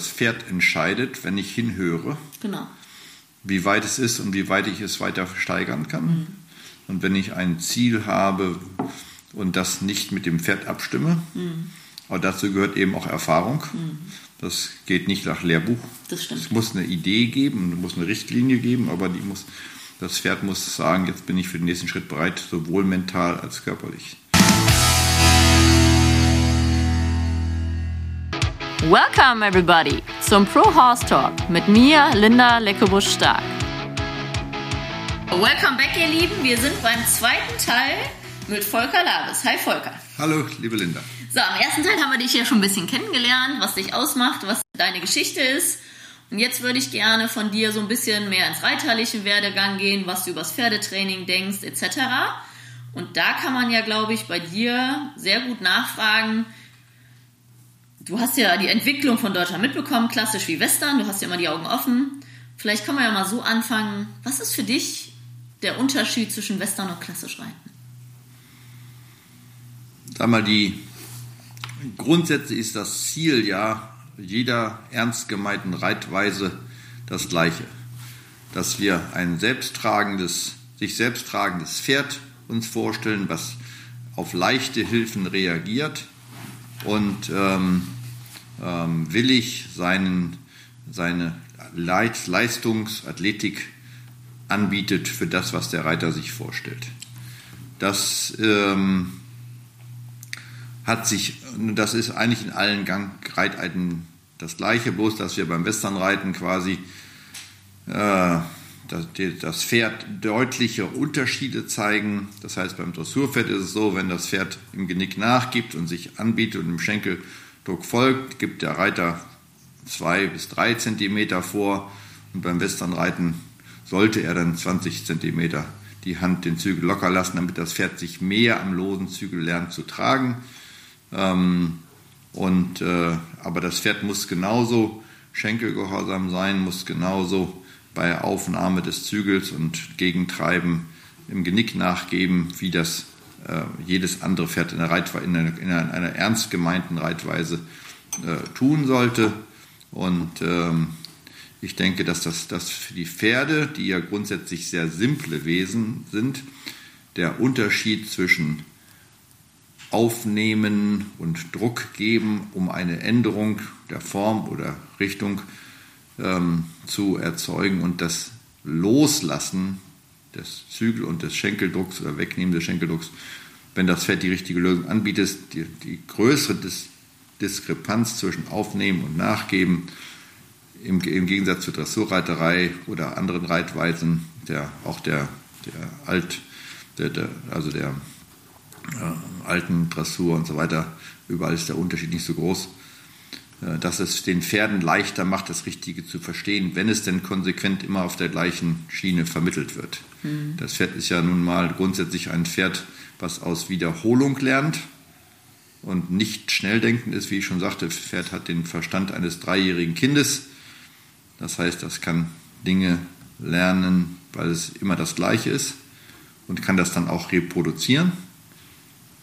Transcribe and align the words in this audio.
das 0.00 0.08
Pferd 0.08 0.48
entscheidet, 0.48 1.24
wenn 1.24 1.36
ich 1.36 1.54
hinhöre. 1.54 2.16
Genau. 2.40 2.66
Wie 3.42 3.64
weit 3.64 3.84
es 3.84 3.98
ist 3.98 4.20
und 4.20 4.32
wie 4.32 4.48
weit 4.48 4.66
ich 4.66 4.80
es 4.80 5.00
weiter 5.00 5.26
steigern 5.36 5.88
kann. 5.88 6.06
Mhm. 6.06 6.26
Und 6.88 7.02
wenn 7.02 7.14
ich 7.14 7.34
ein 7.34 7.60
Ziel 7.60 8.06
habe 8.06 8.58
und 9.32 9.56
das 9.56 9.82
nicht 9.82 10.10
mit 10.10 10.26
dem 10.26 10.40
Pferd 10.40 10.66
abstimme, 10.66 11.22
mhm. 11.34 11.70
aber 12.08 12.18
dazu 12.18 12.52
gehört 12.52 12.76
eben 12.76 12.94
auch 12.94 13.06
Erfahrung. 13.06 13.62
Mhm. 13.72 13.98
Das 14.38 14.70
geht 14.86 15.06
nicht 15.06 15.26
nach 15.26 15.42
Lehrbuch. 15.42 15.78
Das 16.08 16.24
stimmt. 16.24 16.40
Es 16.40 16.50
muss 16.50 16.74
eine 16.74 16.86
Idee 16.86 17.26
geben, 17.26 17.74
es 17.74 17.78
muss 17.78 17.96
eine 17.96 18.06
Richtlinie 18.06 18.58
geben, 18.58 18.88
aber 18.88 19.10
die 19.10 19.20
muss, 19.20 19.44
das 20.00 20.18
Pferd 20.18 20.42
muss 20.42 20.76
sagen, 20.76 21.06
jetzt 21.06 21.26
bin 21.26 21.36
ich 21.36 21.48
für 21.48 21.58
den 21.58 21.66
nächsten 21.66 21.88
Schritt 21.88 22.08
bereit, 22.08 22.42
sowohl 22.50 22.84
mental 22.84 23.38
als 23.38 23.64
körperlich. 23.64 24.16
Welcome 28.88 29.42
everybody 29.42 30.02
zum 30.22 30.46
Pro 30.46 30.62
Horse 30.74 31.04
Talk 31.04 31.50
mit 31.50 31.68
mir, 31.68 32.12
Linda 32.14 32.56
Leckebusch-Stark. 32.56 33.42
Welcome 35.28 35.76
back, 35.76 35.94
ihr 35.98 36.08
Lieben. 36.08 36.42
Wir 36.42 36.56
sind 36.56 36.82
beim 36.82 37.04
zweiten 37.06 37.58
Teil 37.62 37.98
mit 38.48 38.64
Volker 38.64 39.04
Labes. 39.04 39.44
Hi 39.44 39.58
Volker. 39.58 39.92
Hallo, 40.16 40.46
liebe 40.60 40.76
Linda. 40.76 41.00
So, 41.30 41.40
im 41.40 41.60
ersten 41.60 41.84
Teil 41.84 42.00
haben 42.00 42.10
wir 42.10 42.18
dich 42.18 42.32
ja 42.32 42.46
schon 42.46 42.56
ein 42.56 42.62
bisschen 42.62 42.86
kennengelernt, 42.86 43.56
was 43.60 43.74
dich 43.74 43.92
ausmacht, 43.92 44.46
was 44.46 44.62
deine 44.72 45.00
Geschichte 45.00 45.42
ist. 45.42 45.80
Und 46.30 46.38
jetzt 46.38 46.62
würde 46.62 46.78
ich 46.78 46.90
gerne 46.90 47.28
von 47.28 47.50
dir 47.50 47.72
so 47.72 47.80
ein 47.80 47.88
bisschen 47.88 48.30
mehr 48.30 48.48
ins 48.48 48.62
reiterliche 48.62 49.24
Werdegang 49.24 49.76
gehen, 49.76 50.06
was 50.06 50.24
du 50.24 50.30
übers 50.30 50.52
Pferdetraining 50.52 51.26
denkst, 51.26 51.64
etc. 51.64 51.98
Und 52.94 53.18
da 53.18 53.34
kann 53.34 53.52
man 53.52 53.70
ja, 53.70 53.82
glaube 53.82 54.14
ich, 54.14 54.26
bei 54.26 54.38
dir 54.38 55.12
sehr 55.16 55.40
gut 55.42 55.60
nachfragen, 55.60 56.46
du 58.00 58.18
hast 58.18 58.36
ja 58.36 58.56
die 58.56 58.68
Entwicklung 58.68 59.18
von 59.18 59.32
Deutschland 59.34 59.62
mitbekommen, 59.62 60.08
klassisch 60.08 60.48
wie 60.48 60.60
Western, 60.60 60.98
du 60.98 61.06
hast 61.06 61.22
ja 61.22 61.28
immer 61.28 61.36
die 61.36 61.48
Augen 61.48 61.66
offen. 61.66 62.20
Vielleicht 62.56 62.84
kann 62.84 62.94
man 62.94 63.04
ja 63.04 63.12
mal 63.12 63.26
so 63.26 63.42
anfangen. 63.42 64.08
Was 64.22 64.40
ist 64.40 64.54
für 64.54 64.62
dich 64.62 65.14
der 65.62 65.78
Unterschied 65.78 66.32
zwischen 66.32 66.58
Western 66.58 66.90
und 66.90 67.00
klassisch 67.00 67.38
Reiten? 67.38 67.54
Sag 70.16 70.28
mal, 70.28 70.44
die 70.44 70.78
grundsätzlich 71.96 72.58
ist 72.58 72.76
das 72.76 73.06
Ziel 73.06 73.46
ja 73.46 73.94
jeder 74.18 74.78
ernst 74.90 75.28
gemeinten 75.28 75.72
Reitweise 75.72 76.58
das 77.06 77.28
gleiche. 77.28 77.64
Dass 78.52 78.80
wir 78.80 79.00
ein 79.14 79.38
selbsttragendes, 79.38 80.56
sich 80.78 80.96
selbst 80.96 81.28
tragendes 81.28 81.80
Pferd 81.80 82.18
uns 82.48 82.66
vorstellen, 82.66 83.28
was 83.28 83.54
auf 84.16 84.32
leichte 84.34 84.84
Hilfen 84.84 85.26
reagiert 85.26 86.04
und 86.84 87.30
ähm, 87.34 87.82
ähm, 88.62 89.12
willig 89.12 89.66
seinen, 89.74 90.36
seine 90.90 91.36
Leistungsathletik 91.74 93.68
anbietet 94.48 95.08
für 95.08 95.26
das, 95.26 95.52
was 95.52 95.70
der 95.70 95.84
Reiter 95.84 96.12
sich 96.12 96.32
vorstellt. 96.32 96.88
Das 97.78 98.36
ähm, 98.40 99.12
hat 100.84 101.06
sich, 101.06 101.40
das 101.74 101.94
ist 101.94 102.10
eigentlich 102.10 102.44
in 102.44 102.52
allen 102.52 102.84
Gangreiteiten 102.84 104.06
das 104.38 104.56
Gleiche, 104.56 104.92
bloß 104.92 105.16
dass 105.16 105.36
wir 105.36 105.46
beim 105.48 105.64
Westernreiten 105.64 106.32
quasi 106.32 106.78
äh, 107.86 108.38
das, 108.90 109.64
Pferd 109.64 110.06
deutliche 110.20 110.86
Unterschiede 110.86 111.66
zeigen. 111.66 112.28
Das 112.42 112.56
heißt, 112.56 112.76
beim 112.76 112.92
Dressurpferd 112.92 113.48
ist 113.48 113.62
es 113.62 113.72
so, 113.72 113.94
wenn 113.94 114.08
das 114.08 114.28
Pferd 114.28 114.58
im 114.72 114.88
Genick 114.88 115.16
nachgibt 115.16 115.74
und 115.74 115.86
sich 115.86 116.18
anbietet 116.18 116.62
und 116.62 116.68
im 116.68 116.78
Schenkel 116.78 117.22
Druck 117.64 117.84
folgt, 117.84 118.38
gibt 118.38 118.62
der 118.62 118.78
Reiter 118.78 119.20
zwei 119.84 120.26
bis 120.26 120.48
drei 120.48 120.74
Zentimeter 120.74 121.42
vor 121.42 121.90
und 122.32 122.42
beim 122.42 122.60
Westernreiten 122.60 123.34
sollte 123.84 124.22
er 124.22 124.34
dann 124.34 124.56
20 124.56 125.04
Zentimeter 125.04 125.64
die 126.04 126.18
Hand 126.18 126.44
den 126.44 126.58
Zügel 126.58 126.84
locker 126.84 127.10
lassen, 127.10 127.36
damit 127.36 127.58
das 127.58 127.72
Pferd 127.72 127.98
sich 127.98 128.20
mehr 128.20 128.60
am 128.60 128.72
losen 128.72 129.08
Zügel 129.08 129.40
lernt 129.40 129.72
zu 129.72 129.82
tragen. 129.82 130.36
Ähm, 131.12 131.80
und, 132.32 132.80
äh, 132.80 133.16
aber 133.42 133.60
das 133.60 133.80
Pferd 133.80 134.02
muss 134.02 134.28
genauso 134.28 135.02
schenkelgehorsam 135.32 136.30
sein, 136.30 136.60
muss 136.60 136.86
genauso 136.86 137.59
bei 137.94 138.20
Aufnahme 138.20 138.82
des 138.82 139.04
Zügels 139.04 139.50
und 139.50 139.98
Gegentreiben 139.98 140.86
im 141.28 141.44
Genick 141.44 141.74
nachgeben, 141.74 142.48
wie 142.58 142.70
das 142.70 143.06
äh, 143.46 143.62
jedes 143.86 144.22
andere 144.22 144.48
Pferd 144.48 144.72
in 144.72 144.78
einer, 144.80 144.90
Reitwe 144.90 145.18
in 145.18 145.36
einer, 145.36 145.58
in 145.58 145.70
einer, 145.70 146.14
ernst 146.14 146.50
gemeinten 146.50 146.98
Reitweise 146.98 147.60
äh, 148.24 148.36
tun 148.54 148.86
sollte. 148.86 149.32
Und 149.90 150.42
ähm, 150.42 150.88
ich 151.60 151.76
denke, 151.76 152.04
dass 152.04 152.22
das, 152.22 152.48
das 152.48 152.70
für 152.70 152.94
die 152.94 153.06
Pferde, 153.06 153.66
die 153.66 153.86
ja 153.86 154.00
grundsätzlich 154.00 154.68
sehr 154.68 154.88
simple 154.88 155.44
Wesen 155.44 156.04
sind, 156.10 156.42
der 157.16 157.40
Unterschied 157.40 158.08
zwischen 158.10 158.64
Aufnehmen 159.90 161.06
und 161.18 161.54
Druck 161.54 161.92
geben, 161.94 162.46
um 162.52 162.70
eine 162.70 163.00
Änderung 163.00 163.60
der 163.90 164.00
Form 164.00 164.48
oder 164.48 164.76
Richtung 165.00 165.42
ähm, 166.18 166.64
zu 166.90 167.16
erzeugen 167.16 167.82
und 167.82 168.00
das 168.00 168.32
Loslassen 168.64 169.78
des 170.34 170.64
Zügel- 170.70 171.04
und 171.04 171.22
des 171.22 171.34
Schenkeldrucks 171.34 172.00
oder 172.00 172.18
Wegnehmen 172.18 172.52
des 172.52 172.64
Schenkeldrucks, 172.64 173.10
wenn 173.74 173.86
das 173.86 174.04
Pferd 174.04 174.22
die 174.22 174.30
richtige 174.30 174.60
Lösung 174.60 174.88
anbietet, 174.88 175.54
die, 175.54 175.64
die 175.64 176.00
größere 176.06 176.56
Dis 176.56 176.88
Diskrepanz 177.40 178.18
zwischen 178.18 178.48
Aufnehmen 178.48 179.02
und 179.02 179.16
Nachgeben 179.16 179.86
im, 180.84 181.00
im 181.00 181.26
Gegensatz 181.26 181.64
zur 181.64 181.72
Dressurreiterei 181.72 182.70
oder 182.86 183.16
anderen 183.16 183.46
Reitweisen, 183.46 184.26
der, 184.46 184.70
auch 184.84 185.00
der, 185.00 185.26
der 185.64 185.90
Alt, 186.06 186.40
der, 186.98 187.08
der, 187.08 187.30
also 187.50 187.70
der 187.70 187.94
äh, 188.94 189.46
alten 189.46 189.88
Dressur 189.88 190.36
und 190.36 190.46
so 190.46 190.56
weiter, 190.56 190.92
überall 191.28 191.54
ist 191.54 191.70
der 191.70 191.78
Unterschied 191.78 192.12
nicht 192.12 192.24
so 192.24 192.34
groß, 192.34 192.68
dass 193.60 194.00
es 194.00 194.22
den 194.22 194.40
Pferden 194.40 194.80
leichter 194.80 195.24
macht, 195.24 195.50
das 195.50 195.66
Richtige 195.66 196.06
zu 196.06 196.18
verstehen, 196.18 196.72
wenn 196.74 196.88
es 196.88 197.02
denn 197.02 197.22
konsequent 197.22 197.82
immer 197.82 198.04
auf 198.04 198.16
der 198.16 198.30
gleichen 198.30 198.84
Schiene 198.88 199.26
vermittelt 199.26 199.76
wird. 199.76 200.00
Mhm. 200.22 200.54
Das 200.56 200.74
Pferd 200.74 200.96
ist 200.96 201.10
ja 201.10 201.20
nun 201.20 201.44
mal 201.44 201.68
grundsätzlich 201.68 202.30
ein 202.30 202.46
Pferd, 202.46 202.84
was 203.18 203.42
aus 203.42 203.68
Wiederholung 203.68 204.38
lernt 204.38 204.80
und 205.82 206.10
nicht 206.10 206.50
schnelldenkend 206.50 207.14
ist, 207.14 207.30
wie 207.30 207.38
ich 207.38 207.46
schon 207.46 207.60
sagte. 207.60 207.86
Das 207.86 207.96
Pferd 207.96 208.32
hat 208.32 208.48
den 208.48 208.64
Verstand 208.64 209.12
eines 209.12 209.40
dreijährigen 209.40 209.94
Kindes. 209.94 210.46
Das 211.38 211.58
heißt, 211.58 211.82
das 211.82 212.00
kann 212.00 212.30
Dinge 212.66 212.98
lernen, 213.38 214.18
weil 214.32 214.48
es 214.48 214.70
immer 214.80 214.96
das 214.96 215.14
Gleiche 215.14 215.50
ist 215.50 215.74
und 216.48 216.62
kann 216.62 216.78
das 216.78 216.94
dann 216.94 217.08
auch 217.08 217.30
reproduzieren. 217.32 218.12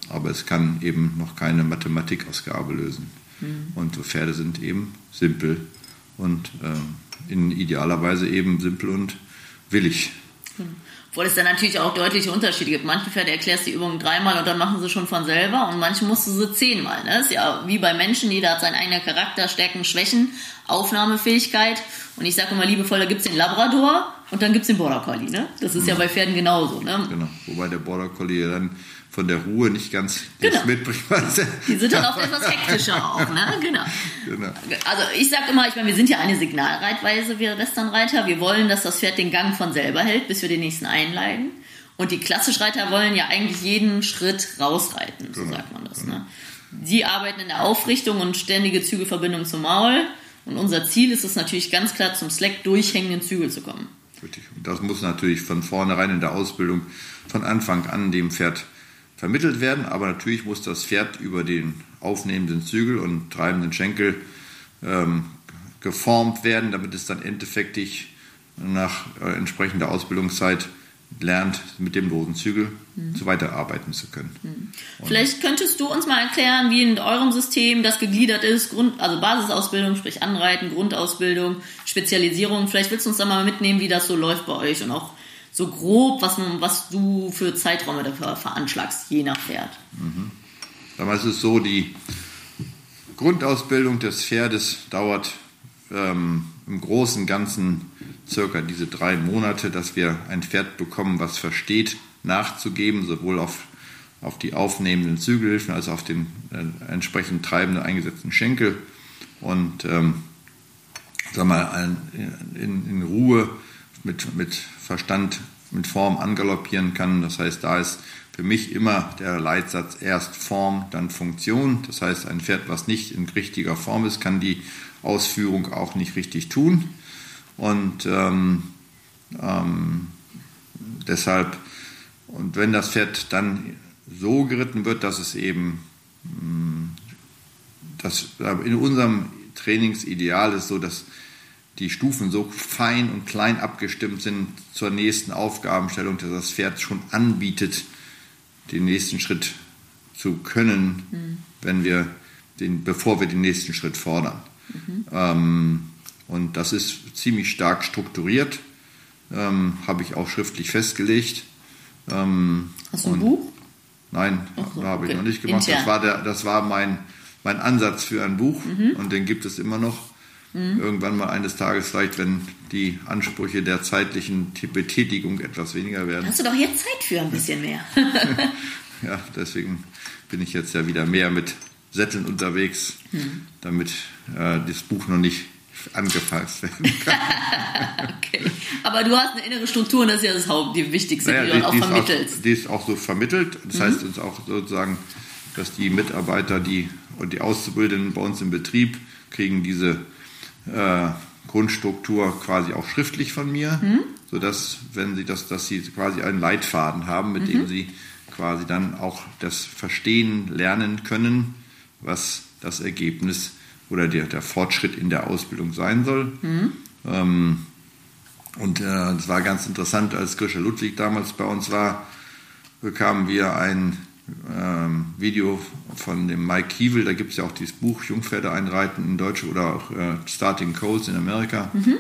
Aber 0.10 0.30
es 0.30 0.46
kann 0.46 0.78
eben 0.82 1.16
noch 1.18 1.36
keine 1.36 1.64
Mathematikausgabe 1.64 2.74
lösen. 2.74 3.10
Mhm. 3.42 3.72
Und 3.76 3.96
so 3.96 4.04
Pferde 4.04 4.34
sind 4.34 4.62
eben 4.62 4.94
simpel 5.12 5.62
und 6.18 6.50
äh, 6.64 7.32
in 7.32 7.52
idealer 7.52 8.02
Weise 8.02 8.28
eben 8.28 8.60
simpel 8.60 8.90
und 8.90 9.18
willig. 9.70 10.12
Mhm. 10.58 10.76
Obwohl 11.10 11.26
es 11.26 11.36
dann 11.36 11.46
natürlich 11.46 11.80
auch 11.80 11.96
deutliche 11.96 12.32
Unterschiede 12.32 12.70
gibt. 12.70 12.86
Manche 12.86 13.10
Pferde 13.10 13.32
erklärst 13.32 13.66
die 13.66 13.72
Übung 13.72 13.98
dreimal 13.98 14.38
und 14.38 14.46
dann 14.46 14.60
machen 14.60 14.80
sie 14.80 14.88
schon 14.90 15.08
von 15.08 15.26
selber 15.26 15.70
und 15.70 15.80
manche 15.80 16.06
musst 16.06 16.28
du 16.28 16.32
sie 16.32 16.54
zehnmal. 16.54 17.04
Ne? 17.06 17.12
Das 17.12 17.26
ist 17.26 17.32
ja 17.32 17.64
wie 17.66 17.80
bei 17.80 17.96
Menschen, 17.96 18.30
jeder 18.30 18.52
hat 18.52 18.62
seinen 18.62 18.76
eigenen 18.76 19.02
Charakter, 19.02 19.48
Stärken, 19.48 19.84
Schwächen, 19.84 20.30
Aufnahmefähigkeit. 20.68 21.82
Und 22.18 22.26
ich 22.26 22.36
sage 22.36 22.50
immer 22.52 22.68
liebevoll, 22.68 23.00
da 23.00 23.06
gibt 23.06 23.22
es 23.22 23.28
den 23.28 23.36
Labrador 23.36 24.14
und 24.30 24.44
dann 24.44 24.54
gibt 24.54 24.64
es 24.64 24.68
den 24.68 24.78
Border 24.78 25.00
Collie. 25.00 25.32
Ne? 25.32 25.48
Das 25.60 25.74
ist 25.74 25.84
mhm. 25.84 25.90
ja 25.90 25.96
bei 25.96 26.08
Pferden 26.08 26.36
genauso. 26.36 26.82
Ne? 26.82 27.08
Genau, 27.10 27.28
wobei 27.48 27.68
der 27.68 27.78
Border 27.78 28.10
Collie 28.10 28.48
dann 28.48 28.76
von 29.18 29.28
der 29.28 29.38
Ruhe 29.38 29.72
nicht 29.72 29.92
ganz 29.92 30.26
genau. 30.40 30.64
mitbringt. 30.66 31.00
Die 31.68 31.76
sind 31.76 31.92
dann 31.92 32.06
oft 32.06 32.24
etwas 32.24 32.48
hektischer 32.48 33.04
auch, 33.04 33.28
ne? 33.30 33.52
Genau. 33.60 33.84
genau. 34.28 34.54
Also 34.86 35.02
ich 35.18 35.32
sage 35.32 35.46
immer, 35.50 35.68
ich 35.68 35.76
meine, 35.76 35.88
wir 35.88 35.96
sind 35.96 36.08
ja 36.08 36.20
eine 36.20 36.38
Signalreitweise, 36.38 37.40
wir 37.40 37.58
Westernreiter. 37.58 38.28
Wir 38.28 38.40
wollen, 38.40 38.70
dass 38.70 38.84
das 38.84 39.00
Pferd 39.00 39.18
den 39.18 39.32
Gang 39.32 39.58
von 39.58 39.74
selber 39.74 40.02
hält, 40.02 40.28
bis 40.28 40.44
wir 40.44 40.50
den 40.50 40.60
nächsten 40.60 40.86
einleiten. 40.86 41.50
Und 41.96 42.12
die 42.12 42.20
Klassischreiter 42.20 42.92
wollen 42.92 43.16
ja 43.16 43.26
eigentlich 43.30 43.64
jeden 43.64 44.04
Schritt 44.04 44.48
rausreiten, 44.60 45.34
so 45.34 45.46
genau. 45.46 45.56
sagt 45.56 45.74
man 45.74 45.86
das. 45.86 46.06
Ne? 46.06 46.24
Die 46.70 47.04
arbeiten 47.04 47.40
in 47.40 47.48
der 47.48 47.64
Aufrichtung 47.64 48.22
und 48.22 48.38
ständige 48.38 48.84
Zügelverbindung 48.84 49.46
zum 49.46 49.64
Maul. 49.64 50.06
Und 50.46 50.58
unser 50.58 50.86
Ziel 50.86 51.12
ist 51.12 51.24
es 51.24 51.36
natürlich 51.36 51.72
ganz 51.72 51.96
klar, 51.96 52.14
zum 52.14 52.30
Slack 52.30 52.64
durchhängenden 52.64 53.24
Zügel 53.24 53.50
zu 53.50 53.62
kommen. 53.62 53.88
Richtig. 54.22 54.44
Und 54.56 54.68
das 54.68 54.80
muss 54.84 55.02
natürlich 55.02 55.42
von 55.42 55.64
vornherein 55.64 56.12
in 56.12 56.20
der 56.20 56.34
Ausbildung 56.34 56.84
von 57.28 57.44
Anfang 57.44 57.88
an 57.88 58.12
dem 58.12 58.30
Pferd 58.30 58.64
vermittelt 59.18 59.60
werden, 59.60 59.86
aber 59.86 60.08
natürlich 60.08 60.46
muss 60.46 60.62
das 60.62 60.86
Pferd 60.86 61.20
über 61.20 61.44
den 61.44 61.74
aufnehmenden 62.00 62.62
Zügel 62.62 63.00
und 63.00 63.32
treibenden 63.34 63.74
Schenkel 63.74 64.16
ähm, 64.84 65.26
geformt 65.82 66.44
werden, 66.44 66.72
damit 66.72 66.94
es 66.94 67.08
dann 67.08 67.22
endeffektig 67.24 68.14
nach 68.56 69.06
äh, 69.20 69.34
entsprechender 69.34 69.92
Ausbildungszeit 69.92 70.70
lernt, 71.20 71.62
mit 71.78 71.96
dem 71.96 72.10
losen 72.10 72.36
Zügel 72.36 72.70
mhm. 72.96 73.16
so 73.16 73.26
weiterarbeiten 73.26 73.94
zu 73.94 74.08
können. 74.08 74.36
Mhm. 74.44 74.72
Vielleicht 75.06 75.42
könntest 75.42 75.80
du 75.80 75.88
uns 75.88 76.06
mal 76.06 76.20
erklären, 76.20 76.70
wie 76.70 76.84
in 76.84 77.00
eurem 77.00 77.32
System 77.32 77.82
das 77.82 77.98
gegliedert 78.00 78.44
ist, 78.44 78.72
Grund, 78.72 79.00
also 79.00 79.20
Basisausbildung, 79.22 79.96
sprich 79.96 80.22
Anreiten, 80.22 80.74
Grundausbildung, 80.74 81.58
Spezialisierung. 81.86 82.68
Vielleicht 82.68 82.92
willst 82.92 83.06
du 83.06 83.10
uns 83.12 83.18
da 83.18 83.26
mal 83.26 83.46
mitnehmen, 83.46 83.80
wie 83.80 83.88
das 83.88 84.08
so 84.08 84.16
läuft 84.16 84.46
bei 84.46 84.54
euch 84.54 84.84
und 84.84 84.92
auch 84.92 85.12
so 85.58 85.70
grob, 85.70 86.22
was, 86.22 86.38
was 86.60 86.90
du 86.90 87.32
für 87.32 87.56
Zeiträume 87.56 88.04
dafür 88.04 88.36
veranschlagst, 88.36 89.10
je 89.10 89.24
nach 89.24 89.40
Pferd. 89.40 89.72
Mhm. 89.94 90.30
Damals 91.00 91.24
ist 91.24 91.38
es 91.38 91.42
so, 91.42 91.58
die 91.58 91.96
Grundausbildung 93.16 93.98
des 93.98 94.24
Pferdes 94.24 94.82
dauert 94.92 95.34
ähm, 95.92 96.46
im 96.68 96.80
Großen 96.80 97.22
und 97.22 97.28
Ganzen 97.28 97.90
circa 98.30 98.62
diese 98.62 98.86
drei 98.86 99.18
Monate, 99.18 99.72
dass 99.72 99.96
wir 99.96 100.20
ein 100.30 100.44
Pferd 100.44 100.78
bekommen, 100.78 101.20
was 101.20 101.40
versteht, 101.40 101.98
nachzugeben, 102.22 103.08
sowohl 103.08 103.40
auf, 103.40 103.64
auf 104.22 104.38
die 104.38 104.54
aufnehmenden 104.54 105.18
Zügelhilfen 105.18 105.74
als 105.74 105.88
auch 105.88 105.94
auf 105.94 106.04
den 106.04 106.28
äh, 106.52 106.92
entsprechend 106.94 107.44
treibenden 107.44 107.82
eingesetzten 107.82 108.32
Schenkel 108.32 108.78
und 109.42 109.86
ähm, 109.86 110.22
sag 111.34 111.46
mal, 111.46 111.98
in, 112.54 112.88
in 112.88 113.02
Ruhe 113.02 113.50
mit, 114.04 114.36
mit 114.36 114.60
Verstand, 114.88 115.42
mit 115.72 115.86
Form 115.86 116.18
angaloppieren 116.18 116.94
kann. 116.94 117.22
Das 117.22 117.40
heißt, 117.40 117.62
da 117.62 117.78
ist 117.78 118.00
für 118.34 118.44
mich 118.44 118.72
immer 118.72 119.10
der 119.20 119.38
Leitsatz 119.38 119.98
erst 120.00 120.36
Form, 120.36 120.86
dann 120.92 121.10
Funktion. 121.10 121.84
Das 121.88 122.02
heißt, 122.02 122.26
ein 122.26 122.40
Pferd, 122.40 122.70
was 122.70 122.88
nicht 122.88 123.12
in 123.12 123.28
richtiger 123.28 123.76
Form 123.76 124.06
ist, 124.06 124.22
kann 124.22 124.40
die 124.40 124.62
Ausführung 125.04 125.74
auch 125.74 125.96
nicht 125.96 126.16
richtig 126.16 126.48
tun. 126.48 126.90
Und 127.58 128.06
ähm, 128.06 128.64
ähm, 129.42 130.08
deshalb, 131.06 131.58
und 132.28 132.56
wenn 132.56 132.72
das 132.72 132.92
Pferd 132.92 133.34
dann 133.34 133.76
so 134.10 134.46
geritten 134.46 134.86
wird, 134.86 135.04
dass 135.04 135.20
es 135.20 135.36
eben, 135.36 135.80
mm, 136.24 136.92
das, 137.98 138.28
in 138.64 138.76
unserem 138.76 139.26
Trainingsideal 139.56 140.54
ist 140.54 140.70
so, 140.70 140.78
dass 140.78 141.04
die 141.80 141.90
Stufen 141.90 142.32
so 142.32 142.44
fein 142.46 143.12
und 143.12 143.26
klein 143.26 143.60
abgestimmt 143.60 144.22
sind 144.22 144.48
zur 144.74 144.90
nächsten 144.90 145.32
Aufgabenstellung, 145.32 146.18
dass 146.18 146.30
das 146.30 146.52
Pferd 146.52 146.82
schon 146.82 147.00
anbietet, 147.12 147.84
den 148.72 148.86
nächsten 148.86 149.20
Schritt 149.20 149.54
zu 150.16 150.38
können, 150.38 151.04
mhm. 151.12 151.38
wenn 151.62 151.84
wir 151.84 152.08
den, 152.60 152.84
bevor 152.84 153.20
wir 153.20 153.28
den 153.28 153.42
nächsten 153.42 153.74
Schritt 153.74 153.96
fordern. 153.96 154.42
Mhm. 154.70 155.06
Ähm, 155.12 155.90
und 156.28 156.58
das 156.58 156.74
ist 156.74 157.16
ziemlich 157.16 157.52
stark 157.52 157.84
strukturiert, 157.84 158.60
ähm, 159.32 159.74
habe 159.86 160.02
ich 160.02 160.16
auch 160.16 160.28
schriftlich 160.28 160.72
festgelegt. 160.72 161.44
Ähm, 162.10 162.72
Hast 162.92 163.06
du 163.06 163.14
ein 163.14 163.20
Buch? 163.20 163.52
Nein, 164.12 164.48
so, 164.74 164.84
habe 164.84 165.04
okay. 165.04 165.12
ich 165.12 165.18
noch 165.18 165.24
nicht 165.24 165.42
gemacht. 165.42 165.68
Das 165.68 165.86
war, 165.86 166.02
der, 166.02 166.20
das 166.24 166.46
war 166.46 166.62
mein, 166.62 166.98
mein 167.44 167.60
Ansatz 167.60 168.04
für 168.04 168.24
ein 168.24 168.38
Buch 168.38 168.64
mhm. 168.66 168.92
und 168.98 169.12
den 169.12 169.26
gibt 169.26 169.46
es 169.46 169.60
immer 169.60 169.78
noch. 169.78 169.98
Mhm. 170.58 170.80
Irgendwann 170.80 171.18
mal 171.18 171.30
eines 171.30 171.56
Tages 171.56 171.90
vielleicht, 171.90 172.18
wenn 172.18 172.42
die 172.72 172.98
Ansprüche 173.06 173.62
der 173.62 173.84
zeitlichen 173.84 174.52
Betätigung 174.74 175.40
etwas 175.40 175.76
weniger 175.76 176.08
werden. 176.08 176.26
Hast 176.26 176.40
du 176.40 176.44
doch 176.44 176.56
jetzt 176.56 176.80
Zeit 176.80 177.04
für 177.04 177.22
ein 177.22 177.30
bisschen 177.30 177.62
mehr. 177.62 177.80
ja, 179.04 179.20
deswegen 179.36 179.84
bin 180.30 180.42
ich 180.42 180.54
jetzt 180.54 180.74
ja 180.74 180.88
wieder 180.88 181.06
mehr 181.06 181.30
mit 181.30 181.54
Sätteln 181.92 182.26
unterwegs, 182.26 182.98
mhm. 183.12 183.46
damit 183.62 183.90
äh, 184.36 184.60
das 184.68 184.82
Buch 184.82 185.08
noch 185.08 185.18
nicht 185.18 185.46
angefasst 185.94 186.64
werden 186.64 186.92
kann. 187.06 188.10
okay. 188.18 188.42
Aber 188.82 189.04
du 189.04 189.16
hast 189.16 189.34
eine 189.34 189.46
innere 189.46 189.68
Struktur 189.68 190.02
und 190.02 190.08
das 190.08 190.18
ist 190.18 190.24
ja 190.24 190.34
das 190.34 190.48
Haupt, 190.48 190.76
die 190.76 190.92
wichtigste, 190.92 191.32
naja, 191.32 191.54
die, 191.54 191.60
du 191.60 191.68
auch 191.68 191.72
die 191.72 191.78
vermittelst. 191.78 192.38
Auch, 192.38 192.42
die 192.42 192.52
ist 192.52 192.68
auch 192.68 192.88
so 192.88 192.96
vermittelt. 192.96 193.60
Das 193.64 193.76
mhm. 193.76 193.84
heißt 193.84 194.04
uns 194.04 194.20
auch 194.20 194.48
sozusagen, 194.48 194.98
dass 195.56 195.76
die 195.76 195.92
Mitarbeiter 195.92 196.60
die, 196.60 196.90
und 197.20 197.32
die 197.32 197.42
Auszubildenden 197.42 198.14
bei 198.14 198.22
uns 198.22 198.42
im 198.42 198.50
Betrieb 198.50 198.98
kriegen 199.30 199.62
diese 199.62 200.00
äh, 200.74 201.10
Grundstruktur 201.48 202.40
quasi 202.42 202.74
auch 202.74 202.88
schriftlich 202.88 203.34
von 203.34 203.52
mir, 203.52 203.80
mhm. 203.82 204.00
sodass, 204.30 204.80
wenn 204.94 205.16
sie 205.16 205.24
das, 205.24 205.48
dass 205.48 205.68
sie 205.68 205.82
quasi 205.82 206.22
einen 206.22 206.40
Leitfaden 206.40 207.08
haben, 207.08 207.32
mit 207.32 207.44
mhm. 207.44 207.48
dem 207.48 207.68
sie 207.68 207.90
quasi 208.36 208.66
dann 208.66 208.96
auch 208.96 209.22
das 209.40 209.66
Verstehen 209.66 210.48
lernen 210.50 211.04
können, 211.04 211.56
was 212.02 212.44
das 212.62 212.80
Ergebnis 212.80 213.52
oder 213.90 214.08
der, 214.08 214.26
der 214.26 214.42
Fortschritt 214.42 214.96
in 214.96 215.10
der 215.10 215.28
Ausbildung 215.28 215.74
sein 215.74 216.06
soll. 216.06 216.34
Mhm. 216.42 216.72
Ähm, 217.06 217.66
und 218.60 218.80
es 218.80 219.26
äh, 219.26 219.28
war 219.28 219.42
ganz 219.42 219.68
interessant, 219.68 220.14
als 220.16 220.38
Grisha 220.38 220.60
Ludwig 220.60 220.98
damals 220.98 221.34
bei 221.34 221.46
uns 221.46 221.72
war, 221.72 222.08
bekamen 222.82 223.28
wir 223.28 223.56
ein 223.56 223.98
ähm, 224.50 225.06
Video 225.18 225.60
von 225.96 226.28
dem 226.28 226.46
Mike 226.46 226.68
Kiewel, 226.70 227.06
da 227.06 227.14
gibt 227.14 227.32
es 227.32 227.38
ja 227.38 227.46
auch 227.46 227.52
dieses 227.52 227.74
Buch 227.74 228.04
Jungpferde 228.04 228.52
einreiten 228.52 229.06
in 229.06 229.18
Deutsch 229.18 229.44
oder 229.44 229.76
auch 229.76 229.92
äh, 229.92 230.16
Starting 230.26 230.74
Coles 230.74 231.08
in 231.08 231.16
Amerika. 231.16 231.72
Mhm. 231.74 231.98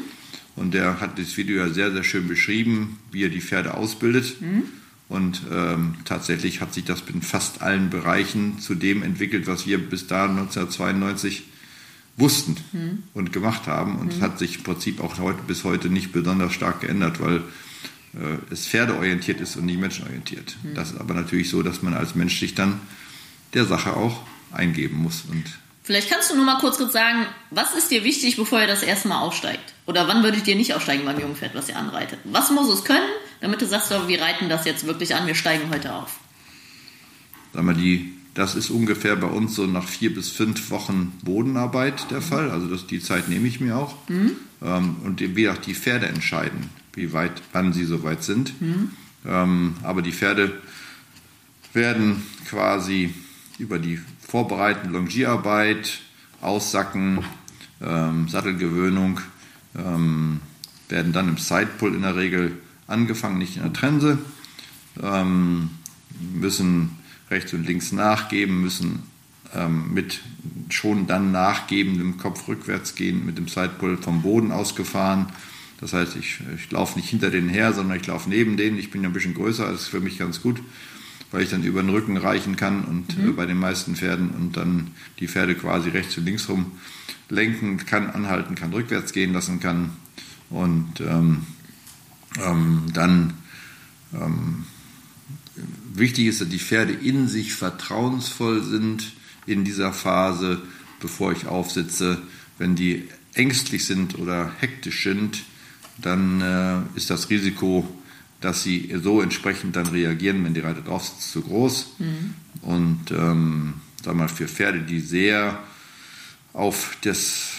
Und 0.55 0.73
der 0.73 0.99
hat 0.99 1.19
das 1.19 1.37
Video 1.37 1.57
ja 1.57 1.69
sehr, 1.69 1.91
sehr 1.91 2.03
schön 2.03 2.27
beschrieben, 2.27 2.99
wie 3.11 3.23
er 3.23 3.29
die 3.29 3.41
Pferde 3.41 3.75
ausbildet. 3.75 4.41
Mhm. 4.41 4.63
Und 5.07 5.43
ähm, 5.51 5.95
tatsächlich 6.03 6.59
hat 6.59 6.73
sich 6.73 6.83
das 6.83 7.03
in 7.13 7.21
fast 7.21 7.61
allen 7.61 7.89
Bereichen 7.89 8.59
zu 8.59 8.75
dem 8.75 9.03
entwickelt, 9.03 9.47
was 9.47 9.65
wir 9.65 9.77
bis 9.77 10.07
da 10.07 10.25
1992 10.25 11.43
wussten 12.17 12.57
mhm. 12.73 13.03
und 13.13 13.31
gemacht 13.31 13.67
haben. 13.67 13.97
Und 13.97 14.11
es 14.11 14.17
mhm. 14.17 14.23
hat 14.23 14.39
sich 14.39 14.57
im 14.57 14.63
Prinzip 14.63 14.99
auch 14.99 15.17
heute, 15.19 15.39
bis 15.47 15.63
heute 15.63 15.89
nicht 15.89 16.11
besonders 16.11 16.53
stark 16.53 16.81
geändert, 16.81 17.21
weil 17.21 17.43
äh, 18.13 18.53
es 18.53 18.67
pferdeorientiert 18.67 19.41
ist 19.41 19.55
und 19.55 19.65
nicht 19.65 19.79
menschenorientiert. 19.79 20.55
Mhm. 20.63 20.75
Das 20.75 20.91
ist 20.91 20.99
aber 20.99 21.13
natürlich 21.13 21.49
so, 21.49 21.61
dass 21.63 21.81
man 21.81 21.93
als 21.93 22.15
Mensch 22.15 22.39
sich 22.39 22.55
dann 22.55 22.79
der 23.53 23.65
Sache 23.65 23.95
auch 23.95 24.21
eingeben 24.51 24.97
muss. 24.97 25.23
Und 25.29 25.43
Vielleicht 25.83 26.09
kannst 26.09 26.31
du 26.31 26.35
nur 26.35 26.45
mal 26.45 26.59
kurz, 26.59 26.77
kurz 26.77 26.93
sagen, 26.93 27.25
was 27.49 27.73
ist 27.73 27.91
dir 27.91 28.03
wichtig, 28.03 28.35
bevor 28.35 28.59
ihr 28.59 28.67
das 28.67 28.83
erste 28.83 29.07
Mal 29.07 29.21
aufsteigt? 29.21 29.73
Oder 29.85 30.07
wann 30.07 30.23
würdet 30.23 30.47
ihr 30.47 30.55
nicht 30.55 30.73
aufsteigen 30.73 31.05
beim 31.05 31.19
jungen 31.19 31.35
Pferd, 31.35 31.55
was 31.55 31.69
ihr 31.69 31.77
anreitet? 31.77 32.19
Was 32.25 32.51
muss 32.51 32.67
es 32.69 32.83
können, 32.83 33.07
damit 33.39 33.61
du 33.61 33.65
sagst, 33.65 33.89
wir 33.89 34.21
reiten 34.21 34.49
das 34.49 34.65
jetzt 34.65 34.85
wirklich 34.85 35.15
an, 35.15 35.27
wir 35.27 35.35
steigen 35.35 35.69
heute 35.69 35.93
auf? 35.93 36.19
Sag 37.53 37.63
mal, 37.63 37.73
die, 37.73 38.13
das 38.33 38.55
ist 38.55 38.69
ungefähr 38.69 39.15
bei 39.15 39.27
uns 39.27 39.55
so 39.55 39.65
nach 39.65 39.87
vier 39.87 40.13
bis 40.13 40.29
fünf 40.29 40.71
Wochen 40.71 41.17
Bodenarbeit 41.23 42.11
der 42.11 42.21
Fall. 42.21 42.51
Also 42.51 42.67
das, 42.67 42.85
die 42.85 42.99
Zeit 42.99 43.29
nehme 43.29 43.47
ich 43.47 43.61
mir 43.61 43.77
auch. 43.77 43.95
Mhm. 44.09 44.35
Ähm, 44.61 44.97
und 45.05 45.21
wie 45.21 45.49
auch 45.49 45.57
die 45.57 45.73
Pferde 45.73 46.07
entscheiden 46.07 46.69
wie 46.97 47.13
weit, 47.13 47.41
wann 47.53 47.71
sie 47.71 47.85
soweit 47.85 48.23
sind. 48.23 48.59
Mhm. 48.59 48.89
Ähm, 49.25 49.75
aber 49.83 50.01
die 50.01 50.11
Pferde 50.11 50.59
werden 51.73 52.23
quasi 52.47 53.13
über 53.59 53.79
die 53.79 53.99
vorbereitende 54.19 54.97
Longierarbeit, 54.97 55.99
Aussacken, 56.41 57.23
ähm, 57.81 58.27
Sattelgewöhnung, 58.27 59.21
ähm, 59.77 60.41
werden 60.89 61.13
dann 61.13 61.29
im 61.29 61.37
Sidepull 61.37 61.93
in 61.93 62.01
der 62.01 62.15
Regel 62.15 62.57
angefangen, 62.87 63.37
nicht 63.37 63.57
in 63.57 63.63
der 63.63 63.73
Trense, 63.73 64.17
ähm, 65.01 65.69
müssen 66.33 66.97
rechts 67.29 67.53
und 67.53 67.67
links 67.67 67.91
nachgeben, 67.91 68.61
müssen 68.61 69.03
ähm, 69.53 69.93
mit 69.93 70.21
schon 70.69 71.05
dann 71.05 71.31
nachgebendem 71.31 72.17
Kopf 72.17 72.47
rückwärts 72.47 72.95
gehen, 72.95 73.25
mit 73.25 73.37
dem 73.37 73.47
Sidepull 73.47 73.97
vom 73.97 74.21
Boden 74.23 74.51
ausgefahren 74.51 75.27
das 75.79 75.93
heißt, 75.93 76.15
ich, 76.15 76.39
ich 76.55 76.71
laufe 76.71 76.97
nicht 76.97 77.09
hinter 77.09 77.29
denen 77.29 77.49
her, 77.49 77.73
sondern 77.73 77.99
ich 77.99 78.07
laufe 78.07 78.29
neben 78.29 78.57
denen. 78.57 78.79
Ich 78.79 78.89
bin 78.89 79.03
ja 79.03 79.09
ein 79.09 79.13
bisschen 79.13 79.35
größer, 79.35 79.71
das 79.71 79.83
ist 79.83 79.87
für 79.87 79.99
mich 79.99 80.17
ganz 80.17 80.41
gut, 80.41 80.59
weil 81.31 81.43
ich 81.43 81.49
dann 81.49 81.63
über 81.63 81.81
den 81.81 81.89
Rücken 81.89 82.17
reichen 82.17 82.55
kann 82.55 82.83
und 82.83 83.17
mhm. 83.17 83.29
äh, 83.29 83.31
bei 83.33 83.45
den 83.45 83.57
meisten 83.57 83.95
Pferden 83.95 84.31
und 84.31 84.57
dann 84.57 84.91
die 85.19 85.27
Pferde 85.27 85.55
quasi 85.55 85.89
rechts 85.89 86.17
und 86.17 86.25
links 86.25 86.49
rum 86.49 86.71
lenken 87.29 87.77
kann, 87.85 88.09
anhalten 88.09 88.55
kann, 88.55 88.73
rückwärts 88.73 89.13
gehen 89.13 89.33
lassen 89.33 89.59
kann. 89.59 89.91
Und 90.49 91.01
ähm, 91.01 91.45
ähm, 92.41 92.83
dann 92.93 93.33
ähm, 94.13 94.65
wichtig 95.93 96.27
ist, 96.27 96.41
dass 96.41 96.49
die 96.49 96.59
Pferde 96.59 96.93
in 96.93 97.27
sich 97.27 97.53
vertrauensvoll 97.53 98.63
sind 98.63 99.11
in 99.45 99.63
dieser 99.63 99.93
Phase, 99.93 100.61
bevor 100.99 101.31
ich 101.33 101.47
aufsitze. 101.47 102.21
Wenn 102.57 102.75
die 102.75 103.07
ängstlich 103.33 103.85
sind 103.85 104.17
oder 104.17 104.51
hektisch 104.59 105.03
sind, 105.03 105.43
dann 106.01 106.41
äh, 106.41 106.97
ist 106.97 107.09
das 107.09 107.29
Risiko, 107.29 107.87
dass 108.41 108.63
sie 108.63 108.93
so 109.01 109.21
entsprechend 109.21 109.75
dann 109.75 109.87
reagieren, 109.87 110.43
wenn 110.43 110.53
die 110.53 110.59
Reiter 110.59 110.81
drauf 110.81 111.03
sitzt, 111.05 111.31
zu 111.31 111.41
groß. 111.41 111.95
Mhm. 111.99 112.33
Und 112.61 113.11
ähm, 113.11 113.73
sag 114.03 114.15
mal, 114.15 114.29
für 114.29 114.47
Pferde, 114.47 114.81
die 114.81 114.99
sehr 114.99 115.59
auf 116.53 116.97
das, 117.01 117.49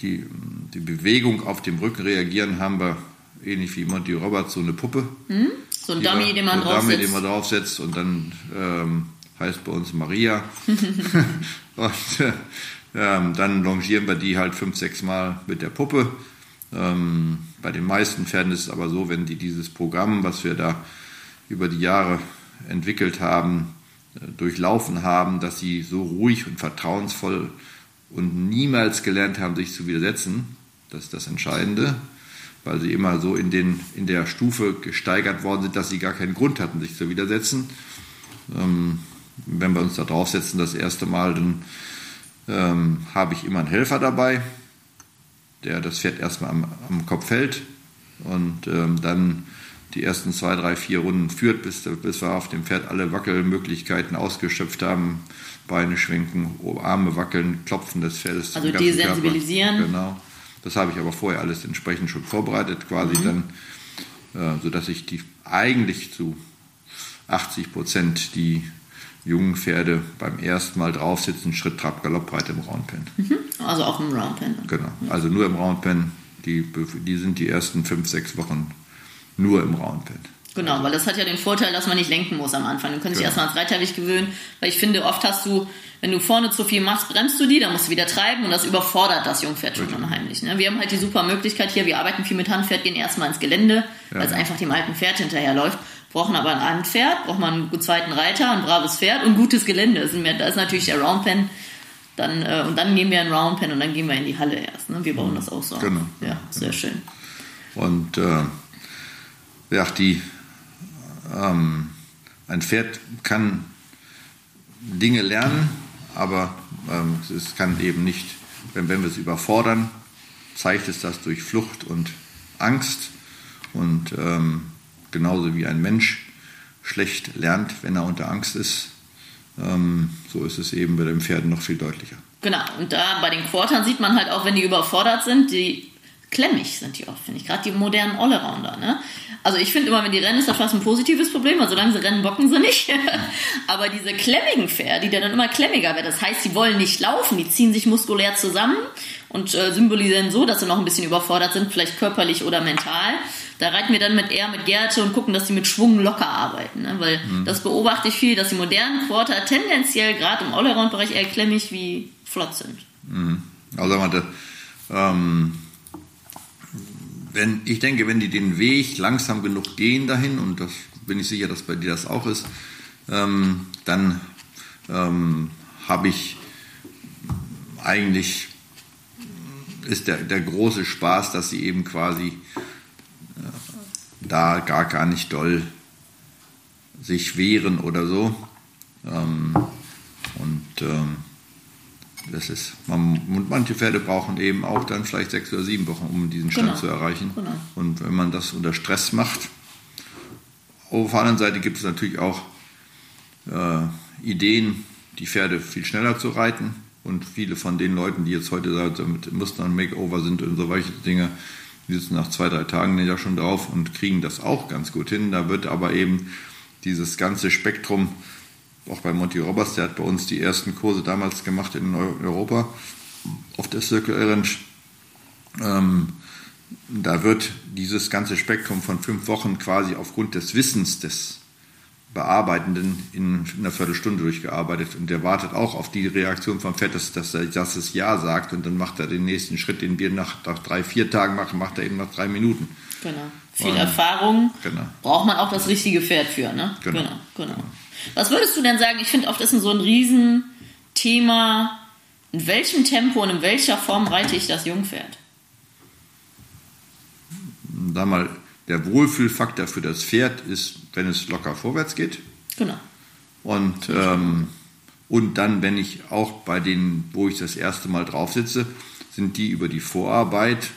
die, 0.00 0.24
die 0.72 0.80
Bewegung 0.80 1.46
auf 1.46 1.62
dem 1.62 1.78
Rücken 1.78 2.02
reagieren, 2.02 2.58
haben 2.58 2.80
wir 2.80 2.96
ähnlich 3.44 3.76
wie 3.76 3.84
Monty 3.84 4.14
Roberts 4.14 4.54
so 4.54 4.60
eine 4.60 4.72
Puppe. 4.72 5.06
Mhm. 5.28 5.48
So 5.70 5.92
ein 5.92 6.02
Dummy, 6.02 6.32
den 6.32 6.46
man 6.46 6.60
draufsetzt. 6.60 6.82
Dummy, 6.84 6.96
den 6.96 7.12
man 7.12 7.22
draufsetzt 7.22 7.80
und 7.80 7.96
dann 7.96 8.32
ähm, 8.56 9.06
heißt 9.38 9.64
bei 9.64 9.72
uns 9.72 9.92
Maria. 9.92 10.42
und 11.76 12.20
äh, 12.20 12.32
ähm, 12.94 13.34
dann 13.34 13.62
longieren 13.64 14.06
wir 14.06 14.14
die 14.14 14.38
halt 14.38 14.54
fünf, 14.54 14.76
sechs 14.76 15.02
Mal 15.02 15.40
mit 15.46 15.62
der 15.62 15.70
Puppe. 15.70 16.10
Ähm, 16.72 17.38
Bei 17.64 17.72
den 17.72 17.86
meisten 17.86 18.26
Pferden 18.26 18.52
ist 18.52 18.60
es 18.60 18.70
aber 18.70 18.90
so, 18.90 19.08
wenn 19.08 19.24
die 19.24 19.36
dieses 19.36 19.70
Programm, 19.70 20.22
was 20.22 20.44
wir 20.44 20.54
da 20.54 20.84
über 21.48 21.66
die 21.66 21.78
Jahre 21.78 22.18
entwickelt 22.68 23.20
haben, 23.20 23.68
äh, 24.16 24.26
durchlaufen 24.36 25.02
haben, 25.02 25.40
dass 25.40 25.60
sie 25.60 25.80
so 25.80 26.02
ruhig 26.02 26.46
und 26.46 26.60
vertrauensvoll 26.60 27.50
und 28.10 28.50
niemals 28.50 29.02
gelernt 29.02 29.38
haben, 29.38 29.56
sich 29.56 29.72
zu 29.72 29.86
widersetzen. 29.86 30.58
Das 30.90 31.04
ist 31.04 31.14
das 31.14 31.26
Entscheidende, 31.26 31.94
weil 32.64 32.82
sie 32.82 32.92
immer 32.92 33.18
so 33.18 33.34
in, 33.34 33.50
den, 33.50 33.80
in 33.94 34.06
der 34.06 34.26
Stufe 34.26 34.74
gesteigert 34.74 35.42
worden 35.42 35.62
sind, 35.62 35.74
dass 35.74 35.88
sie 35.88 35.98
gar 35.98 36.12
keinen 36.12 36.34
Grund 36.34 36.60
hatten, 36.60 36.82
sich 36.82 36.94
zu 36.94 37.08
widersetzen. 37.08 37.70
Ähm, 38.54 38.98
wenn 39.46 39.72
wir 39.72 39.80
uns 39.80 39.94
da 39.94 40.04
draufsetzen, 40.04 40.58
das 40.58 40.74
erste 40.74 41.06
Mal, 41.06 41.32
dann 41.32 41.62
ähm, 42.46 43.06
habe 43.14 43.32
ich 43.32 43.44
immer 43.44 43.60
einen 43.60 43.68
Helfer 43.68 43.98
dabei, 43.98 44.42
der 45.64 45.80
das 45.80 45.98
Pferd 45.98 46.20
erstmal 46.20 46.50
am, 46.50 46.64
am 46.88 47.06
Kopf 47.06 47.30
hält 47.30 47.62
und 48.24 48.66
ähm, 48.66 49.00
dann 49.00 49.44
die 49.94 50.02
ersten 50.02 50.32
zwei, 50.32 50.56
drei, 50.56 50.76
vier 50.76 51.00
Runden 51.00 51.30
führt, 51.30 51.62
bis, 51.62 51.82
bis 52.02 52.20
wir 52.20 52.32
auf 52.32 52.48
dem 52.48 52.64
Pferd 52.64 52.88
alle 52.88 53.12
Wackelmöglichkeiten 53.12 54.16
ausgeschöpft 54.16 54.82
haben. 54.82 55.20
Beine 55.68 55.96
schwenken, 55.96 56.58
Arme 56.82 57.16
wackeln, 57.16 57.64
Klopfen 57.64 58.00
des 58.00 58.18
Pferdes. 58.18 58.56
Also 58.56 58.70
desensibilisieren. 58.70 59.86
Genau. 59.86 60.20
Das 60.62 60.76
habe 60.76 60.92
ich 60.92 60.98
aber 60.98 61.12
vorher 61.12 61.40
alles 61.40 61.64
entsprechend 61.64 62.10
schon 62.10 62.24
vorbereitet, 62.24 62.88
quasi 62.88 63.16
mhm. 63.18 63.44
dann, 64.32 64.56
äh, 64.58 64.62
sodass 64.62 64.88
ich 64.88 65.06
die 65.06 65.22
eigentlich 65.44 66.12
zu 66.12 66.36
80 67.28 67.72
Prozent 67.72 68.34
die 68.34 68.64
jungen 69.24 69.56
Pferde 69.56 70.02
beim 70.18 70.38
ersten 70.38 70.78
Mal 70.78 70.92
draufsitzen, 70.92 71.52
Schritt, 71.52 71.78
Trab, 71.78 72.02
Galoppbreite 72.02 72.52
im 72.52 72.60
Roundpen. 72.60 73.06
Mhm. 73.16 73.38
Also 73.66 73.84
auch 73.84 74.00
im 74.00 74.12
Roundpen. 74.12 74.54
Genau, 74.66 74.88
also 75.08 75.28
nur 75.28 75.46
im 75.46 75.56
Roundpen. 75.56 76.12
Die, 76.44 76.62
die 77.06 77.16
sind 77.16 77.38
die 77.38 77.48
ersten 77.48 77.86
fünf, 77.86 78.06
sechs 78.06 78.36
Wochen 78.36 78.70
nur 79.38 79.62
im 79.62 79.74
Roundpen. 79.74 80.18
Genau, 80.54 80.82
weil 80.82 80.92
das 80.92 81.06
hat 81.06 81.16
ja 81.16 81.24
den 81.24 81.36
Vorteil, 81.36 81.72
dass 81.72 81.88
man 81.88 81.96
nicht 81.96 82.10
lenken 82.10 82.36
muss 82.36 82.54
am 82.54 82.64
Anfang. 82.64 82.92
Du 82.92 83.00
kannst 83.00 83.18
dich 83.18 83.26
genau. 83.26 83.26
erstmal 83.26 83.46
ans 83.46 83.58
Reitergewicht 83.58 83.96
gewöhnen, 83.96 84.28
weil 84.60 84.68
ich 84.68 84.78
finde, 84.78 85.04
oft 85.04 85.24
hast 85.24 85.44
du, 85.46 85.66
wenn 86.00 86.12
du 86.12 86.20
vorne 86.20 86.50
zu 86.50 86.64
viel 86.64 86.80
machst, 86.80 87.08
bremst 87.08 87.40
du 87.40 87.46
die, 87.46 87.58
dann 87.58 87.72
musst 87.72 87.88
du 87.88 87.90
wieder 87.90 88.06
treiben 88.06 88.44
und 88.44 88.52
das 88.52 88.64
überfordert 88.64 89.26
das 89.26 89.42
Jungpferd 89.42 89.76
schon 89.76 89.92
unheimlich. 89.92 90.42
Ne? 90.42 90.56
Wir 90.58 90.70
haben 90.70 90.78
halt 90.78 90.92
die 90.92 90.96
super 90.96 91.24
Möglichkeit 91.24 91.72
hier, 91.72 91.86
wir 91.86 91.98
arbeiten 91.98 92.24
viel 92.24 92.36
mit 92.36 92.48
Handpferd, 92.48 92.84
gehen 92.84 92.94
erstmal 92.94 93.28
ins 93.28 93.40
Gelände, 93.40 93.84
ja. 94.12 94.18
weil 94.18 94.26
es 94.26 94.32
einfach 94.32 94.56
dem 94.56 94.70
alten 94.70 94.94
Pferd 94.94 95.16
hinterherläuft 95.16 95.78
brauchen 96.14 96.36
aber 96.36 96.52
ein 96.52 96.62
Handpferd, 96.62 97.26
braucht 97.26 97.40
man 97.40 97.54
einen 97.54 97.80
zweiten 97.80 98.12
Reiter, 98.12 98.52
ein 98.52 98.62
braves 98.62 98.96
Pferd 98.96 99.26
und 99.26 99.36
gutes 99.36 99.66
Gelände. 99.66 100.08
Da 100.38 100.46
ist 100.46 100.56
natürlich 100.56 100.86
der 100.86 101.02
Roundpen. 101.02 101.50
Dann, 102.16 102.42
äh, 102.42 102.64
und 102.66 102.78
dann 102.78 102.94
nehmen 102.94 103.10
wir 103.10 103.20
einen 103.20 103.32
Roundpen 103.32 103.72
und 103.72 103.80
dann 103.80 103.92
gehen 103.92 104.06
wir 104.06 104.14
in 104.14 104.24
die 104.24 104.38
Halle 104.38 104.54
erst. 104.54 104.88
Ne? 104.88 105.04
Wir 105.04 105.16
bauen 105.16 105.34
das 105.34 105.48
auch 105.48 105.64
so. 105.64 105.76
Genau. 105.78 106.02
Ja, 106.20 106.40
sehr 106.50 106.72
schön. 106.72 107.02
Und 107.74 108.16
äh, 108.16 108.44
ja, 109.70 109.84
die, 109.98 110.22
ähm, 111.34 111.90
ein 112.46 112.62
Pferd 112.62 113.00
kann 113.24 113.64
Dinge 114.80 115.22
lernen, 115.22 115.68
aber 116.14 116.54
ähm, 116.88 117.18
es 117.36 117.56
kann 117.56 117.80
eben 117.80 118.04
nicht, 118.04 118.26
wenn, 118.74 118.88
wenn 118.88 119.02
wir 119.02 119.10
es 119.10 119.16
überfordern, 119.16 119.90
zeigt 120.54 120.86
es 120.86 121.00
das 121.00 121.20
durch 121.22 121.42
Flucht 121.42 121.82
und 121.82 122.12
Angst. 122.58 123.10
Und 123.72 124.14
ähm, 124.16 124.70
genauso 125.14 125.56
wie 125.56 125.66
ein 125.66 125.80
Mensch 125.80 126.26
schlecht 126.82 127.36
lernt, 127.36 127.72
wenn 127.82 127.96
er 127.96 128.04
unter 128.04 128.30
Angst 128.30 128.54
ist. 128.54 128.90
Ähm, 129.58 130.10
so 130.30 130.44
ist 130.44 130.58
es 130.58 130.74
eben 130.74 130.96
bei 130.96 131.04
den 131.04 131.22
Pferden 131.22 131.48
noch 131.48 131.62
viel 131.62 131.76
deutlicher. 131.76 132.16
Genau, 132.42 132.62
und 132.78 132.92
da 132.92 133.20
bei 133.22 133.30
den 133.30 133.46
Quartern 133.46 133.84
sieht 133.84 134.00
man 134.00 134.16
halt 134.16 134.30
auch, 134.30 134.44
wenn 134.44 134.54
die 134.54 134.64
überfordert 134.64 135.24
sind, 135.24 135.50
die 135.50 135.90
klemmig 136.34 136.78
sind 136.78 136.98
die 136.98 137.08
oft, 137.08 137.24
finde 137.24 137.40
ich. 137.40 137.46
Gerade 137.46 137.62
die 137.62 137.70
modernen 137.70 138.18
Allrounder. 138.18 138.76
Ne? 138.76 138.98
Also 139.42 139.58
ich 139.58 139.72
finde 139.72 139.88
immer, 139.88 140.04
wenn 140.04 140.12
die 140.12 140.18
rennen, 140.18 140.38
ist 140.38 140.48
das 140.48 140.56
fast 140.56 140.74
ein 140.74 140.80
positives 140.80 141.32
Problem, 141.32 141.58
weil 141.58 141.68
solange 141.68 141.92
sie 141.92 141.98
rennen, 141.98 142.22
bocken 142.22 142.50
sie 142.50 142.58
nicht. 142.58 142.92
Aber 143.66 143.88
diese 143.88 144.12
klemmigen 144.12 144.68
Pferde, 144.68 145.08
die 145.08 145.10
dann 145.10 145.30
immer 145.30 145.48
klemmiger 145.48 145.94
werden, 145.94 146.06
das 146.06 146.20
heißt, 146.20 146.42
sie 146.42 146.54
wollen 146.54 146.76
nicht 146.76 147.00
laufen, 147.00 147.38
die 147.38 147.48
ziehen 147.48 147.72
sich 147.72 147.86
muskulär 147.86 148.34
zusammen 148.34 148.76
und 149.28 149.54
äh, 149.54 149.72
symbolisieren 149.72 150.30
so, 150.30 150.44
dass 150.44 150.60
sie 150.60 150.66
noch 150.66 150.78
ein 150.78 150.84
bisschen 150.84 151.06
überfordert 151.06 151.52
sind, 151.52 151.72
vielleicht 151.72 151.98
körperlich 151.98 152.44
oder 152.44 152.60
mental. 152.60 153.14
Da 153.58 153.68
reiten 153.68 153.92
wir 153.92 154.00
dann 154.00 154.16
mit 154.16 154.30
eher 154.30 154.48
mit 154.48 154.66
Gerte 154.66 155.02
und 155.02 155.12
gucken, 155.12 155.32
dass 155.32 155.46
sie 155.46 155.52
mit 155.52 155.66
Schwung 155.66 156.00
locker 156.00 156.28
arbeiten. 156.28 156.82
Ne? 156.82 156.96
Weil 156.98 157.20
mhm. 157.24 157.44
das 157.44 157.62
beobachte 157.62 158.08
ich 158.08 158.14
viel, 158.14 158.34
dass 158.34 158.48
die 158.48 158.56
modernen 158.56 159.06
Quarter 159.06 159.44
tendenziell 159.44 160.14
gerade 160.14 160.44
im 160.44 160.54
Allround-Bereich 160.54 161.12
eher 161.12 161.24
klemmig 161.24 161.70
wie 161.70 162.10
flott 162.24 162.54
sind. 162.54 162.78
Mhm. 163.04 163.42
Also 163.76 163.98
man, 163.98 164.22
ähm, 164.90 165.54
wenn, 167.32 167.60
ich 167.64 167.80
denke, 167.80 168.06
wenn 168.06 168.20
die 168.20 168.28
den 168.28 168.58
Weg 168.58 168.98
langsam 168.98 169.42
genug 169.42 169.76
gehen 169.76 170.06
dahin, 170.06 170.38
und 170.38 170.60
das 170.60 170.70
bin 171.06 171.20
ich 171.20 171.28
sicher, 171.28 171.48
dass 171.48 171.62
bei 171.62 171.74
dir 171.74 171.90
das 171.90 172.06
auch 172.06 172.26
ist, 172.26 172.46
ähm, 173.10 173.66
dann 173.84 174.20
ähm, 174.88 175.50
habe 175.88 176.08
ich 176.08 176.36
eigentlich 177.82 178.48
ist 179.86 180.08
der, 180.08 180.16
der 180.16 180.40
große 180.40 180.84
Spaß, 180.84 181.32
dass 181.32 181.50
sie 181.50 181.64
eben 181.64 181.84
quasi 181.84 182.32
da 184.28 184.60
gar, 184.60 184.84
gar 184.86 185.06
nicht 185.06 185.32
doll 185.32 185.62
sich 187.00 187.36
wehren 187.36 187.78
oder 187.78 188.06
so. 188.06 188.34
Ähm, 189.06 189.54
und 190.36 190.82
ähm, 190.82 191.16
das 192.32 192.48
ist, 192.48 192.72
man, 192.86 193.20
manche 193.48 193.74
Pferde 193.74 194.00
brauchen 194.00 194.38
eben 194.38 194.64
auch 194.64 194.84
dann 194.84 195.04
vielleicht 195.04 195.30
sechs 195.30 195.52
oder 195.52 195.62
sieben 195.62 195.86
Wochen, 195.86 196.06
um 196.06 196.30
diesen 196.30 196.50
Stand 196.50 196.68
genau. 196.68 196.80
zu 196.80 196.86
erreichen. 196.86 197.32
Genau. 197.34 197.52
Und 197.74 198.02
wenn 198.02 198.14
man 198.14 198.32
das 198.32 198.52
unter 198.52 198.72
Stress 198.72 199.12
macht, 199.12 199.48
auf 200.90 201.10
der 201.10 201.20
anderen 201.20 201.38
Seite 201.38 201.60
gibt 201.60 201.76
es 201.76 201.82
natürlich 201.82 202.18
auch 202.18 202.42
äh, 203.50 203.82
Ideen, 204.22 204.84
die 205.18 205.26
Pferde 205.26 205.60
viel 205.60 205.84
schneller 205.84 206.18
zu 206.18 206.30
reiten. 206.30 206.74
Und 207.02 207.26
viele 207.26 207.54
von 207.54 207.76
den 207.76 207.94
Leuten, 207.94 208.24
die 208.24 208.30
jetzt 208.30 208.50
heute 208.50 208.70
mit 209.04 209.30
Muster 209.30 209.64
und 209.64 209.76
Makeover 209.76 210.22
sind 210.22 210.40
und 210.40 210.56
so 210.56 210.70
welche 210.70 210.90
Dinge, 210.90 211.28
die 211.88 211.94
sitzen 211.94 212.14
nach 212.14 212.30
zwei, 212.30 212.48
drei 212.48 212.64
Tagen 212.64 212.98
ja 212.98 213.18
schon 213.18 213.36
drauf 213.36 213.68
und 213.70 213.94
kriegen 213.94 214.20
das 214.20 214.40
auch 214.40 214.68
ganz 214.68 214.92
gut 214.92 215.10
hin. 215.10 215.32
Da 215.32 215.48
wird 215.48 215.66
aber 215.66 215.92
eben 215.92 216.30
dieses 216.84 217.16
ganze 217.16 217.50
Spektrum, 217.50 218.08
auch 218.88 219.00
bei 219.00 219.12
Monty 219.12 219.38
Roberts, 219.38 219.74
der 219.74 219.84
hat 219.84 219.96
bei 219.96 220.04
uns 220.04 220.26
die 220.26 220.40
ersten 220.40 220.74
Kurse 220.74 221.02
damals 221.02 221.44
gemacht 221.44 221.74
in 221.74 221.94
Europa 221.94 222.68
auf 223.56 223.68
der 223.68 223.80
Circle 223.80 224.30
Ranch. 224.30 224.58
Ähm, 225.60 226.08
da 226.88 227.22
wird 227.22 227.52
dieses 227.74 228.10
ganze 228.10 228.36
Spektrum 228.36 228.82
von 228.82 228.98
fünf 228.98 229.26
Wochen 229.28 229.58
quasi 229.58 229.94
aufgrund 229.94 230.34
des 230.34 230.54
Wissens 230.54 230.98
des 230.98 231.40
Bearbeitenden 232.14 233.02
in 233.12 233.44
einer 233.58 233.72
Viertelstunde 233.72 234.22
durchgearbeitet 234.22 234.94
und 234.96 235.10
der 235.10 235.24
wartet 235.24 235.52
auch 235.52 235.74
auf 235.74 235.90
die 235.90 236.06
Reaktion 236.06 236.60
vom 236.60 236.74
Fett, 236.74 236.94
dass, 236.94 237.12
dass 237.12 237.34
er 237.34 237.46
dass 237.46 237.74
es 237.74 237.92
Ja 237.92 238.18
sagt 238.18 238.52
und 238.52 238.64
dann 238.64 238.78
macht 238.78 239.00
er 239.00 239.08
den 239.08 239.24
nächsten 239.24 239.58
Schritt, 239.58 239.82
den 239.82 239.98
wir 239.98 240.10
nach, 240.10 240.36
nach 240.46 240.60
drei, 240.60 240.84
vier 240.84 241.10
Tagen 241.10 241.34
machen, 241.34 241.58
macht 241.58 241.78
er 241.78 241.84
eben 241.84 241.96
nach 241.96 242.12
drei 242.12 242.28
Minuten. 242.28 242.68
Genau. 243.02 243.16
Viel 243.52 243.72
und, 243.72 243.76
Erfahrung 243.76 244.52
genau. 244.62 244.86
braucht 245.02 245.26
man 245.26 245.36
auch 245.36 245.50
das 245.50 245.66
richtige 245.66 246.00
Pferd 246.00 246.28
für, 246.28 246.52
ne? 246.52 246.76
Genau. 246.84 247.00
genau, 247.00 247.18
genau. 247.36 247.56
Was 248.14 248.30
würdest 248.30 248.56
du 248.56 248.62
denn 248.62 248.78
sagen? 248.78 248.98
Ich 249.00 249.08
finde 249.08 249.28
oft 249.28 249.40
ist 249.40 249.50
so 249.50 249.70
ein 249.70 249.80
Riesenthema, 249.80 251.80
in 252.32 252.46
welchem 252.46 252.84
Tempo 252.84 253.22
und 253.22 253.30
in 253.30 253.42
welcher 253.42 253.76
Form 253.76 254.06
reite 254.06 254.36
ich 254.36 254.46
das 254.46 254.64
Jungpferd? 254.64 255.18
Sag 257.92 258.06
mal, 258.06 258.30
der 258.68 258.86
Wohlfühlfaktor 258.86 259.66
für 259.66 259.80
das 259.80 260.02
Pferd 260.02 260.40
ist, 260.48 260.76
wenn 260.94 261.08
es 261.08 261.28
locker 261.28 261.54
vorwärts 261.54 261.94
geht. 261.94 262.20
Genau. 262.56 262.78
Und, 263.42 263.88
ähm, 263.90 264.48
und 265.08 265.34
dann, 265.36 265.62
wenn 265.62 265.76
ich 265.76 266.02
auch 266.10 266.42
bei 266.44 266.60
denen, 266.60 267.10
wo 267.12 267.28
ich 267.28 267.38
das 267.38 267.56
erste 267.56 267.88
Mal 267.88 268.04
drauf 268.04 268.32
sitze, 268.32 268.66
sind 269.12 269.36
die 269.36 269.50
über 269.50 269.68
die 269.68 269.80
Vorarbeit, 269.80 270.70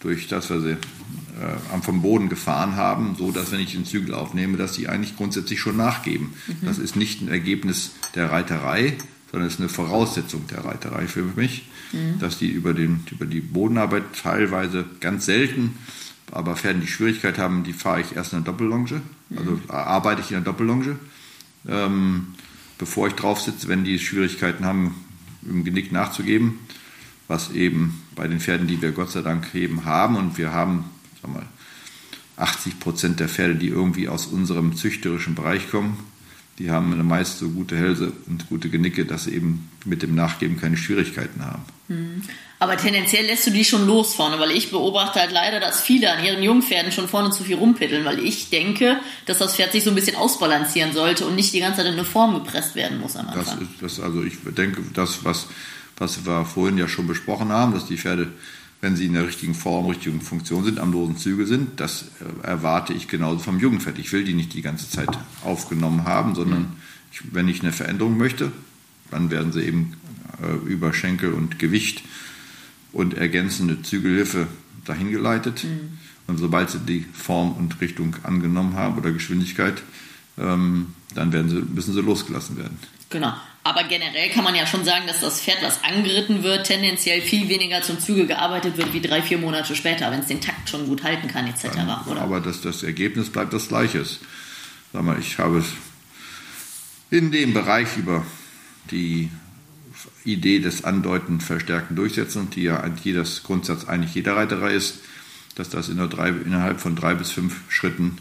durch 0.00 0.28
das, 0.28 0.48
was 0.50 0.62
sie 0.62 0.70
äh, 0.72 1.82
vom 1.82 2.02
Boden 2.02 2.28
gefahren 2.28 2.76
haben, 2.76 3.16
so 3.18 3.32
dass, 3.32 3.50
wenn 3.50 3.60
ich 3.60 3.72
den 3.72 3.84
Zügel 3.84 4.14
aufnehme, 4.14 4.56
dass 4.56 4.74
sie 4.74 4.88
eigentlich 4.88 5.16
grundsätzlich 5.16 5.58
schon 5.58 5.76
nachgeben. 5.76 6.34
Mhm. 6.46 6.66
Das 6.66 6.78
ist 6.78 6.94
nicht 6.94 7.20
ein 7.20 7.28
Ergebnis 7.28 7.92
der 8.14 8.30
Reiterei, 8.30 8.96
sondern 9.32 9.48
es 9.48 9.54
ist 9.54 9.60
eine 9.60 9.68
Voraussetzung 9.68 10.46
der 10.46 10.64
Reiterei 10.64 11.08
für 11.08 11.24
mich, 11.24 11.68
mhm. 11.92 12.20
dass 12.20 12.38
die 12.38 12.48
über, 12.48 12.74
den, 12.74 13.04
über 13.10 13.26
die 13.26 13.40
Bodenarbeit 13.40 14.04
teilweise 14.22 14.84
ganz 15.00 15.26
selten 15.26 15.74
aber 16.32 16.56
Pferden, 16.56 16.80
die 16.80 16.86
Schwierigkeit 16.86 17.38
haben, 17.38 17.64
die 17.64 17.72
fahre 17.72 18.00
ich 18.00 18.16
erst 18.16 18.32
in 18.32 18.44
der 18.44 18.52
Doppellonge. 18.52 19.00
Also 19.36 19.52
mhm. 19.52 19.62
arbeite 19.68 20.20
ich 20.20 20.30
in 20.30 20.36
der 20.36 20.44
Doppellonge, 20.44 20.98
ähm, 21.68 22.28
bevor 22.78 23.08
ich 23.08 23.14
drauf 23.14 23.40
sitze, 23.40 23.68
wenn 23.68 23.84
die 23.84 23.98
Schwierigkeiten 23.98 24.64
haben, 24.64 24.94
im 25.42 25.64
Genick 25.64 25.92
nachzugeben. 25.92 26.58
Was 27.26 27.52
eben 27.52 28.02
bei 28.14 28.26
den 28.26 28.40
Pferden, 28.40 28.66
die 28.66 28.80
wir 28.80 28.92
Gott 28.92 29.10
sei 29.10 29.20
Dank 29.20 29.54
eben 29.54 29.84
haben, 29.84 30.16
und 30.16 30.38
wir 30.38 30.52
haben, 30.52 30.84
sag 31.20 31.32
mal, 31.32 31.46
80 32.36 32.80
Prozent 32.80 33.20
der 33.20 33.28
Pferde, 33.28 33.56
die 33.56 33.68
irgendwie 33.68 34.08
aus 34.08 34.26
unserem 34.26 34.76
züchterischen 34.76 35.34
Bereich 35.34 35.70
kommen, 35.70 35.98
die 36.58 36.70
haben 36.70 37.06
meist 37.06 37.38
so 37.38 37.50
gute 37.50 37.76
Hälse 37.76 38.12
und 38.26 38.48
gute 38.48 38.70
Genicke, 38.70 39.04
dass 39.04 39.24
sie 39.24 39.34
eben 39.34 39.67
mit 39.84 40.02
dem 40.02 40.14
Nachgeben 40.14 40.60
keine 40.60 40.76
Schwierigkeiten 40.76 41.44
haben. 41.44 41.64
Hm. 41.88 42.22
Aber 42.60 42.76
tendenziell 42.76 43.24
lässt 43.24 43.46
du 43.46 43.50
die 43.50 43.64
schon 43.64 43.86
los 43.86 44.14
vorne, 44.14 44.38
weil 44.40 44.50
ich 44.50 44.70
beobachte 44.70 45.20
halt 45.20 45.30
leider, 45.30 45.60
dass 45.60 45.80
viele 45.80 46.12
an 46.12 46.24
ihren 46.24 46.42
Jungpferden 46.42 46.90
schon 46.90 47.06
vorne 47.08 47.30
zu 47.30 47.44
viel 47.44 47.56
rumpitteln, 47.56 48.04
weil 48.04 48.18
ich 48.18 48.50
denke, 48.50 48.98
dass 49.26 49.38
das 49.38 49.54
Pferd 49.54 49.72
sich 49.72 49.84
so 49.84 49.90
ein 49.90 49.94
bisschen 49.94 50.16
ausbalancieren 50.16 50.92
sollte 50.92 51.24
und 51.24 51.36
nicht 51.36 51.52
die 51.52 51.60
ganze 51.60 51.78
Zeit 51.78 51.86
in 51.86 51.92
eine 51.92 52.04
Form 52.04 52.34
gepresst 52.34 52.74
werden 52.74 53.00
muss 53.00 53.16
am 53.16 53.28
Anfang. 53.28 53.44
Das 53.44 53.54
ist, 53.54 53.98
das, 53.98 54.00
also 54.00 54.24
ich 54.24 54.34
denke, 54.56 54.82
das, 54.92 55.24
was, 55.24 55.46
was 55.98 56.26
wir 56.26 56.44
vorhin 56.44 56.78
ja 56.78 56.88
schon 56.88 57.06
besprochen 57.06 57.50
haben, 57.50 57.72
dass 57.72 57.86
die 57.86 57.96
Pferde, 57.96 58.32
wenn 58.80 58.96
sie 58.96 59.06
in 59.06 59.14
der 59.14 59.26
richtigen 59.26 59.54
Form, 59.54 59.86
richtigen 59.86 60.20
Funktion 60.20 60.64
sind, 60.64 60.80
am 60.80 60.90
losen 60.90 61.16
Zügel 61.16 61.46
sind, 61.46 61.78
das 61.78 62.06
äh, 62.42 62.46
erwarte 62.46 62.92
ich 62.92 63.06
genauso 63.06 63.38
vom 63.38 63.60
Jungpferd. 63.60 64.00
Ich 64.00 64.12
will 64.12 64.24
die 64.24 64.34
nicht 64.34 64.52
die 64.54 64.62
ganze 64.62 64.90
Zeit 64.90 65.10
aufgenommen 65.44 66.04
haben, 66.04 66.34
sondern 66.34 66.76
ich, 67.12 67.20
wenn 67.32 67.46
ich 67.46 67.62
eine 67.62 67.72
Veränderung 67.72 68.16
möchte, 68.16 68.50
dann 69.10 69.30
werden 69.30 69.52
sie 69.52 69.62
eben 69.62 69.94
äh, 70.42 70.68
über 70.68 70.92
Schenkel 70.92 71.32
und 71.32 71.58
Gewicht 71.58 72.02
und 72.92 73.14
ergänzende 73.14 73.82
Zügelhilfe 73.82 74.46
dahin 74.84 75.10
geleitet. 75.10 75.64
Mhm. 75.64 75.98
Und 76.26 76.38
sobald 76.38 76.70
sie 76.70 76.80
die 76.80 77.06
Form 77.12 77.52
und 77.52 77.80
Richtung 77.80 78.16
angenommen 78.22 78.74
haben 78.74 78.98
oder 78.98 79.12
Geschwindigkeit, 79.12 79.82
ähm, 80.38 80.94
dann 81.14 81.32
werden 81.32 81.48
sie, 81.48 81.62
müssen 81.62 81.94
sie 81.94 82.02
losgelassen 82.02 82.56
werden. 82.56 82.78
Genau. 83.10 83.32
Aber 83.64 83.84
generell 83.84 84.30
kann 84.30 84.44
man 84.44 84.54
ja 84.54 84.66
schon 84.66 84.84
sagen, 84.84 85.06
dass 85.06 85.20
das 85.20 85.40
Pferd, 85.40 85.62
was 85.62 85.82
angeritten 85.84 86.42
wird, 86.42 86.66
tendenziell 86.66 87.20
viel 87.20 87.48
weniger 87.48 87.82
zum 87.82 87.98
Zügel 87.98 88.26
gearbeitet 88.26 88.78
wird 88.78 88.94
wie 88.94 89.00
drei, 89.00 89.20
vier 89.20 89.38
Monate 89.38 89.74
später, 89.74 90.10
wenn 90.10 90.20
es 90.20 90.26
den 90.26 90.40
Takt 90.40 90.70
schon 90.70 90.86
gut 90.86 91.02
halten 91.02 91.28
kann, 91.28 91.46
etc. 91.46 91.76
Ja, 91.76 92.04
aber 92.18 92.40
das, 92.40 92.60
das 92.62 92.82
Ergebnis 92.82 93.30
bleibt 93.30 93.52
das 93.52 93.68
gleiche. 93.68 94.04
Sag 94.92 95.02
mal, 95.02 95.18
ich 95.18 95.38
habe 95.38 95.62
in 97.10 97.30
dem 97.30 97.52
Bereich 97.52 97.96
über 97.96 98.24
die 98.90 99.30
Idee 100.24 100.60
des 100.60 100.84
Andeuten, 100.84 101.40
Verstärken, 101.40 101.96
Durchsetzen, 101.96 102.50
die 102.50 102.62
ja 102.62 102.80
eigentlich 102.80 103.14
das 103.14 103.42
Grundsatz 103.42 103.84
eigentlich 103.84 104.14
jeder 104.14 104.36
Reiterei 104.36 104.74
ist, 104.74 105.00
dass 105.54 105.68
das 105.70 105.88
in 105.88 105.96
drei, 106.08 106.28
innerhalb 106.28 106.80
von 106.80 106.94
drei 106.94 107.14
bis 107.14 107.30
fünf 107.30 107.56
Schritten 107.68 108.18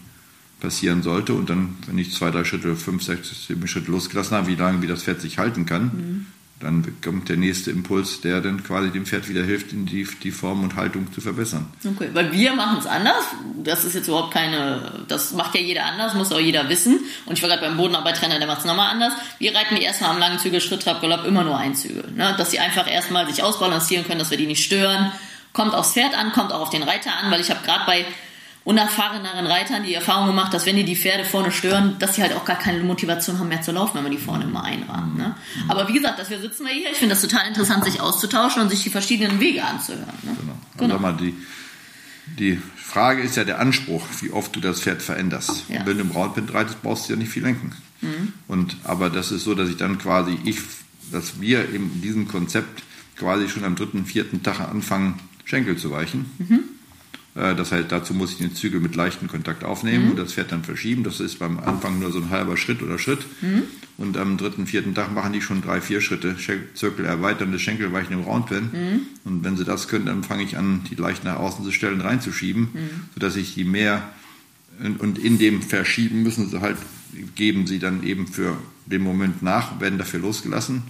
passieren 0.60 1.04
sollte. 1.04 1.34
Und 1.34 1.50
dann, 1.50 1.76
wenn 1.86 1.98
ich 1.98 2.14
zwei, 2.14 2.32
drei 2.32 2.44
Schritte, 2.44 2.76
fünf, 2.76 3.04
sechs, 3.04 3.48
sieben 3.48 3.68
Schritte 3.68 3.92
losgelassen 3.92 4.36
habe, 4.36 4.48
wie 4.48 4.56
lange 4.56 4.82
wie 4.82 4.88
das 4.88 5.04
Pferd 5.04 5.22
sich 5.22 5.38
halten 5.38 5.66
kann, 5.66 5.84
mhm 5.84 6.26
dann 6.60 6.98
kommt 7.04 7.30
der 7.30 7.38
nächste 7.38 7.70
Impuls, 7.70 8.22
der 8.22 8.42
dann 8.42 8.64
quasi 8.64 8.90
dem 8.90 9.06
Pferd 9.06 9.30
wieder 9.30 9.44
hilft, 9.44 9.68
die, 9.72 10.08
die 10.24 10.32
Form 10.32 10.64
und 10.64 10.76
Haltung 10.76 11.14
zu 11.14 11.22
verbessern. 11.22 11.68
Okay, 11.86 12.10
weil 12.14 12.32
wir 12.32 12.56
machen 12.56 12.80
es 12.80 12.88
anders. 12.88 13.24
Das 13.64 13.86
ist 13.86 13.94
jetzt 13.94 14.08
überhaupt 14.08 14.34
keine, 14.34 15.04
das 15.08 15.34
macht 15.34 15.54
ja 15.54 15.62
jeder 15.62 15.86
anders, 15.86 16.16
muss 16.16 16.32
auch 16.32 16.40
jeder 16.40 16.68
wissen. 16.68 17.00
Und 17.28 17.38
ich 17.38 17.44
war 17.44 17.50
gerade 17.50 17.62
beim 17.62 17.78
Bodenarbeittrainer, 17.78 18.40
der 18.40 18.48
macht 18.48 18.60
es 18.60 18.66
nochmal 18.66 18.90
anders. 18.90 19.14
Wir 19.38 19.54
reiten 19.54 19.76
die 19.76 19.84
erstmal 19.84 20.10
am 20.10 20.20
langen 20.20 20.40
Zügel, 20.40 20.60
Schritt, 20.60 20.82
Trab, 20.82 21.00
Galopp 21.02 21.26
immer 21.26 21.44
nur 21.44 21.58
ein 21.58 21.76
Zügel. 21.76 22.12
Ne? 22.16 22.34
Dass 22.40 22.50
sie 22.50 22.60
einfach 22.60 22.90
erstmal 22.90 23.28
sich 23.28 23.44
ausbalancieren 23.44 24.08
können, 24.08 24.20
dass 24.20 24.32
wir 24.32 24.38
die 24.38 24.48
nicht 24.48 24.64
stören. 24.64 25.12
Kommt 25.54 25.76
aufs 25.76 25.94
Pferd 25.94 26.18
an, 26.18 26.32
kommt 26.32 26.52
auch 26.52 26.62
auf 26.62 26.70
den 26.72 26.84
Reiter 26.84 27.12
an, 27.16 27.30
weil 27.30 27.42
ich 27.42 27.52
habe 27.52 27.64
gerade 27.64 27.86
bei 27.86 28.06
unerfahreneren 28.68 29.48
Reitern 29.48 29.84
die 29.86 29.94
Erfahrung 29.94 30.28
gemacht, 30.28 30.54
dass 30.54 30.66
wenn 30.66 30.76
die 30.76 30.84
die 30.84 30.98
Pferde 30.98 31.24
vorne 31.24 31.54
stören, 31.54 31.96
dass 32.00 32.16
sie 32.16 32.22
halt 32.22 32.34
auch 32.34 32.44
gar 32.44 32.60
keine 32.60 32.84
Motivation 32.84 33.40
haben 33.40 33.48
mehr 33.48 33.62
zu 33.62 33.72
laufen, 33.72 33.96
wenn 33.96 34.04
man 34.04 34.12
die 34.12 34.18
vorne 34.18 34.44
immer 34.44 34.62
einrahmen. 34.62 35.16
Ne? 35.16 35.36
Aber 35.70 35.88
wie 35.88 35.94
gesagt, 35.94 36.20
dafür 36.20 36.42
sitzen 36.42 36.66
wir 36.66 36.74
hier. 36.74 36.92
Ich 36.92 36.98
finde 36.98 37.16
das 37.16 37.22
total 37.22 37.48
interessant, 37.48 37.86
sich 37.86 38.02
auszutauschen 38.02 38.62
und 38.62 38.70
sich 38.70 38.84
die 38.84 38.90
verschiedenen 38.90 39.40
Wege 39.40 39.64
anzuhören. 39.64 40.12
Ne? 40.22 40.36
Genau. 40.42 40.58
genau. 40.78 41.00
Mal, 41.00 41.16
die, 41.16 41.34
die 42.38 42.62
Frage 42.76 43.22
ist 43.22 43.38
ja 43.38 43.46
der 43.46 43.60
Anspruch, 43.60 44.06
wie 44.20 44.32
oft 44.32 44.54
du 44.54 44.60
das 44.60 44.82
Pferd 44.82 45.02
veränderst. 45.02 45.64
Ja. 45.70 45.86
Wenn 45.86 45.96
du 45.96 46.04
im 46.04 46.10
Braunpind 46.10 46.54
reitest, 46.54 46.84
brauchst 46.84 47.08
du 47.08 47.14
ja 47.14 47.20
nicht 47.20 47.32
viel 47.32 47.44
lenken. 47.44 47.72
Mhm. 48.02 48.34
Und, 48.50 48.76
aber 48.84 49.10
das 49.10 49.32
ist 49.32 49.46
so, 49.46 49.56
dass 49.56 49.70
ich 49.70 49.78
dann 49.78 49.98
quasi, 49.98 50.38
ich, 50.44 50.58
dass 51.14 51.40
wir 51.40 51.70
in 51.74 52.02
diesem 52.02 52.28
Konzept 52.28 52.84
quasi 53.16 53.48
schon 53.48 53.64
am 53.64 53.78
dritten, 53.78 54.06
vierten 54.06 54.44
Tag 54.44 54.60
anfangen, 54.60 55.22
Schenkel 55.46 55.78
zu 55.78 55.90
weichen. 55.90 56.30
Mhm 56.38 56.77
das 57.38 57.72
heißt, 57.72 57.92
dazu 57.92 58.16
muss 58.16 58.32
ich 58.32 58.38
den 58.40 58.56
Zügel 58.56 58.80
mit 58.80 58.96
leichtem 58.96 59.28
Kontakt 59.28 59.64
aufnehmen 59.64 60.06
mhm. 60.06 60.12
und 60.12 60.20
das 60.20 60.34
Pferd 60.34 60.52
dann 60.52 60.64
verschieben. 60.64 61.04
Das 61.04 61.20
ist 61.20 61.38
beim 61.38 61.60
Anfang 61.60 62.00
nur 62.00 62.12
so 62.12 62.20
ein 62.20 62.32
halber 62.32 62.58
Schritt 62.58 62.82
oder 62.82 62.98
Schritt. 62.98 63.20
Mhm. 63.42 63.64
Und 63.98 64.18
am 64.18 64.38
dritten, 64.38 64.66
vierten 64.66 64.96
Tag 64.96 65.14
machen 65.14 65.34
die 65.34 65.42
schon 65.42 65.62
drei, 65.62 65.80
vier 65.80 66.02
Schritte. 66.02 66.36
Zirkel 66.74 67.06
erweitern, 67.06 67.52
das 67.52 67.62
Schenkelweichen 67.62 68.14
im 68.14 68.22
Roundpen. 68.22 68.70
Mhm. 68.72 69.02
Und 69.24 69.44
wenn 69.44 69.56
sie 69.56 69.66
das 69.66 69.88
können, 69.88 70.08
dann 70.08 70.24
fange 70.24 70.44
ich 70.44 70.58
an, 70.58 70.82
die 70.90 70.96
leicht 70.96 71.24
nach 71.24 71.38
außen 71.38 71.64
zu 71.64 71.72
stellen, 71.72 72.02
reinzuschieben, 72.02 72.70
mhm. 72.74 72.90
sodass 73.14 73.36
ich 73.36 73.54
die 73.54 73.66
mehr 73.66 74.04
und 75.00 75.18
in 75.18 75.40
dem 75.40 75.62
Verschieben 75.62 76.24
müssen 76.24 76.50
sie 76.50 76.62
halt, 76.62 76.78
geben 77.36 77.68
sie 77.68 77.80
dann 77.80 78.04
eben 78.04 78.28
für 78.28 78.58
den 78.86 79.02
Moment 79.02 79.42
nach, 79.42 79.80
werden 79.80 79.98
dafür 79.98 80.20
losgelassen, 80.20 80.84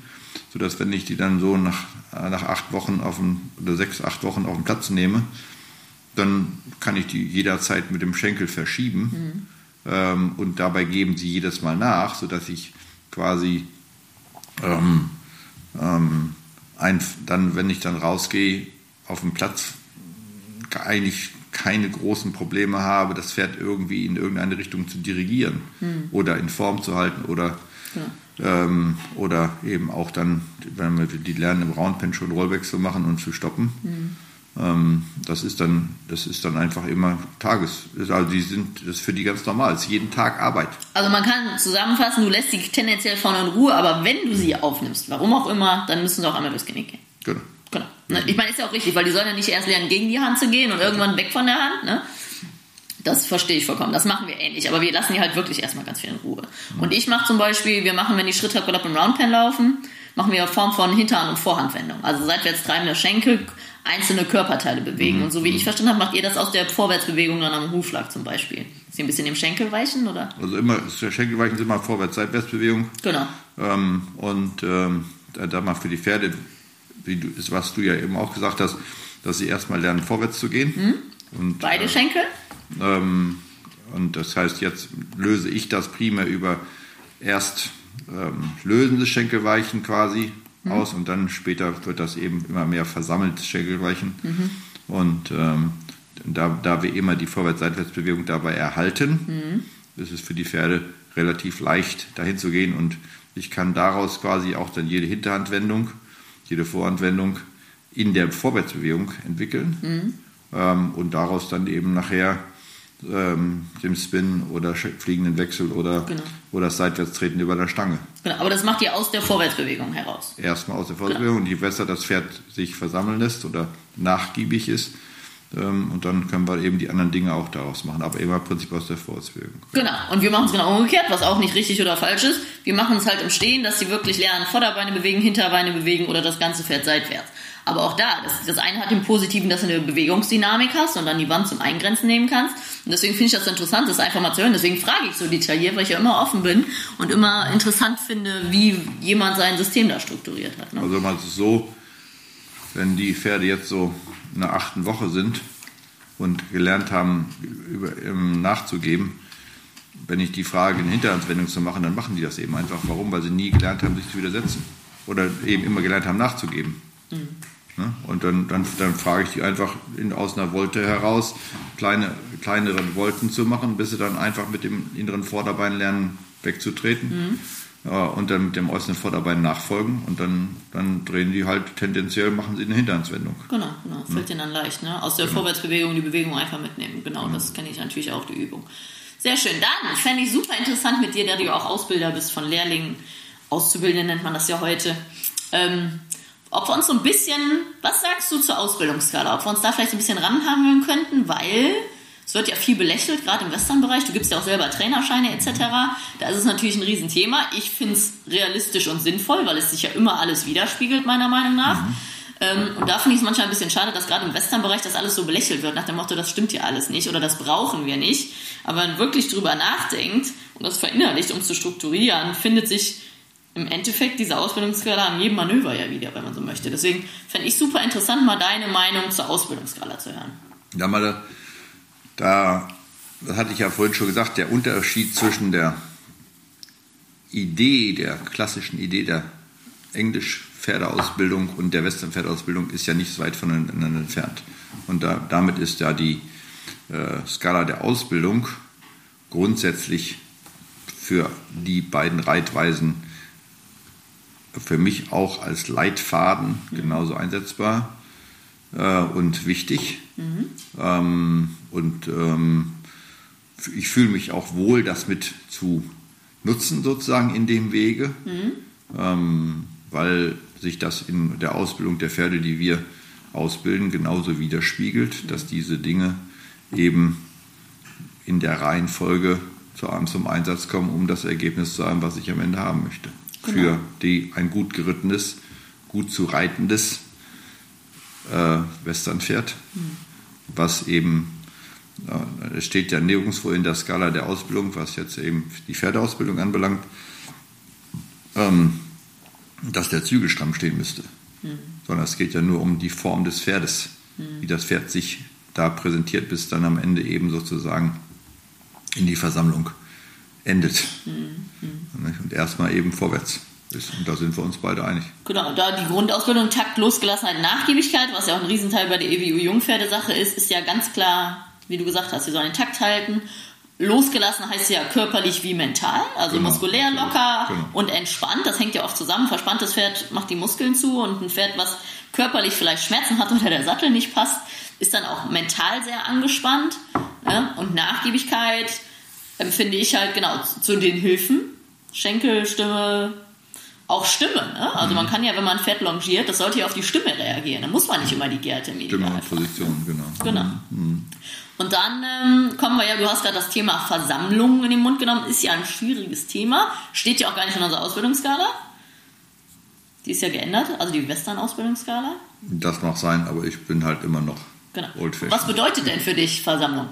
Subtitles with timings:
[0.52, 4.24] sodass wenn ich die dann so nach, nach acht Wochen auf dem, oder sechs, acht
[4.24, 5.24] Wochen auf dem Platz nehme,
[6.18, 9.02] dann kann ich die jederzeit mit dem Schenkel verschieben
[9.86, 9.92] mhm.
[9.92, 12.74] ähm, und dabei geben sie jedes Mal nach, sodass ich
[13.12, 13.66] quasi
[14.64, 15.10] ähm,
[15.80, 16.36] ähm,
[16.78, 18.68] ein, dann, wenn ich dann rausgehe,
[19.08, 19.74] auf dem Platz
[20.86, 26.10] eigentlich keine großen Probleme habe, das Pferd irgendwie in irgendeine Richtung zu dirigieren mhm.
[26.12, 27.58] oder in Form zu halten oder,
[27.96, 28.64] ja.
[28.64, 30.42] ähm, oder eben auch dann,
[30.76, 33.72] wenn wir die lernen, im Roundpen schon Rollback zu machen und zu stoppen.
[33.82, 34.16] Mhm.
[34.60, 39.02] Ähm, das ist dann, das ist dann einfach immer Tages, also die sind, das ist
[39.02, 40.70] für die ganz normal, es ist jeden Tag Arbeit.
[40.94, 44.56] Also man kann zusammenfassen, du lässt sie tendenziell vorne in Ruhe, aber wenn du sie
[44.56, 47.00] aufnimmst, warum auch immer, dann müssen sie auch einmal durchs Genick gehen.
[47.24, 47.42] Genau.
[47.72, 47.86] genau.
[48.08, 48.24] Ne?
[48.26, 50.20] Ich meine, ist ja auch richtig, weil die sollen ja nicht erst lernen, gegen die
[50.20, 52.02] Hand zu gehen und irgendwann weg von der Hand, ne?
[53.08, 53.94] Das verstehe ich vollkommen.
[53.94, 54.68] Das machen wir ähnlich.
[54.70, 56.42] Aber wir lassen die halt wirklich erstmal ganz viel in Ruhe.
[56.80, 59.78] Und ich mache zum Beispiel, wir machen, wenn die Schritte Galopp im Roundpen laufen,
[60.16, 62.04] machen wir Form von Hinterhand- und Vorhandwendung.
[62.04, 63.46] Also seitwärts treibende Schenkel,
[63.86, 65.20] einzelne Körperteile bewegen.
[65.20, 65.24] Mhm.
[65.24, 68.12] Und so wie ich verstanden habe, macht ihr das aus der Vorwärtsbewegung dann am Hufschlag
[68.12, 68.66] zum Beispiel.
[68.90, 70.30] Ist ihr ein bisschen im Schenkel weichen, oder?
[70.42, 72.90] Also immer, der Schenkelweichen ist immer Vorwärts-Seitwärtsbewegung.
[73.04, 73.26] Genau.
[73.58, 76.34] Ähm, und ähm, da, mal für die Pferde,
[77.06, 78.76] wie du, was du ja eben auch gesagt hast,
[79.24, 80.74] dass sie erstmal lernen, vorwärts zu gehen.
[80.76, 80.94] Mhm.
[81.32, 82.22] Und, Beide äh, Schenkel?
[82.82, 83.40] Ähm,
[83.94, 86.60] und das heißt, jetzt löse ich das primär über
[87.20, 87.72] erst
[88.10, 90.32] ähm, lösende Schenkelweichen quasi,
[90.64, 90.72] mhm.
[90.72, 94.16] aus und dann später wird das eben immer mehr versammelt, Schenkelweichen.
[94.24, 94.50] Mhm.
[94.88, 95.72] Und ähm,
[96.26, 100.02] da, da wir immer die Vorwärts-Seitwärts-Bewegung dabei erhalten, mhm.
[100.02, 100.82] ist es für die Pferde
[101.16, 102.98] relativ leicht, dahin zu gehen und
[103.36, 105.90] ich kann daraus quasi auch dann jede Hinterhandwendung,
[106.46, 107.38] jede Vorhandwendung
[107.94, 110.14] in der Vorwärtsbewegung entwickeln mhm.
[110.54, 112.38] Ähm, und daraus dann eben nachher
[113.04, 116.22] ähm, dem Spin oder fliegenden Wechsel oder, genau.
[116.52, 118.00] oder Seitwärtstreten über der Stange.
[118.24, 120.34] Genau, aber das macht ihr aus der Vorwärtsbewegung heraus.
[120.38, 121.46] Erstmal aus der Vorwärtsbewegung genau.
[121.46, 124.92] und je besser das Pferd sich versammeln lässt oder nachgiebig ist,
[125.56, 128.44] Ähm, und dann können wir eben die anderen Dinge auch daraus machen, aber immer im
[128.44, 129.62] Prinzip aus der Vorwärtsbewegung.
[129.72, 132.42] Genau, und wir machen es genau umgekehrt, was auch nicht richtig oder falsch ist.
[132.66, 136.22] Wir machen es halt im Stehen, dass sie wirklich lernen, Vorderbeine bewegen, Hinterbeine bewegen oder
[136.22, 137.32] das ganze Pferd seitwärts.
[137.68, 141.06] Aber auch da, das, das eine hat den Positiven, dass du eine Bewegungsdynamik hast und
[141.06, 142.56] dann die Wand zum Eingrenzen nehmen kannst.
[142.86, 144.54] Und deswegen finde ich das interessant, das einfach mal zu hören.
[144.54, 146.66] Deswegen frage ich so detailliert, weil ich ja immer offen bin
[146.98, 150.72] und immer interessant finde, wie jemand sein System da strukturiert hat.
[150.72, 150.82] Ne?
[150.82, 151.74] Also mal so,
[152.74, 153.94] wenn die Pferde jetzt so
[154.34, 155.42] in der achten Woche sind
[156.18, 157.36] und gelernt haben,
[157.70, 159.20] über, um, nachzugeben,
[160.08, 162.80] wenn ich die frage, eine Hinterhandswendung zu machen, dann machen die das eben einfach.
[162.84, 163.12] Warum?
[163.12, 164.64] Weil sie nie gelernt haben, sich zu widersetzen.
[165.06, 166.82] Oder eben immer gelernt haben, nachzugeben.
[167.12, 167.28] Mhm.
[167.78, 167.94] Ne?
[168.08, 171.36] Und dann, dann, dann frage ich die einfach in, aus einer Wolte heraus,
[171.78, 172.12] kleine,
[172.42, 177.40] kleinere Wolten zu machen, bis sie dann einfach mit dem inneren Vorderbein lernen, wegzutreten.
[177.84, 178.00] Mhm.
[178.16, 182.58] und dann mit dem äußeren Vorderbein nachfolgen und dann, dann drehen die halt tendenziell, machen
[182.58, 183.36] sie eine Hinterhandswendung.
[183.48, 184.04] Genau, genau.
[184.06, 184.36] fällt ja.
[184.36, 184.84] ihnen dann leicht.
[184.84, 185.02] Ne?
[185.02, 185.40] Aus der genau.
[185.40, 187.04] Vorwärtsbewegung die Bewegung einfach mitnehmen.
[187.04, 187.34] Genau, genau.
[187.34, 188.66] das kenne ich natürlich auch, die Übung.
[189.20, 189.54] Sehr schön.
[189.62, 192.96] Dann fände ich super interessant mit dir, der du auch Ausbilder bist von Lehrlingen,
[193.50, 194.96] Auszubildenden nennt man das ja heute.
[195.52, 196.02] Ähm,
[196.50, 197.40] ob wir uns so ein bisschen,
[197.82, 199.36] was sagst du zur Ausbildungsskala?
[199.36, 201.76] Ob wir uns da vielleicht ein bisschen ranhangeln könnten, weil
[202.26, 204.04] es wird ja viel belächelt, gerade im Western-Bereich.
[204.06, 205.48] Du gibst ja auch selber Trainerscheine etc.
[206.20, 207.40] Da ist es natürlich ein Riesenthema.
[207.58, 211.56] Ich finde es realistisch und sinnvoll, weil es sich ja immer alles widerspiegelt, meiner Meinung
[211.56, 211.82] nach.
[211.82, 211.96] Mhm.
[212.40, 214.96] Ähm, und da finde ich es manchmal ein bisschen schade, dass gerade im Western-Bereich das
[214.96, 217.86] alles so belächelt wird, nach dem Motto, das stimmt ja alles nicht oder das brauchen
[217.86, 218.34] wir nicht.
[218.64, 223.02] Aber wenn man wirklich drüber nachdenkt und das verinnerlicht, um zu strukturieren, findet sich
[223.58, 226.70] im Endeffekt diese Ausbildungsskala an jedem Manöver ja wieder, wenn man so möchte.
[226.70, 230.32] Deswegen fände ich super interessant, mal deine Meinung zur Ausbildungsskala zu hören.
[230.76, 231.24] Ja, mal
[232.16, 232.68] da,
[233.22, 235.76] das hatte ich ja vorhin schon gesagt, der Unterschied zwischen der
[237.32, 239.24] Idee, der klassischen Idee der
[239.94, 244.44] Englisch-Pferdeausbildung und der Western-Pferdeausbildung ist ja nicht so weit voneinander entfernt.
[244.86, 246.22] Und da, damit ist ja die
[246.90, 248.48] äh, Skala der Ausbildung
[249.32, 250.20] grundsätzlich
[250.96, 253.07] für die beiden Reitweisen
[254.60, 257.98] für mich auch als Leitfaden genauso einsetzbar
[258.76, 260.00] äh, und wichtig.
[260.16, 260.46] Mhm.
[260.80, 262.74] Ähm, und ähm,
[263.76, 265.84] ich fühle mich auch wohl, das mit zu
[266.44, 268.52] nutzen, sozusagen in dem Wege, mhm.
[268.98, 272.84] ähm, weil sich das in der Ausbildung der Pferde, die wir
[273.34, 275.28] ausbilden, genauso widerspiegelt, mhm.
[275.28, 276.16] dass diese Dinge
[276.76, 277.18] eben
[278.26, 279.40] in der Reihenfolge
[280.06, 283.10] zum Einsatz kommen, um das Ergebnis zu haben, was ich am Ende haben möchte
[283.44, 283.62] genau.
[283.62, 285.38] für die, ein gut gerittenes,
[285.88, 287.00] gut zu reitendes
[288.32, 289.98] äh, Westernpferd, mhm.
[290.56, 291.42] was eben,
[292.08, 296.40] äh, es steht ja nirgendwo in der Skala der Ausbildung, was jetzt eben die Pferdeausbildung
[296.40, 296.84] anbelangt,
[298.36, 298.80] ähm,
[299.62, 301.04] dass der Zügelstamm stehen müsste.
[301.42, 301.60] Mhm.
[301.86, 304.42] Sondern es geht ja nur um die Form des Pferdes, mhm.
[304.42, 308.00] wie das Pferd sich da präsentiert, bis dann am Ende eben sozusagen
[308.96, 309.72] in die Versammlung
[310.48, 310.84] endet.
[311.06, 311.48] Mhm.
[312.22, 313.94] Und erstmal eben vorwärts ist.
[313.98, 315.04] Und da sind wir uns beide einig.
[315.26, 319.38] Genau, da die Grundausbildung Takt, Losgelassenheit, Nachgiebigkeit, was ja auch ein Riesenteil bei der EWU
[319.38, 323.22] Jungpferdesache ist, ist ja ganz klar, wie du gesagt hast, sie sollen den Takt halten.
[323.80, 326.50] Losgelassen heißt ja körperlich wie mental, also genau.
[326.50, 327.66] muskulär locker genau.
[327.74, 328.46] und entspannt.
[328.46, 329.28] Das hängt ja oft zusammen.
[329.28, 331.78] Verspanntes Pferd macht die Muskeln zu und ein Pferd, was
[332.12, 334.40] körperlich vielleicht Schmerzen hat oder der Sattel nicht passt,
[334.80, 336.76] ist dann auch mental sehr angespannt.
[337.24, 337.54] Ne?
[337.58, 338.72] Und Nachgiebigkeit
[339.38, 341.42] empfinde ich halt genau zu den Hilfen.
[341.94, 343.14] Schenkel, Stimme,
[343.88, 344.54] auch Stimme.
[344.54, 344.76] Ne?
[344.76, 344.96] Also mhm.
[344.96, 347.62] man kann ja, wenn man Fett longiert, das sollte ja auf die Stimme reagieren.
[347.62, 350.04] Da muss man nicht immer die Gerte Stimme und Position, genau.
[350.24, 350.46] Genau.
[350.70, 351.06] Mhm.
[351.58, 355.00] Und dann ähm, kommen wir ja, du hast gerade das Thema Versammlungen in den Mund
[355.00, 356.72] genommen, ist ja ein schwieriges Thema.
[356.94, 358.48] Steht ja auch gar nicht in unserer Ausbildungsskala.
[360.06, 362.14] Die ist ja geändert, also die Western-Ausbildungsskala.
[362.42, 364.38] Das mag sein, aber ich bin halt immer noch
[364.74, 364.88] genau.
[365.00, 366.88] old Was bedeutet denn für dich Versammlung?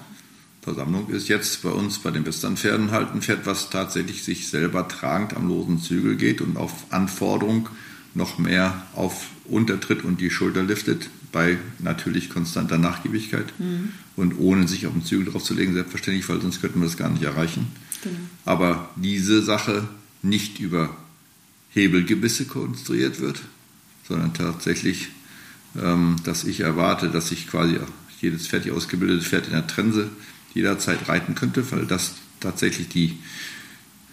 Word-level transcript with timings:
Versammlung 0.66 1.10
ist 1.10 1.28
jetzt 1.28 1.62
bei 1.62 1.70
uns 1.70 2.00
bei 2.00 2.10
den 2.10 2.26
Westernpferden 2.26 2.90
halt 2.90 3.14
ein 3.14 3.22
Pferd, 3.22 3.46
was 3.46 3.70
tatsächlich 3.70 4.24
sich 4.24 4.50
selber 4.50 4.88
tragend 4.88 5.36
am 5.36 5.48
losen 5.48 5.80
Zügel 5.80 6.16
geht 6.16 6.42
und 6.42 6.58
auf 6.58 6.92
Anforderung 6.92 7.70
noch 8.16 8.40
mehr 8.40 8.84
auf 8.96 9.28
Untertritt 9.46 10.04
und 10.04 10.20
die 10.20 10.32
Schulter 10.32 10.64
liftet, 10.64 11.10
bei 11.32 11.60
natürlich 11.80 12.30
konstanter 12.30 12.80
Nachgiebigkeit 12.80 13.54
mhm. 13.60 13.92
und 14.16 14.40
ohne 14.40 14.68
sich 14.68 14.88
auf 14.88 14.94
den 14.94 15.06
Zügel 15.06 15.32
draufzulegen, 15.32 15.76
selbstverständlich, 15.76 16.28
weil 16.30 16.42
sonst 16.42 16.62
könnten 16.62 16.80
wir 16.80 16.88
das 16.88 16.98
gar 16.98 17.10
nicht 17.10 17.24
erreichen. 17.24 17.68
Genau. 18.02 18.16
Aber 18.46 18.90
diese 18.96 19.44
Sache 19.44 19.88
nicht 20.24 20.60
über 20.60 20.98
Hebelgebisse 21.70 22.46
konstruiert 22.46 23.20
wird, 23.20 23.42
sondern 24.08 24.34
tatsächlich, 24.34 25.10
ähm, 25.80 26.16
dass 26.24 26.44
ich 26.44 26.62
erwarte, 26.62 27.10
dass 27.10 27.28
sich 27.28 27.48
quasi 27.48 27.78
jedes 28.20 28.48
fertig 28.48 28.72
ausgebildete 28.72 29.22
Pferd 29.22 29.46
in 29.46 29.54
der 29.54 29.68
Trense 29.68 30.10
jederzeit 30.56 31.08
reiten 31.08 31.36
könnte, 31.36 31.70
weil 31.72 31.86
das 31.86 32.16
tatsächlich 32.40 32.90
die, 32.90 33.20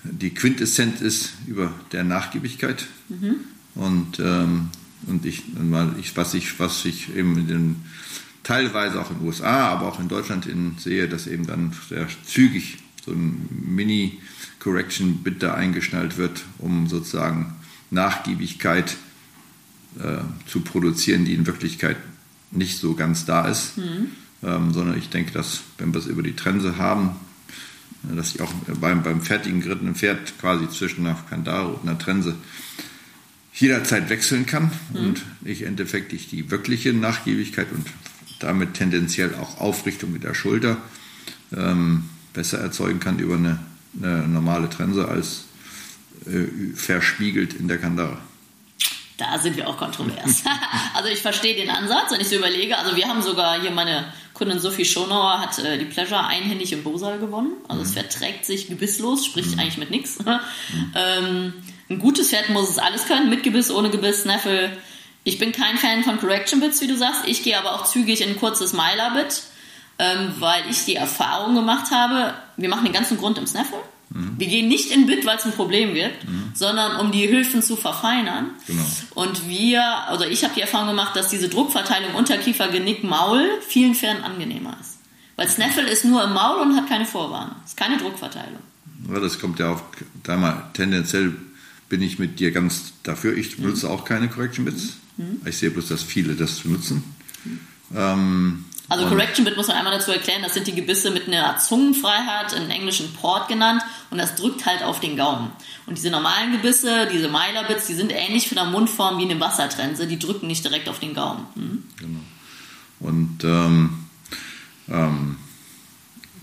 die 0.04 0.34
Quintessenz 0.34 1.00
ist 1.00 1.32
über 1.46 1.72
der 1.92 2.04
Nachgiebigkeit. 2.04 2.86
Mhm. 3.08 3.36
Und, 3.74 4.20
ähm, 4.20 4.68
und 5.06 5.24
ich, 5.24 5.44
was 6.14 6.34
ich, 6.34 6.58
was 6.58 6.84
ich 6.84 7.16
eben 7.16 7.38
in 7.38 7.46
den, 7.46 7.76
teilweise 8.42 9.00
auch 9.00 9.10
in 9.10 9.18
den 9.18 9.26
USA, 9.26 9.68
aber 9.68 9.86
auch 9.86 10.00
in 10.00 10.08
Deutschland 10.08 10.46
in, 10.46 10.76
sehe, 10.78 11.08
dass 11.08 11.26
eben 11.26 11.46
dann 11.46 11.72
sehr 11.88 12.06
zügig 12.26 12.78
so 13.04 13.12
ein 13.12 13.48
Mini-Correction-Bit 13.50 15.42
da 15.42 15.54
eingeschnallt 15.54 16.18
wird, 16.18 16.42
um 16.58 16.88
sozusagen 16.88 17.54
Nachgiebigkeit 17.90 18.96
äh, 19.98 20.18
zu 20.46 20.60
produzieren, 20.60 21.24
die 21.24 21.34
in 21.34 21.46
Wirklichkeit 21.46 21.96
nicht 22.50 22.78
so 22.78 22.94
ganz 22.94 23.24
da 23.24 23.48
ist. 23.48 23.78
Mhm 23.78 24.10
ähm, 24.42 24.72
sondern 24.72 24.98
ich 24.98 25.08
denke, 25.08 25.32
dass 25.32 25.60
wenn 25.78 25.92
wir 25.92 25.98
es 25.98 26.06
über 26.06 26.22
die 26.22 26.36
Trense 26.36 26.76
haben, 26.76 27.16
äh, 28.10 28.16
dass 28.16 28.34
ich 28.34 28.40
auch 28.40 28.52
beim, 28.80 29.02
beim 29.02 29.20
fertigen 29.20 29.60
gerittenen 29.60 29.94
Pferd 29.94 30.38
quasi 30.38 30.68
zwischen 30.68 31.06
einer 31.06 31.18
Kandare 31.28 31.68
und 31.68 31.88
einer 31.88 31.98
Trense 31.98 32.34
jederzeit 33.54 34.08
wechseln 34.08 34.46
kann 34.46 34.70
mhm. 34.92 34.98
und 34.98 35.22
ich 35.44 35.62
im 35.62 35.68
Endeffekt 35.68 36.12
ich 36.12 36.28
die 36.28 36.50
wirkliche 36.50 36.92
Nachgiebigkeit 36.92 37.70
und 37.72 37.86
damit 38.40 38.74
tendenziell 38.74 39.34
auch 39.34 39.60
Aufrichtung 39.60 40.12
mit 40.12 40.24
der 40.24 40.34
Schulter 40.34 40.78
ähm, 41.56 42.04
besser 42.32 42.58
erzeugen 42.58 42.98
kann 42.98 43.18
über 43.18 43.36
eine, 43.36 43.60
eine 44.02 44.26
normale 44.26 44.68
Trense 44.68 45.06
als 45.06 45.44
äh, 46.26 46.74
verspiegelt 46.74 47.54
in 47.54 47.68
der 47.68 47.78
Kandare. 47.78 48.18
Da 49.22 49.38
sind 49.38 49.56
wir 49.56 49.68
auch 49.68 49.76
kontrovers. 49.76 50.42
also 50.94 51.08
ich 51.08 51.20
verstehe 51.20 51.54
den 51.54 51.70
Ansatz 51.70 52.10
und 52.12 52.20
ich 52.20 52.28
so 52.28 52.36
überlege, 52.36 52.76
also 52.76 52.96
wir 52.96 53.06
haben 53.08 53.22
sogar 53.22 53.60
hier 53.60 53.70
meine 53.70 54.12
Kundin 54.34 54.58
Sophie 54.58 54.84
Schonauer 54.84 55.38
hat 55.40 55.56
äh, 55.60 55.78
die 55.78 55.84
Pleasure 55.84 56.26
einhändig 56.26 56.72
im 56.72 56.82
Bosal 56.82 57.18
gewonnen. 57.18 57.52
Also 57.68 57.82
mhm. 57.82 57.88
es 57.88 57.94
verträgt 57.94 58.44
sich 58.44 58.66
gebisslos, 58.66 59.24
spricht 59.24 59.52
mhm. 59.52 59.60
eigentlich 59.60 59.78
mit 59.78 59.90
nichts. 59.90 60.18
Mhm. 60.18 60.40
ähm, 60.94 61.52
ein 61.88 61.98
gutes 61.98 62.30
Pferd 62.30 62.48
muss 62.48 62.68
es 62.68 62.78
alles 62.78 63.06
können, 63.06 63.30
mit 63.30 63.42
Gebiss, 63.42 63.70
ohne 63.70 63.90
Gebiss, 63.90 64.22
Snaffle. 64.22 64.76
Ich 65.24 65.38
bin 65.38 65.52
kein 65.52 65.78
Fan 65.78 66.02
von 66.02 66.18
Correction 66.18 66.58
Bits, 66.58 66.80
wie 66.80 66.88
du 66.88 66.96
sagst. 66.96 67.22
Ich 67.26 67.44
gehe 67.44 67.56
aber 67.56 67.74
auch 67.74 67.84
zügig 67.84 68.22
in 68.22 68.30
ein 68.30 68.36
kurzes 68.36 68.72
Miler-Bit, 68.72 69.42
ähm, 70.00 70.34
weil 70.40 70.62
ich 70.68 70.84
die 70.84 70.96
Erfahrung 70.96 71.54
gemacht 71.54 71.92
habe, 71.92 72.34
wir 72.56 72.68
machen 72.68 72.84
den 72.84 72.92
ganzen 72.92 73.18
Grund 73.18 73.38
im 73.38 73.46
Snaffle. 73.46 73.78
Mhm. 74.12 74.34
Wir 74.38 74.46
gehen 74.46 74.68
nicht 74.68 74.90
in 74.90 75.06
Bit, 75.06 75.24
weil 75.26 75.36
es 75.36 75.44
ein 75.44 75.52
Problem 75.52 75.94
gibt, 75.94 76.28
mhm. 76.28 76.52
sondern 76.54 76.96
um 76.96 77.12
die 77.12 77.26
Hilfen 77.26 77.62
zu 77.62 77.76
verfeinern. 77.76 78.50
Genau. 78.66 78.84
Und 79.14 79.48
wir, 79.48 79.82
also 80.08 80.24
ich 80.24 80.44
habe 80.44 80.54
die 80.54 80.60
Erfahrung 80.60 80.88
gemacht, 80.88 81.16
dass 81.16 81.28
diese 81.28 81.48
Druckverteilung 81.48 82.14
Unterkiefer, 82.14 82.68
Genick, 82.68 83.04
Maul 83.04 83.48
vielen 83.66 83.94
Pferden 83.94 84.22
angenehmer 84.22 84.76
ist. 84.80 84.98
Weil 85.36 85.48
Snaffle 85.48 85.88
ist 85.88 86.04
nur 86.04 86.22
im 86.22 86.32
Maul 86.32 86.60
und 86.60 86.76
hat 86.76 86.88
keine 86.88 87.06
Vorwarnung. 87.06 87.56
Ist 87.64 87.76
keine 87.76 87.96
Druckverteilung. 87.96 88.60
Ja, 89.12 89.18
das 89.18 89.38
kommt 89.38 89.58
ja 89.58 89.72
auch, 89.72 89.82
da 90.22 90.36
mal 90.36 90.70
tendenziell 90.74 91.34
bin 91.88 92.02
ich 92.02 92.18
mit 92.18 92.38
dir 92.38 92.52
ganz 92.52 92.92
dafür. 93.02 93.36
Ich 93.36 93.58
mhm. 93.58 93.64
benutze 93.64 93.90
auch 93.90 94.04
keine 94.04 94.28
Correction 94.28 94.64
Bits. 94.64 94.94
Mhm. 95.16 95.40
Ich 95.44 95.58
sehe 95.58 95.70
bloß, 95.70 95.88
dass 95.88 96.02
viele 96.02 96.34
das 96.34 96.60
benutzen. 96.60 97.02
Mhm. 97.44 97.60
Ähm, 97.94 98.64
also 98.92 99.06
Correction 99.06 99.46
Bit 99.46 99.56
muss 99.56 99.68
man 99.68 99.78
einmal 99.78 99.94
dazu 99.94 100.10
erklären, 100.10 100.42
das 100.42 100.52
sind 100.52 100.66
die 100.66 100.74
Gebisse 100.74 101.10
mit 101.10 101.26
einer 101.26 101.56
Zungenfreiheit, 101.56 102.52
in 102.52 102.68
englischen 102.68 103.10
Port 103.14 103.48
genannt, 103.48 103.82
und 104.10 104.18
das 104.18 104.34
drückt 104.34 104.66
halt 104.66 104.82
auf 104.82 105.00
den 105.00 105.16
Gaumen. 105.16 105.50
Und 105.86 105.96
diese 105.96 106.10
normalen 106.10 106.52
Gebisse, 106.52 107.08
diese 107.10 107.28
Myler 107.28 107.64
Bits, 107.66 107.86
die 107.86 107.94
sind 107.94 108.12
ähnlich 108.12 108.48
von 108.48 108.56
der 108.56 108.66
Mundform 108.66 109.16
wie 109.16 109.22
eine 109.22 109.40
Wassertrense, 109.40 110.06
die 110.06 110.18
drücken 110.18 110.46
nicht 110.46 110.62
direkt 110.62 110.90
auf 110.90 111.00
den 111.00 111.14
Gaumen. 111.14 111.46
Mhm. 111.54 111.84
Genau. 111.96 112.20
Und 113.00 113.44
ähm, 113.44 114.06
ähm, 114.90 115.38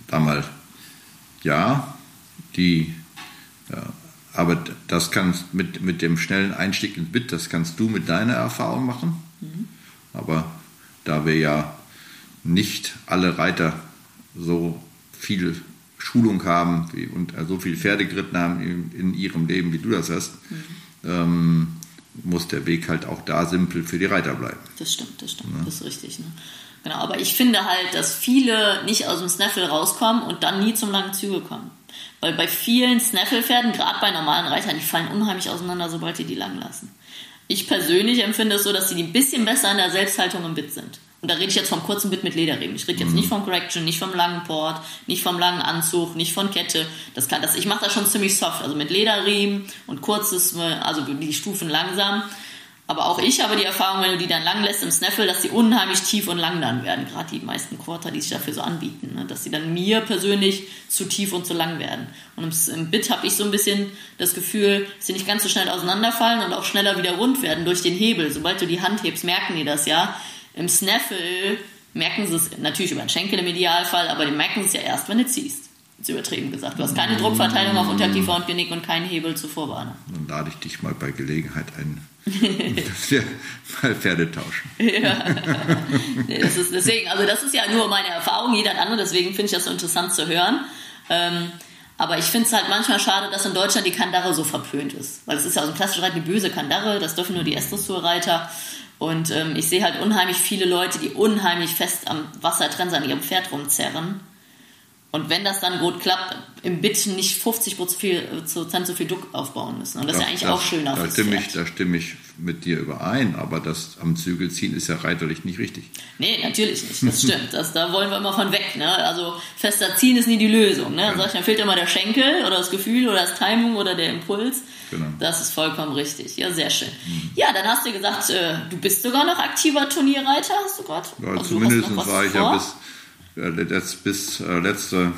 da 0.07 0.19
mal, 0.19 0.43
ja, 1.43 1.93
die, 2.55 2.95
ja, 3.71 3.83
aber 4.33 4.63
das 4.87 5.11
kannst 5.11 5.53
mit, 5.53 5.81
mit 5.81 6.01
dem 6.01 6.17
schnellen 6.17 6.55
Einstieg 6.55 6.97
ins 6.97 7.11
Bit, 7.11 7.31
das 7.31 7.49
kannst 7.49 7.79
du 7.79 7.89
mit 7.89 8.09
deiner 8.09 8.33
Erfahrung 8.33 8.87
machen. 8.87 9.23
Mhm. 9.39 9.67
Aber 10.13 10.45
da 11.03 11.27
wir 11.27 11.37
ja 11.37 11.75
nicht 12.43 12.93
alle 13.05 13.37
Reiter 13.37 13.79
so 14.35 14.81
viel 15.17 15.61
Schulung 15.97 16.43
haben 16.45 16.89
wie, 16.93 17.07
und 17.07 17.33
so 17.47 17.59
viel 17.59 17.75
Pferde 17.75 18.05
geritten 18.05 18.37
haben 18.37 18.61
in, 18.61 18.91
in, 18.97 19.13
ihrem 19.13 19.47
Leben, 19.47 19.73
wie 19.73 19.79
du 19.79 19.89
das 19.89 20.09
hast, 20.09 20.31
mhm. 20.49 20.65
ähm, 21.03 21.67
muss 22.23 22.47
der 22.47 22.65
Weg 22.65 22.89
halt 22.89 23.05
auch 23.05 23.21
da 23.21 23.45
simpel 23.45 23.83
für 23.83 23.99
die 23.99 24.05
Reiter 24.05 24.33
bleiben. 24.33 24.59
Das 24.77 24.93
stimmt, 24.93 25.21
das 25.21 25.31
stimmt, 25.31 25.53
ja. 25.57 25.65
das 25.65 25.75
ist 25.75 25.83
richtig. 25.83 26.19
Ne? 26.19 26.25
Genau, 26.83 26.95
aber 26.95 27.19
ich 27.19 27.33
finde 27.33 27.65
halt, 27.65 27.93
dass 27.93 28.15
viele 28.15 28.83
nicht 28.85 29.07
aus 29.07 29.19
dem 29.19 29.29
Snaffle 29.29 29.67
rauskommen 29.67 30.23
und 30.23 30.43
dann 30.43 30.63
nie 30.63 30.73
zum 30.73 30.91
langen 30.91 31.13
Zügel 31.13 31.41
kommen. 31.41 31.71
Weil 32.21 32.33
bei 32.33 32.47
vielen 32.47 32.99
Snaffle-Pferden, 32.99 33.73
gerade 33.73 33.99
bei 33.99 34.11
normalen 34.11 34.47
Reitern, 34.47 34.75
die 34.75 34.85
fallen 34.85 35.09
unheimlich 35.09 35.49
auseinander, 35.49 35.89
sobald 35.89 36.17
die 36.17 36.23
die 36.23 36.35
lang 36.35 36.57
lassen. 36.59 36.91
Ich 37.47 37.67
persönlich 37.67 38.23
empfinde 38.23 38.55
es 38.55 38.63
so, 38.63 38.71
dass 38.71 38.89
sie 38.89 39.01
ein 39.01 39.11
bisschen 39.11 39.43
besser 39.43 39.71
in 39.71 39.77
der 39.77 39.91
Selbsthaltung 39.91 40.45
im 40.45 40.53
Bit 40.53 40.73
sind. 40.73 40.99
Und 41.21 41.29
da 41.29 41.35
rede 41.35 41.49
ich 41.49 41.55
jetzt 41.55 41.69
vom 41.69 41.83
kurzen 41.83 42.09
Bit 42.09 42.23
mit 42.23 42.35
Lederriemen. 42.35 42.75
Ich 42.75 42.87
rede 42.87 42.99
jetzt 42.99 43.09
mhm. 43.09 43.15
nicht 43.15 43.27
vom 43.27 43.43
Correction, 43.43 43.83
nicht 43.83 43.99
vom 43.99 44.13
langen 44.13 44.43
Port, 44.45 44.81
nicht 45.05 45.21
vom 45.21 45.37
langen 45.37 45.61
Anzug, 45.61 46.15
nicht 46.15 46.33
von 46.33 46.49
Kette. 46.49 46.85
Das 47.13 47.27
kann, 47.27 47.41
das, 47.41 47.55
ich 47.55 47.65
mache 47.65 47.83
das 47.83 47.93
schon 47.93 48.05
ziemlich 48.05 48.37
soft, 48.37 48.63
also 48.63 48.75
mit 48.75 48.89
Lederriemen 48.89 49.65
und 49.87 50.01
kurzes, 50.01 50.55
also 50.57 51.01
die 51.01 51.33
Stufen 51.33 51.67
langsam. 51.69 52.23
Aber 52.89 53.05
auch 53.05 53.19
ich 53.19 53.43
habe 53.43 53.55
die 53.55 53.65
Erfahrung, 53.65 54.01
wenn 54.01 54.13
du 54.13 54.17
die 54.17 54.25
dann 54.25 54.43
lang 54.43 54.63
lässt 54.63 54.81
im 54.81 54.89
Snaffle, 54.89 55.27
dass 55.27 55.43
die 55.43 55.49
unheimlich 55.49 56.01
tief 56.01 56.27
und 56.27 56.39
lang 56.39 56.59
dann 56.59 56.83
werden. 56.83 57.05
Gerade 57.05 57.29
die 57.29 57.45
meisten 57.45 57.77
Quarter, 57.77 58.09
die 58.09 58.19
sich 58.19 58.31
dafür 58.31 58.55
so 58.55 58.61
anbieten. 58.61 59.13
Ne? 59.13 59.25
Dass 59.25 59.43
sie 59.43 59.51
dann 59.51 59.75
mir 59.75 60.01
persönlich 60.01 60.63
zu 60.87 61.05
tief 61.05 61.31
und 61.33 61.45
zu 61.45 61.53
lang 61.53 61.77
werden. 61.77 62.07
Und 62.35 62.51
im, 62.69 62.89
Bit 62.89 63.11
habe 63.11 63.27
ich 63.27 63.35
so 63.35 63.43
ein 63.43 63.51
bisschen 63.51 63.91
das 64.17 64.33
Gefühl, 64.33 64.87
dass 64.97 65.05
sie 65.05 65.13
nicht 65.13 65.27
ganz 65.27 65.43
so 65.43 65.49
schnell 65.49 65.69
auseinanderfallen 65.69 66.43
und 66.43 66.51
auch 66.51 66.63
schneller 66.63 66.97
wieder 66.97 67.11
rund 67.17 67.43
werden 67.43 67.63
durch 67.63 67.83
den 67.83 67.93
Hebel. 67.93 68.31
Sobald 68.31 68.59
du 68.59 68.65
die 68.65 68.81
Hand 68.81 69.03
hebst, 69.03 69.23
merken 69.23 69.55
die 69.55 69.65
das 69.65 69.85
ja. 69.85 70.19
Im 70.59 70.67
Snaffle 70.67 71.57
merken 71.93 72.27
sie 72.27 72.35
es 72.35 72.57
natürlich 72.57 72.91
über 72.91 73.01
den 73.01 73.09
Schenkel 73.09 73.39
im 73.39 73.47
Idealfall, 73.47 74.09
aber 74.09 74.25
die 74.25 74.33
merken 74.33 74.61
es 74.65 74.73
ja 74.73 74.81
erst, 74.81 75.07
wenn 75.07 75.17
du 75.17 75.25
ziehst. 75.25 75.69
Ist 76.01 76.09
übertrieben 76.09 76.51
gesagt. 76.51 76.77
Du 76.77 76.83
hast 76.83 76.95
keine 76.95 77.15
Druckverteilung 77.15 77.77
auf 77.77 77.87
Unterkiefer 77.87 78.35
und 78.35 78.45
Genick 78.45 78.69
und 78.69 78.83
keinen 78.83 79.05
Hebel 79.05 79.35
zur 79.35 79.49
Vorwarnung. 79.49 79.95
Dann 80.07 80.27
lade 80.27 80.49
ich 80.49 80.55
dich 80.55 80.81
mal 80.81 80.93
bei 80.93 81.11
Gelegenheit 81.11 81.65
ein, 81.77 82.05
dass 82.25 83.09
wir 83.09 83.23
mal 83.81 83.95
Pferde 83.95 84.29
tauschen. 84.31 84.69
ja. 84.79 85.23
Nee, 86.27 86.39
das 86.39 86.57
ist 86.57 86.73
deswegen, 86.73 87.09
also 87.09 87.25
das 87.25 87.41
ist 87.43 87.53
ja 87.53 87.63
nur 87.71 87.87
meine 87.87 88.09
Erfahrung, 88.09 88.53
jeder 88.53 88.79
andere, 88.81 88.97
deswegen 88.97 89.29
finde 89.29 89.45
ich 89.45 89.51
das 89.51 89.63
so 89.63 89.71
interessant 89.71 90.13
zu 90.13 90.27
hören. 90.27 90.65
Ähm, 91.09 91.51
aber 91.99 92.17
ich 92.17 92.23
finde 92.23 92.47
es 92.47 92.53
halt 92.53 92.69
manchmal 92.69 92.97
schade, 92.97 93.29
dass 93.29 93.45
in 93.45 93.53
Deutschland 93.53 93.85
die 93.85 93.91
Kandare 93.91 94.33
so 94.33 94.45
verpönt 94.45 94.93
ist. 94.93 95.19
Weil 95.25 95.35
es 95.35 95.45
ist 95.45 95.57
ja 95.57 95.63
aus 95.63 95.67
dem 95.67 95.75
klassischen 95.75 96.01
Reiten 96.01 96.23
die 96.23 96.31
böse 96.31 96.49
Kandare, 96.49 96.97
das 96.97 97.13
dürfen 97.13 97.35
nur 97.35 97.43
die 97.43 97.55
S-Dressurreiter. 97.55 98.49
Und 98.99 99.31
ähm, 99.31 99.57
ich 99.57 99.67
sehe 99.67 99.83
halt 99.83 100.01
unheimlich 100.01 100.37
viele 100.37 100.63
Leute, 100.63 100.97
die 100.99 101.09
unheimlich 101.09 101.75
fest 101.75 102.09
am 102.09 102.25
Wassertrense 102.39 102.95
an 102.95 103.03
ihrem 103.03 103.21
Pferd 103.21 103.51
rumzerren. 103.51 104.21
Und 105.11 105.29
wenn 105.29 105.43
das 105.43 105.59
dann 105.59 105.79
gut 105.79 106.01
klappt, 106.01 106.35
im 106.61 106.81
Bit 106.81 107.07
nicht 107.07 107.41
50 107.41 107.77
Prozent 107.77 108.85
so 108.87 108.93
viel 108.93 109.07
Druck 109.07 109.27
aufbauen 109.31 109.79
müssen. 109.79 110.01
Und 110.01 110.07
das 110.07 110.17
ja, 110.17 110.21
ist 110.21 110.23
ja 110.23 110.29
eigentlich 110.29 110.41
das, 110.41 110.51
auch 110.51 110.61
schön 110.61 110.85
da 110.85 111.09
stimme, 111.09 111.35
ich, 111.37 111.51
da 111.51 111.65
stimme 111.65 111.97
ich 111.97 112.15
mit 112.37 112.63
dir 112.63 112.77
überein, 112.77 113.35
aber 113.35 113.59
das 113.59 113.97
am 114.01 114.15
Zügel 114.15 114.51
ziehen 114.51 114.75
ist 114.75 114.87
ja 114.87 114.97
reiterlich 114.97 115.45
nicht 115.45 115.57
richtig. 115.57 115.85
Nee, 116.19 116.39
natürlich 116.43 116.83
nicht. 116.83 117.03
Das 117.03 117.23
stimmt. 117.23 117.53
Das, 117.53 117.73
da 117.73 117.91
wollen 117.91 118.11
wir 118.11 118.17
immer 118.17 118.33
von 118.33 118.51
weg. 118.51 118.75
Ne? 118.75 118.87
Also 118.87 119.33
fester 119.57 119.95
ziehen 119.95 120.15
ist 120.15 120.27
nie 120.27 120.37
die 120.37 120.47
Lösung. 120.47 120.93
Ne? 120.93 121.07
Dann, 121.07 121.17
ja. 121.17 121.25
ich, 121.25 121.31
dann 121.31 121.43
fehlt 121.43 121.59
immer 121.59 121.75
der 121.75 121.87
Schenkel 121.87 122.45
oder 122.45 122.57
das 122.57 122.69
Gefühl 122.69 123.07
oder 123.07 123.21
das 123.21 123.35
Timing 123.35 123.77
oder 123.77 123.95
der 123.95 124.11
Impuls. 124.11 124.61
Genau. 124.91 125.07
Das 125.19 125.41
ist 125.41 125.53
vollkommen 125.53 125.93
richtig. 125.93 126.37
Ja, 126.37 126.51
sehr 126.51 126.69
schön. 126.69 126.89
Mhm. 127.07 127.31
Ja, 127.35 127.47
dann 127.53 127.65
hast 127.65 127.85
du 127.85 127.91
gesagt, 127.91 128.29
äh, 128.29 128.55
du 128.69 128.77
bist 128.77 129.01
sogar 129.01 129.25
noch 129.25 129.39
aktiver 129.39 129.89
Turnierreiter, 129.89 130.53
hast 130.63 130.79
du 130.79 130.83
gerade? 130.83 131.07
Ja, 131.21 131.29
also 131.29 131.43
zumindest 131.45 131.95
war 131.95 132.25
ich 132.25 132.33
ja 132.33 132.53
bis, 132.53 132.73
äh, 133.39 133.81
bis 134.03 134.39
äh, 134.39 134.59
letzte 134.59 135.11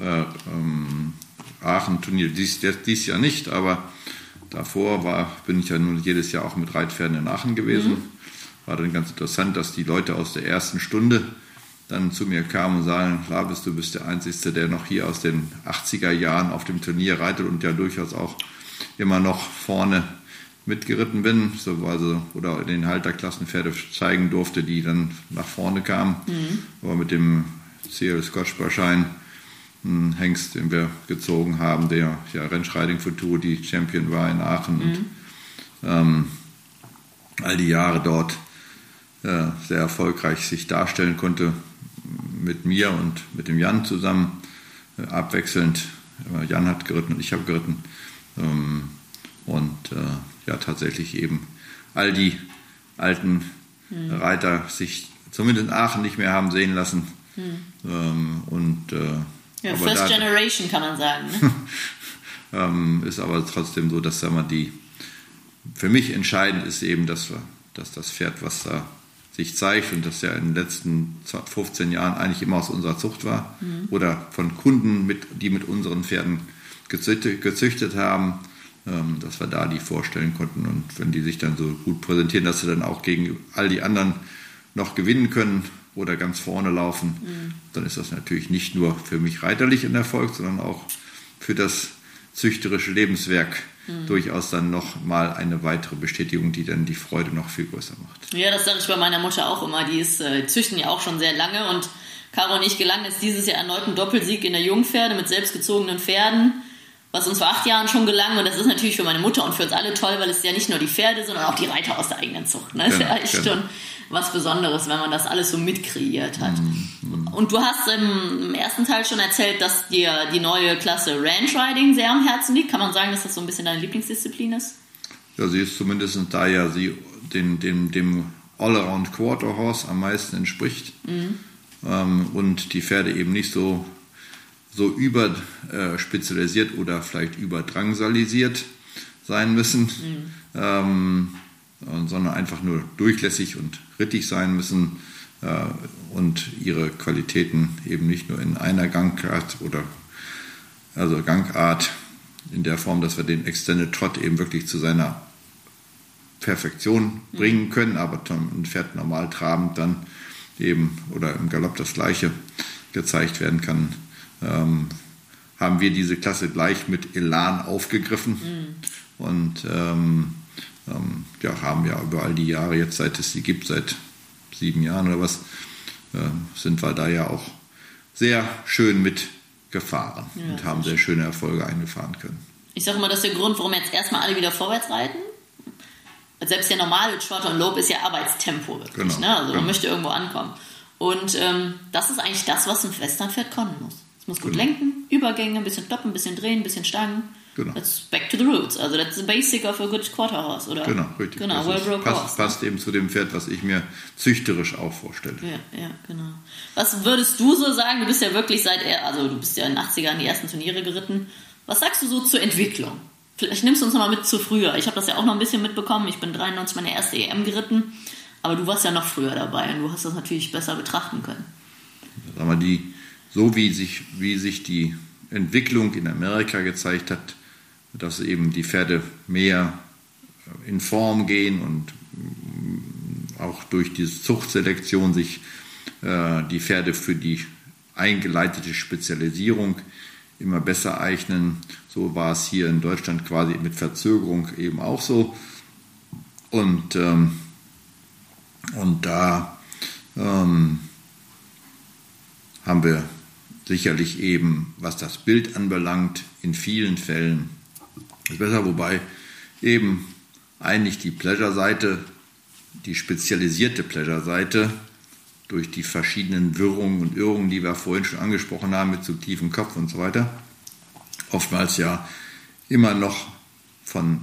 äh, 0.00 0.22
ähm, 0.50 1.12
Aachen-Turnier, 1.62 2.28
dies, 2.28 2.60
dies 2.84 3.06
Jahr 3.06 3.18
nicht, 3.18 3.48
aber 3.48 3.82
davor 4.50 5.04
war, 5.04 5.36
bin 5.46 5.60
ich 5.60 5.68
ja 5.68 5.78
nun 5.78 6.02
jedes 6.02 6.32
Jahr 6.32 6.44
auch 6.44 6.56
mit 6.56 6.74
Reitpferden 6.74 7.16
in 7.16 7.28
Aachen 7.28 7.54
gewesen. 7.54 7.92
Mhm. 7.92 8.02
War 8.66 8.76
dann 8.76 8.92
ganz 8.92 9.10
interessant, 9.10 9.56
dass 9.56 9.72
die 9.72 9.84
Leute 9.84 10.14
aus 10.14 10.34
der 10.34 10.46
ersten 10.46 10.80
Stunde 10.80 11.22
dann 11.88 12.12
zu 12.12 12.26
mir 12.26 12.42
kamen 12.42 12.78
und 12.78 12.84
sagen, 12.84 13.24
Labis, 13.28 13.62
du 13.62 13.74
bist 13.74 13.94
der 13.94 14.06
Einzige, 14.06 14.52
der 14.52 14.68
noch 14.68 14.86
hier 14.86 15.08
aus 15.08 15.20
den 15.20 15.48
80er 15.66 16.10
Jahren 16.10 16.50
auf 16.50 16.64
dem 16.64 16.80
Turnier 16.80 17.20
reitet 17.20 17.46
und 17.46 17.62
ja 17.62 17.72
durchaus 17.72 18.14
auch 18.14 18.36
immer 18.98 19.20
noch 19.20 19.42
vorne 19.42 20.04
mitgeritten 20.64 21.22
bin, 21.22 21.52
so, 21.58 21.76
also, 21.86 22.22
oder 22.34 22.60
in 22.60 22.68
den 22.68 22.86
Halterklassen 22.86 23.46
Pferde 23.46 23.72
zeigen 23.92 24.30
durfte, 24.30 24.62
die 24.62 24.82
dann 24.82 25.10
nach 25.30 25.44
vorne 25.44 25.82
kamen. 25.82 26.16
Mhm. 26.26 26.58
Aber 26.82 26.94
mit 26.94 27.10
dem 27.10 27.44
CL 27.96 28.22
Scotch-Schein 28.22 29.06
ein 29.84 30.12
Hengst, 30.12 30.54
den 30.54 30.70
wir 30.70 30.90
gezogen 31.08 31.58
haben, 31.58 31.88
der 31.88 32.18
ja 32.32 32.46
Rennschreiting 32.46 33.00
Futur 33.00 33.38
die 33.38 33.62
Champion 33.64 34.10
war 34.10 34.30
in 34.30 34.40
Aachen 34.40 34.76
mhm. 34.76 34.82
und 34.82 35.04
ähm, 35.82 36.24
all 37.42 37.56
die 37.56 37.68
Jahre 37.68 38.00
dort 38.00 38.36
äh, 39.24 39.48
sehr 39.66 39.78
erfolgreich 39.78 40.46
sich 40.46 40.68
darstellen 40.68 41.16
konnte 41.16 41.52
mit 42.40 42.64
mir 42.64 42.90
und 42.90 43.22
mit 43.34 43.48
dem 43.48 43.58
Jan 43.58 43.84
zusammen, 43.84 44.40
äh, 44.98 45.06
abwechselnd. 45.06 45.84
Jan 46.48 46.66
hat 46.66 46.84
geritten 46.84 47.14
und 47.14 47.20
ich 47.20 47.32
habe 47.32 47.42
geritten. 47.42 47.82
Ähm, 48.38 48.90
und 49.46 49.90
äh, 49.90 49.96
ja, 50.46 50.56
tatsächlich 50.56 51.20
eben 51.20 51.46
all 51.94 52.12
die 52.12 52.38
alten 52.96 53.50
mhm. 53.90 54.10
Reiter 54.12 54.68
sich 54.68 55.10
zumindest 55.32 55.68
in 55.68 55.72
Aachen 55.72 56.02
nicht 56.02 56.18
mehr 56.18 56.32
haben 56.32 56.52
sehen 56.52 56.74
lassen. 56.74 57.08
Mhm. 57.36 57.71
Ähm, 57.84 58.42
und, 58.46 58.92
äh, 58.92 59.66
ja, 59.66 59.76
First 59.76 60.02
da, 60.02 60.08
Generation 60.08 60.70
kann 60.70 60.82
man 60.82 60.96
sagen. 60.96 61.26
Ne? 61.26 61.50
ähm, 62.52 63.04
ist 63.06 63.20
aber 63.20 63.44
trotzdem 63.46 63.90
so, 63.90 64.00
dass 64.00 64.20
sagen 64.20 64.36
wir, 64.36 64.42
die 64.42 64.72
für 65.74 65.88
mich 65.88 66.12
entscheidend 66.12 66.66
ist 66.66 66.82
eben, 66.82 67.06
dass, 67.06 67.30
wir, 67.30 67.40
dass 67.74 67.92
das 67.92 68.10
Pferd, 68.10 68.42
was 68.42 68.64
da 68.64 68.86
sich 69.32 69.56
zeigt 69.56 69.92
und 69.92 70.04
das 70.04 70.20
ja 70.20 70.32
in 70.32 70.46
den 70.46 70.54
letzten 70.54 71.16
15 71.24 71.90
Jahren 71.90 72.18
eigentlich 72.18 72.42
immer 72.42 72.58
aus 72.58 72.68
unserer 72.68 72.98
Zucht 72.98 73.24
war 73.24 73.56
mhm. 73.60 73.88
oder 73.90 74.26
von 74.30 74.56
Kunden, 74.56 75.06
mit, 75.06 75.26
die 75.40 75.48
mit 75.48 75.64
unseren 75.64 76.04
Pferden 76.04 76.40
gezüchtet, 76.88 77.40
gezüchtet 77.40 77.96
haben, 77.96 78.40
ähm, 78.86 79.16
dass 79.20 79.40
wir 79.40 79.46
da 79.46 79.66
die 79.66 79.78
vorstellen 79.78 80.34
konnten 80.36 80.66
und 80.66 80.84
wenn 80.98 81.12
die 81.12 81.22
sich 81.22 81.38
dann 81.38 81.56
so 81.56 81.64
gut 81.84 82.02
präsentieren, 82.02 82.44
dass 82.44 82.60
sie 82.60 82.66
dann 82.66 82.82
auch 82.82 83.00
gegen 83.00 83.38
all 83.54 83.70
die 83.70 83.80
anderen 83.80 84.14
noch 84.74 84.94
gewinnen 84.94 85.30
können 85.30 85.64
oder 85.94 86.16
ganz 86.16 86.38
vorne 86.38 86.70
laufen, 86.70 87.16
mhm. 87.22 87.54
dann 87.72 87.86
ist 87.86 87.96
das 87.96 88.12
natürlich 88.12 88.50
nicht 88.50 88.74
nur 88.74 88.98
für 88.98 89.18
mich 89.18 89.42
reiterlich 89.42 89.84
ein 89.84 89.94
Erfolg, 89.94 90.34
sondern 90.34 90.60
auch 90.60 90.84
für 91.38 91.54
das 91.54 91.88
züchterische 92.32 92.92
Lebenswerk 92.92 93.62
mhm. 93.86 94.06
durchaus 94.06 94.50
dann 94.50 94.70
noch 94.70 95.02
mal 95.04 95.34
eine 95.34 95.62
weitere 95.62 95.96
Bestätigung, 95.96 96.52
die 96.52 96.64
dann 96.64 96.86
die 96.86 96.94
Freude 96.94 97.34
noch 97.34 97.48
viel 97.48 97.66
größer 97.66 97.94
macht. 98.02 98.34
Ja, 98.34 98.50
das 98.50 98.64
sage 98.64 98.78
ich 98.80 98.86
bei 98.86 98.96
meiner 98.96 99.18
Mutter 99.18 99.48
auch 99.48 99.62
immer. 99.62 99.84
Die 99.84 100.00
ist, 100.00 100.20
äh, 100.20 100.46
züchten 100.46 100.78
ja 100.78 100.88
auch 100.88 101.00
schon 101.00 101.18
sehr 101.18 101.34
lange 101.34 101.68
und 101.70 101.88
Caro 102.32 102.56
und 102.56 102.62
ich 102.64 102.78
gelang 102.78 103.04
es 103.04 103.18
dieses 103.18 103.46
Jahr 103.46 103.58
erneut 103.58 103.86
ein 103.86 103.94
Doppelsieg 103.94 104.44
in 104.44 104.54
der 104.54 104.62
Jungpferde 104.62 105.14
mit 105.14 105.28
selbstgezogenen 105.28 105.98
Pferden, 105.98 106.62
was 107.12 107.28
uns 107.28 107.38
vor 107.38 107.48
acht 107.48 107.66
Jahren 107.66 107.88
schon 107.88 108.06
gelang. 108.06 108.38
Und 108.38 108.46
das 108.46 108.56
ist 108.56 108.66
natürlich 108.66 108.96
für 108.96 109.04
meine 109.04 109.18
Mutter 109.18 109.44
und 109.44 109.54
für 109.54 109.64
uns 109.64 109.72
alle 109.72 109.94
toll, 109.94 110.14
weil 110.18 110.30
es 110.30 110.42
ja 110.42 110.52
nicht 110.52 110.68
nur 110.68 110.78
die 110.78 110.88
Pferde, 110.88 111.24
sondern 111.24 111.44
auch 111.44 111.54
die 111.54 111.66
Reiter 111.66 111.98
aus 111.98 112.08
der 112.08 112.18
eigenen 112.18 112.46
Zucht. 112.46 112.74
Ne? 112.74 112.84
Genau, 112.84 112.94
ist 112.94 113.00
ja 113.00 113.16
echt 113.16 113.32
genau. 113.32 113.44
schon 113.44 113.62
was 114.08 114.32
Besonderes, 114.32 114.88
wenn 114.88 114.98
man 114.98 115.10
das 115.10 115.26
alles 115.26 115.50
so 115.50 115.58
mitkreiert 115.58 116.40
hat. 116.40 116.58
Mhm. 116.58 117.28
Und 117.32 117.52
du 117.52 117.58
hast 117.58 117.88
im 117.88 118.54
ersten 118.54 118.86
Teil 118.86 119.04
schon 119.04 119.18
erzählt, 119.18 119.60
dass 119.60 119.88
dir 119.88 120.12
die 120.32 120.40
neue 120.40 120.76
Klasse 120.76 121.16
Ranch 121.16 121.54
Riding 121.54 121.94
sehr 121.94 122.10
am 122.10 122.26
Herzen 122.26 122.54
liegt. 122.54 122.70
Kann 122.70 122.80
man 122.80 122.92
sagen, 122.92 123.10
dass 123.10 123.22
das 123.22 123.34
so 123.34 123.40
ein 123.40 123.46
bisschen 123.46 123.64
deine 123.64 123.80
Lieblingsdisziplin 123.80 124.52
ist? 124.52 124.76
Ja, 125.38 125.48
sie 125.48 125.60
ist 125.60 125.78
zumindest 125.78 126.18
da 126.30 126.46
ja 126.46 126.68
sie 126.68 126.98
den, 127.32 127.58
dem, 127.58 127.90
dem 127.90 128.26
All-Around 128.58 129.12
Quarter 129.12 129.56
Horse 129.56 129.88
am 129.88 130.00
meisten 130.00 130.36
entspricht. 130.36 130.92
Mhm. 131.06 131.40
Ähm, 131.86 132.26
und 132.34 132.74
die 132.74 132.82
Pferde 132.82 133.12
eben 133.12 133.32
nicht 133.32 133.50
so, 133.50 133.84
so 134.74 134.88
überspezialisiert 134.94 136.78
oder 136.78 137.02
vielleicht 137.02 137.38
überdrangsalisiert 137.38 138.64
sein 139.24 139.54
müssen. 139.54 139.82
Mhm. 139.82 140.30
Ähm, 140.54 141.28
sondern 142.06 142.34
einfach 142.34 142.62
nur 142.62 142.84
durchlässig 142.96 143.56
und 143.56 143.80
rittig 143.98 144.28
sein 144.28 144.54
müssen 144.54 144.98
äh, 145.40 145.64
und 146.14 146.50
ihre 146.60 146.90
Qualitäten 146.90 147.70
eben 147.86 148.06
nicht 148.06 148.28
nur 148.28 148.40
in 148.40 148.56
einer 148.56 148.88
Gangart 148.88 149.56
oder 149.60 149.82
also 150.94 151.22
Gangart 151.22 151.90
in 152.52 152.62
der 152.62 152.78
Form, 152.78 153.00
dass 153.00 153.16
wir 153.16 153.24
den 153.24 153.46
Extended 153.46 153.92
Trot 153.92 154.18
eben 154.18 154.38
wirklich 154.38 154.66
zu 154.66 154.78
seiner 154.78 155.22
Perfektion 156.40 157.20
bringen 157.32 157.70
können, 157.70 157.96
aber 157.96 158.20
ein 158.30 158.64
Pferd 158.66 158.96
normal 158.96 159.30
trabend 159.30 159.78
dann 159.78 159.96
eben 160.58 160.98
oder 161.10 161.34
im 161.36 161.48
Galopp 161.48 161.76
das 161.76 161.94
gleiche 161.94 162.30
gezeigt 162.92 163.40
werden 163.40 163.60
kann, 163.60 163.94
ähm, 164.44 164.88
haben 165.58 165.80
wir 165.80 165.90
diese 165.90 166.16
Klasse 166.16 166.48
gleich 166.48 166.88
mit 166.88 167.16
Elan 167.16 167.62
aufgegriffen 167.62 168.40
mhm. 169.18 169.24
und 169.24 169.64
ähm, 169.64 170.34
ähm, 170.88 171.24
ja, 171.40 171.60
haben 171.62 171.86
ja 171.86 172.00
über 172.00 172.22
all 172.24 172.34
die 172.34 172.46
Jahre, 172.46 172.76
jetzt 172.76 172.96
seit 172.96 173.18
es 173.18 173.32
sie 173.32 173.42
gibt, 173.42 173.66
seit 173.66 173.94
sieben 174.54 174.82
Jahren 174.82 175.08
oder 175.08 175.20
was, 175.20 175.36
äh, 176.14 176.18
sind 176.56 176.82
wir 176.82 176.92
da 176.92 177.08
ja 177.08 177.28
auch 177.28 177.42
sehr 178.14 178.46
schön 178.66 179.02
mitgefahren 179.02 180.26
ja, 180.34 180.44
und 180.52 180.64
haben 180.64 180.82
sehr 180.82 180.98
schöne 180.98 181.24
Erfolge 181.24 181.66
eingefahren 181.66 182.18
können. 182.18 182.44
Ich 182.74 182.84
sage 182.84 182.98
mal, 182.98 183.08
das 183.08 183.18
ist 183.18 183.26
der 183.26 183.34
Grund, 183.34 183.58
warum 183.58 183.72
jetzt 183.74 183.92
erstmal 183.92 184.22
alle 184.22 184.36
wieder 184.36 184.50
vorwärts 184.50 184.90
reiten. 184.90 185.18
Selbst 186.44 186.70
der 186.70 186.76
normale 186.76 187.18
Trot 187.18 187.44
und 187.44 187.58
Lob 187.58 187.76
ist 187.76 187.88
ja 187.88 187.98
Arbeitstempo 188.02 188.80
wirklich. 188.80 189.14
Genau, 189.14 189.20
ne? 189.20 189.36
Also 189.36 189.46
genau. 189.48 189.56
man 189.58 189.66
möchte 189.66 189.86
irgendwo 189.86 190.08
ankommen. 190.08 190.52
Und 190.98 191.36
ähm, 191.36 191.74
das 191.92 192.10
ist 192.10 192.18
eigentlich 192.18 192.44
das, 192.44 192.66
was 192.66 192.84
ein 192.84 192.98
Westernpferd 192.98 193.52
können 193.52 193.74
muss. 193.80 193.94
Es 194.22 194.28
muss 194.28 194.40
gut 194.40 194.52
genau. 194.52 194.64
lenken, 194.64 195.06
Übergänge, 195.10 195.58
ein 195.58 195.64
bisschen 195.64 195.84
stoppen, 195.84 196.10
ein 196.10 196.12
bisschen 196.12 196.36
drehen, 196.36 196.60
ein 196.60 196.62
bisschen 196.62 196.84
stangen. 196.84 197.24
Genau. 197.56 197.72
That's 197.72 198.02
back 198.02 198.30
to 198.30 198.36
the 198.36 198.44
roots. 198.44 198.78
Also 198.78 198.96
that's 198.96 199.16
the 199.16 199.24
basic 199.24 199.64
of 199.64 199.80
a 199.80 199.86
good 199.86 200.10
quarter 200.12 200.40
horse, 200.40 200.70
oder? 200.70 200.84
Genau, 200.84 201.06
richtig. 201.18 201.40
Genau, 201.40 201.66
well 201.66 201.80
broke 201.80 202.04
passt, 202.04 202.22
horse. 202.22 202.36
Passt 202.36 202.62
eben 202.62 202.78
zu 202.78 202.92
dem 202.92 203.10
Pferd, 203.10 203.34
was 203.34 203.48
ich 203.48 203.64
mir 203.64 203.82
züchterisch 204.14 204.78
auch 204.78 204.92
vorstelle. 204.92 205.36
Ja, 205.42 205.78
ja, 205.78 205.90
genau. 206.06 206.34
Was 206.76 207.04
würdest 207.04 207.40
du 207.40 207.56
so 207.56 207.72
sagen? 207.72 207.98
Du 207.98 208.06
bist 208.06 208.22
ja 208.22 208.32
wirklich 208.32 208.62
seit, 208.62 208.78
also 209.04 209.26
du 209.26 209.40
bist 209.40 209.56
ja 209.56 209.66
in 209.66 209.74
den 209.74 209.84
80ern 209.84 210.18
die 210.18 210.26
ersten 210.26 210.48
Turniere 210.48 210.84
geritten. 210.84 211.26
Was 211.66 211.80
sagst 211.80 212.02
du 212.02 212.06
so 212.06 212.20
zur 212.20 212.40
Entwicklung? 212.40 212.92
Vielleicht 213.36 213.64
nimmst 213.64 213.82
du 213.82 213.86
uns 213.86 213.94
noch 213.94 214.00
mal 214.00 214.14
mit 214.14 214.24
zu 214.24 214.38
früher. 214.38 214.76
Ich 214.76 214.86
habe 214.86 214.94
das 214.94 215.08
ja 215.08 215.16
auch 215.16 215.24
noch 215.24 215.32
ein 215.32 215.40
bisschen 215.40 215.62
mitbekommen. 215.62 216.06
Ich 216.06 216.18
bin 216.18 216.32
93 216.32 216.76
meine 216.76 216.94
erste 216.94 217.16
EM 217.16 217.44
geritten. 217.44 217.92
Aber 218.42 218.54
du 218.54 218.66
warst 218.68 218.84
ja 218.84 218.92
noch 218.92 219.04
früher 219.04 219.34
dabei 219.34 219.74
und 219.74 219.80
du 219.80 219.92
hast 219.92 220.04
das 220.04 220.14
natürlich 220.14 220.52
besser 220.52 220.76
betrachten 220.76 221.22
können. 221.22 221.44
Sag 222.36 222.46
mal, 222.46 222.56
die, 222.56 222.91
so 223.34 223.56
wie 223.56 223.72
sich, 223.72 224.02
wie 224.18 224.36
sich 224.36 224.62
die 224.62 224.94
Entwicklung 225.30 225.94
in 225.94 226.06
Amerika 226.06 226.60
gezeigt 226.60 227.10
hat, 227.10 227.36
dass 227.92 228.20
eben 228.20 228.52
die 228.52 228.64
Pferde 228.64 229.02
mehr 229.26 229.78
in 230.66 230.80
Form 230.80 231.26
gehen 231.26 231.60
und 231.60 231.92
auch 233.38 233.64
durch 233.64 233.92
diese 233.92 234.22
Zuchtselektion 234.22 235.14
sich 235.14 235.40
äh, 236.02 236.42
die 236.50 236.60
Pferde 236.60 236.94
für 236.94 237.14
die 237.14 237.44
eingeleitete 237.94 238.74
Spezialisierung 238.74 239.76
immer 240.38 240.60
besser 240.60 241.00
eignen. 241.00 241.58
So 241.88 242.14
war 242.14 242.32
es 242.32 242.46
hier 242.46 242.68
in 242.68 242.80
Deutschland 242.80 243.24
quasi 243.26 243.54
mit 243.54 243.74
Verzögerung 243.74 244.48
eben 244.56 244.80
auch 244.80 245.00
so. 245.00 245.36
Und, 246.50 246.96
ähm, 246.96 247.38
und 248.76 249.04
da 249.06 249.58
ähm, 250.16 250.80
haben 252.64 252.84
wir 252.84 253.04
sicherlich 253.66 254.20
eben, 254.20 254.74
was 254.78 254.96
das 254.96 255.18
Bild 255.18 255.56
anbelangt, 255.56 256.24
in 256.42 256.54
vielen 256.54 256.96
Fällen 256.96 257.50
ist 258.28 258.38
besser, 258.38 258.64
wobei 258.64 259.00
eben 259.60 260.06
eigentlich 260.58 260.98
die 260.98 261.10
Pleasure-Seite, 261.10 261.98
die 262.86 262.94
spezialisierte 262.94 263.82
Pleasure-Seite, 263.82 264.70
durch 265.48 265.70
die 265.70 265.82
verschiedenen 265.82 266.56
Wirrungen 266.56 267.02
und 267.02 267.16
Irrungen, 267.16 267.50
die 267.50 267.62
wir 267.62 267.74
vorhin 267.74 268.04
schon 268.04 268.20
angesprochen 268.20 268.74
haben, 268.74 268.90
mit 268.90 269.04
zu 269.04 269.12
tiefem 269.12 269.52
Kopf 269.52 269.76
und 269.76 269.90
so 269.90 269.98
weiter, 269.98 270.32
oftmals 271.30 271.76
ja 271.76 272.08
immer 272.70 272.94
noch 272.94 273.26
von 273.84 274.20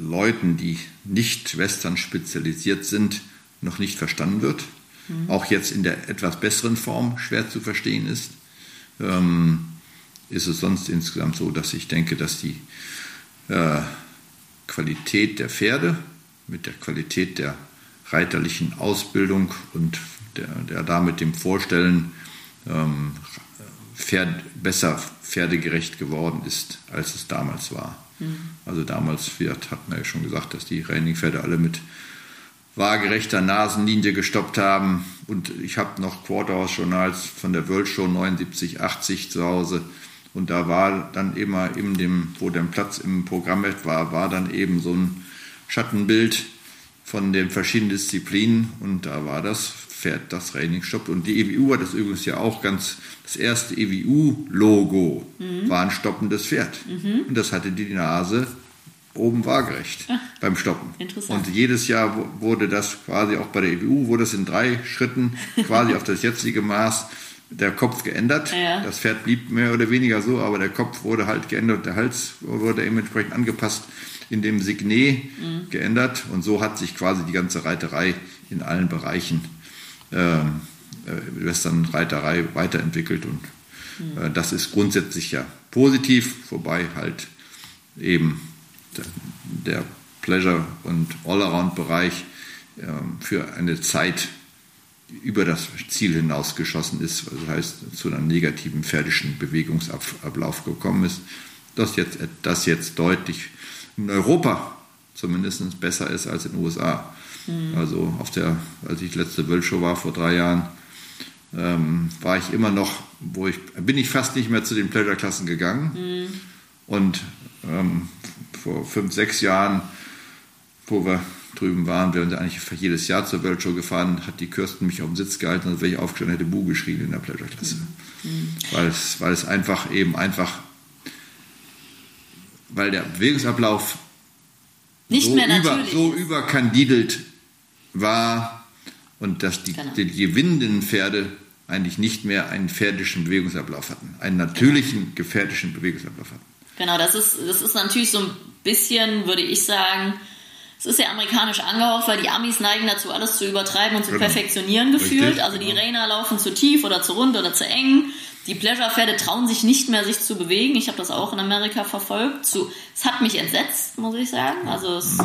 Leuten, 0.00 0.56
die 0.56 0.78
nicht 1.04 1.56
Western 1.56 1.96
spezialisiert 1.96 2.84
sind, 2.84 3.20
noch 3.60 3.78
nicht 3.78 3.96
verstanden 3.96 4.42
wird. 4.42 4.64
Mhm. 5.08 5.30
Auch 5.30 5.44
jetzt 5.46 5.70
in 5.70 5.82
der 5.82 6.08
etwas 6.08 6.40
besseren 6.40 6.76
Form 6.76 7.18
schwer 7.18 7.48
zu 7.48 7.60
verstehen 7.60 8.08
ist. 8.08 8.32
Ähm, 9.00 9.66
ist 10.28 10.46
es 10.46 10.60
sonst 10.60 10.88
insgesamt 10.88 11.36
so, 11.36 11.50
dass 11.50 11.72
ich 11.74 11.88
denke, 11.88 12.16
dass 12.16 12.40
die 12.40 12.60
äh, 13.48 13.80
Qualität 14.66 15.38
der 15.38 15.48
Pferde 15.48 15.96
mit 16.48 16.66
der 16.66 16.72
Qualität 16.74 17.38
der 17.38 17.56
reiterlichen 18.10 18.74
Ausbildung 18.78 19.52
und 19.72 19.98
der, 20.36 20.48
der 20.68 20.82
damit 20.82 21.20
dem 21.20 21.34
Vorstellen 21.34 22.12
ähm, 22.66 23.12
Pferd, 23.94 24.62
besser 24.62 25.00
pferdegerecht 25.22 25.98
geworden 25.98 26.42
ist, 26.46 26.78
als 26.92 27.14
es 27.14 27.26
damals 27.26 27.72
war. 27.74 28.04
Mhm. 28.18 28.36
Also 28.66 28.84
damals 28.84 29.30
hat 29.70 29.88
man 29.88 29.98
ja 29.98 30.04
schon 30.04 30.22
gesagt, 30.22 30.54
dass 30.54 30.66
die 30.66 30.82
Trainingpferde 30.82 31.42
alle 31.42 31.56
mit 31.56 31.80
waagerechter 32.76 33.40
Nasenlinie 33.40 34.12
gestoppt 34.12 34.58
haben. 34.58 35.04
Und 35.26 35.50
ich 35.62 35.78
habe 35.78 36.00
noch 36.00 36.24
Quarterhouse-Journals 36.24 37.26
von 37.26 37.52
der 37.52 37.68
World 37.68 37.88
Show 37.88 38.06
79, 38.06 38.80
80 38.80 39.30
zu 39.30 39.44
Hause. 39.44 39.82
Und 40.34 40.50
da 40.50 40.68
war 40.68 41.10
dann 41.12 41.36
immer 41.36 41.76
in 41.76 41.94
dem, 41.94 42.28
wo 42.38 42.50
der 42.50 42.60
Platz 42.60 42.98
im 42.98 43.24
Programm 43.24 43.64
war, 43.84 44.12
war 44.12 44.28
dann 44.28 44.50
eben 44.52 44.80
so 44.80 44.92
ein 44.92 45.24
Schattenbild 45.66 46.44
von 47.04 47.32
den 47.32 47.50
verschiedenen 47.50 47.90
Disziplinen 47.90 48.72
und 48.80 49.06
da 49.06 49.24
war 49.24 49.40
das 49.40 49.68
Pferd 49.68 50.32
das 50.32 50.52
Training 50.52 50.82
stoppt. 50.82 51.08
Und 51.08 51.26
die 51.26 51.40
EWU 51.40 51.72
hat 51.72 51.80
das 51.80 51.94
übrigens 51.94 52.26
ja 52.26 52.36
auch 52.36 52.60
ganz, 52.60 52.98
das 53.22 53.36
erste 53.36 53.74
EWU-Logo 53.74 55.24
mhm. 55.38 55.68
war 55.68 55.84
ein 55.84 55.90
stoppendes 55.90 56.46
Pferd. 56.46 56.76
Mhm. 56.86 57.26
Und 57.28 57.34
das 57.34 57.52
hatte 57.52 57.72
die 57.72 57.94
Nase 57.94 58.46
oben 59.16 59.44
waagerecht 59.44 60.06
Ach, 60.08 60.18
beim 60.40 60.56
Stoppen. 60.56 60.94
Und 61.28 61.48
jedes 61.48 61.88
Jahr 61.88 62.40
wurde 62.40 62.68
das 62.68 62.98
quasi 63.04 63.36
auch 63.36 63.46
bei 63.46 63.62
der 63.62 63.72
EWU, 63.72 64.08
wurde 64.08 64.24
es 64.24 64.34
in 64.34 64.44
drei 64.44 64.78
Schritten 64.84 65.36
quasi 65.66 65.94
auf 65.94 66.04
das 66.04 66.22
jetzige 66.22 66.62
Maß 66.62 67.06
der 67.50 67.70
Kopf 67.70 68.02
geändert. 68.02 68.52
Ja. 68.52 68.82
Das 68.82 68.98
Pferd 68.98 69.24
blieb 69.24 69.50
mehr 69.50 69.72
oder 69.72 69.90
weniger 69.90 70.20
so, 70.20 70.40
aber 70.40 70.58
der 70.58 70.68
Kopf 70.68 71.04
wurde 71.04 71.26
halt 71.26 71.48
geändert, 71.48 71.86
der 71.86 71.96
Hals 71.96 72.34
wurde 72.40 72.84
entsprechend 72.84 73.32
angepasst, 73.32 73.84
in 74.28 74.42
dem 74.42 74.60
Signet 74.60 75.24
mhm. 75.40 75.70
geändert 75.70 76.24
und 76.32 76.42
so 76.42 76.60
hat 76.60 76.78
sich 76.78 76.96
quasi 76.96 77.22
die 77.24 77.32
ganze 77.32 77.64
Reiterei 77.64 78.14
in 78.50 78.62
allen 78.62 78.88
Bereichen 78.88 79.42
ähm, 80.12 80.60
äh, 81.06 81.44
Western-Reiterei 81.44 82.44
weiterentwickelt 82.54 83.24
und 83.24 83.40
mhm. 83.98 84.24
äh, 84.24 84.30
das 84.30 84.52
ist 84.52 84.72
grundsätzlich 84.72 85.30
ja 85.30 85.46
positiv, 85.70 86.50
wobei 86.50 86.86
halt 86.96 87.28
eben 88.00 88.40
der, 89.44 89.84
Pleasure- 90.26 90.66
und 90.82 91.06
Allround-Bereich 91.24 92.24
ähm, 92.80 93.18
für 93.20 93.54
eine 93.54 93.80
Zeit 93.80 94.28
über 95.22 95.44
das 95.44 95.68
Ziel 95.88 96.14
hinaus 96.14 96.56
geschossen 96.56 97.00
ist, 97.00 97.26
das 97.30 97.48
heißt 97.48 97.96
zu 97.96 98.12
einem 98.12 98.26
negativen 98.26 98.82
pferdischen 98.82 99.38
Bewegungsablauf 99.38 100.64
gekommen 100.64 101.04
ist, 101.04 101.20
das 101.76 101.94
jetzt, 101.94 102.18
das 102.42 102.66
jetzt 102.66 102.98
deutlich 102.98 103.50
in 103.96 104.10
Europa 104.10 104.76
zumindest 105.14 105.78
besser 105.80 106.10
ist 106.10 106.26
als 106.26 106.44
in 106.44 106.52
den 106.52 106.64
USA. 106.64 107.14
Mhm. 107.46 107.76
Also 107.76 108.14
auf 108.18 108.30
der, 108.32 108.56
als 108.86 109.00
ich 109.02 109.14
letzte 109.14 109.46
Wölschow 109.48 109.80
war 109.80 109.94
vor 109.94 110.12
drei 110.12 110.34
Jahren, 110.34 110.68
ähm, 111.56 112.08
war 112.20 112.36
ich 112.36 112.52
immer 112.52 112.70
noch, 112.70 113.04
wo 113.20 113.46
ich, 113.46 113.56
bin 113.78 113.96
ich 113.96 114.10
fast 114.10 114.34
nicht 114.34 114.50
mehr 114.50 114.64
zu 114.64 114.74
den 114.74 114.90
Pleasure-Klassen 114.90 115.46
gegangen. 115.46 115.92
Mhm. 115.94 116.40
Und 116.88 117.20
ähm, 117.64 118.08
vor 118.56 118.84
fünf, 118.84 119.12
sechs 119.12 119.40
Jahren, 119.40 119.82
wo 120.86 121.04
wir 121.04 121.20
drüben 121.54 121.86
waren, 121.86 122.12
wir 122.14 122.22
sind 122.22 122.34
eigentlich 122.34 122.60
jedes 122.80 123.08
Jahr 123.08 123.26
zur 123.26 123.42
World 123.42 123.62
Show 123.62 123.72
gefahren, 123.72 124.26
hat 124.26 124.40
die 124.40 124.46
Kirsten 124.48 124.86
mich 124.86 125.02
auf 125.02 125.08
den 125.08 125.16
Sitz 125.16 125.38
gehalten 125.38 125.68
und 125.68 125.80
wäre 125.80 125.92
ich 125.92 125.98
aufgestanden, 125.98 126.36
hätte 126.36 126.48
Bu 126.50 126.64
geschrien 126.64 127.00
in 127.00 127.10
der 127.10 127.18
Pleasure-Klasse. 127.18 127.76
Mhm. 128.22 128.48
Weil, 128.72 128.86
es, 128.86 129.20
weil 129.20 129.32
es 129.32 129.44
einfach 129.44 129.90
eben 129.90 130.16
einfach, 130.16 130.60
weil 132.68 132.90
der 132.90 133.02
Bewegungsablauf 133.02 133.96
nicht 135.08 135.28
so 135.28 135.34
mehr 135.34 135.58
über, 135.58 135.84
so 135.90 136.14
überkandidelt 136.14 137.20
war 137.94 138.66
und 139.18 139.42
dass 139.42 139.62
die, 139.62 139.72
Genau. 139.72 139.94
die 139.94 140.06
gewinnenden 140.10 140.82
Pferde 140.82 141.32
eigentlich 141.68 141.98
nicht 141.98 142.24
mehr 142.24 142.50
einen 142.50 142.68
pferdischen 142.68 143.24
Bewegungsablauf 143.24 143.90
hatten, 143.90 144.14
einen 144.20 144.36
natürlichen, 144.36 145.14
gefährlichen 145.14 145.72
Bewegungsablauf 145.72 146.30
hatten. 146.30 146.55
Genau, 146.78 146.98
das 146.98 147.14
ist, 147.14 147.36
das 147.46 147.62
ist 147.62 147.74
natürlich 147.74 148.10
so 148.10 148.18
ein 148.18 148.36
bisschen, 148.64 149.26
würde 149.26 149.42
ich 149.42 149.64
sagen, 149.64 150.18
es 150.78 150.84
ist 150.84 150.98
ja 150.98 151.10
amerikanisch 151.10 151.60
angehaucht, 151.60 152.06
weil 152.06 152.20
die 152.20 152.28
Amis 152.28 152.60
neigen 152.60 152.86
dazu, 152.86 153.10
alles 153.10 153.38
zu 153.38 153.46
übertreiben 153.48 153.96
und 153.96 154.04
zu 154.04 154.10
Genau. 154.12 154.24
perfektionieren 154.24 154.92
gefühlt. 154.92 155.22
Richtig, 155.28 155.42
also 155.42 155.56
die 155.58 155.66
genau. 155.66 155.80
Rainer 155.80 156.06
laufen 156.06 156.38
zu 156.38 156.52
tief 156.52 156.84
oder 156.84 157.02
zu 157.02 157.14
rund 157.14 157.36
oder 157.36 157.52
zu 157.54 157.66
eng. 157.66 158.10
Die 158.46 158.54
Pleasure-Pferde 158.54 159.16
trauen 159.16 159.48
sich 159.48 159.62
nicht 159.62 159.88
mehr, 159.88 160.04
sich 160.04 160.20
zu 160.20 160.36
bewegen. 160.36 160.76
Ich 160.76 160.88
habe 160.88 160.98
das 160.98 161.10
auch 161.10 161.32
in 161.32 161.40
Amerika 161.40 161.82
verfolgt. 161.82 162.44
Zu, 162.46 162.70
es 162.94 163.04
hat 163.04 163.20
mich 163.22 163.36
entsetzt, 163.38 163.98
muss 163.98 164.14
ich 164.14 164.30
sagen. 164.30 164.68
Also 164.68 164.98
es, 164.98 165.18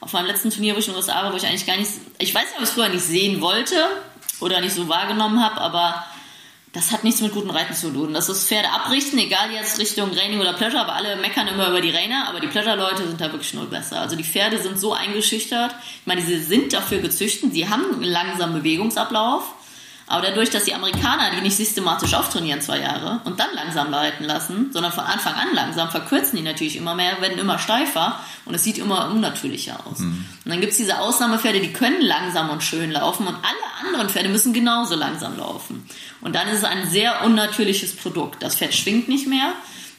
auf 0.00 0.12
meinem 0.12 0.26
letzten 0.26 0.50
Turnier, 0.50 0.74
wo 0.74 0.78
ich 0.78 0.86
in 0.86 0.92
den 0.94 0.98
USA 0.98 1.24
war, 1.24 1.32
wo 1.32 1.36
ich 1.36 1.46
eigentlich 1.46 1.66
gar 1.66 1.76
nicht, 1.76 1.90
ich 2.18 2.34
weiß 2.34 2.44
nicht, 2.44 2.56
ob 2.56 2.62
ich 2.62 2.68
es 2.68 2.74
früher 2.74 2.88
nicht 2.88 3.04
sehen 3.04 3.40
wollte 3.40 3.76
oder 4.40 4.60
nicht 4.60 4.74
so 4.74 4.88
wahrgenommen 4.88 5.44
habe, 5.44 5.60
aber 5.60 6.04
das 6.72 6.90
hat 6.90 7.04
nichts 7.04 7.20
mit 7.20 7.32
gutem 7.32 7.50
Reiten 7.50 7.74
zu 7.74 7.90
tun. 7.90 8.14
Das 8.14 8.30
ist 8.30 8.48
Pferde 8.48 8.70
abrichten, 8.70 9.18
egal 9.18 9.52
jetzt 9.52 9.78
Richtung 9.78 10.10
Reining 10.10 10.40
oder 10.40 10.54
Pleasure, 10.54 10.80
aber 10.80 10.94
alle 10.94 11.16
meckern 11.16 11.46
immer 11.46 11.68
über 11.68 11.82
die 11.82 11.90
Rainer, 11.90 12.28
aber 12.28 12.40
die 12.40 12.46
Pleasure-Leute 12.46 13.06
sind 13.06 13.20
da 13.20 13.30
wirklich 13.30 13.52
null 13.52 13.66
besser. 13.66 14.00
Also 14.00 14.16
die 14.16 14.24
Pferde 14.24 14.58
sind 14.58 14.78
so 14.80 14.94
eingeschüchtert. 14.94 15.74
Ich 16.00 16.06
meine, 16.06 16.22
sie 16.22 16.38
sind 16.38 16.72
dafür 16.72 16.98
gezüchtet, 16.98 17.52
sie 17.52 17.68
haben 17.68 17.84
einen 17.92 18.04
langsamen 18.04 18.54
Bewegungsablauf, 18.54 19.54
aber 20.06 20.26
dadurch, 20.26 20.50
dass 20.50 20.64
die 20.64 20.74
Amerikaner 20.74 21.30
die 21.34 21.40
nicht 21.40 21.56
systematisch 21.56 22.14
auftrainieren, 22.14 22.60
zwei 22.60 22.80
Jahre, 22.80 23.20
und 23.24 23.40
dann 23.40 23.54
langsam 23.54 23.92
reiten 23.92 24.24
lassen, 24.24 24.70
sondern 24.72 24.92
von 24.92 25.04
Anfang 25.04 25.34
an 25.34 25.54
langsam, 25.54 25.90
verkürzen 25.90 26.36
die 26.36 26.42
natürlich 26.42 26.76
immer 26.76 26.94
mehr, 26.94 27.20
werden 27.20 27.38
immer 27.38 27.58
steifer 27.58 28.20
und 28.44 28.54
es 28.54 28.64
sieht 28.64 28.78
immer 28.78 29.10
unnatürlicher 29.10 29.80
aus. 29.86 30.00
Und 30.00 30.26
dann 30.44 30.60
gibt 30.60 30.72
es 30.72 30.78
diese 30.78 30.98
Ausnahmepferde, 30.98 31.60
die 31.60 31.72
können 31.72 32.00
langsam 32.02 32.50
und 32.50 32.62
schön 32.62 32.90
laufen 32.90 33.26
und 33.26 33.34
alle 33.34 33.86
anderen 33.86 34.08
Pferde 34.08 34.28
müssen 34.28 34.52
genauso 34.52 34.94
langsam 34.94 35.36
laufen. 35.36 35.88
Und 36.20 36.34
dann 36.34 36.48
ist 36.48 36.58
es 36.58 36.64
ein 36.64 36.88
sehr 36.90 37.24
unnatürliches 37.24 37.96
Produkt. 37.96 38.42
Das 38.42 38.56
Pferd 38.56 38.74
schwingt 38.74 39.08
nicht 39.08 39.26
mehr 39.26 39.52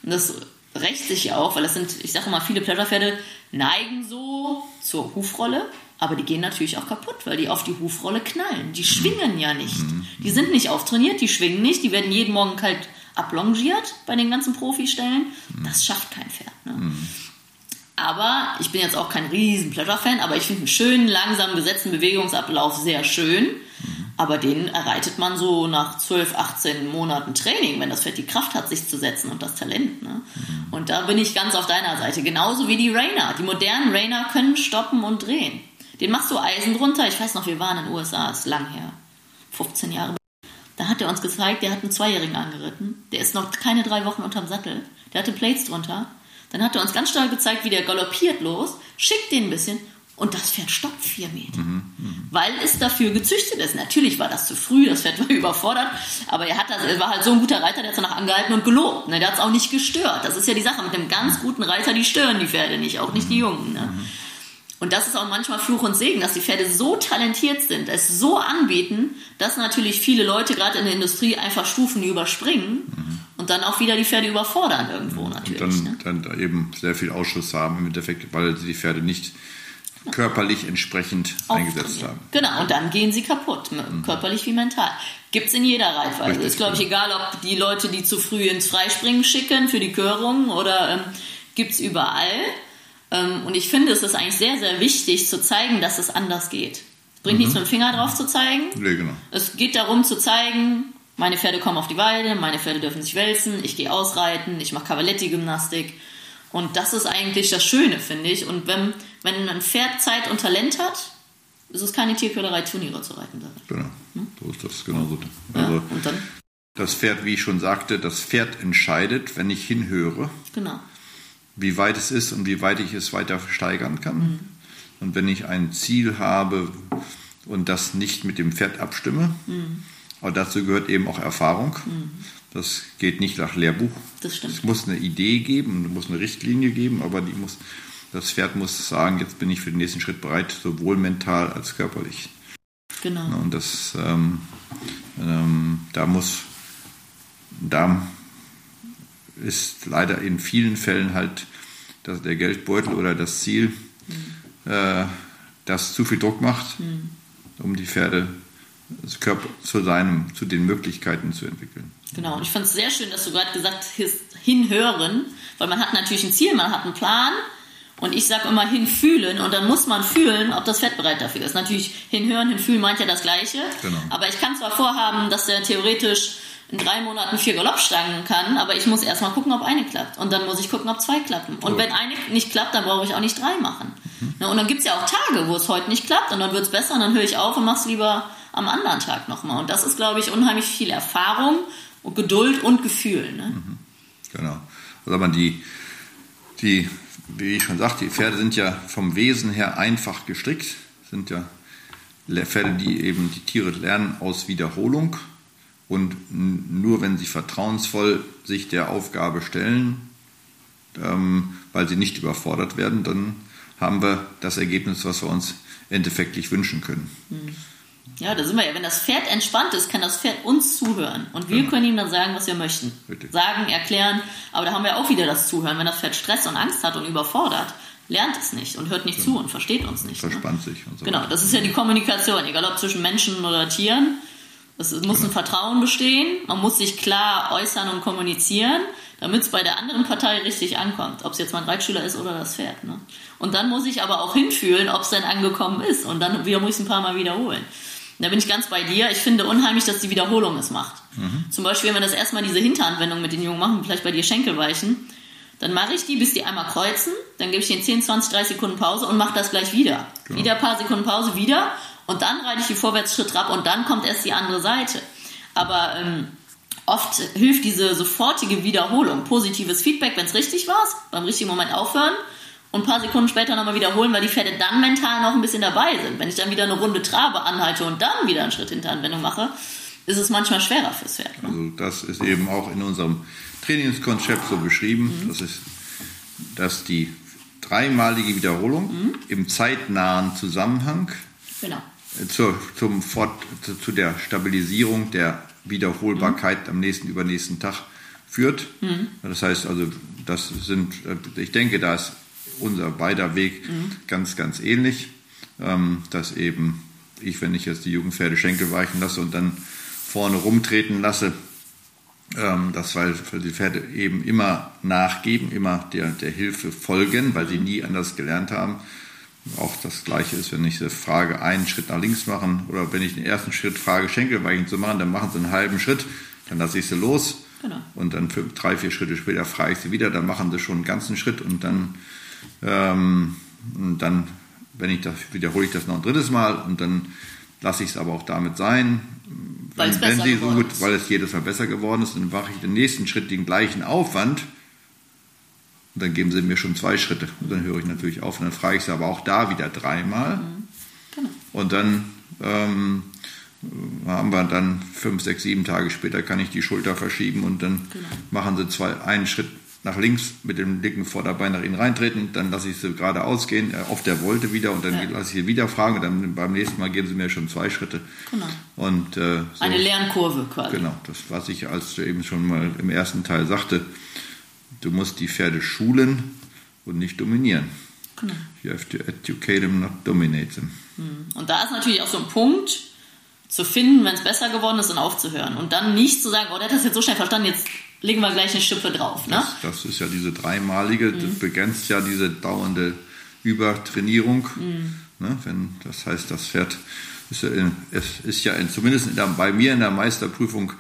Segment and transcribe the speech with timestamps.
[0.04, 0.34] und das
[0.76, 3.18] rächt sich ja auch, weil das sind, ich sage mal, viele Pleasure-Pferde
[3.52, 5.66] neigen so zur Hufrolle,
[6.04, 8.74] aber die gehen natürlich auch kaputt, weil die auf die Hufrolle knallen.
[8.74, 9.78] Die schwingen ja nicht.
[10.20, 14.30] Die sind nicht auftrainiert, die schwingen nicht, die werden jeden Morgen kalt ablongiert bei den
[14.30, 15.28] ganzen Profistellen.
[15.64, 16.52] Das schafft kein Pferd.
[16.66, 16.92] Ne?
[17.96, 21.92] Aber ich bin jetzt auch kein riesen Pleasure-Fan, aber ich finde einen schönen, langsam gesetzten
[21.92, 23.48] Bewegungsablauf sehr schön.
[24.18, 28.56] Aber den erreitet man so nach 12, 18 Monaten Training, wenn das Pferd die Kraft
[28.56, 30.04] hat, sich zu setzen und das Talent.
[30.04, 30.22] Ne?
[30.72, 32.22] Und da bin ich ganz auf deiner Seite.
[32.24, 33.34] Genauso wie die Rainer.
[33.38, 35.62] Die modernen Rainer können stoppen und drehen.
[36.04, 37.08] Den machst du Eisen drunter.
[37.08, 38.92] Ich weiß noch, wir waren in den USA, ist lang her.
[39.52, 40.18] 15 Jahre.
[40.76, 43.08] Da hat er uns gezeigt, der hat einen Zweijährigen angeritten.
[43.14, 44.84] Der ist noch keine drei Wochen unterm Sattel.
[45.14, 46.08] Der hatte Plates drunter.
[46.52, 49.80] Dann hat er uns ganz stark gezeigt, wie der galoppiert los, schickt den ein bisschen
[50.18, 51.60] und das Pferd stoppt vier Meter.
[52.32, 53.74] Weil es dafür gezüchtet ist.
[53.74, 55.88] Natürlich war das zu früh, das Pferd war überfordert,
[56.28, 58.54] aber er, hat das, er war halt so ein guter Reiter, der hat danach angehalten
[58.54, 59.08] und gelobt.
[59.08, 59.20] Ne?
[59.20, 60.26] Der hat es auch nicht gestört.
[60.26, 63.00] Das ist ja die Sache mit einem ganz guten Reiter, die stören die Pferde nicht,
[63.00, 63.72] auch nicht die Jungen.
[63.72, 63.94] Ne?
[64.84, 68.20] Und das ist auch manchmal Fluch und Segen, dass die Pferde so talentiert sind, es
[68.20, 73.64] so anbieten, dass natürlich viele Leute gerade in der Industrie einfach Stufen überspringen und dann
[73.64, 75.62] auch wieder die Pferde überfordern irgendwo natürlich.
[75.62, 75.98] Und ne?
[76.04, 79.32] dann, dann da eben sehr viel Ausschuss haben im Endeffekt, weil sie die Pferde nicht
[80.12, 82.10] körperlich entsprechend eingesetzt Auftrainieren.
[82.10, 82.20] haben.
[82.32, 84.92] Genau, und dann gehen sie kaputt, m- körperlich wie mental.
[85.32, 86.32] Gibt es in jeder Reitweise.
[86.32, 89.80] Richtig, ist, glaube ich, egal, ob die Leute, die zu früh ins Freispringen schicken für
[89.80, 91.00] die Körung oder ähm,
[91.56, 92.28] gibt es überall.
[93.14, 96.50] Ähm, und ich finde, es ist eigentlich sehr, sehr wichtig zu zeigen, dass es anders
[96.50, 96.82] geht.
[97.16, 98.64] Es bringt nichts mit dem Finger drauf zu zeigen.
[98.76, 99.14] Nee, genau.
[99.32, 103.16] Es geht darum zu zeigen, meine Pferde kommen auf die Weide, meine Pferde dürfen sich
[103.16, 105.94] wälzen, ich gehe ausreiten, ich mache Cavaletti-Gymnastik.
[106.52, 108.48] Und das ist eigentlich das Schöne, finde ich.
[108.48, 111.12] Und wenn, wenn ein Pferd Zeit und Talent hat,
[111.70, 113.42] ist es keine Tierquälerei, Turniere zu reiten.
[113.42, 113.90] darin.
[114.14, 114.26] genau.
[114.42, 115.20] So ist das genauso.
[115.56, 116.18] Ja, Also und dann,
[116.76, 120.80] das Pferd, wie ich schon sagte, das Pferd entscheidet, wenn ich hinhöre, genau.
[121.56, 124.40] Wie weit es ist und wie weit ich es weiter steigern kann.
[125.00, 126.72] Und wenn ich ein Ziel habe
[127.46, 129.36] und das nicht mit dem Pferd abstimme,
[130.22, 131.76] aber dazu gehört eben auch Erfahrung.
[132.54, 133.92] Das geht nicht nach Lehrbuch.
[134.22, 134.54] Das stimmt.
[134.54, 137.58] Es muss eine Idee geben, es muss eine Richtlinie geben, aber die muss,
[138.12, 141.76] das Pferd muss sagen, jetzt bin ich für den nächsten Schritt bereit, sowohl mental als
[141.76, 142.30] körperlich.
[143.02, 143.26] Genau.
[143.40, 144.40] Und das, ähm,
[145.20, 146.44] ähm, da muss,
[147.60, 148.08] da
[149.44, 151.46] ist leider in vielen Fällen halt
[152.04, 153.72] das, der Geldbeutel oder das Ziel,
[154.66, 155.06] äh,
[155.66, 156.78] das zu viel Druck macht,
[157.60, 158.28] um die Pferde
[159.02, 161.92] das Körper zu seinem, zu den Möglichkeiten zu entwickeln.
[162.16, 165.26] Genau, und ich fand es sehr schön, dass du gerade gesagt hast, hinhören,
[165.58, 167.34] weil man hat natürlich ein Ziel, man hat einen Plan
[168.02, 171.42] und ich sage immer hinfühlen und dann muss man fühlen, ob das Pferd bereit dafür
[171.42, 171.56] ist.
[171.56, 173.98] Natürlich hinhören, hinfühlen meint ja das Gleiche, Genau.
[174.10, 176.36] aber ich kann zwar vorhaben, dass der theoretisch
[176.74, 180.18] in drei Monaten vier Galoppstangen kann, aber ich muss erstmal gucken, ob eine klappt.
[180.18, 181.58] Und dann muss ich gucken, ob zwei klappen.
[181.58, 183.94] Und wenn eine nicht klappt, dann brauche ich auch nicht drei machen.
[184.20, 184.48] Mhm.
[184.48, 186.64] Und dann gibt es ja auch Tage, wo es heute nicht klappt und dann wird
[186.64, 189.60] es besser und dann höre ich auf und mache es lieber am anderen Tag nochmal.
[189.60, 191.60] Und das ist, glaube ich, unheimlich viel Erfahrung
[192.02, 193.32] und Geduld und Gefühl.
[193.34, 193.54] Ne?
[193.54, 193.78] Mhm.
[194.32, 194.58] Genau.
[195.06, 195.64] Also man die,
[196.62, 196.90] die,
[197.28, 200.74] wie ich schon sagte, die Pferde sind ja vom Wesen her einfach gestrickt,
[201.12, 201.46] sind ja
[202.28, 205.18] Pferde, die eben die Tiere lernen aus Wiederholung
[205.90, 210.10] und nur wenn sie vertrauensvoll sich der Aufgabe stellen,
[211.02, 213.36] ähm, weil sie nicht überfordert werden, dann
[213.80, 215.56] haben wir das Ergebnis, was wir uns
[215.90, 217.10] endeffektlich wünschen können.
[217.30, 217.56] Hm.
[218.20, 218.74] Ja, da sind wir ja.
[218.74, 221.28] Wenn das Pferd entspannt ist, kann das Pferd uns zuhören.
[221.34, 221.70] Und wir genau.
[221.70, 222.92] können ihm dann sagen, was wir möchten.
[223.10, 223.32] Richtig.
[223.32, 224.22] Sagen, erklären.
[224.52, 225.78] Aber da haben wir auch wieder das Zuhören.
[225.78, 227.74] Wenn das Pferd Stress und Angst hat und überfordert,
[228.10, 229.24] lernt es nicht und hört nicht ja.
[229.24, 230.22] zu und versteht uns nicht.
[230.22, 230.32] Ne?
[230.32, 230.74] Verspannt ne?
[230.74, 230.86] sich.
[230.86, 234.18] Und so genau, das ist ja die Kommunikation, egal ob zwischen Menschen oder Tieren.
[234.78, 238.82] Es muss ein Vertrauen bestehen, man muss sich klar äußern und kommunizieren,
[239.20, 242.34] damit es bei der anderen Partei richtig ankommt, ob es jetzt mein Reitschüler ist oder
[242.34, 242.84] das Pferd.
[242.84, 243.00] Ne?
[243.38, 246.60] Und dann muss ich aber auch hinfühlen, ob es denn angekommen ist und dann wieder
[246.60, 247.64] muss ich es ein paar Mal wiederholen.
[248.20, 249.12] Da bin ich ganz bei dir.
[249.12, 250.94] Ich finde unheimlich, dass die Wiederholung es macht.
[251.16, 251.46] Mhm.
[251.50, 254.24] Zum Beispiel, wenn wir das erstmal diese Hinteranwendung mit den Jungen machen, vielleicht bei dir
[254.24, 255.10] Schenkelweichen,
[255.60, 258.48] dann mache ich die, bis die einmal kreuzen, dann gebe ich den 10, 20, 30
[258.56, 260.08] Sekunden Pause und mache das gleich wieder.
[260.26, 260.40] Genau.
[260.40, 261.72] Wieder ein paar Sekunden Pause, wieder
[262.06, 265.02] und dann reite ich die Vorwärtsschritt ab und dann kommt erst die andere Seite.
[265.54, 266.28] Aber ähm,
[266.86, 272.14] oft hilft diese sofortige Wiederholung, positives Feedback, wenn es richtig war, beim richtigen Moment aufhören
[272.72, 275.62] und ein paar Sekunden später nochmal wiederholen, weil die Pferde dann mental noch ein bisschen
[275.62, 276.20] dabei sind.
[276.20, 279.22] Wenn ich dann wieder eine Runde trabe, anhalte und dann wieder einen Schritt hinter Anwendung
[279.22, 279.50] mache,
[280.08, 281.44] ist es manchmal schwerer fürs Pferd.
[281.44, 281.50] Ne?
[281.50, 283.22] Also das ist eben auch in unserem
[283.64, 285.22] Trainingskonzept so beschrieben.
[285.24, 285.28] Mhm.
[285.30, 285.62] Das ist,
[286.56, 287.14] dass die
[287.62, 289.16] dreimalige Wiederholung mhm.
[289.30, 291.12] im zeitnahen Zusammenhang
[291.62, 291.82] genau.
[292.30, 293.32] Zur, zum Fort,
[293.64, 296.70] zu, zu, der Stabilisierung der Wiederholbarkeit mhm.
[296.70, 297.84] am nächsten, übernächsten Tag
[298.28, 298.68] führt.
[298.82, 299.08] Mhm.
[299.24, 299.92] Das heißt also,
[300.26, 300.94] das sind,
[301.36, 302.14] ich denke, da ist
[302.60, 303.92] unser beider Weg mhm.
[304.08, 305.10] ganz, ganz ähnlich,
[305.60, 306.84] ähm, dass eben
[307.22, 309.58] ich, wenn ich jetzt die Jugendpferde Schenkel weichen lasse und dann
[310.06, 311.34] vorne rumtreten lasse,
[312.38, 317.58] ähm, das weil die Pferde eben immer nachgeben, immer der, der Hilfe folgen, weil sie
[317.58, 317.64] mhm.
[317.64, 318.76] nie anders gelernt haben.
[319.58, 323.02] Auch das Gleiche ist, wenn ich eine Frage einen Schritt nach links machen oder wenn
[323.02, 326.06] ich den ersten Schritt frage, Schenkelweichen zu machen, dann machen sie einen halben Schritt,
[326.48, 327.40] dann lasse ich sie los.
[327.62, 327.80] Genau.
[327.96, 330.76] Und dann für drei, vier Schritte später frage ich sie wieder, dann machen sie schon
[330.76, 331.96] einen ganzen Schritt und dann,
[332.62, 333.36] ähm,
[333.76, 334.28] und dann
[334.74, 337.04] wenn ich das, wiederhole ich das noch ein drittes Mal und dann
[337.62, 339.02] lasse ich es aber auch damit sein.
[339.76, 342.52] Weil es besser sie so gut, weil es jedes Mal besser geworden ist, dann mache
[342.52, 344.44] ich den nächsten Schritt den gleichen Aufwand
[345.96, 347.28] und dann geben sie mir schon zwei Schritte.
[347.42, 349.70] Und dann höre ich natürlich auf und dann frage ich sie aber auch da wieder
[349.70, 350.38] dreimal.
[350.38, 350.68] Mhm.
[351.16, 351.30] Genau.
[351.54, 352.06] Und dann
[352.42, 353.04] ähm,
[354.08, 357.88] haben wir dann fünf, sechs, sieben Tage später kann ich die Schulter verschieben und dann
[357.92, 358.08] genau.
[358.32, 359.48] machen sie zwei, einen Schritt
[359.84, 363.74] nach links mit dem dicken Vorderbein nach ihnen reintreten, dann lasse ich sie gerade ausgehen,
[363.74, 365.04] äh, auf der Wolte wieder und dann ja.
[365.04, 367.70] lasse ich sie wieder fragen und dann beim nächsten Mal geben sie mir schon zwei
[367.70, 368.00] Schritte.
[368.32, 368.46] Genau.
[368.78, 370.78] Und, äh, so, Eine Lernkurve quasi.
[370.78, 373.86] Genau, das was ich als eben schon mal im ersten Teil sagte,
[374.84, 376.36] Du musst die Pferde schulen
[376.86, 377.70] und nicht dominieren.
[378.18, 378.34] Genau.
[378.64, 380.72] You have to educate them, not dominate them.
[380.98, 381.28] Hm.
[381.36, 382.80] Und da ist natürlich auch so ein Punkt,
[383.54, 385.58] zu finden, wenn es besser geworden ist und aufzuhören.
[385.58, 387.68] Und dann nicht zu sagen, oh, der hat das jetzt so schnell verstanden, jetzt
[388.02, 389.28] legen wir gleich eine Schippe drauf.
[389.28, 389.36] Ne?
[389.62, 391.20] Das, das ist ja diese dreimalige, mhm.
[391.20, 392.96] das begrenzt ja diese dauernde
[393.44, 394.50] Übertrainierung.
[394.56, 394.96] Mhm.
[395.20, 395.38] Ne?
[395.44, 396.76] Wenn, das heißt, das Pferd
[397.30, 400.74] ist ja, in, es ist ja in, zumindest in der, bei mir in der Meisterprüfung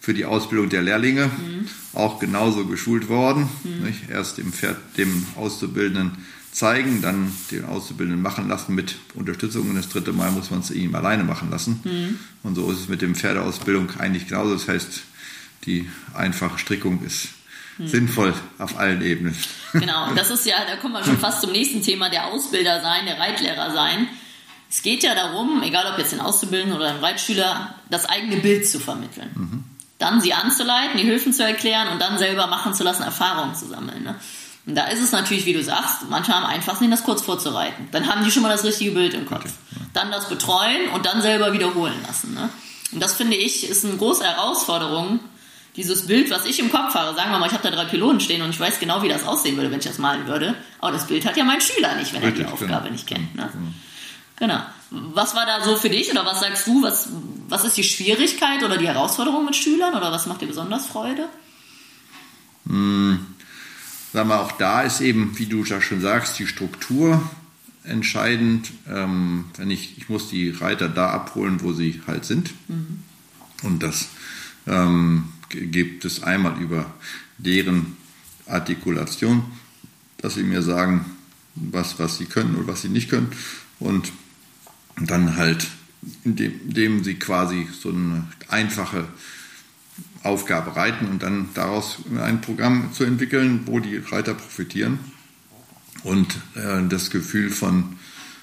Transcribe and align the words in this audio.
für 0.00 0.14
die 0.14 0.24
Ausbildung 0.24 0.68
der 0.68 0.82
Lehrlinge 0.82 1.26
mhm. 1.26 1.68
auch 1.92 2.18
genauso 2.18 2.66
geschult 2.66 3.08
worden. 3.08 3.48
Mhm. 3.64 3.92
Erst 4.10 4.38
dem 4.38 4.52
Pferd, 4.52 4.76
dem 4.96 5.26
Auszubildenden 5.36 6.12
zeigen, 6.52 7.02
dann 7.02 7.32
den 7.50 7.64
Auszubildenden 7.64 8.22
machen 8.22 8.48
lassen 8.48 8.74
mit 8.74 8.96
Unterstützung 9.14 9.68
und 9.68 9.76
das 9.76 9.88
dritte 9.88 10.12
Mal 10.12 10.30
muss 10.32 10.50
man 10.50 10.60
es 10.60 10.70
ihm 10.70 10.94
alleine 10.94 11.24
machen 11.24 11.50
lassen. 11.50 11.80
Mhm. 11.84 12.18
Und 12.42 12.54
so 12.54 12.70
ist 12.70 12.80
es 12.80 12.88
mit 12.88 13.02
dem 13.02 13.14
Pferdeausbildung 13.14 13.90
eigentlich 13.98 14.28
genauso. 14.28 14.54
Das 14.54 14.68
heißt, 14.68 15.02
die 15.66 15.88
einfache 16.14 16.58
Strickung 16.58 17.02
ist 17.04 17.28
mhm. 17.78 17.88
sinnvoll 17.88 18.34
auf 18.58 18.78
allen 18.78 19.02
Ebenen. 19.02 19.36
Genau, 19.72 20.08
und 20.08 20.18
das 20.18 20.30
ist 20.30 20.46
ja, 20.46 20.56
da 20.66 20.76
kommen 20.76 20.94
wir 20.94 21.04
schon 21.04 21.18
fast 21.18 21.42
zum 21.42 21.52
nächsten 21.52 21.82
Thema, 21.82 22.10
der 22.10 22.26
Ausbilder 22.26 22.80
sein, 22.80 23.06
der 23.06 23.18
Reitlehrer 23.18 23.72
sein. 23.72 24.08
Es 24.70 24.82
geht 24.82 25.02
ja 25.02 25.14
darum, 25.14 25.62
egal 25.62 25.92
ob 25.92 25.98
jetzt 25.98 26.12
den 26.12 26.20
Auszubildenden 26.20 26.76
oder 26.76 26.92
den 26.92 27.02
Reitschüler, 27.02 27.74
das 27.90 28.06
eigene 28.06 28.36
Bild 28.36 28.68
zu 28.68 28.80
vermitteln. 28.80 29.30
Mhm 29.98 30.08
dann 30.08 30.20
sie 30.20 30.32
anzuleiten, 30.32 30.96
die 30.96 31.04
Hilfen 31.04 31.32
zu 31.32 31.44
erklären 31.44 31.88
und 31.88 32.00
dann 32.00 32.18
selber 32.18 32.46
machen 32.46 32.72
zu 32.72 32.84
lassen, 32.84 33.02
Erfahrungen 33.02 33.54
zu 33.54 33.66
sammeln. 33.66 34.04
Ne? 34.04 34.14
Und 34.66 34.76
da 34.76 34.84
ist 34.84 35.02
es 35.02 35.12
natürlich, 35.12 35.44
wie 35.44 35.52
du 35.52 35.62
sagst, 35.62 36.08
manchmal 36.08 36.38
am 36.38 36.46
einfachsten, 36.46 36.84
ihnen 36.84 36.90
das 36.92 37.02
kurz 37.02 37.22
vorzureiten. 37.22 37.88
Dann 37.90 38.06
haben 38.06 38.24
die 38.24 38.30
schon 38.30 38.42
mal 38.42 38.50
das 38.50 38.64
richtige 38.64 38.92
Bild 38.92 39.14
im 39.14 39.26
Kopf. 39.26 39.50
Dann 39.94 40.12
das 40.12 40.28
betreuen 40.28 40.88
und 40.94 41.06
dann 41.06 41.20
selber 41.20 41.52
wiederholen 41.52 42.00
lassen. 42.06 42.34
Ne? 42.34 42.48
Und 42.92 43.00
das 43.02 43.14
finde 43.14 43.36
ich 43.36 43.68
ist 43.68 43.84
eine 43.84 43.96
große 43.96 44.22
Herausforderung, 44.22 45.20
dieses 45.74 46.06
Bild, 46.06 46.30
was 46.30 46.44
ich 46.44 46.58
im 46.58 46.70
Kopf 46.70 46.94
habe. 46.94 47.16
Sagen 47.16 47.30
wir 47.30 47.38
mal, 47.38 47.46
ich 47.46 47.52
habe 47.52 47.62
da 47.62 47.70
drei 47.70 47.84
Pylonen 47.84 48.20
stehen 48.20 48.42
und 48.42 48.50
ich 48.50 48.60
weiß 48.60 48.80
genau, 48.80 49.02
wie 49.02 49.08
das 49.08 49.26
aussehen 49.26 49.56
würde, 49.56 49.70
wenn 49.70 49.78
ich 49.78 49.86
das 49.86 49.98
malen 49.98 50.26
würde. 50.26 50.54
Aber 50.80 50.92
das 50.92 51.06
Bild 51.06 51.24
hat 51.24 51.36
ja 51.36 51.44
mein 51.44 51.60
Schüler 51.60 51.94
nicht, 51.96 52.12
wenn 52.12 52.22
Richtig, 52.22 52.42
er 52.42 52.46
die 52.46 52.52
Aufgabe 52.52 52.82
genau. 52.82 52.90
nicht 52.90 53.06
kennt. 53.06 53.34
Ne? 53.34 53.48
Genau. 54.36 54.60
Was 54.90 55.34
war 55.34 55.44
da 55.44 55.62
so 55.62 55.76
für 55.76 55.90
dich 55.90 56.10
oder 56.10 56.24
was 56.24 56.40
sagst 56.40 56.66
du? 56.66 56.82
Was, 56.82 57.08
was 57.48 57.64
ist 57.64 57.76
die 57.76 57.84
Schwierigkeit 57.84 58.62
oder 58.62 58.78
die 58.78 58.86
Herausforderung 58.86 59.44
mit 59.44 59.56
Schülern 59.56 59.94
oder 59.94 60.10
was 60.12 60.26
macht 60.26 60.40
dir 60.40 60.46
besonders 60.46 60.86
Freude? 60.86 61.28
Hm, 62.66 63.26
sagen 64.12 64.28
wir, 64.28 64.40
auch 64.40 64.52
da 64.52 64.82
ist 64.82 65.00
eben, 65.00 65.38
wie 65.38 65.46
du 65.46 65.62
ja 65.64 65.80
schon 65.80 66.00
sagst, 66.00 66.38
die 66.38 66.46
Struktur 66.46 67.20
entscheidend. 67.84 68.70
Ähm, 68.88 69.46
wenn 69.56 69.70
ich, 69.70 69.98
ich 69.98 70.08
muss 70.08 70.28
die 70.28 70.50
Reiter 70.50 70.88
da 70.88 71.10
abholen, 71.10 71.62
wo 71.62 71.72
sie 71.72 72.00
halt 72.06 72.24
sind. 72.24 72.52
Mhm. 72.68 73.02
Und 73.62 73.82
das 73.82 74.08
ähm, 74.66 75.32
gibt 75.48 76.04
es 76.04 76.22
einmal 76.22 76.60
über 76.60 76.86
deren 77.38 77.96
Artikulation, 78.46 79.44
dass 80.18 80.34
sie 80.34 80.42
mir 80.42 80.62
sagen, 80.62 81.04
was, 81.54 81.98
was 81.98 82.18
sie 82.18 82.26
können 82.26 82.54
und 82.54 82.66
was 82.66 82.82
sie 82.82 82.88
nicht 82.88 83.08
können. 83.08 83.30
Und 83.78 84.12
dann 85.00 85.36
halt, 85.36 85.66
indem, 86.24 86.60
indem 86.68 87.04
sie 87.04 87.14
quasi 87.14 87.66
so 87.72 87.90
eine 87.90 88.26
einfache 88.48 89.06
Aufgabe 90.22 90.76
reiten 90.76 91.06
und 91.06 91.22
dann 91.22 91.48
daraus 91.54 91.98
ein 92.20 92.40
Programm 92.40 92.92
zu 92.92 93.04
entwickeln, 93.04 93.62
wo 93.66 93.80
die 93.80 93.96
Reiter 93.96 94.34
profitieren 94.34 94.98
und 96.02 96.36
äh, 96.54 96.86
das 96.88 97.10
Gefühl 97.10 97.50
von, 97.50 97.96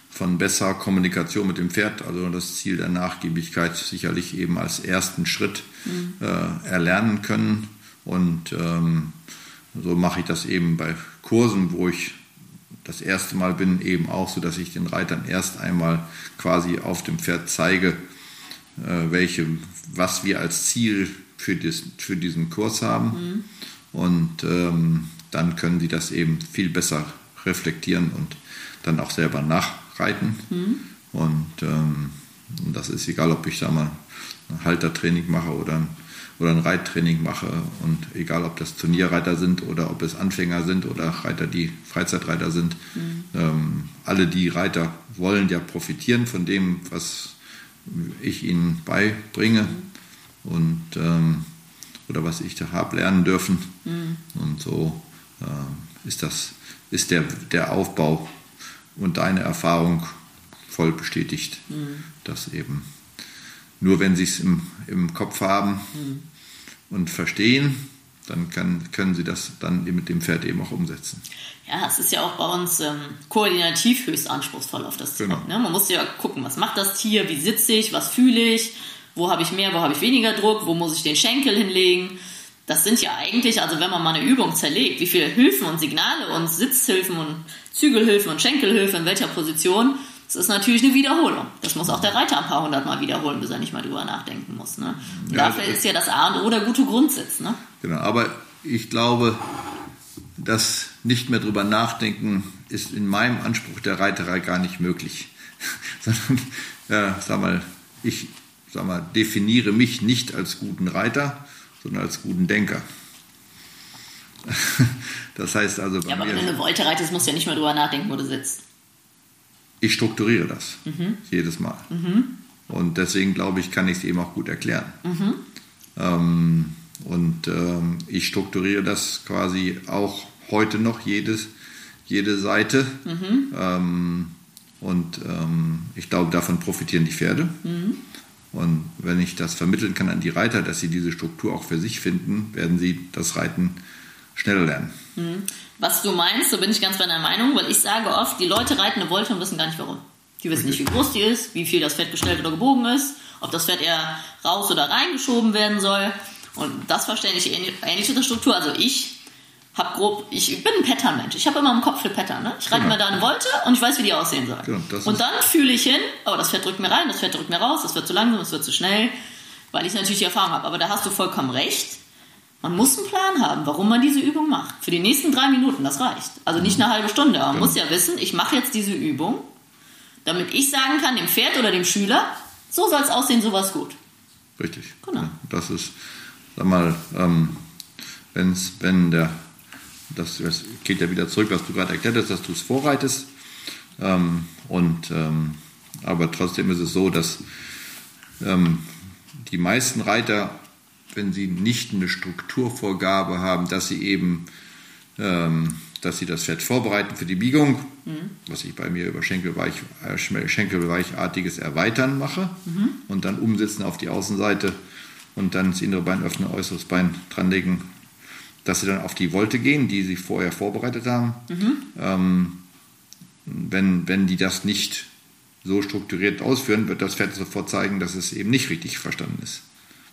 von 0.10 0.38
besserer 0.38 0.74
Kommunikation 0.74 1.48
mit 1.48 1.58
dem 1.58 1.70
Pferd, 1.70 2.02
also 2.02 2.30
das 2.30 2.56
Ziel 2.58 2.78
der 2.78 2.90
Nachgiebigkeit 2.90 3.76
sicherlich 3.76 4.38
eben 4.38 4.58
als 4.58 4.80
ersten 4.80 5.26
Schritt 5.26 5.64
mhm. 5.86 6.14
äh, 6.22 6.68
erlernen 6.68 7.22
können. 7.22 7.68
Und 8.04 8.54
ähm, 8.54 9.14
so 9.82 9.96
mache 9.96 10.22
ich 10.22 10.26
das 10.26 10.46
eben 10.46 10.78
bei 10.78 10.96
Kursen, 11.22 11.72
wo 11.72 11.90
ich 11.90 12.14
das 12.86 13.02
erste 13.02 13.36
Mal 13.36 13.54
bin, 13.54 13.82
eben 13.82 14.10
auch 14.10 14.30
so, 14.30 14.40
dass 14.40 14.58
ich 14.58 14.74
den 14.74 14.88
Reitern 14.88 15.26
erst 15.28 15.60
einmal 15.60 16.06
quasi 16.38 16.80
auf 16.80 17.04
dem 17.04 17.20
Pferd 17.20 17.50
zeige, 17.50 17.98
äh, 18.78 19.12
welche, 19.12 19.48
was 19.94 20.24
wir 20.24 20.40
als 20.40 20.68
Ziel 20.68 21.10
für, 21.38 21.56
das, 21.56 21.84
für 21.98 22.16
diesen 22.16 22.50
Kurs 22.50 22.82
haben. 22.82 23.08
Mhm. 23.08 23.44
Und 23.92 24.44
ähm, 24.44 25.10
dann 25.32 25.56
können 25.56 25.80
sie 25.80 25.88
das 25.88 26.12
eben 26.12 26.40
viel 26.40 26.70
besser 26.70 27.06
reflektieren 27.46 28.12
und 28.12 28.38
dann 28.84 29.00
auch 29.00 29.12
selber 29.12 29.42
nachreiten. 29.42 30.36
Mhm. 30.50 30.80
Und 31.12 31.48
ähm, 31.62 32.12
das 32.72 32.90
ist 32.90 33.08
egal, 33.08 33.32
ob 33.32 33.48
ich 33.48 33.60
da 33.60 33.72
mal 33.72 33.90
ein 34.50 34.64
Haltertraining 34.64 35.30
mache 35.30 35.52
oder 35.52 35.78
ein, 35.78 35.88
oder 36.40 36.52
ein 36.52 36.60
Reittraining 36.60 37.24
mache. 37.24 37.48
Und 37.82 38.00
egal, 38.14 38.44
ob 38.44 38.58
das 38.58 38.76
Turnierreiter 38.76 39.36
sind 39.36 39.64
oder 39.64 39.90
ob 39.90 40.02
es 40.02 40.16
Anfänger 40.16 40.64
sind 40.64 40.86
oder 40.86 41.10
Reiter, 41.10 41.48
die 41.48 41.72
Freizeitreiter 41.86 42.52
sind. 42.52 42.76
Mhm. 42.96 43.24
Ähm, 43.34 43.90
alle 44.04 44.28
die 44.28 44.50
Reiter 44.50 44.94
wollen 45.16 45.50
ja 45.50 45.60
profitieren 45.60 46.28
von 46.28 46.46
dem, 46.46 46.82
was 46.90 47.36
ich 48.22 48.44
ihnen 48.44 48.82
beibringe. 48.86 49.64
Mhm 49.64 49.96
und 50.46 50.84
ähm, 50.96 51.46
oder 52.08 52.24
was 52.24 52.42
ich 52.42 52.56
da 52.56 52.72
habe 52.72 52.98
lernen 52.98 53.24
dürfen. 53.24 53.58
Mhm. 53.84 54.18
Und 54.36 54.62
so 54.62 55.02
äh, 55.42 56.08
ist 56.08 56.24
das 56.24 56.52
ist 56.92 57.12
der, 57.12 57.24
der 57.52 57.72
Aufbau 57.72 58.30
und 58.96 59.18
deine 59.18 59.42
Erfahrung 59.42 60.06
voll 60.70 60.92
bestätigt, 60.92 61.58
mhm. 61.68 62.04
dass 62.24 62.50
eben 62.50 62.84
nur 63.80 64.00
wenn 64.00 64.16
sie 64.16 64.24
es 64.24 64.40
im, 64.40 64.62
im 64.88 65.14
Kopf 65.14 65.42
haben 65.42 65.82
mhm. 65.94 66.24
und 66.90 67.10
verstehen, 67.10 67.90
dann 68.28 68.50
kann, 68.50 68.92
können 68.92 69.14
sie 69.16 69.24
das 69.24 69.52
dann 69.60 69.84
mit 69.84 70.10
dem 70.10 70.22
Pferd 70.22 70.46
eben 70.46 70.62
auch 70.62 70.72
umsetzen. 70.72 71.22
Ja, 71.68 71.88
es 71.88 72.00
ist 72.00 72.12
ja 72.12 72.22
auch 72.22 72.34
bei 72.34 72.46
uns 72.46 72.80
ähm, 72.80 73.00
koordinativ 73.30 74.06
höchst 74.08 74.30
anspruchsvoll 74.30 74.86
auf 74.86 74.98
das 74.98 75.18
genau. 75.18 75.42
Ne? 75.48 75.58
Man 75.60 75.72
muss 75.72 75.90
ja 75.90 76.04
gucken, 76.22 76.44
was 76.44 76.58
macht 76.58 76.78
das 76.78 77.00
Tier, 77.00 77.28
wie 77.30 77.40
sitze 77.40 77.74
ich, 77.74 77.92
was 77.92 78.10
fühle 78.10 78.40
ich, 78.40 78.74
wo 79.16 79.32
habe 79.32 79.42
ich 79.42 79.52
mehr, 79.52 79.74
wo 79.74 79.80
habe 79.80 79.94
ich 79.94 80.02
weniger 80.02 80.34
Druck, 80.34 80.66
wo 80.66 80.74
muss 80.74 80.96
ich 80.96 81.04
den 81.04 81.16
Schenkel 81.16 81.56
hinlegen. 81.56 82.20
Das 82.68 82.84
sind 82.84 83.02
ja 83.02 83.16
eigentlich, 83.16 83.62
also 83.62 83.80
wenn 83.80 83.90
man 83.90 84.04
mal 84.04 84.16
eine 84.16 84.26
Übung 84.26 84.56
zerlegt, 84.56 85.00
wie 85.00 85.08
viele 85.08 85.28
Hilfen 85.28 85.68
und 85.68 85.80
Signale 85.80 86.34
und 86.36 86.50
Sitzhilfen 86.50 87.18
und 87.18 87.46
Zügelhilfen 87.72 88.32
und 88.32 88.42
Schenkelhilfen 88.42 89.00
in 89.02 89.06
welcher 89.06 89.28
Position, 89.28 89.96
das 90.26 90.36
ist 90.36 90.48
natürlich 90.48 90.84
eine 90.84 90.94
Wiederholung. 90.94 91.46
Das 91.62 91.76
muss 91.76 91.90
auch 91.90 92.02
der 92.02 92.14
Reiter 92.14 92.40
ein 92.40 92.46
paar 92.46 92.64
hundert 92.64 92.86
Mal 92.86 93.00
wiederholen, 93.00 93.40
bis 93.40 93.50
er 93.52 93.60
nicht 93.60 93.74
mal 93.74 93.82
drüber 93.82 94.06
nachdenken 94.06 94.56
muss. 94.56 94.78
Ne? 94.78 94.96
Ja, 95.30 95.50
Dafür 95.50 95.64
ist 95.66 95.84
ja 95.86 95.94
das 95.94 96.10
A 96.10 96.30
und 96.30 96.46
O 96.46 96.50
der 96.50 96.62
gute 96.62 96.84
Grundsitz. 96.86 97.40
Ne? 97.40 97.54
Genau, 97.82 97.98
aber 97.98 98.30
ich 98.64 98.90
glaube, 98.90 99.38
das 100.38 100.88
nicht 101.04 101.30
mehr 101.30 101.40
drüber 101.40 101.64
nachdenken 101.64 102.44
ist 102.70 102.92
in 102.92 103.08
meinem 103.08 103.42
Anspruch 103.42 103.80
der 103.80 104.00
Reiterei 104.00 104.40
gar 104.40 104.58
nicht 104.58 104.80
möglich. 104.80 105.30
Sondern, 106.02 106.42
ja, 106.90 107.20
sag 107.22 107.40
mal, 107.40 107.62
ich 108.04 108.28
sag 108.74 108.86
mal, 108.86 109.06
definiere 109.16 109.72
mich 109.72 110.02
nicht 110.02 110.36
als 110.36 110.60
guten 110.60 110.88
Reiter, 110.88 111.46
sondern 111.82 112.04
als 112.04 112.22
guten 112.22 112.48
Denker. 112.48 112.82
Das 115.38 115.54
heißt 115.54 115.82
also. 115.82 116.00
ja, 116.08 116.16
aber 116.16 116.28
wenn 116.28 116.38
du 116.38 116.42
eine 116.44 116.58
Wolte 116.58 116.86
reitest, 116.86 117.12
musst 117.12 117.28
du 117.28 117.32
ja 117.32 117.36
nicht 117.36 117.46
mehr 117.46 117.56
drüber 117.56 117.74
nachdenken, 117.74 118.10
wo 118.10 118.16
du 118.16 118.24
sitzt. 118.24 118.62
Ich 119.80 119.94
strukturiere 119.94 120.48
das 120.48 120.78
mhm. 120.86 121.18
jedes 121.32 121.60
Mal. 121.60 121.78
Mhm. 121.90 122.24
Und 122.68 122.98
deswegen 122.98 123.34
glaube 123.34 123.60
ich, 123.60 123.72
kann 123.72 123.88
ich 123.88 123.98
es 123.98 124.04
eben 124.04 124.20
auch 124.20 124.34
gut 124.34 124.50
erklären. 124.50 124.86
Mhm. 125.04 125.34
Ähm, 125.98 126.66
und 127.04 127.48
ähm, 127.48 127.98
ich 128.08 128.28
strukturiere 128.28 128.84
das 128.84 129.22
quasi 129.26 129.80
auch 129.88 130.28
heute 130.50 130.80
noch 130.80 131.02
jedes, 131.02 131.48
jede 132.06 132.38
Seite. 132.38 132.86
Mhm. 133.06 133.54
Ähm, 133.58 134.28
und 134.82 135.20
ähm, 135.28 135.80
ich 135.96 136.10
glaube, 136.10 136.32
davon 136.32 136.60
profitieren 136.60 137.06
die 137.06 137.12
Pferde. 137.12 137.50
Mhm. 137.64 137.96
Und 138.52 138.90
wenn 139.00 139.20
ich 139.20 139.36
das 139.36 139.54
vermitteln 139.54 139.94
kann 139.94 140.10
an 140.10 140.22
die 140.22 140.30
Reiter, 140.30 140.62
dass 140.62 140.80
sie 140.80 140.88
diese 140.88 141.12
Struktur 141.12 141.54
auch 141.54 141.64
für 141.64 141.78
sich 141.78 142.00
finden, 142.00 142.52
werden 142.54 142.80
sie 142.80 143.02
das 143.12 143.36
Reiten 143.36 143.72
schneller 144.34 144.66
lernen. 144.66 144.92
Was 145.80 146.02
du 146.02 146.12
meinst, 146.12 146.52
so 146.52 146.58
bin 146.58 146.72
ich 146.72 146.80
ganz 146.80 146.98
bei 146.98 147.06
deiner 147.06 147.20
Meinung, 147.20 147.56
weil 147.56 147.70
ich 147.70 147.80
sage 147.80 148.10
oft, 148.10 148.40
die 148.40 148.48
Leute 148.48 148.78
reiten 148.78 149.02
eine 149.02 149.10
Wolte 149.10 149.34
und 149.34 149.40
wissen 149.42 149.58
gar 149.58 149.68
nicht 149.68 149.78
warum. 149.78 150.00
Die 150.44 150.50
wissen 150.50 150.68
nicht, 150.68 150.80
wie 150.80 150.86
groß 150.86 151.12
die 151.12 151.22
ist, 151.22 151.54
wie 151.54 151.66
viel 151.66 151.82
das 151.82 151.96
Pferd 151.96 152.12
gestellt 152.12 152.40
oder 152.40 152.52
gebogen 152.52 152.86
ist, 152.86 153.16
ob 153.42 153.52
das 153.52 153.66
Pferd 153.66 153.82
eher 153.82 154.20
raus 154.44 154.72
oder 154.72 154.90
reingeschoben 154.90 155.54
werden 155.54 155.80
soll. 155.82 156.14
Und 156.56 156.90
das 156.90 157.06
verstehe 157.06 157.34
ich 157.34 157.52
ähnlich 157.52 158.10
in 158.10 158.16
der 158.16 158.24
Struktur. 158.24 158.56
Also 158.56 158.72
ich 158.78 159.16
hab 159.76 159.96
grob, 159.96 160.26
ich 160.30 160.64
bin 160.64 160.72
ein 160.78 160.86
Pattern-Mensch. 160.86 161.36
Ich 161.36 161.46
habe 161.48 161.60
immer 161.60 161.72
im 161.74 161.82
Kopf 161.82 162.02
für 162.02 162.10
Pattern. 162.10 162.44
Ne? 162.44 162.54
Ich 162.60 162.72
reite 162.72 162.84
genau. 162.84 162.96
mir 162.96 163.00
da 163.00 163.08
eine 163.08 163.22
Wolte 163.22 163.48
und 163.66 163.74
ich 163.74 163.82
weiß, 163.82 163.98
wie 164.00 164.04
die 164.04 164.14
aussehen 164.14 164.48
soll. 164.48 164.62
Genau, 164.66 164.80
und 165.04 165.20
dann 165.20 165.34
fühle 165.42 165.74
ich 165.74 165.84
hin, 165.84 166.00
oh, 166.26 166.36
das 166.38 166.52
Pferd 166.52 166.64
drückt 166.64 166.80
mir 166.80 166.90
rein, 166.90 167.10
das 167.10 167.20
Pferd 167.20 167.34
drückt 167.34 167.50
mir 167.50 167.58
raus, 167.58 167.82
das 167.84 167.94
wird 167.94 168.08
zu 168.08 168.14
langsam, 168.14 168.40
das 168.40 168.52
wird 168.52 168.64
zu 168.64 168.72
schnell, 168.72 169.10
weil 169.72 169.86
ich 169.86 169.94
natürlich 169.94 170.20
die 170.20 170.26
Erfahrung 170.26 170.52
habe. 170.52 170.66
Aber 170.66 170.78
da 170.78 170.88
hast 170.88 171.06
du 171.06 171.10
vollkommen 171.10 171.50
recht. 171.50 171.98
Man 172.66 172.78
muss 172.78 172.98
einen 172.98 173.08
Plan 173.08 173.42
haben, 173.44 173.66
warum 173.68 173.88
man 173.88 174.02
diese 174.02 174.20
Übung 174.20 174.50
macht. 174.50 174.74
Für 174.84 174.90
die 174.90 174.98
nächsten 174.98 175.32
drei 175.32 175.50
Minuten, 175.50 175.84
das 175.84 176.00
reicht. 176.00 176.32
Also 176.46 176.62
nicht 176.62 176.82
eine 176.82 176.92
halbe 176.92 177.10
Stunde. 177.10 177.38
Man 177.38 177.54
genau. 177.54 177.64
muss 177.64 177.76
ja 177.76 177.88
wissen, 177.92 178.18
ich 178.18 178.34
mache 178.34 178.56
jetzt 178.56 178.74
diese 178.74 178.92
Übung, 178.92 179.40
damit 180.24 180.52
ich 180.52 180.72
sagen 180.72 181.00
kann, 181.00 181.16
dem 181.16 181.28
Pferd 181.28 181.60
oder 181.60 181.70
dem 181.70 181.86
Schüler, 181.86 182.26
so 182.72 182.90
soll 182.90 183.04
es 183.04 183.12
aussehen, 183.12 183.44
sowas 183.44 183.72
gut. 183.72 183.96
Richtig. 184.60 184.96
Genau. 185.06 185.30
Das 185.48 185.70
ist, 185.70 185.92
sag 186.56 186.66
mal, 186.66 186.96
ähm, 187.16 187.56
wenn's, 188.34 188.74
wenn 188.80 189.12
der 189.12 189.30
das, 190.16 190.40
das, 190.40 190.64
geht 190.84 191.02
ja 191.02 191.12
wieder 191.12 191.28
zurück, 191.28 191.52
was 191.52 191.68
du 191.68 191.74
gerade 191.74 191.94
erklärt 191.94 192.16
hast, 192.16 192.32
dass 192.32 192.42
du 192.42 192.54
es 192.54 192.62
vorreitest. 192.62 193.28
Ähm, 194.02 194.46
und, 194.70 195.12
ähm, 195.12 195.54
aber 196.02 196.32
trotzdem 196.32 196.72
ist 196.72 196.80
es 196.80 196.94
so, 196.94 197.12
dass 197.12 197.44
ähm, 198.44 198.80
die 199.52 199.60
meisten 199.60 200.02
Reiter, 200.02 200.50
wenn 201.16 201.34
sie 201.34 201.48
nicht 201.48 201.94
eine 201.94 202.08
Strukturvorgabe 202.08 203.40
haben, 203.40 203.68
dass 203.68 203.88
sie 203.88 204.04
eben 204.04 204.46
ähm, 205.18 205.76
dass 206.06 206.20
sie 206.20 206.26
das 206.26 206.44
Pferd 206.44 206.62
vorbereiten 206.62 207.16
für 207.16 207.26
die 207.26 207.36
Biegung, 207.36 207.80
mhm. 208.06 208.30
was 208.48 208.64
ich 208.64 208.76
bei 208.76 208.90
mir 208.90 209.08
über 209.08 209.24
Schenkelweich, 209.24 209.74
äh, 210.08 210.18
Schenkelweichartiges 210.18 211.58
Erweitern 211.58 212.20
mache 212.20 212.50
mhm. 212.66 212.90
und 213.08 213.26
dann 213.26 213.40
umsetzen 213.40 213.84
auf 213.84 213.98
die 213.98 214.10
Außenseite 214.10 214.74
und 215.36 215.56
dann 215.56 215.72
das 215.72 215.82
innere 215.82 216.04
Bein 216.04 216.24
öffnen, 216.24 216.50
äußeres 216.52 216.86
Bein 216.86 217.16
dranlegen, 217.30 217.82
dass 218.66 218.82
sie 218.82 218.88
dann 218.88 219.02
auf 219.02 219.16
die 219.16 219.34
Wolte 219.34 219.58
gehen, 219.58 219.88
die 219.88 220.04
sie 220.04 220.16
vorher 220.16 220.52
vorbereitet 220.52 221.08
haben. 221.08 221.34
Mhm. 221.50 221.78
Ähm, 222.00 222.52
wenn, 223.46 224.08
wenn 224.08 224.28
die 224.28 224.38
das 224.38 224.64
nicht 224.64 225.08
so 225.64 225.82
strukturiert 225.82 226.42
ausführen, 226.42 226.88
wird 226.88 227.02
das 227.02 227.16
Pferd 227.16 227.34
sofort 227.34 227.70
zeigen, 227.70 228.00
dass 228.00 228.16
es 228.16 228.34
eben 228.34 228.52
nicht 228.52 228.70
richtig 228.70 229.00
verstanden 229.00 229.40
ist. 229.42 229.62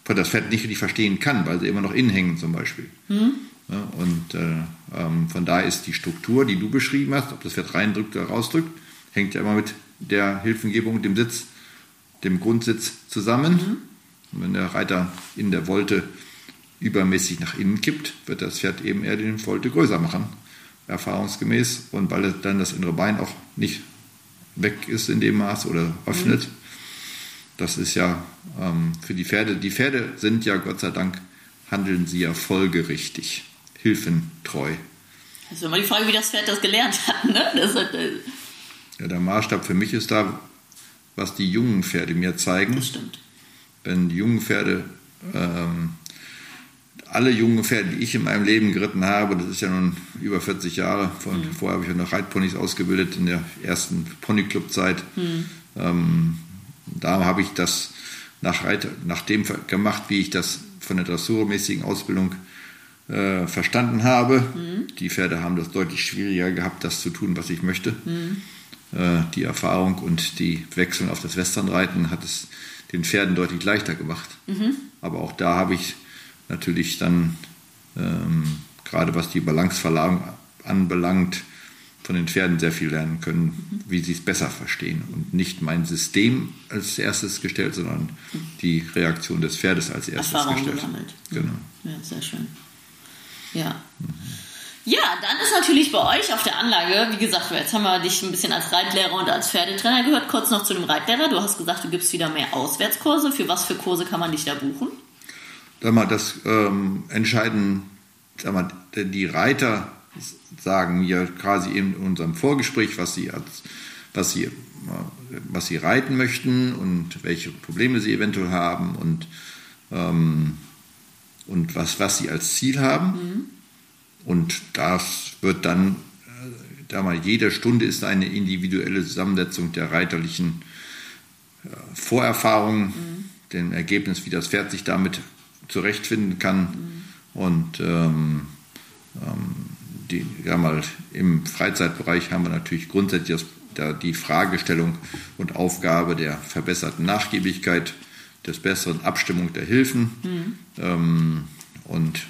Weil 0.05 0.17
das 0.17 0.31
Pferd 0.31 0.51
nicht 0.51 0.63
richtig 0.63 0.79
verstehen 0.79 1.21
kann, 1.21 1.47
weil 1.47 1.61
sie 1.61 1.69
immer 1.69 1.81
noch 1.81 1.93
innen 1.93 2.11
hängen 2.11 2.37
zum 2.37 2.53
Beispiel. 2.53 2.89
Mhm. 3.09 3.33
Ja, 3.69 3.89
und 3.99 4.35
äh, 4.35 4.99
ähm, 4.99 5.29
von 5.29 5.45
daher 5.45 5.67
ist 5.67 5.87
die 5.87 5.93
Struktur, 5.93 6.45
die 6.45 6.59
du 6.59 6.69
beschrieben 6.69 7.15
hast, 7.15 7.33
ob 7.33 7.43
das 7.43 7.55
Pferd 7.55 7.75
reindrückt 7.75 8.17
oder 8.17 8.27
rausdrückt, 8.27 8.69
hängt 9.13 9.35
ja 9.35 9.41
immer 9.41 9.55
mit 9.55 9.75
der 10.01 10.43
Hilfengebung, 10.43 11.03
dem 11.03 11.17
Sitz, 11.17 11.47
dem 12.25 12.41
Grundsitz 12.41 13.09
zusammen. 13.09 13.53
Mhm. 13.53 13.77
Und 14.33 14.43
wenn 14.43 14.55
der 14.55 14.75
Reiter 14.75 15.13
in 15.37 15.51
der 15.51 15.67
Wolte 15.69 16.05
übermäßig 16.81 17.41
nach 17.41 17.57
innen 17.59 17.81
kippt, 17.81 18.15
wird 18.27 18.43
das 18.43 18.59
Pferd 18.59 18.85
eben 18.85 19.05
eher 19.05 19.17
den 19.17 19.39
Volte 19.39 19.71
größer 19.71 19.99
machen, 19.99 20.25
erfahrungsgemäß. 20.89 21.89
Und 21.93 22.11
weil 22.11 22.35
dann 22.43 22.59
das 22.59 22.73
innere 22.73 22.93
Bein 22.93 23.21
auch 23.21 23.31
nicht 23.57 23.83
weg 24.57 24.89
ist 24.89 25.09
in 25.09 25.21
dem 25.21 25.39
Maß 25.39 25.67
oder 25.67 25.95
öffnet. 26.07 26.49
Mhm. 26.49 26.62
Das 27.63 27.79
ist 27.79 27.95
ja 27.95 28.21
ähm, 28.61 28.91
für 29.07 29.15
die 29.15 29.25
Pferde, 29.25 29.55
die 29.55 29.71
Pferde 29.71 30.15
sind 30.17 30.45
ja 30.45 30.57
Gott 30.57 30.81
sei 30.81 30.91
Dank, 30.91 31.21
handeln 31.71 32.09
sie 32.09 32.19
ja 32.19 32.35
folgerichtig, 32.35 33.45
hilfentreu. 33.79 34.73
Das 35.49 35.59
ist 35.59 35.65
immer 35.65 35.79
die 35.79 35.85
Frage, 35.85 36.09
wie 36.09 36.13
das 36.13 36.31
Pferd 36.31 36.49
das 36.49 36.61
gelernt 36.61 36.99
hat. 37.07 37.25
Ne? 37.25 37.53
Das 37.55 37.77
hat 37.77 37.95
äh 37.95 38.15
ja, 38.99 39.07
der 39.07 39.21
Maßstab 39.21 39.65
für 39.65 39.75
mich 39.75 39.95
ist 39.95 40.11
da, 40.11 40.41
was 41.15 41.37
die 41.37 41.49
jungen 41.49 41.85
Pferde 41.85 42.15
mir 42.15 42.37
zeigen. 42.37 42.75
Das 42.75 42.89
stimmt. 42.89 43.21
Wenn 43.85 44.09
die 44.09 44.17
jungen 44.17 44.41
Pferde 44.41 44.83
ähm, 45.33 45.91
alle 47.11 47.31
jungen 47.31 47.63
Pferde, 47.63 47.91
die 47.91 48.03
ich 48.03 48.17
in 48.17 48.25
meinem 48.25 48.43
Leben 48.43 48.73
geritten 48.73 49.05
habe, 49.05 49.37
das 49.37 49.47
ist 49.47 49.61
ja 49.61 49.71
nun 49.71 49.97
über 50.21 50.41
40 50.41 50.75
Jahre, 50.75 51.13
von, 51.21 51.39
mhm. 51.39 51.53
vorher 51.53 51.75
habe 51.75 51.85
ich 51.85 51.97
ja 51.97 51.97
noch 51.97 52.11
Reitponys 52.11 52.57
ausgebildet 52.57 53.15
in 53.19 53.27
der 53.27 53.41
ersten 53.63 54.05
Ponyclub-Zeit. 54.21 55.05
Mhm. 55.15 55.45
Ähm, 55.77 56.39
da 56.87 57.25
habe 57.25 57.43
ich 57.43 57.51
das 57.51 57.91
nach, 58.41 58.65
nach 59.05 59.23
dem 59.23 59.45
gemacht, 59.67 60.05
wie 60.09 60.21
ich 60.21 60.31
das 60.31 60.61
von 60.81 60.97
der 60.97 61.07
dressurmäßigen 61.07 61.85
Ausbildung 61.85 62.35
äh, 63.09 63.47
verstanden 63.47 64.05
habe. 64.05 64.41
Mhm. 64.41 64.87
Die 64.99 65.11
Pferde 65.11 65.43
haben 65.43 65.57
das 65.57 65.71
deutlich 65.71 66.05
schwieriger 66.05 66.51
gehabt, 66.51 66.85
das 66.85 67.01
zu 67.01 67.11
tun, 67.11 67.37
was 67.37 67.51
ich 67.51 67.63
möchte. 67.63 67.95
Mhm. 68.05 68.43
Äh, 68.93 69.23
die 69.35 69.45
Erfahrung 69.45 69.99
und 69.99 70.39
die 70.39 70.67
Wechseln 70.75 71.11
auf 71.11 71.21
das 71.21 71.37
Westernreiten 71.37 72.11
hat 72.11 72.25
es 72.25 72.49
den 72.93 73.05
Pferden 73.05 73.35
deutlich 73.35 73.65
leichter 73.65 73.95
gemacht. 73.95 74.29
Mhm. 74.47 74.77
Aber 75.01 75.21
auch 75.21 75.33
da 75.33 75.55
habe 75.55 75.75
ich 75.75 75.95
natürlich 76.49 76.99
dann, 76.99 77.37
ähm, 77.97 78.45
gerade 78.85 79.15
was 79.15 79.31
die 79.31 79.41
Balanceverlagerung 79.41 80.23
anbelangt, 80.65 81.43
von 82.03 82.17
den 82.17 82.27
Pferden 82.27 82.59
sehr 82.59 82.73
viel 82.73 82.91
lernen 82.91 83.21
können, 83.21 83.85
wie 83.87 84.01
sie 84.01 84.13
es 84.13 84.21
besser 84.21 84.51
verstehen. 84.51 85.03
Und 85.13 85.33
nicht 85.33 85.63
mein 85.63 85.85
System 85.85 86.53
als 86.69 86.99
erstes 86.99 87.41
gestellt, 87.41 87.75
sondern 87.75 88.11
die 88.61 88.85
Reaktion 88.95 89.41
des 89.41 89.57
Pferdes 89.57 89.91
als 89.91 90.09
erstes 90.09 90.33
Erfahrung 90.33 90.57
gestellt. 90.57 90.77
Gesammelt. 90.77 91.15
Genau. 91.31 91.53
Ja, 91.85 91.93
sehr 92.03 92.23
schön. 92.23 92.49
Ja. 93.55 93.83
Mhm. 93.99 94.09
Ja, 94.85 94.99
dann 95.21 95.37
ist 95.41 95.53
natürlich 95.53 95.93
bei 95.93 96.19
euch 96.19 96.35
auf 96.35 96.43
der 96.43 96.59
Anlage, 96.59 97.13
wie 97.13 97.25
gesagt, 97.25 97.53
jetzt 97.53 97.73
haben 97.73 97.85
wir 97.85 98.01
dich 98.01 98.21
ein 98.23 98.33
bisschen 98.33 98.53
als 98.53 98.73
Reitlehrer 98.73 99.13
und 99.13 99.31
als 99.31 99.51
Pferdetrainer 99.51 100.03
gehört. 100.03 100.27
Kurz 100.27 100.51
noch 100.51 100.65
zu 100.65 100.75
dem 100.75 100.83
Reitlehrer. 100.83 101.29
Du 101.29 101.41
hast 101.41 101.57
gesagt, 101.57 101.85
du 101.85 101.89
gibst 101.89 102.13
wieder 102.13 102.29
mehr 102.29 102.53
Auswärtskurse. 102.53 103.31
Für 103.31 103.47
was 103.47 103.65
für 103.65 103.77
Kurse 103.77 104.05
kann 104.05 104.19
man 104.19 104.33
dich 104.33 104.45
da 104.45 104.55
buchen? 104.55 104.89
Sag 105.81 105.93
mal, 105.93 106.07
das 106.07 106.35
ähm, 106.45 107.05
entscheiden 107.11 107.85
sag 108.39 108.53
mal, 108.53 108.69
die 108.97 109.27
Reiter 109.27 109.91
sagen 110.61 111.01
mir 111.01 111.27
quasi 111.27 111.71
in 111.71 111.95
unserem 111.95 112.35
Vorgespräch, 112.35 112.99
was 112.99 113.15
sie, 113.15 113.31
als, 113.31 113.63
was 114.15 114.33
sie, 114.33 114.51
was 115.49 115.67
sie 115.67 115.77
reiten 115.77 116.17
möchten 116.17 116.75
und 116.75 117.23
welche 117.23 117.51
Probleme 117.51 118.01
sie 118.01 118.13
eventuell 118.13 118.51
haben 118.51 118.95
und, 118.97 119.27
ähm, 119.91 120.59
und 121.47 121.75
was, 121.75 121.99
was 121.99 122.19
sie 122.19 122.31
als 122.31 122.55
Ziel 122.55 122.81
haben. 122.81 123.07
Mhm. 123.07 123.45
Und 124.25 124.63
das 124.75 125.33
wird 125.41 125.65
dann, 125.65 125.97
äh, 126.27 126.85
da 126.89 127.03
mal 127.03 127.17
jede 127.17 127.51
Stunde 127.51 127.87
ist 127.87 128.05
eine 128.05 128.27
individuelle 128.27 129.05
Zusammensetzung 129.05 129.73
der 129.73 129.91
reiterlichen 129.91 130.63
äh, 131.65 131.69
Vorerfahrungen, 131.95 132.87
mhm. 132.87 133.25
dem 133.53 133.73
Ergebnis, 133.73 134.27
wie 134.27 134.31
das 134.31 134.49
Pferd 134.49 134.71
sich 134.71 134.85
damit 134.85 135.21
zurechtfinden 135.69 136.39
kann. 136.39 136.61
Mhm. 136.61 137.03
Und 137.35 137.81
ähm, 137.81 138.43
ähm, 139.17 139.72
die, 140.13 140.27
ja 140.45 140.57
mal, 140.57 140.83
im 141.13 141.45
Freizeitbereich 141.47 142.31
haben 142.31 142.45
wir 142.45 142.51
natürlich 142.51 142.89
grundsätzlich 142.89 143.41
das, 143.41 143.47
da 143.75 143.93
die 143.93 144.15
Fragestellung 144.15 144.99
und 145.39 145.57
Aufgabe 145.57 146.15
der 146.15 146.37
verbesserten 146.37 147.05
Nachgiebigkeit, 147.05 147.95
des 148.47 148.59
besseren 148.59 149.05
Abstimmung 149.05 149.53
der 149.53 149.65
Hilfen 149.65 150.11
mhm. 150.23 150.59
ähm, 150.79 151.45
und 151.85 152.27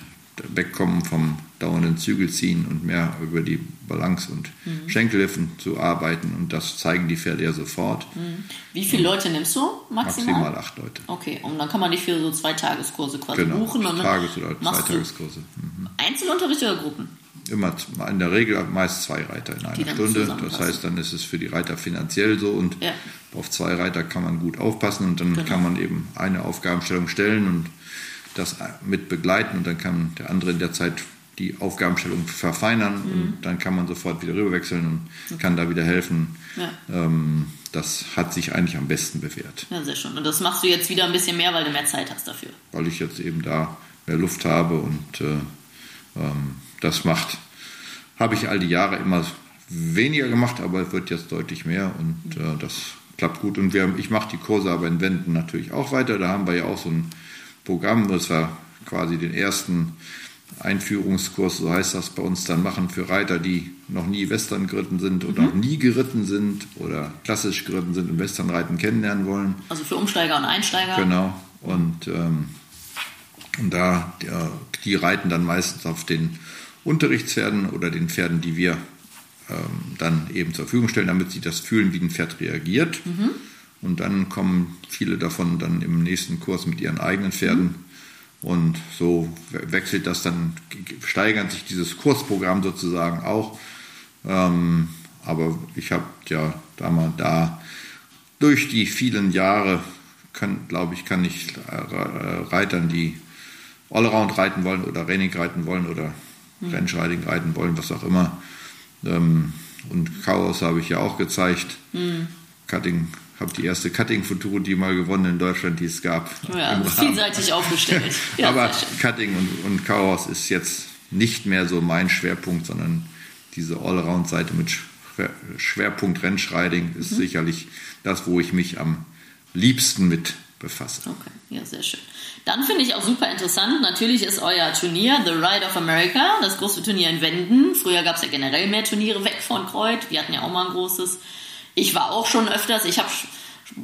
wegkommen 0.55 1.03
vom 1.05 1.39
dauernden 1.63 1.97
Zügelziehen 1.97 2.67
und 2.67 2.85
mehr 2.85 3.15
über 3.23 3.41
die 3.41 3.61
Balance 3.87 4.31
und 4.33 4.51
mhm. 4.65 4.89
Schenkelhilfen 4.89 5.53
zu 5.59 5.79
arbeiten. 5.79 6.35
Und 6.37 6.53
das 6.53 6.79
zeigen 6.79 7.09
die 7.09 7.17
Pferde 7.17 7.45
ja 7.45 7.53
sofort. 7.53 8.07
Mhm. 8.17 8.45
Wie 8.73 8.85
viele 8.85 9.05
Leute 9.05 9.31
nimmst 9.31 9.55
du 9.55 9.61
maximal? 9.91 10.35
Maximal 10.35 10.59
acht 10.59 10.79
Leute. 10.79 11.03
Okay, 11.07 11.41
und 11.43 11.59
dann 11.59 11.69
kann 11.69 11.81
man 11.81 11.91
dich 11.91 12.03
für 12.03 12.19
so 12.21 12.31
zwei 12.33 12.53
Tageskurse 12.55 13.19
quasi 13.19 13.43
genau, 13.43 13.59
buchen. 13.59 13.87
Und 13.87 13.99
Tages- 13.99 14.37
oder 14.37 14.61
zwei 14.61 14.93
Tageskurse. 14.93 15.41
Mhm. 15.57 15.89
Einzelunterricht 15.97 16.63
oder 16.63 16.77
Gruppen? 16.77 17.09
Immer 17.51 17.75
in 18.09 18.19
der 18.19 18.31
Regel 18.31 18.63
meist 18.65 19.03
zwei 19.03 19.23
Reiter 19.25 19.57
in 19.57 19.67
einer 19.67 19.91
Stunde. 19.91 20.37
Das 20.43 20.61
heißt, 20.61 20.85
dann 20.85 20.97
ist 20.97 21.13
es 21.13 21.25
für 21.25 21.39
die 21.39 21.49
Reiter 21.49 21.77
finanziell 21.77 22.39
so 22.39 22.51
und 22.51 22.77
ja. 22.81 22.93
auf 23.35 23.51
zwei 23.51 23.75
Reiter 23.75 24.05
kann 24.05 24.23
man 24.23 24.39
gut 24.39 24.59
aufpassen 24.59 25.07
und 25.07 25.21
dann 25.21 25.35
genau. 25.35 25.49
kann 25.49 25.63
man 25.63 25.77
eben 25.77 26.09
eine 26.15 26.45
Aufgabenstellung 26.45 27.09
stellen 27.09 27.47
und 27.47 27.67
das 28.35 28.57
mit 28.85 29.09
begleiten 29.09 29.59
und 29.59 29.67
dann 29.67 29.77
kann 29.77 30.13
der 30.19 30.31
andere 30.31 30.53
in 30.53 30.59
der 30.59 30.73
Zeit 30.73 31.03
die 31.43 31.57
Aufgabenstellung 31.59 32.27
verfeinern 32.27 33.03
mhm. 33.05 33.13
und 33.13 33.39
dann 33.43 33.59
kann 33.59 33.75
man 33.75 33.89
sofort 33.89 34.23
wieder 34.23 34.35
rüberwechseln 34.35 34.87
und 34.87 35.01
okay. 35.31 35.43
kann 35.43 35.57
da 35.57 35.69
wieder 35.69 35.83
helfen. 35.83 36.37
Ja. 36.57 36.71
Ähm, 36.89 37.47
das 37.73 38.05
hat 38.17 38.33
sich 38.33 38.55
eigentlich 38.55 38.77
am 38.77 38.87
besten 38.87 39.21
bewährt. 39.21 39.67
Ja, 39.71 39.83
sehr 39.83 39.97
schön. 39.97 40.17
Und 40.17 40.25
das 40.25 40.41
machst 40.41 40.63
du 40.63 40.69
jetzt 40.69 40.89
wieder 40.91 41.05
ein 41.05 41.13
bisschen 41.13 41.37
mehr, 41.37 41.53
weil 41.53 41.65
du 41.65 41.71
mehr 41.71 41.87
Zeit 41.87 42.15
hast 42.15 42.29
dafür. 42.29 42.51
Weil 42.71 42.87
ich 42.87 43.01
jetzt 43.01 43.19
eben 43.19 43.43
da 43.43 43.77
mehr 44.07 44.19
Luft 44.19 44.45
habe 44.45 44.79
und 44.79 45.21
äh, 45.21 45.25
ähm, 46.17 46.57
das 46.81 47.05
macht, 47.05 47.39
habe 48.19 48.35
ich 48.35 48.49
all 48.49 48.59
die 48.59 48.69
Jahre 48.69 48.97
immer 48.97 49.25
weniger 49.69 50.29
gemacht, 50.29 50.61
aber 50.61 50.83
es 50.83 50.93
wird 50.93 51.11
jetzt 51.11 51.33
deutlich 51.33 51.65
mehr 51.65 51.93
und 51.99 52.37
äh, 52.37 52.59
das 52.59 52.93
klappt 53.17 53.41
gut. 53.41 53.59
Und 53.59 53.73
wir, 53.73 53.95
ich 53.97 54.11
mache 54.11 54.29
die 54.31 54.37
Kurse 54.37 54.71
aber 54.71 54.87
in 54.87 55.01
Wänden 55.01 55.33
natürlich 55.33 55.73
auch 55.73 55.93
weiter. 55.93 56.19
Da 56.19 56.29
haben 56.29 56.47
wir 56.47 56.55
ja 56.55 56.65
auch 56.65 56.79
so 56.79 56.91
ein 56.91 57.09
Programm, 57.65 58.09
das 58.09 58.31
war 58.31 58.57
quasi 58.85 59.17
den 59.17 59.33
ersten 59.33 59.97
Einführungskurs, 60.61 61.59
so 61.59 61.71
heißt 61.71 61.95
das 61.95 62.11
bei 62.11 62.23
uns, 62.23 62.45
dann 62.45 62.63
machen 62.63 62.89
für 62.89 63.09
Reiter, 63.09 63.39
die 63.39 63.71
noch 63.89 64.07
nie 64.07 64.31
Western 64.31 64.67
geritten 64.67 64.99
sind 64.99 65.25
oder 65.25 65.43
mhm. 65.43 65.49
noch 65.49 65.55
nie 65.55 65.77
geritten 65.79 66.25
sind 66.25 66.67
oder 66.77 67.13
klassisch 67.25 67.65
geritten 67.65 67.95
sind 67.95 68.11
und 68.11 68.19
Westernreiten 68.19 68.79
kennenlernen 68.79 69.27
wollen. 69.27 69.55
Also 69.69 69.85
für 69.85 69.97
Umsteiger 69.97 70.37
und 70.37 70.45
Einsteiger. 70.45 70.97
Genau. 70.97 71.35
Und, 71.61 72.07
ähm, 72.09 72.49
und 73.59 73.73
da 73.73 74.13
die, 74.23 74.29
die, 74.85 74.95
reiten 74.95 75.29
dann 75.29 75.45
meistens 75.45 75.87
auf 75.87 76.05
den 76.05 76.39
Unterrichtspferden 76.85 77.71
oder 77.71 77.91
den 77.91 78.09
Pferden, 78.09 78.41
die 78.41 78.57
wir 78.57 78.77
ähm, 79.51 79.97
dann 79.99 80.29
eben 80.33 80.55
zur 80.55 80.65
Verfügung 80.65 80.89
stellen, 80.89 81.07
damit 81.07 81.31
sie 81.31 81.41
das 81.41 81.61
fühlen, 81.61 81.93
wie 81.93 82.01
ein 82.01 82.11
Pferd 82.11 82.41
reagiert. 82.41 83.01
Mhm. 83.05 83.31
Und 83.81 84.01
dann 84.01 84.29
kommen 84.29 84.77
viele 84.89 85.19
davon 85.19 85.59
dann 85.59 85.83
im 85.83 86.03
nächsten 86.03 86.39
Kurs 86.41 86.67
mit 86.67 86.81
ihren 86.81 86.99
eigenen 86.99 87.33
Pferden. 87.33 87.65
Mhm 87.65 87.92
und 88.43 88.77
so 88.99 89.33
wechselt 89.51 90.07
das 90.07 90.23
dann, 90.23 90.55
steigert 91.05 91.53
sich 91.53 91.65
dieses 91.65 91.97
Kursprogramm 91.97 92.63
sozusagen 92.63 93.25
auch. 93.25 93.59
Ähm, 94.27 94.89
aber 95.25 95.57
ich 95.77 95.93
habe 95.93 96.05
ja 96.27 96.55
da 96.77 96.91
mal 96.91 97.13
da 97.17 97.63
durch 98.41 98.69
die 98.69 98.87
vielen 98.87 99.31
Jahre, 99.31 99.81
glaube 100.67 100.95
ich, 100.95 101.05
kann 101.05 101.25
ich 101.25 101.55
Reitern, 102.51 102.89
die 102.89 103.17
Allround 103.91 104.37
reiten 104.37 104.65
wollen 104.65 104.85
oder 104.85 105.07
Renning 105.07 105.33
reiten 105.33 105.67
wollen 105.67 105.87
oder 105.87 106.13
mhm. 106.61 106.71
Rennschreiding 106.71 107.23
reiten 107.25 107.55
wollen, 107.55 107.79
was 107.79 107.93
auch 107.93 108.03
immer. 108.03 108.43
Ähm, 109.05 109.53
und 109.91 110.25
Chaos 110.25 110.63
habe 110.63 110.81
ich 110.81 110.89
ja 110.89 110.99
auch 110.99 111.19
gezeigt. 111.19 111.77
Mhm. 111.93 112.29
Cutting 112.67 113.09
habe 113.43 113.53
die 113.53 113.67
erste 113.67 113.91
Cutting-Futurity 113.91 114.75
mal 114.75 114.95
gewonnen 114.95 115.27
in 115.27 115.39
Deutschland, 115.39 115.81
die 115.81 115.85
es 115.85 116.01
gab. 116.01 116.31
Ja, 116.55 116.83
vielseitig 116.83 117.53
aufgestellt. 117.53 118.15
Ja, 118.39 118.49
Aber 118.49 118.71
Cutting 119.01 119.37
und, 119.37 119.65
und 119.65 119.85
Chaos 119.85 120.27
ist 120.27 120.49
jetzt 120.49 120.87
nicht 121.11 121.45
mehr 121.47 121.69
so 121.69 121.81
mein 121.81 122.09
Schwerpunkt, 122.09 122.67
sondern 122.67 123.07
diese 123.55 123.79
Allround-Seite 123.79 124.55
mit 124.55 124.71
Schwerpunkt 125.59 126.23
Rennschreiding 126.23 126.95
ist 126.99 127.13
mhm. 127.13 127.17
sicherlich 127.17 127.69
das, 128.03 128.27
wo 128.27 128.41
ich 128.41 128.53
mich 128.53 128.81
am 128.81 129.05
liebsten 129.55 130.09
mit 130.09 130.35
befasse. 130.59 131.03
Okay, 131.11 131.31
ja, 131.51 131.65
sehr 131.65 131.83
schön. 131.83 132.01
Dann 132.45 132.65
finde 132.65 132.83
ich 132.83 132.95
auch 132.95 133.03
super 133.03 133.31
interessant, 133.31 133.83
natürlich 133.83 134.23
ist 134.23 134.41
euer 134.41 134.73
Turnier 134.73 135.21
The 135.25 135.33
Ride 135.33 135.67
of 135.67 135.77
America, 135.77 136.39
das 136.41 136.59
große 136.59 136.83
Turnier 136.83 137.11
in 137.11 137.21
Wenden. 137.21 137.75
Früher 137.75 138.03
gab 138.03 138.17
es 138.17 138.23
ja 138.23 138.29
generell 138.29 138.69
mehr 138.69 138.85
Turniere 138.85 139.25
weg 139.25 139.43
von 139.47 139.67
Kreuz, 139.67 140.05
wir 140.09 140.21
hatten 140.21 140.33
ja 140.33 140.43
auch 140.43 140.51
mal 140.51 140.67
ein 140.67 140.73
großes. 140.73 141.19
Ich 141.75 141.95
war 141.95 142.13
auch 142.13 142.27
schon 142.27 142.49
öfters, 142.49 142.85
ich 142.85 142.99
habe 142.99 143.09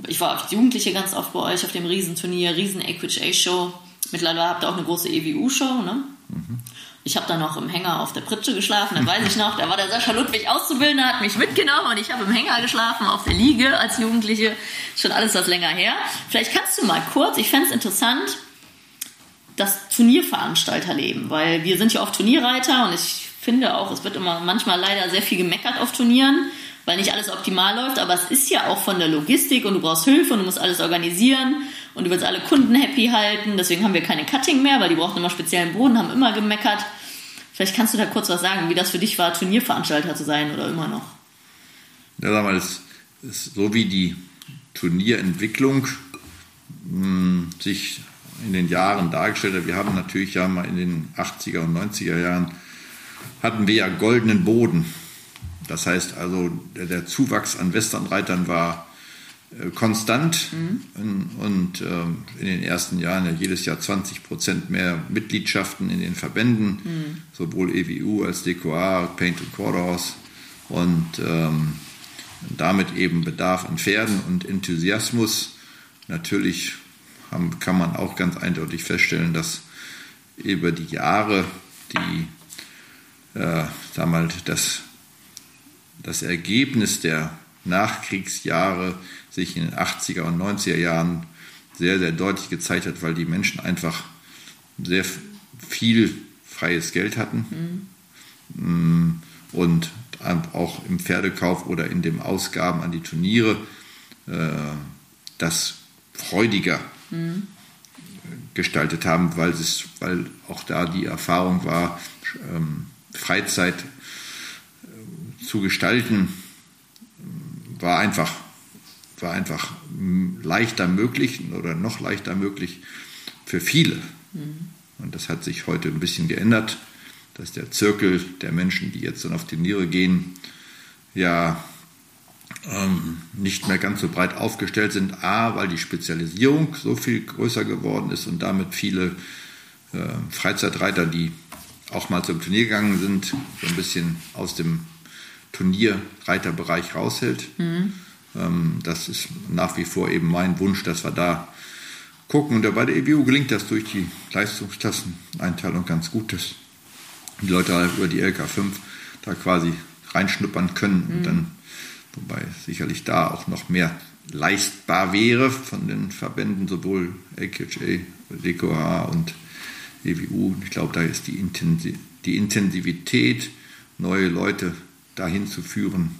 ich 0.07 0.21
war 0.21 0.39
als 0.39 0.51
Jugendliche 0.51 0.93
ganz 0.93 1.15
oft 1.15 1.33
bei 1.33 1.41
euch 1.41 1.65
auf 1.65 1.73
dem 1.73 1.87
Riesenturnier, 1.87 2.57
Riesen 2.57 2.81
Equage 2.81 3.33
Show. 3.33 3.73
Mittlerweile 4.11 4.49
habt 4.49 4.63
ihr 4.63 4.69
auch 4.69 4.75
eine 4.75 4.85
große 4.85 5.09
EWU-Show, 5.09 5.83
ne? 5.83 6.03
Mhm. 6.29 6.59
Ich 7.05 7.17
habe 7.17 7.27
dann 7.27 7.41
noch 7.41 7.57
im 7.57 7.71
Hänger 7.71 8.01
auf 8.01 8.13
der 8.13 8.21
Pritsche 8.21 8.55
geschlafen, 8.55 8.97
dann 8.97 9.07
weiß 9.07 9.27
ich 9.27 9.37
noch, 9.37 9.57
da 9.57 9.67
war 9.69 9.79
der 9.79 9.89
Sascha 9.89 10.13
Ludwig 10.13 10.47
Auszubildender, 10.47 11.07
hat 11.07 11.23
mich 11.23 11.37
mitgenommen 11.37 11.93
und 11.93 11.99
ich 11.99 12.13
habe 12.13 12.25
im 12.25 12.33
Hänger 12.33 12.61
geschlafen, 12.61 13.07
auf 13.07 13.25
der 13.25 13.33
Liege 13.33 13.79
als 13.79 13.99
Jugendliche. 13.99 14.55
Schon 14.95 15.13
alles 15.13 15.35
was 15.35 15.47
länger 15.47 15.69
her. 15.69 15.95
Vielleicht 16.29 16.53
kannst 16.53 16.77
du 16.79 16.85
mal 16.85 17.01
kurz, 17.15 17.39
ich 17.39 17.49
fände 17.49 17.69
es 17.69 17.73
interessant, 17.73 18.37
das 19.57 19.89
Turnierveranstalterleben, 19.89 21.31
weil 21.31 21.65
wir 21.65 21.79
sind 21.79 21.95
ja 21.95 22.03
oft 22.03 22.15
Turnierreiter 22.15 22.87
und 22.87 22.95
ich 22.95 23.29
finde 23.41 23.77
auch, 23.77 23.91
es 23.91 24.05
wird 24.05 24.17
immer 24.17 24.41
manchmal 24.41 24.79
leider 24.79 25.09
sehr 25.09 25.23
viel 25.23 25.39
gemeckert 25.39 25.81
auf 25.81 25.93
Turnieren 25.93 26.51
weil 26.89 26.97
nicht 26.97 27.13
alles 27.13 27.29
optimal 27.29 27.77
läuft, 27.77 27.99
aber 27.99 28.15
es 28.15 28.31
ist 28.31 28.49
ja 28.49 28.69
auch 28.69 28.83
von 28.83 28.99
der 28.99 29.09
Logistik 29.09 29.67
und 29.67 29.75
du 29.75 29.81
brauchst 29.81 30.07
Hilfe 30.07 30.33
und 30.33 30.39
du 30.39 30.47
musst 30.47 30.59
alles 30.59 30.81
organisieren 30.81 31.57
und 31.93 32.05
du 32.05 32.11
willst 32.11 32.25
alle 32.25 32.41
Kunden 32.41 32.75
happy 32.75 33.09
halten. 33.09 33.59
Deswegen 33.59 33.85
haben 33.85 33.93
wir 33.93 34.01
keine 34.01 34.25
Cutting 34.25 34.63
mehr, 34.63 34.81
weil 34.81 34.89
die 34.89 34.95
brauchen 34.95 35.19
immer 35.19 35.29
speziellen 35.29 35.75
Boden, 35.75 35.99
haben 35.99 36.11
immer 36.11 36.33
gemeckert. 36.33 36.83
Vielleicht 37.53 37.77
kannst 37.77 37.93
du 37.93 37.99
da 37.99 38.07
kurz 38.07 38.31
was 38.31 38.41
sagen, 38.41 38.71
wie 38.71 38.75
das 38.75 38.89
für 38.89 38.99
dich 38.99 39.19
war, 39.19 39.35
Turnierveranstalter 39.35 40.15
zu 40.15 40.25
sein 40.25 40.51
oder 40.55 40.67
immer 40.67 40.89
noch. 40.89 41.05
Ja, 42.23 42.33
sag 42.33 42.43
mal, 42.43 42.57
es 42.57 42.81
ist 43.21 43.55
so 43.55 43.75
wie 43.75 43.85
die 43.85 44.17
Turnierentwicklung 44.73 45.87
mh, 46.87 47.05
hm, 47.05 47.51
sich 47.61 48.01
in 48.47 48.55
den 48.55 48.71
Jahren 48.71 49.11
dargestellt 49.11 49.57
hat. 49.57 49.67
Wir 49.67 49.77
haben 49.77 49.95
natürlich 49.95 50.33
ja 50.33 50.49
mal 50.49 50.65
in 50.65 50.79
den 50.79 51.09
80er 51.19 51.65
und 51.65 51.77
90er 51.77 52.19
Jahren 52.19 52.55
hatten 53.43 53.67
wir 53.67 53.75
ja 53.75 53.89
goldenen 53.89 54.47
Boden. 54.47 54.87
Das 55.69 55.87
heißt 55.87 56.17
also, 56.17 56.51
der, 56.75 57.07
Zuwachs 57.07 57.57
an 57.57 57.73
Westernreitern 57.73 58.49
war 58.49 58.87
äh, 59.51 59.71
konstant 59.71 60.49
mhm. 60.53 61.31
und 61.39 61.81
ähm, 61.83 62.25
in 62.41 62.47
den 62.47 62.63
ersten 62.63 62.99
Jahren 62.99 63.27
ja 63.27 63.33
jedes 63.33 63.65
Jahr 63.65 63.79
20 63.79 64.23
Prozent 64.23 64.71
mehr 64.71 65.03
Mitgliedschaften 65.09 65.91
in 65.91 66.01
den 66.01 66.15
Verbänden, 66.15 66.81
mhm. 66.83 67.23
sowohl 67.33 67.75
EWU 67.75 68.25
als 68.25 68.43
DQA, 68.43 69.07
Paint 69.17 69.41
und 69.41 69.55
Quarterhouse 69.55 70.17
und 70.69 71.07
ähm, 71.25 71.75
damit 72.57 72.97
eben 72.97 73.25
Bedarf 73.25 73.69
an 73.69 73.79
Pferden 73.79 74.21
und 74.29 74.49
Enthusiasmus. 74.49 75.57
Natürlich 76.09 76.75
haben, 77.31 77.59
kann 77.59 77.79
man 77.79 77.97
auch 77.97 78.17
ganz 78.17 78.37
eindeutig 78.37 78.85
feststellen, 78.85 79.35
dass 79.35 79.63
über 80.37 80.73
die 80.73 80.87
Jahre 80.87 81.45
die, 81.93 83.39
äh, 83.39 83.65
sag 83.95 84.09
mal, 84.09 84.29
das, 84.45 84.83
das 86.09 86.23
Ergebnis 86.23 87.01
der 87.03 87.39
Nachkriegsjahre 87.67 88.99
sich 89.29 89.59
in 89.59 89.65
den 89.65 89.75
80er 89.75 90.23
und 90.23 90.41
90er 90.41 90.79
Jahren 90.79 91.27
sehr, 91.77 91.99
sehr 91.99 92.13
deutlich 92.13 92.49
gezeigt 92.49 92.87
hat, 92.87 93.03
weil 93.03 93.13
die 93.13 93.27
Menschen 93.27 93.61
einfach 93.61 94.05
sehr 94.83 95.05
viel 95.59 96.15
freies 96.47 96.93
Geld 96.93 97.19
hatten 97.19 97.91
mhm. 98.55 99.21
und 99.53 99.91
auch 100.55 100.83
im 100.87 100.99
Pferdekauf 100.99 101.67
oder 101.67 101.91
in 101.91 102.01
den 102.01 102.23
Ausgaben 102.23 102.81
an 102.81 102.91
die 102.91 103.03
Turniere 103.03 103.59
äh, 104.29 104.49
das 105.37 105.75
freudiger 106.15 106.81
mhm. 107.11 107.49
gestaltet 108.55 109.05
haben, 109.05 109.37
weil, 109.37 109.51
es, 109.51 109.85
weil 110.01 110.25
auch 110.49 110.65
da 110.65 110.87
die 110.87 111.05
Erfahrung 111.05 111.67
war, 111.67 112.01
ähm, 112.51 112.87
Freizeit 113.13 113.75
zu 115.49 115.61
gestalten, 115.61 116.29
war 117.81 117.99
einfach 117.99 118.33
war 119.21 119.33
einfach 119.33 119.73
leichter 120.43 120.87
möglich 120.87 121.41
oder 121.53 121.75
noch 121.75 121.99
leichter 121.99 122.37
möglich 122.37 122.81
für 123.47 123.61
viele. 123.61 123.97
Mhm. 124.33 124.69
Und 124.99 125.15
das 125.15 125.29
hat 125.29 125.43
sich 125.45 125.67
heute 125.67 125.89
ein 125.89 126.01
bisschen 126.01 126.29
geändert, 126.29 126.79
dass 127.35 127.53
der 127.53 127.71
Zirkel 127.71 128.25
der 128.41 128.53
Menschen, 128.53 128.93
die 128.93 129.01
jetzt 129.01 129.25
dann 129.25 129.33
auf 129.33 129.47
die 129.47 129.57
Niere 129.57 129.87
gehen, 129.87 130.35
ja 131.15 131.63
ähm, 132.71 133.19
nicht 133.33 133.69
mehr 133.69 133.79
ganz 133.79 134.01
so 134.01 134.09
breit 134.09 134.37
aufgestellt 134.37 134.93
sind. 134.93 135.23
A, 135.25 135.55
weil 135.57 135.69
die 135.69 135.79
Spezialisierung 135.79 136.75
so 136.75 136.97
viel 136.97 137.21
größer 137.23 137.65
geworden 137.65 138.11
ist 138.11 138.27
und 138.27 138.41
damit 138.41 138.75
viele 138.75 139.17
äh, 139.93 139.99
Freizeitreiter, 140.31 141.07
die 141.07 141.33
auch 141.91 142.11
mal 142.11 142.23
zum 142.23 142.41
Turnier 142.41 142.65
gegangen 142.65 142.99
sind, 143.01 143.27
so 143.27 143.67
ein 143.67 143.77
bisschen 143.77 144.17
aus 144.35 144.55
dem 144.55 144.81
Turnierreiterbereich 145.53 146.95
raushält. 146.95 147.49
Mhm. 147.59 147.93
Ähm, 148.37 148.79
das 148.83 149.09
ist 149.09 149.29
nach 149.51 149.77
wie 149.77 149.85
vor 149.85 150.11
eben 150.11 150.31
mein 150.31 150.59
Wunsch, 150.59 150.83
dass 150.83 151.05
wir 151.05 151.11
da 151.11 151.49
gucken. 152.29 152.57
Und 152.57 152.75
bei 152.75 152.85
der 152.85 152.97
EBU 152.97 153.25
gelingt 153.25 153.51
das 153.51 153.67
durch 153.69 153.85
die 153.85 154.07
Leistungsklasseneinteilung 154.33 155.85
ganz 155.87 156.11
gut, 156.11 156.33
dass 156.33 156.55
die 157.41 157.49
Leute 157.49 157.75
halt 157.75 157.97
über 157.97 158.09
die 158.09 158.23
LK5 158.23 158.65
da 159.23 159.35
quasi 159.35 159.73
reinschnuppern 160.11 160.75
können 160.75 161.07
mhm. 161.09 161.17
und 161.17 161.27
dann, 161.27 161.47
wobei 162.15 162.43
sicherlich 162.67 163.05
da 163.05 163.29
auch 163.29 163.47
noch 163.47 163.69
mehr 163.69 163.99
leistbar 164.31 165.13
wäre 165.13 165.51
von 165.51 165.89
den 165.89 166.11
Verbänden, 166.11 166.69
sowohl 166.69 167.15
LKHA, 167.37 168.01
DKH 168.31 169.03
und 169.05 169.35
EWU. 170.05 170.55
Ich 170.65 170.71
glaube, 170.71 170.93
da 170.93 171.03
ist 171.03 171.27
die, 171.27 171.39
Intensivität, 172.37 173.51
neue 173.97 174.29
Leute 174.29 174.75
dahin 175.19 175.47
zu 175.47 175.63
führen, 175.63 176.19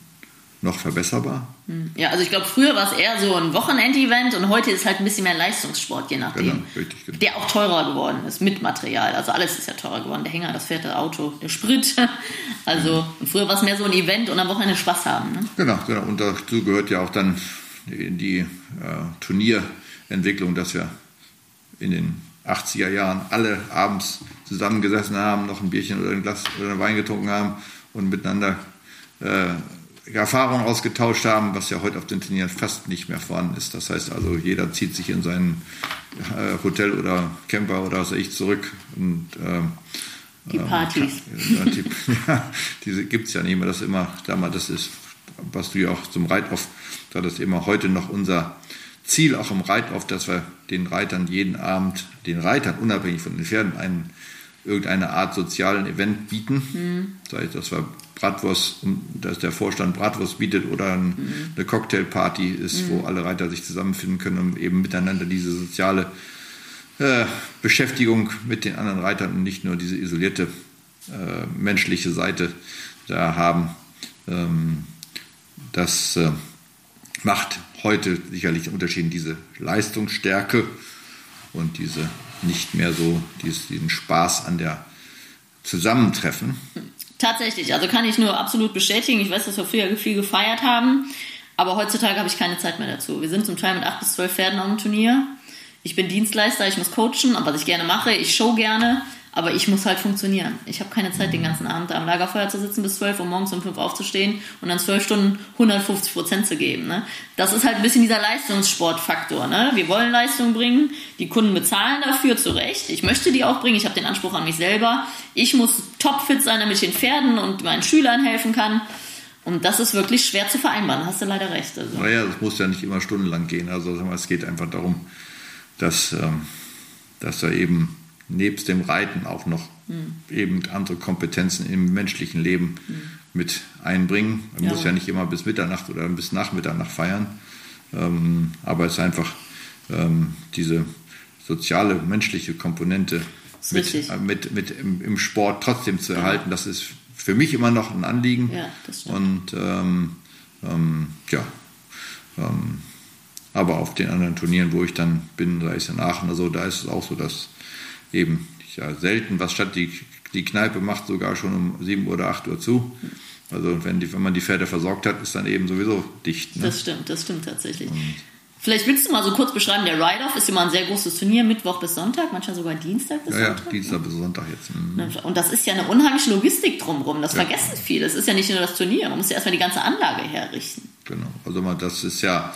noch 0.61 0.77
verbesserbar. 0.77 1.47
Hm. 1.67 1.93
Ja, 1.95 2.11
also 2.11 2.23
ich 2.23 2.31
glaube, 2.31 2.47
früher 2.47 2.75
war 2.75 2.93
es 2.93 2.99
eher 2.99 3.19
so 3.21 3.35
ein 3.37 3.53
Wochenendevent 3.53 4.35
und 4.35 4.49
heute 4.49 4.73
ist 4.73 4.85
halt 4.85 4.99
ein 4.99 5.05
bisschen 5.05 5.23
mehr 5.23 5.37
Leistungssport, 5.37 6.11
je 6.11 6.17
nachdem. 6.17 6.47
Genau, 6.47 6.63
richtig, 6.75 7.07
genau. 7.07 7.19
Der 7.19 7.37
auch 7.37 7.47
teurer 7.49 7.91
geworden 7.91 8.25
ist 8.27 8.41
mit 8.41 8.61
Material. 8.61 9.15
Also 9.15 9.31
alles 9.31 9.57
ist 9.59 9.69
ja 9.69 9.75
teurer 9.75 10.03
geworden. 10.03 10.25
Der 10.25 10.33
Hänger, 10.33 10.53
das 10.53 10.67
Pferd, 10.67 10.85
das 10.85 10.97
Auto, 10.97 11.33
der 11.43 11.49
Sprit. 11.49 11.97
Also 12.65 13.07
früher 13.25 13.49
war 13.49 13.55
es 13.55 13.63
mehr 13.63 13.79
so 13.79 13.85
ein 13.85 13.95
Event 13.95 14.29
und 14.29 14.39
am 14.39 14.47
Wochenende 14.47 14.77
Spaß 14.77 15.07
haben. 15.07 15.33
Ne? 15.33 15.41
Genau, 15.57 15.79
genau. 15.87 16.03
Und 16.03 16.21
dazu 16.21 16.63
gehört 16.63 16.91
ja 16.91 17.01
auch 17.01 17.09
dann 17.09 17.41
in 17.87 18.19
die 18.19 18.41
äh, 18.41 18.47
Turnierentwicklung, 19.21 20.55
dass 20.55 20.75
wir 20.75 20.87
in 21.81 21.93
den 21.93 22.21
80er 22.45 22.91
Jahren 22.91 23.23
alle 23.31 23.59
abends 23.73 24.19
zusammengesessen 24.47 25.17
haben, 25.17 25.47
noch 25.47 25.63
ein 25.63 25.71
Bierchen 25.71 26.03
oder 26.03 26.11
ein 26.11 26.23
Glas 26.23 26.45
oder 26.61 26.73
ein 26.73 26.79
Wein 26.79 26.97
getrunken 26.97 27.31
haben 27.31 27.55
und 27.95 28.11
miteinander 28.11 28.59
äh, 29.21 29.55
Erfahrungen 30.13 30.65
ausgetauscht 30.65 31.25
haben, 31.25 31.55
was 31.55 31.71
ja 31.71 31.83
heute 31.83 31.99
auf 31.99 32.07
den 32.07 32.21
Turnieren 32.21 32.49
fast 32.49 32.89
nicht 32.89 33.09
mehr 33.09 33.21
vorhanden 33.21 33.57
ist. 33.57 33.75
Das 33.75 33.91
heißt 33.91 34.13
also, 34.13 34.37
jeder 34.37 34.73
zieht 34.73 34.97
sich 34.97 35.11
in 35.11 35.23
sein 35.23 35.61
äh, 36.37 36.63
Hotel 36.65 36.93
oder 36.93 37.31
Camper 37.49 37.85
oder 37.85 38.01
was 38.01 38.13
weiß 38.13 38.19
ich 38.19 38.33
zurück 38.33 38.73
und 38.97 39.29
äh, 39.45 39.61
die 40.51 40.59
Partys. 40.59 41.23
Äh, 41.29 41.71
die, 41.71 41.85
ja, 42.27 42.51
diese 42.85 43.05
gibt 43.05 43.29
es 43.29 43.35
ja 43.35 43.43
nicht 43.43 43.59
mehr. 43.59 43.67
Das 43.67 43.83
immer, 43.83 44.09
damals, 44.27 44.55
das 44.55 44.71
ist, 44.71 44.91
was 45.53 45.73
du 45.73 45.81
ja 45.81 45.91
auch 45.91 46.03
zum 46.11 46.27
Reitoff, 46.27 46.69
da 47.11 47.21
das 47.21 47.39
immer 47.39 47.67
heute 47.67 47.89
noch 47.89 48.09
unser 48.09 48.57
Ziel 49.05 49.35
auch 49.35 49.51
im 49.51 49.63
Reitoff, 49.63 50.07
dass 50.07 50.29
wir 50.29 50.43
den 50.71 50.87
Reitern 50.87 51.27
jeden 51.29 51.57
Abend, 51.57 52.07
den 52.27 52.41
Reitern 52.41 52.79
unabhängig 52.79 53.23
von 53.23 53.37
den 53.37 53.45
Pferden, 53.45 53.77
einen, 53.77 54.11
irgendeine 54.69 55.11
Art 55.11 55.35
sozialen 55.35 55.87
Event 55.87 56.29
bieten. 56.29 56.63
Mhm. 56.73 57.07
Sei 57.31 57.45
es, 57.45 57.53
dass 57.53 57.71
wir 57.71 57.89
Bratwurst, 58.15 58.79
dass 59.15 59.39
der 59.39 59.53
Vorstand 59.53 59.97
Bratwurst 59.97 60.39
bietet 60.39 60.71
oder 60.71 60.93
ein, 60.93 61.07
mhm. 61.07 61.33
eine 61.57 61.65
Cocktailparty 61.65 62.49
ist, 62.49 62.83
mhm. 62.83 62.91
wo 62.91 63.01
alle 63.05 63.25
Reiter 63.25 63.49
sich 63.49 63.65
zusammenfinden 63.65 64.19
können, 64.19 64.39
um 64.39 64.57
eben 64.57 64.83
miteinander 64.83 65.25
diese 65.25 65.53
soziale 65.53 66.11
äh, 66.99 67.25
Beschäftigung 67.63 68.31
mit 68.47 68.65
den 68.65 68.77
anderen 68.77 69.01
Reitern 69.01 69.33
und 69.33 69.43
nicht 69.43 69.65
nur 69.65 69.77
diese 69.77 69.97
isolierte 69.97 70.49
äh, 71.09 71.47
menschliche 71.57 72.11
Seite 72.11 72.53
da 73.07 73.37
haben. 73.37 73.71
Ähm, 74.27 74.85
das 75.73 76.17
äh, 76.17 76.31
macht 77.23 77.61
heute 77.83 78.19
sicherlich 78.31 78.69
Unterschied 78.69 79.13
diese 79.13 79.37
Leistungsstärke 79.59 80.65
und 81.53 81.79
diese 81.79 82.09
nicht 82.43 82.75
mehr 82.75 82.93
so 82.93 83.21
diesen 83.43 83.91
Spaß 83.91 84.47
an 84.47 84.59
der 84.59 84.85
Zusammentreffen. 85.63 86.57
Tatsächlich, 87.19 87.75
also 87.75 87.89
kann 87.89 88.05
ich 88.05 88.19
nur 88.19 88.39
absolut 88.39 88.73
bestätigen. 88.73 89.21
Ich 89.21 89.31
weiß, 89.31 89.47
dass 89.47 89.57
wir 89.57 89.65
früher 89.65 89.97
viel 89.97 90.15
gefeiert 90.15 90.63
haben, 90.63 91.11
aber 91.57 91.77
heutzutage 91.77 92.19
habe 92.19 92.29
ich 92.29 92.39
keine 92.39 92.59
Zeit 92.59 92.79
mehr 92.79 92.89
dazu. 92.89 93.21
Wir 93.21 93.29
sind 93.29 93.45
zum 93.45 93.57
Teil 93.57 93.75
mit 93.75 93.85
acht 93.85 94.01
bis 94.01 94.15
zwölf 94.15 94.33
Pferden 94.33 94.61
auf 94.61 94.67
dem 94.67 94.79
Turnier. 94.79 95.27
Ich 95.83 95.97
bin 95.97 96.09
Dienstleister, 96.09 96.69
ich 96.69 96.79
muss 96.79 96.91
coachen, 96.91 97.37
was 97.39 97.61
ich 97.61 97.67
gerne 97.67 97.85
mache, 97.85 98.13
ich 98.13 98.35
show 98.35 98.55
gerne. 98.55 99.03
Aber 99.39 99.55
ich 99.55 99.69
muss 99.69 99.87
halt 99.87 100.01
funktionieren. 100.01 100.59
Ich 100.67 100.81
habe 100.81 100.91
keine 100.91 101.13
Zeit, 101.13 101.33
den 101.33 101.45
ganzen 101.45 101.69
Abend 101.69 101.93
am 101.93 102.07
Lagerfeuer 102.07 102.49
zu 102.49 102.59
sitzen 102.59 102.83
bis 102.83 102.97
12 102.97 103.21
Uhr 103.21 103.27
morgens 103.27 103.53
um 103.53 103.63
5 103.63 103.77
Uhr 103.77 103.85
aufzustehen 103.85 104.43
und 104.61 104.69
dann 104.69 104.81
12 104.81 105.05
Stunden 105.05 105.39
150 105.53 106.13
Prozent 106.13 106.45
zu 106.49 106.57
geben. 106.57 106.89
Ne? 106.89 107.05
Das 107.37 107.53
ist 107.53 107.65
halt 107.65 107.77
ein 107.77 107.83
bisschen 107.83 108.03
dieser 108.03 108.21
Leistungssportfaktor. 108.21 109.47
Ne? 109.47 109.71
Wir 109.77 109.87
wollen 109.87 110.11
Leistung 110.11 110.55
bringen, 110.55 110.91
die 111.21 111.29
Kunden 111.29 111.55
bezahlen 111.55 112.03
dafür 112.05 112.37
zu 112.37 112.51
Recht. 112.51 112.91
Ich 112.91 113.05
möchte 113.05 113.31
die 113.31 113.45
auch 113.45 113.61
bringen, 113.61 113.77
ich 113.77 113.85
habe 113.85 113.95
den 113.95 114.07
Anspruch 114.07 114.35
an 114.35 114.43
mich 114.43 114.57
selber. 114.57 115.07
Ich 115.35 115.55
muss 115.55 115.85
topfit 116.01 116.43
sein, 116.43 116.59
damit 116.59 116.75
ich 116.75 116.81
den 116.81 116.93
Pferden 116.93 117.39
und 117.39 117.63
meinen 117.63 117.85
Schülern 117.85 118.25
helfen 118.25 118.53
kann. 118.53 118.81
Und 119.45 119.65
das 119.65 119.79
ist 119.79 119.95
wirklich 119.95 120.27
schwer 120.27 120.49
zu 120.49 120.59
vereinbaren, 120.59 121.07
hast 121.07 121.23
du 121.23 121.27
leider 121.27 121.53
recht. 121.53 121.79
Also. 121.79 121.97
Naja, 121.97 122.25
das 122.25 122.41
muss 122.41 122.59
ja 122.59 122.67
nicht 122.67 122.83
immer 122.83 123.01
stundenlang 123.01 123.47
gehen. 123.47 123.69
Also 123.69 123.95
es 124.13 124.27
geht 124.27 124.45
einfach 124.45 124.69
darum, 124.69 125.07
dass, 125.79 126.13
ähm, 126.13 126.43
dass 127.21 127.39
da 127.39 127.53
eben 127.53 127.98
nebst 128.29 128.69
dem 128.69 128.83
Reiten 128.83 129.27
auch 129.27 129.47
noch 129.47 129.69
mhm. 129.87 130.17
eben 130.31 130.63
andere 130.73 130.97
Kompetenzen 130.97 131.71
im 131.71 131.93
menschlichen 131.93 132.43
Leben 132.43 132.77
mhm. 132.87 133.03
mit 133.33 133.61
einbringen. 133.83 134.45
Man 134.55 134.65
ja. 134.65 134.71
muss 134.71 134.85
ja 134.85 134.93
nicht 134.93 135.09
immer 135.09 135.27
bis 135.27 135.47
Mitternacht 135.47 135.89
oder 135.91 136.09
bis 136.09 136.33
nach 136.33 136.53
Mitternacht 136.53 136.91
feiern, 136.91 137.27
ähm, 137.93 138.53
aber 138.63 138.87
es 138.87 138.95
ist 138.95 139.01
einfach 139.01 139.33
ähm, 139.91 140.35
diese 140.55 140.85
soziale, 141.47 141.95
menschliche 141.95 142.55
Komponente 142.55 143.23
mit, 143.73 143.95
äh, 143.95 144.17
mit, 144.19 144.53
mit 144.53 144.71
im, 144.71 145.03
im, 145.03 145.19
Sport 145.19 145.63
trotzdem 145.63 145.99
zu 145.99 146.13
erhalten. 146.13 146.51
Das 146.51 146.67
ist 146.67 146.85
für 147.15 147.35
mich 147.35 147.55
immer 147.55 147.71
noch 147.71 147.91
ein 147.91 148.05
Anliegen. 148.05 148.51
Ja, 148.53 148.71
Und 149.13 149.55
ähm, 149.55 150.17
ähm 150.63 151.09
ja, 151.31 151.45
ähm, 152.37 152.83
aber 153.55 153.79
auf 153.79 153.95
den 153.95 154.11
anderen 154.11 154.37
Turnieren, 154.37 154.73
wo 154.73 154.85
ich 154.85 154.95
dann 154.95 155.23
bin, 155.37 155.61
sei 155.61 155.75
es 155.75 155.89
in 155.89 156.01
Aachen 156.01 156.29
oder 156.29 156.37
so, 156.37 156.49
da 156.49 156.65
ist 156.65 156.85
es 156.85 156.89
auch 156.89 157.03
so, 157.03 157.15
dass 157.15 157.49
eben 158.13 158.49
ja, 158.77 158.95
selten 158.95 159.39
was 159.39 159.53
statt. 159.53 159.75
Die, 159.75 159.93
die 160.35 160.45
Kneipe 160.45 160.81
macht 160.81 161.07
sogar 161.07 161.37
schon 161.37 161.55
um 161.55 161.85
7 161.85 162.07
Uhr 162.07 162.15
oder 162.15 162.29
8 162.29 162.49
Uhr 162.49 162.61
zu. 162.61 162.97
Also 163.51 163.85
wenn, 163.85 164.01
die, 164.01 164.13
wenn 164.13 164.23
man 164.23 164.35
die 164.35 164.41
Pferde 164.41 164.67
versorgt 164.67 165.07
hat, 165.07 165.23
ist 165.23 165.35
dann 165.35 165.47
eben 165.47 165.69
sowieso 165.69 166.05
dicht. 166.27 166.57
Ne? 166.57 166.65
Das 166.65 166.81
stimmt, 166.81 167.09
das 167.09 167.23
stimmt 167.23 167.45
tatsächlich. 167.45 167.91
Und 167.91 167.99
Vielleicht 168.61 168.89
willst 168.89 169.07
du 169.07 169.13
mal 169.13 169.23
so 169.23 169.31
kurz 169.33 169.55
beschreiben, 169.55 169.85
der 169.85 169.95
Ride-Off 169.95 170.35
ist 170.37 170.49
immer 170.49 170.63
ein 170.63 170.71
sehr 170.71 170.85
großes 170.87 171.21
Turnier, 171.21 171.45
Mittwoch 171.45 171.79
bis 171.79 171.95
Sonntag, 171.95 172.33
manchmal 172.33 172.57
sogar 172.57 172.75
Dienstag 172.75 173.25
bis 173.25 173.35
Ja, 173.35 173.41
ja, 173.41 173.47
Sonntag. 173.49 173.71
Dienstag 173.71 174.03
bis 174.03 174.13
Sonntag 174.13 174.45
jetzt. 174.51 174.75
Mhm. 174.75 175.25
Und 175.25 175.37
das 175.37 175.53
ist 175.53 175.65
ja 175.65 175.75
eine 175.75 175.85
unheimliche 175.85 176.31
Logistik 176.31 176.81
drumherum, 176.81 177.23
das 177.23 177.35
vergessen 177.35 177.77
viele. 177.77 178.07
Es 178.07 178.15
ist 178.15 178.27
ja 178.27 178.35
nicht 178.35 178.51
nur 178.51 178.59
das 178.59 178.77
Turnier, 178.77 179.09
man 179.09 179.19
muss 179.19 179.29
ja 179.29 179.35
erstmal 179.35 179.53
die 179.53 179.61
ganze 179.61 179.81
Anlage 179.81 180.23
herrichten. 180.23 180.89
Genau. 181.05 181.29
Also 181.45 181.63
mal, 181.63 181.77
das 181.77 182.03
ist 182.03 182.21
ja, 182.21 182.53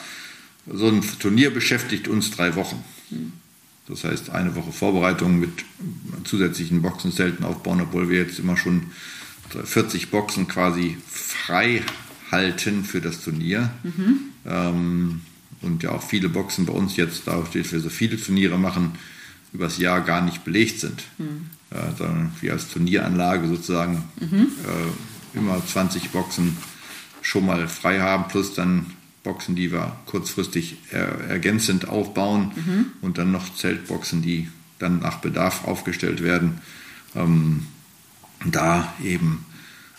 so 0.67 0.89
ein 0.89 1.05
Turnier 1.21 1.55
beschäftigt 1.55 2.09
uns 2.09 2.33
drei 2.33 2.57
Wochen. 2.57 2.83
Das 3.93 4.05
heißt, 4.05 4.31
eine 4.31 4.55
Woche 4.55 4.73
Vorbereitung 4.73 5.39
mit 5.39 5.51
zusätzlichen 6.25 6.81
Boxenzelten 6.81 7.45
aufbauen, 7.45 7.83
obwohl 7.83 8.09
wir 8.09 8.21
jetzt 8.21 8.39
immer 8.39 8.57
schon 8.57 8.85
40 9.65 10.11
Boxen 10.11 10.49
quasi 10.49 10.97
frei 11.07 11.83
halten 12.31 12.85
für 12.85 13.03
das 13.03 13.23
Turnier. 13.23 13.71
Ähm, 14.47 15.21
und 15.61 15.83
ja 15.83 15.91
auch 15.91 16.03
viele 16.03 16.31
Boxen 16.31 16.65
bei 16.65 16.73
uns 16.73 16.97
jetzt, 16.97 17.23
dadurch, 17.27 17.51
dass 17.51 17.73
wir 17.73 17.81
so 17.81 17.91
viele 17.91 18.19
Turniere 18.19 18.59
machen, 18.59 18.93
übers 19.53 19.77
Jahr 19.77 20.01
gar 20.01 20.23
nicht 20.23 20.43
belegt 20.43 20.81
sind. 20.81 21.03
Äh, 21.71 21.97
sondern 21.97 22.33
wir 22.41 22.53
als 22.53 22.69
Turnieranlage 22.69 23.47
sozusagen 23.49 24.05
äh, 24.21 25.39
immer 25.39 25.65
20 25.65 26.11
Boxen 26.11 26.57
schon 27.21 27.47
mal 27.47 27.69
frei 27.69 28.01
haben, 28.01 28.29
plus 28.29 28.55
dann 28.55 28.87
Boxen, 29.23 29.55
die 29.55 29.71
wir 29.71 29.97
kurzfristig 30.07 30.79
er, 30.91 31.21
ergänzend 31.29 31.89
aufbauen 31.89 32.53
und 33.03 33.19
dann 33.19 33.31
noch 33.31 33.55
Zeltboxen, 33.55 34.23
die 34.23 34.49
dann 34.79 34.99
nach 34.99 35.19
Bedarf 35.19 35.65
aufgestellt 35.65 36.23
werden. 36.23 36.61
Ähm, 37.15 37.67
da 38.45 38.93
eben 39.03 39.45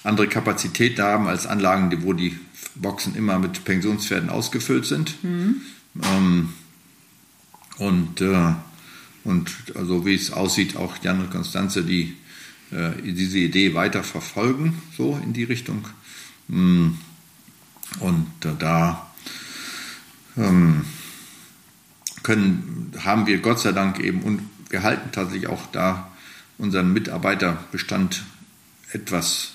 andere 0.03 0.28
Kapazität 0.28 0.99
haben 0.99 1.28
als 1.28 1.47
Anlagen, 1.47 2.03
wo 2.03 2.13
die 2.13 2.38
Boxen 2.76 3.15
immer 3.15 3.39
mit 3.39 3.63
Pensionspferden 3.63 4.30
ausgefüllt 4.30 4.86
sind. 4.86 5.15
Ähm, 6.03 6.49
und, 7.78 8.21
äh, 8.21 8.53
und 9.24 9.51
also 9.76 10.05
wie 10.05 10.15
es 10.15 10.32
aussieht, 10.32 10.76
auch 10.76 10.97
Jan 11.01 11.21
und 11.21 11.32
Konstanze, 11.32 11.84
die 11.84 12.15
äh, 12.71 12.91
diese 13.03 13.39
Idee 13.39 13.74
weiter 13.74 14.03
verfolgen, 14.03 14.82
so 14.97 15.19
in 15.24 15.34
die 15.34 15.43
Richtung. 15.43 15.88
Mm. 16.47 16.89
Und 17.99 18.45
äh, 18.45 18.49
da 18.57 19.12
können, 22.23 22.91
haben 23.03 23.27
wir 23.27 23.39
Gott 23.39 23.59
sei 23.59 23.71
Dank 23.71 23.99
eben, 23.99 24.21
und 24.21 24.41
wir 24.69 24.84
halten 24.84 25.11
tatsächlich 25.11 25.47
auch 25.47 25.65
da 25.71 26.11
unseren 26.57 26.93
Mitarbeiterbestand 26.93 28.23
etwas 28.91 29.53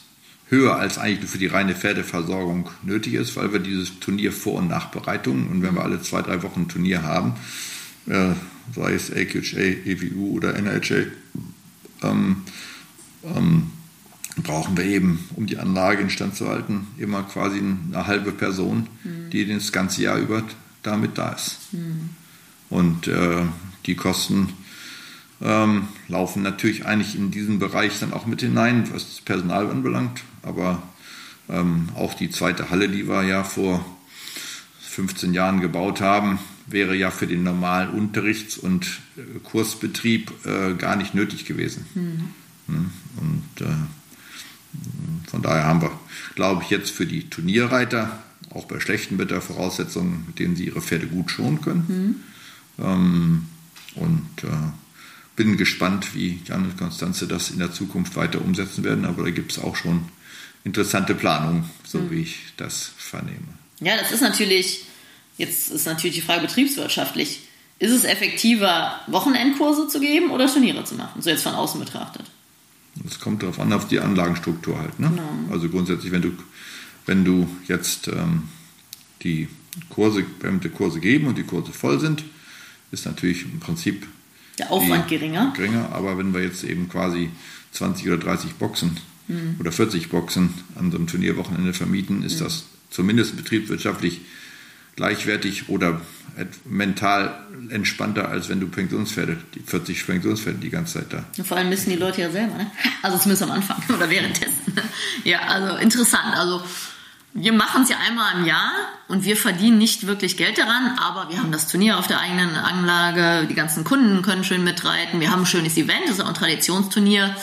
höher 0.48 0.76
als 0.76 0.98
eigentlich 0.98 1.30
für 1.30 1.38
die 1.38 1.46
reine 1.46 1.74
Pferdeversorgung 1.74 2.70
nötig 2.82 3.14
ist, 3.14 3.36
weil 3.36 3.52
wir 3.52 3.60
dieses 3.60 4.00
Turnier 4.00 4.32
Vor- 4.32 4.58
und 4.58 4.68
Nachbereitung 4.68 5.48
und 5.48 5.62
wenn 5.62 5.74
wir 5.74 5.82
alle 5.82 6.00
zwei, 6.00 6.22
drei 6.22 6.42
Wochen 6.42 6.62
ein 6.62 6.68
Turnier 6.68 7.02
haben, 7.02 7.34
äh, 8.06 8.30
sei 8.74 8.92
es 8.94 9.10
AQHA, 9.10 9.86
EWU 9.86 10.36
oder 10.36 10.54
NHA, 10.54 11.06
ähm, 12.02 12.44
ähm, 13.24 13.70
brauchen 14.42 14.76
wir 14.76 14.84
eben, 14.84 15.28
um 15.34 15.46
die 15.46 15.58
Anlage 15.58 16.02
instand 16.02 16.36
zu 16.36 16.48
halten, 16.48 16.86
immer 16.96 17.24
quasi 17.24 17.58
eine 17.58 18.06
halbe 18.06 18.32
Person, 18.32 18.86
die 19.32 19.46
das 19.46 19.72
ganze 19.72 20.02
Jahr 20.02 20.18
über 20.18 20.44
damit 20.89 21.18
da 21.18 21.32
ist. 21.32 21.59
Und 22.70 23.09
äh, 23.09 23.43
die 23.86 23.95
Kosten 23.95 24.53
ähm, 25.41 25.89
laufen 26.09 26.43
natürlich 26.43 26.86
eigentlich 26.86 27.14
in 27.14 27.30
diesen 27.30 27.59
Bereich 27.59 27.99
dann 28.01 28.12
auch 28.12 28.26
mit 28.26 28.41
hinein, 28.41 28.89
was 28.93 29.07
das 29.09 29.20
Personal 29.20 29.70
anbelangt. 29.70 30.22
Aber 30.43 30.82
ähm, 31.49 31.89
auch 31.95 32.14
die 32.14 32.30
zweite 32.30 32.70
Halle, 32.70 32.89
die 32.89 33.09
wir 33.09 33.22
ja 33.22 33.45
vor 33.45 33.84
15 34.80 35.32
Jahren 35.32 35.61
gebaut 35.61 36.01
haben, 36.01 36.39
wäre 36.66 36.95
ja 36.97 37.11
für 37.11 37.26
den 37.26 37.43
normalen 37.43 37.91
Unterrichts- 37.91 38.59
und 38.59 39.01
äh, 39.16 39.39
Kursbetrieb 39.45 40.32
äh, 40.45 40.74
gar 40.74 40.97
nicht 40.97 41.14
nötig 41.14 41.45
gewesen. 41.45 41.86
Mhm. 41.95 42.91
Und 43.16 43.66
äh, 43.66 45.30
von 45.30 45.41
daher 45.41 45.64
haben 45.64 45.80
wir, 45.80 45.91
glaube 46.34 46.62
ich, 46.62 46.70
jetzt 46.70 46.91
für 46.91 47.07
die 47.07 47.30
Turnierreiter, 47.30 48.22
auch 48.55 48.64
bei 48.64 48.80
schlechten 48.80 49.18
Wettervoraussetzungen, 49.18 50.24
mit 50.26 50.38
denen 50.38 50.57
sie 50.57 50.66
ihre 50.66 50.80
Pferde 50.80 51.07
gut 51.07 51.30
schonen 51.30 51.61
können. 51.61 52.24
Ähm, 52.78 53.46
und 53.94 54.44
äh, 54.44 54.49
bin 55.36 55.57
gespannt, 55.57 56.14
wie 56.14 56.40
Jan 56.46 56.64
und 56.64 56.76
Konstanze 56.76 57.26
das 57.26 57.51
in 57.51 57.59
der 57.59 57.72
Zukunft 57.72 58.16
weiter 58.16 58.40
umsetzen 58.40 58.84
werden. 58.84 59.05
Aber 59.05 59.22
da 59.22 59.30
gibt 59.30 59.53
es 59.53 59.59
auch 59.59 59.76
schon 59.76 60.09
interessante 60.64 61.14
Planungen, 61.14 61.64
so 61.84 62.11
wie 62.11 62.22
ich 62.22 62.38
das 62.57 62.90
vernehme. 62.96 63.46
Ja, 63.80 63.96
das 63.96 64.11
ist 64.12 64.20
natürlich, 64.20 64.84
jetzt 65.36 65.70
ist 65.70 65.86
natürlich 65.86 66.16
die 66.16 66.22
Frage 66.22 66.42
betriebswirtschaftlich. 66.42 67.42
Ist 67.78 67.92
es 67.92 68.05
effektiver, 68.05 68.99
Wochenendkurse 69.07 69.86
zu 69.86 70.01
geben 70.01 70.30
oder 70.30 70.53
Turniere 70.53 70.82
zu 70.84 70.96
machen? 70.96 71.22
So 71.22 71.30
jetzt 71.30 71.44
von 71.44 71.55
außen 71.55 71.78
betrachtet. 71.78 72.24
Es 73.07 73.20
kommt 73.20 73.44
darauf 73.44 73.61
an, 73.61 73.72
auf 73.72 73.86
die 73.86 74.01
Anlagenstruktur 74.01 74.76
halt. 74.76 74.99
Ne? 74.99 75.12
Also 75.53 75.68
grundsätzlich, 75.68 76.11
wenn 76.11 76.22
du, 76.22 76.32
wenn 77.09 77.24
du 77.24 77.48
jetzt 77.66 78.09
ähm, 78.09 78.44
die 79.22 79.48
Kurse, 79.88 80.24
die 80.42 80.68
Kurse 80.68 81.00
geben 81.00 81.26
und 81.26 81.38
die 81.38 81.42
Kurse 81.42 81.72
voll 81.72 81.98
sind, 82.00 82.24
ist 82.90 83.06
natürlich 83.06 83.42
im 83.44 83.61
Prinzip 83.61 84.06
Der 84.59 84.70
Aufwand 84.70 85.09
geringer. 85.09 85.52
geringer. 85.56 85.90
Aber 85.92 86.18
wenn 86.18 86.32
wir 86.32 86.42
jetzt 86.42 86.64
eben 86.64 86.88
quasi 86.88 87.30
20 87.72 88.06
oder 88.09 88.18
30 88.18 88.54
Boxen 88.54 88.98
oder 89.61 89.72
40 89.72 90.09
Boxen 90.09 90.54
an 90.74 90.90
so 90.90 90.96
einem 90.96 91.06
Turnierwochenende 91.06 91.74
vermieten, 91.74 92.22
ist 92.22 92.40
das 92.40 92.64
zumindest 92.90 93.36
betriebswirtschaftlich 93.36 94.22
gleichwertig 94.96 95.68
oder 95.68 96.00
mental 96.64 97.38
entspannter, 97.68 98.28
als 98.30 98.48
wenn 98.48 98.59
du 98.59 98.68
Pensionspferde, 98.68 99.36
die 99.54 99.61
40 99.61 100.06
Pensionspferde 100.06 100.59
die 100.59 100.70
ganze 100.70 100.94
Zeit 101.00 101.12
da 101.12 101.24
Und 101.36 101.46
vor 101.46 101.56
allem 101.59 101.68
müssen 101.68 101.90
die 101.90 101.96
Leute 101.96 102.22
ja 102.22 102.30
selber, 102.30 102.56
ne? 102.56 102.70
Also 103.02 103.18
zumindest 103.18 103.42
am 103.42 103.50
Anfang 103.50 103.82
oder 103.94 104.09
währenddessen. 104.09 104.72
Ja, 105.24 105.40
also 105.40 105.76
interessant. 105.76 106.34
Also 106.34 106.62
wir 107.43 107.53
machen 107.53 107.82
es 107.82 107.89
ja 107.89 107.97
einmal 108.07 108.39
im 108.39 108.47
Jahr 108.47 108.72
und 109.09 109.24
wir 109.24 109.36
verdienen 109.36 109.78
nicht 109.78 110.07
wirklich 110.07 110.36
Geld 110.36 110.59
daran, 110.59 110.99
aber 110.99 111.30
wir 111.30 111.39
haben 111.39 111.53
das 111.53 111.68
Turnier 111.68 111.99
auf 111.99 112.07
der 112.07 112.20
eigenen 112.20 112.55
Anlage, 112.57 113.47
die 113.49 113.55
ganzen 113.55 113.84
Kunden 113.84 114.22
können 114.22 114.45
schön 114.45 114.64
mitreiten, 114.64 115.20
wir 115.20 115.30
haben 115.30 115.43
ein 115.43 115.47
schönes 115.47 115.76
Event, 115.76 116.03
das 116.05 116.16
ist 116.16 116.20
auch 116.20 116.28
ein 116.28 116.34
Traditionsturnier, 116.34 117.34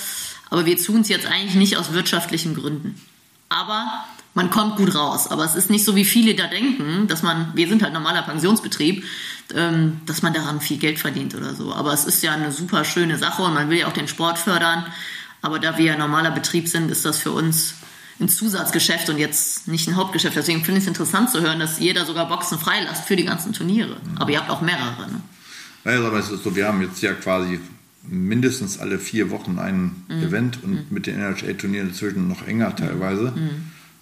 aber 0.49 0.65
wir 0.65 0.77
tun 0.77 1.01
es 1.01 1.09
jetzt 1.09 1.25
eigentlich 1.25 1.55
nicht 1.55 1.77
aus 1.77 1.93
wirtschaftlichen 1.93 2.55
Gründen. 2.55 3.01
Aber 3.49 4.05
man 4.35 4.49
kommt 4.49 4.75
gut 4.75 4.93
raus. 4.93 5.31
Aber 5.31 5.43
es 5.45 5.55
ist 5.55 5.69
nicht 5.71 5.85
so, 5.85 5.95
wie 5.95 6.05
viele 6.05 6.35
da 6.35 6.47
denken, 6.47 7.07
dass 7.07 7.23
man, 7.23 7.51
wir 7.55 7.67
sind 7.67 7.81
halt 7.81 7.93
normaler 7.93 8.21
Pensionsbetrieb, 8.21 9.03
ähm, 9.55 10.01
dass 10.05 10.21
man 10.21 10.33
daran 10.33 10.61
viel 10.61 10.77
Geld 10.77 10.99
verdient 10.99 11.33
oder 11.33 11.55
so. 11.55 11.73
Aber 11.73 11.93
es 11.93 12.05
ist 12.05 12.21
ja 12.21 12.33
eine 12.33 12.51
super 12.51 12.83
schöne 12.83 13.17
Sache 13.17 13.41
und 13.41 13.53
man 13.53 13.69
will 13.69 13.79
ja 13.79 13.87
auch 13.87 13.93
den 13.93 14.07
Sport 14.07 14.37
fördern. 14.37 14.85
Aber 15.41 15.59
da 15.59 15.77
wir 15.77 15.85
ja 15.85 15.97
normaler 15.97 16.31
Betrieb 16.31 16.67
sind, 16.67 16.91
ist 16.91 17.05
das 17.05 17.17
für 17.17 17.31
uns 17.31 17.75
ein 18.19 18.29
Zusatzgeschäft 18.29 19.09
und 19.09 19.17
jetzt 19.17 19.67
nicht 19.67 19.87
ein 19.87 19.95
Hauptgeschäft. 19.95 20.35
Deswegen 20.35 20.63
finde 20.63 20.79
ich 20.79 20.85
es 20.85 20.87
interessant 20.87 21.31
zu 21.31 21.41
hören, 21.41 21.59
dass 21.59 21.79
da 21.79 22.05
sogar 22.05 22.27
Boxen 22.29 22.57
freilasst 22.57 23.05
für 23.05 23.15
die 23.15 23.25
ganzen 23.25 23.53
Turniere. 23.53 23.97
Aber 24.17 24.31
ihr 24.31 24.39
habt 24.39 24.49
auch 24.49 24.61
mehrere. 24.61 25.11
Ne? 25.11 25.21
Naja, 25.83 26.05
aber 26.05 26.19
es 26.19 26.29
ist 26.29 26.43
so, 26.43 26.55
wir 26.55 26.67
haben 26.67 26.81
jetzt 26.81 27.01
ja 27.01 27.13
quasi 27.13 27.59
mindestens 28.03 28.79
alle 28.79 28.99
vier 28.99 29.31
Wochen 29.31 29.59
ein 29.59 30.05
Event 30.09 30.63
und 30.63 30.91
mit 30.91 31.07
den 31.07 31.19
NHA-Turnieren 31.19 31.89
inzwischen 31.89 32.27
noch 32.27 32.47
enger 32.47 32.75
teilweise. 32.75 33.33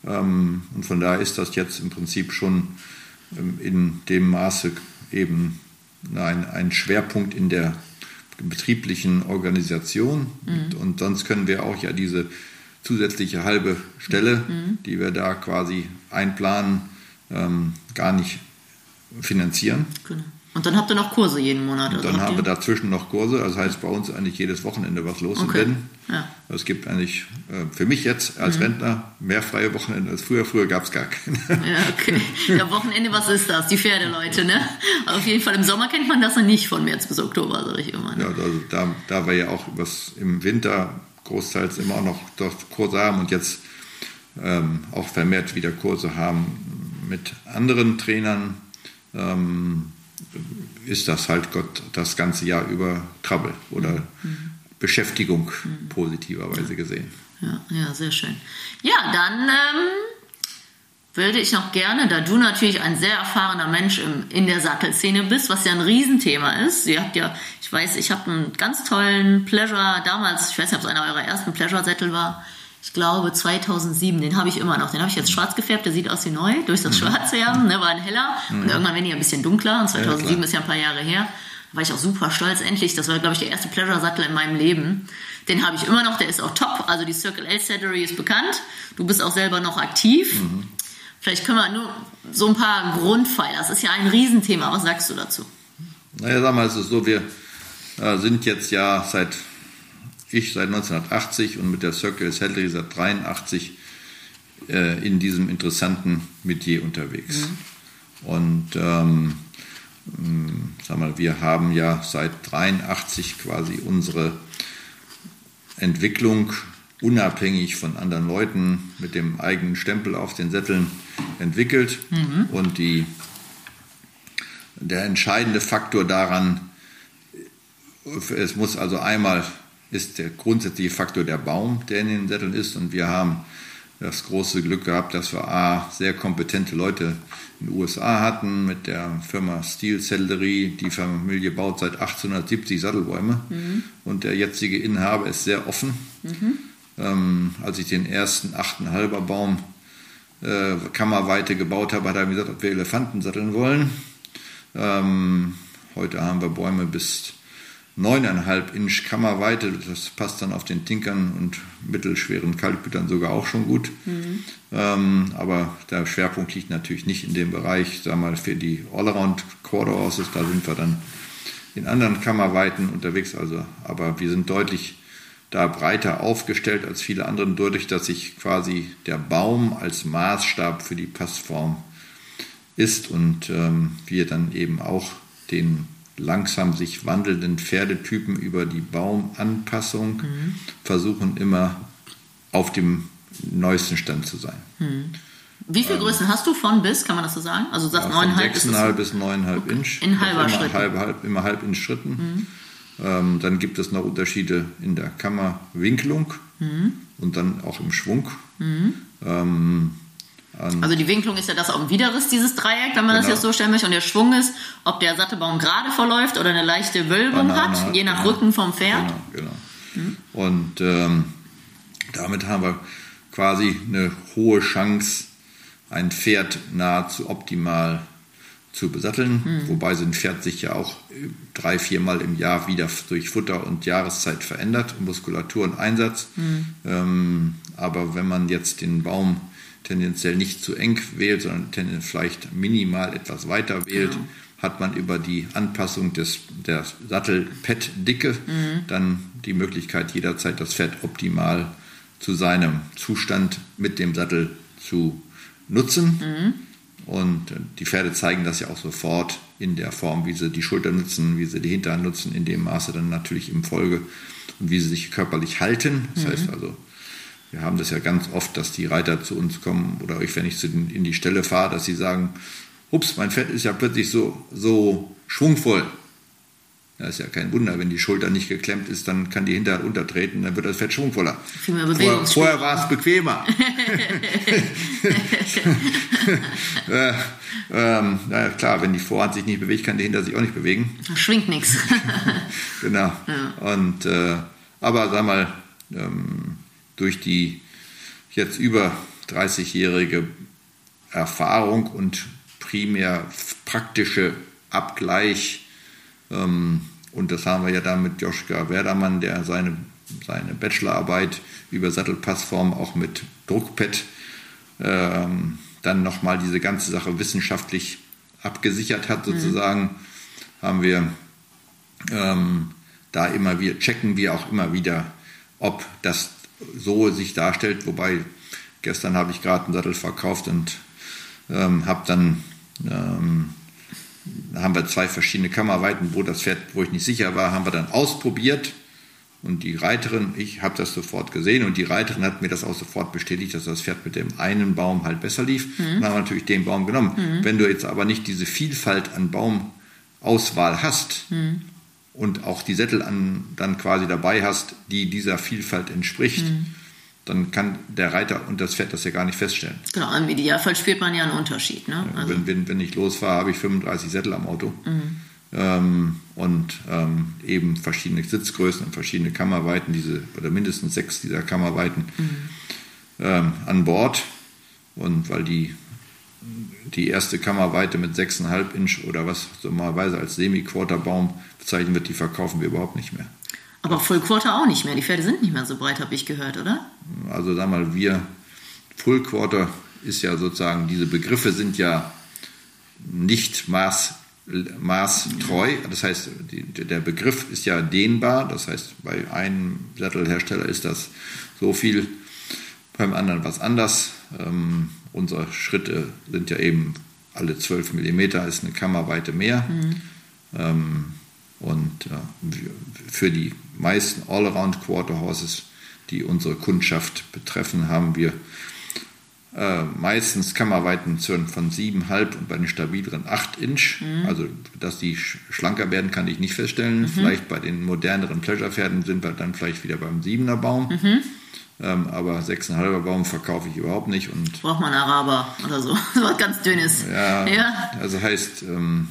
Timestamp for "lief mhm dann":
345.44-346.06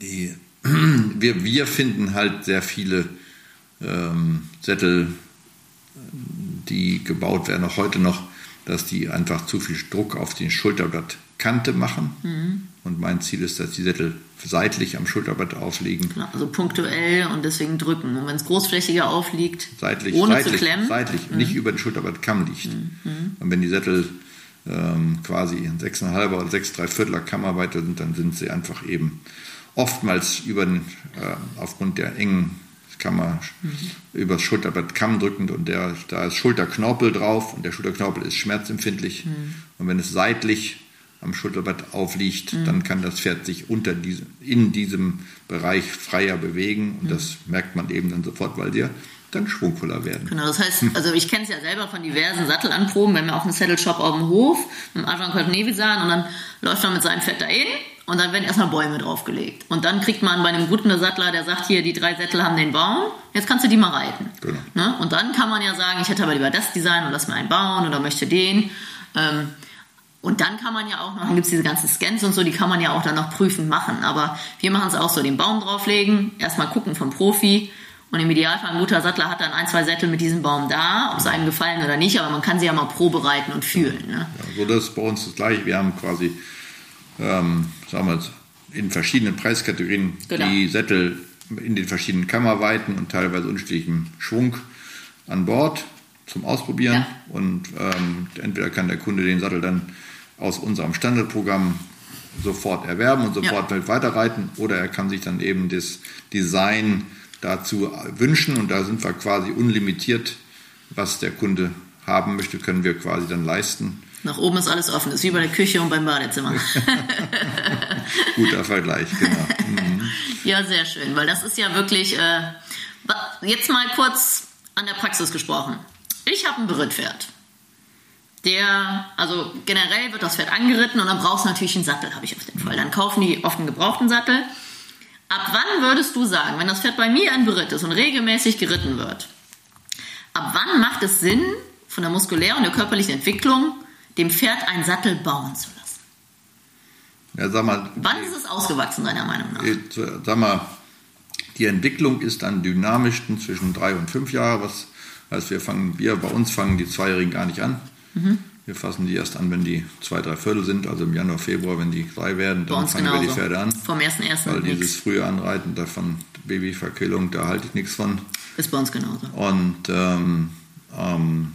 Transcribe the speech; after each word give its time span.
die 0.00 0.34
wir, 0.62 1.44
wir 1.44 1.66
finden 1.66 2.14
halt 2.14 2.44
sehr 2.44 2.62
viele 2.62 3.08
ähm, 3.80 4.42
Sättel, 4.60 5.08
die 6.68 7.02
gebaut 7.04 7.48
werden, 7.48 7.64
auch 7.64 7.76
heute 7.76 7.98
noch, 7.98 8.22
dass 8.64 8.84
die 8.84 9.08
einfach 9.08 9.46
zu 9.46 9.60
viel 9.60 9.76
Druck 9.90 10.16
auf 10.16 10.34
die 10.34 10.50
Schulterblattkante 10.50 11.72
machen. 11.72 12.10
Mhm. 12.22 12.62
Und 12.84 13.00
mein 13.00 13.20
Ziel 13.20 13.42
ist, 13.42 13.60
dass 13.60 13.72
die 13.72 13.82
Sättel 13.82 14.14
seitlich 14.44 14.96
am 14.96 15.06
Schulterblatt 15.06 15.54
aufliegen. 15.54 16.10
Also 16.32 16.46
punktuell 16.46 17.26
und 17.26 17.44
deswegen 17.44 17.78
drücken. 17.78 18.16
Und 18.16 18.26
wenn 18.26 18.36
es 18.36 18.44
großflächiger 18.44 19.08
aufliegt, 19.08 19.68
seitlich, 19.80 20.14
ohne 20.14 20.34
seitlich, 20.34 20.52
zu 20.52 20.58
klemmen. 20.58 20.88
Seitlich, 20.88 21.30
mhm. 21.30 21.36
nicht 21.36 21.54
über 21.54 21.72
den 21.72 21.78
Schulterblattkamm 21.78 22.46
liegt. 22.46 22.66
Mhm. 22.66 23.36
Und 23.40 23.50
wenn 23.50 23.60
die 23.60 23.68
Sättel 23.68 24.08
ähm, 24.66 25.18
quasi 25.22 25.56
6,5 25.56 26.26
oder 26.28 26.46
6,3 26.46 26.88
Viertler 26.88 27.20
Kammerweite 27.20 27.80
sind, 27.80 28.00
dann 28.00 28.14
sind 28.14 28.36
sie 28.36 28.50
einfach 28.50 28.86
eben 28.86 29.20
oftmals 29.74 30.40
über 30.40 30.66
den, 30.66 30.82
äh, 31.16 31.36
aufgrund 31.56 31.98
der 31.98 32.16
engen 32.16 32.56
Kammer 32.98 33.40
mhm. 33.62 33.72
übers 34.12 34.42
Schulterblatt 34.42 34.94
Kamm 34.94 35.18
drückend 35.18 35.50
und 35.50 35.68
der, 35.68 35.96
da 36.08 36.26
ist 36.26 36.34
Schulterknorpel 36.34 37.12
drauf 37.12 37.54
und 37.54 37.64
der 37.64 37.72
Schulterknorpel 37.72 38.24
ist 38.24 38.34
schmerzempfindlich. 38.34 39.26
Mhm. 39.26 39.54
Und 39.78 39.88
wenn 39.88 39.98
es 39.98 40.10
seitlich 40.10 40.80
am 41.20 41.34
Schulterblatt 41.34 41.94
aufliegt, 41.94 42.52
mhm. 42.52 42.64
dann 42.64 42.82
kann 42.82 43.02
das 43.02 43.20
Pferd 43.20 43.44
sich 43.44 43.70
unter 43.70 43.94
diese, 43.94 44.22
in 44.40 44.72
diesem 44.72 45.20
Bereich 45.48 45.84
freier 45.84 46.36
bewegen 46.36 46.98
und 47.00 47.04
mhm. 47.04 47.08
das 47.08 47.38
merkt 47.46 47.76
man 47.76 47.90
eben 47.90 48.10
dann 48.10 48.22
sofort, 48.22 48.56
weil 48.56 48.70
der 48.70 48.90
dann 49.30 49.46
schwungvoller 49.46 50.04
werden. 50.04 50.26
Genau, 50.28 50.46
das 50.46 50.58
heißt, 50.58 50.84
also 50.94 51.12
ich 51.12 51.28
kenne 51.28 51.44
es 51.44 51.50
ja 51.50 51.60
selber 51.60 51.88
von 51.88 52.02
diversen 52.02 52.46
Sattelanproben, 52.46 53.14
wenn 53.14 53.26
wir 53.26 53.36
auch 53.36 53.44
einen 53.44 53.52
Saddle 53.52 53.76
Shop 53.76 54.00
auf 54.00 54.14
dem 54.14 54.28
Hof 54.28 54.58
mit 54.94 55.04
dem 55.04 55.08
Ajan 55.08 55.32
Colt 55.32 55.48
Nevisan 55.48 56.02
und 56.02 56.08
dann 56.08 56.24
läuft 56.62 56.84
er 56.84 56.90
mit 56.90 57.02
seinem 57.02 57.20
Pferd 57.20 57.40
dahin 57.40 57.66
und 58.06 58.18
dann 58.18 58.32
werden 58.32 58.44
erstmal 58.44 58.68
Bäume 58.68 58.96
draufgelegt. 58.96 59.66
Und 59.68 59.84
dann 59.84 60.00
kriegt 60.00 60.22
man 60.22 60.42
bei 60.42 60.48
einem 60.48 60.68
guten 60.68 60.96
Sattler, 60.98 61.30
der 61.30 61.44
sagt, 61.44 61.66
hier, 61.66 61.82
die 61.82 61.92
drei 61.92 62.14
Sättel 62.14 62.42
haben 62.42 62.56
den 62.56 62.72
Baum, 62.72 63.12
jetzt 63.34 63.46
kannst 63.46 63.66
du 63.66 63.68
die 63.68 63.76
mal 63.76 63.90
reiten. 63.90 64.30
Genau. 64.40 64.58
Ne? 64.72 64.94
Und 65.00 65.12
dann 65.12 65.32
kann 65.32 65.50
man 65.50 65.60
ja 65.60 65.74
sagen, 65.74 65.98
ich 66.00 66.08
hätte 66.08 66.22
aber 66.22 66.32
lieber 66.32 66.50
das 66.50 66.72
Design 66.72 67.04
und 67.04 67.12
lass 67.12 67.28
mir 67.28 67.34
einen 67.34 67.50
bauen 67.50 67.86
oder 67.86 68.00
möchte 68.00 68.26
den. 68.26 68.70
Ähm, 69.14 69.50
und 70.22 70.40
dann 70.40 70.58
kann 70.58 70.72
man 70.72 70.88
ja 70.88 71.00
auch 71.00 71.14
noch, 71.14 71.26
dann 71.26 71.34
gibt 71.34 71.44
es 71.44 71.50
diese 71.50 71.62
ganzen 71.62 71.86
Scans 71.86 72.24
und 72.24 72.32
so, 72.32 72.42
die 72.42 72.50
kann 72.50 72.68
man 72.70 72.80
ja 72.80 72.92
auch 72.92 73.02
dann 73.02 73.14
noch 73.14 73.30
prüfend 73.30 73.68
machen. 73.68 74.02
Aber 74.02 74.38
wir 74.60 74.70
machen 74.70 74.88
es 74.88 74.94
auch 74.94 75.10
so, 75.10 75.22
den 75.22 75.36
Baum 75.36 75.60
drauflegen, 75.60 76.32
erstmal 76.38 76.68
gucken 76.68 76.94
vom 76.94 77.10
Profi. 77.10 77.70
Und 78.10 78.20
im 78.20 78.30
Idealfall 78.30 78.70
ein 78.70 78.78
guter 78.78 79.02
Sattler 79.02 79.28
hat 79.28 79.40
dann 79.40 79.52
ein, 79.52 79.66
zwei 79.66 79.84
Sättel 79.84 80.08
mit 80.08 80.20
diesem 80.20 80.40
Baum 80.40 80.68
da, 80.68 81.10
ob 81.12 81.18
es 81.18 81.26
einem 81.26 81.44
gefallen 81.44 81.84
oder 81.84 81.96
nicht, 81.98 82.18
aber 82.18 82.30
man 82.30 82.40
kann 82.40 82.58
sie 82.58 82.66
ja 82.66 82.72
mal 82.72 82.86
probereiten 82.86 83.52
und 83.52 83.64
fühlen. 83.64 84.02
Ne? 84.06 84.26
Ja, 84.38 84.44
so 84.56 84.64
das 84.64 84.84
ist 84.84 84.94
bei 84.94 85.02
uns 85.02 85.26
das 85.26 85.34
gleiche. 85.34 85.66
Wir 85.66 85.76
haben 85.76 85.94
quasi 85.96 86.32
ähm, 87.18 87.66
sagen 87.90 88.06
wir, 88.06 88.20
in 88.72 88.90
verschiedenen 88.90 89.36
Preiskategorien 89.36 90.14
genau. 90.28 90.46
die 90.46 90.68
Sättel 90.68 91.18
in 91.50 91.74
den 91.74 91.86
verschiedenen 91.86 92.26
Kammerweiten 92.26 92.96
und 92.96 93.10
teilweise 93.10 93.48
unterschiedlichem 93.48 94.08
Schwung 94.18 94.56
an 95.26 95.46
Bord 95.46 95.84
zum 96.26 96.44
Ausprobieren. 96.44 97.06
Ja. 97.06 97.34
Und 97.34 97.62
ähm, 97.78 98.28
entweder 98.42 98.70
kann 98.70 98.88
der 98.88 98.98
Kunde 98.98 99.24
den 99.24 99.40
Sattel 99.40 99.60
dann 99.60 99.82
aus 100.38 100.58
unserem 100.58 100.94
Standardprogramm 100.94 101.78
sofort 102.42 102.86
erwerben 102.86 103.24
und 103.26 103.34
sofort 103.34 103.70
ja. 103.70 103.88
weiterreiten 103.88 104.50
oder 104.58 104.76
er 104.76 104.88
kann 104.88 105.08
sich 105.08 105.22
dann 105.22 105.40
eben 105.40 105.68
das 105.68 106.00
Design 106.32 107.04
dazu 107.40 107.92
wünschen 108.16 108.56
und 108.56 108.70
da 108.70 108.84
sind 108.84 109.02
wir 109.02 109.12
quasi 109.12 109.50
unlimitiert, 109.50 110.36
was 110.90 111.18
der 111.18 111.30
Kunde 111.30 111.70
haben 112.06 112.36
möchte, 112.36 112.58
können 112.58 112.84
wir 112.84 112.98
quasi 112.98 113.28
dann 113.28 113.44
leisten. 113.44 114.02
Nach 114.24 114.38
oben 114.38 114.56
ist 114.56 114.68
alles 114.68 114.90
offen, 114.90 115.10
das 115.10 115.20
ist 115.20 115.24
wie 115.24 115.30
bei 115.30 115.40
der 115.40 115.50
Küche 115.50 115.80
und 115.80 115.90
beim 115.90 116.04
Badezimmer. 116.04 116.52
Guter 118.36 118.64
Vergleich, 118.64 119.08
genau. 119.18 119.46
Mhm. 119.68 120.10
Ja, 120.44 120.64
sehr 120.64 120.84
schön, 120.84 121.14
weil 121.14 121.26
das 121.26 121.44
ist 121.44 121.56
ja 121.58 121.74
wirklich, 121.74 122.18
äh, 122.18 122.40
jetzt 123.42 123.70
mal 123.70 123.86
kurz 123.94 124.48
an 124.74 124.86
der 124.86 124.94
Praxis 124.94 125.30
gesprochen. 125.30 125.78
Ich 126.24 126.46
habe 126.46 126.62
ein 126.62 126.66
Berittpferd. 126.66 127.28
Der, 128.44 129.06
also 129.16 129.52
generell 129.66 130.12
wird 130.12 130.22
das 130.22 130.36
Pferd 130.36 130.52
angeritten 130.52 131.00
und 131.00 131.06
dann 131.06 131.18
brauchst 131.18 131.44
du 131.44 131.48
natürlich 131.48 131.74
einen 131.74 131.84
Sattel, 131.84 132.14
habe 132.14 132.24
ich 132.24 132.36
auf 132.36 132.44
den 132.44 132.60
Fall. 132.60 132.76
Dann 132.76 132.90
kaufen 132.90 133.20
die 133.20 133.44
oft 133.44 133.58
einen 133.58 133.66
gebrauchten 133.66 134.08
Sattel. 134.08 134.44
Ab 135.28 135.50
wann 135.52 135.82
würdest 135.82 136.16
du 136.16 136.24
sagen, 136.24 136.58
wenn 136.58 136.68
das 136.68 136.80
Pferd 136.80 136.96
bei 136.96 137.08
mir 137.08 137.32
ein 137.32 137.44
Beritt 137.44 137.72
ist 137.72 137.84
und 137.84 137.92
regelmäßig 137.92 138.58
geritten 138.58 138.96
wird, 138.96 139.28
ab 140.32 140.54
wann 140.54 140.80
macht 140.80 141.02
es 141.02 141.20
Sinn, 141.20 141.42
von 141.86 142.02
der 142.02 142.10
muskulären 142.10 142.58
und 142.58 142.64
der 142.64 142.72
körperlichen 142.72 143.14
Entwicklung 143.14 143.74
dem 144.16 144.30
Pferd 144.30 144.66
einen 144.68 144.84
Sattel 144.84 145.16
bauen 145.16 145.54
zu 145.54 145.68
lassen. 145.78 146.00
Ja, 147.34 147.48
sag 147.50 147.64
mal, 147.64 147.90
Wann 147.96 148.22
ist 148.22 148.36
es 148.36 148.46
ausgewachsen, 148.46 149.04
deiner 149.04 149.24
Meinung 149.24 149.52
nach? 149.52 149.62
Sag 150.24 150.36
mal, 150.36 150.66
die 151.56 151.66
Entwicklung 151.66 152.20
ist 152.20 152.44
am 152.44 152.62
dynamischsten 152.62 153.40
zwischen 153.40 153.72
drei 153.72 153.94
und 153.94 154.10
fünf 154.10 154.32
Jahren. 154.32 154.62
Was 154.62 154.86
heißt, 155.30 155.50
wir 155.50 155.60
fangen, 155.60 155.98
wir 155.98 156.16
bei 156.16 156.28
uns 156.28 156.50
fangen 156.50 156.78
die 156.78 156.88
Zweijährigen 156.88 157.32
gar 157.32 157.46
nicht 157.46 157.60
an. 157.60 157.80
Mhm. 158.14 158.38
Wir 158.68 158.74
fassen 158.74 159.06
die 159.06 159.14
erst 159.14 159.38
an, 159.38 159.50
wenn 159.50 159.64
die 159.64 159.82
zwei, 160.02 160.20
drei 160.20 160.36
Viertel 160.36 160.62
sind, 160.62 160.86
also 160.86 161.04
im 161.04 161.14
Januar, 161.14 161.38
Februar, 161.38 161.78
wenn 161.78 161.90
die 161.90 162.06
drei 162.14 162.36
werden, 162.36 162.66
dann 162.66 162.86
fangen 162.86 163.06
genauso. 163.06 163.22
wir 163.22 163.28
die 163.28 163.34
Pferde 163.34 163.58
an. 163.60 163.72
Vom 163.72 163.98
ersten 163.98 164.24
ersten. 164.24 164.52
Weil 164.52 164.60
dieses 164.60 164.96
frühe 164.96 165.24
Anreiten 165.24 165.74
davon 165.74 166.16
Babyverkillung, 166.44 167.30
da 167.30 167.46
halte 167.46 167.66
ich 167.66 167.72
nichts 167.72 167.94
von. 167.94 168.20
Ist 168.58 168.70
bei 168.70 168.76
uns 168.76 168.92
genauso. 168.92 169.26
Und 169.28 169.88
ähm, 169.88 170.50
ähm, 170.94 171.52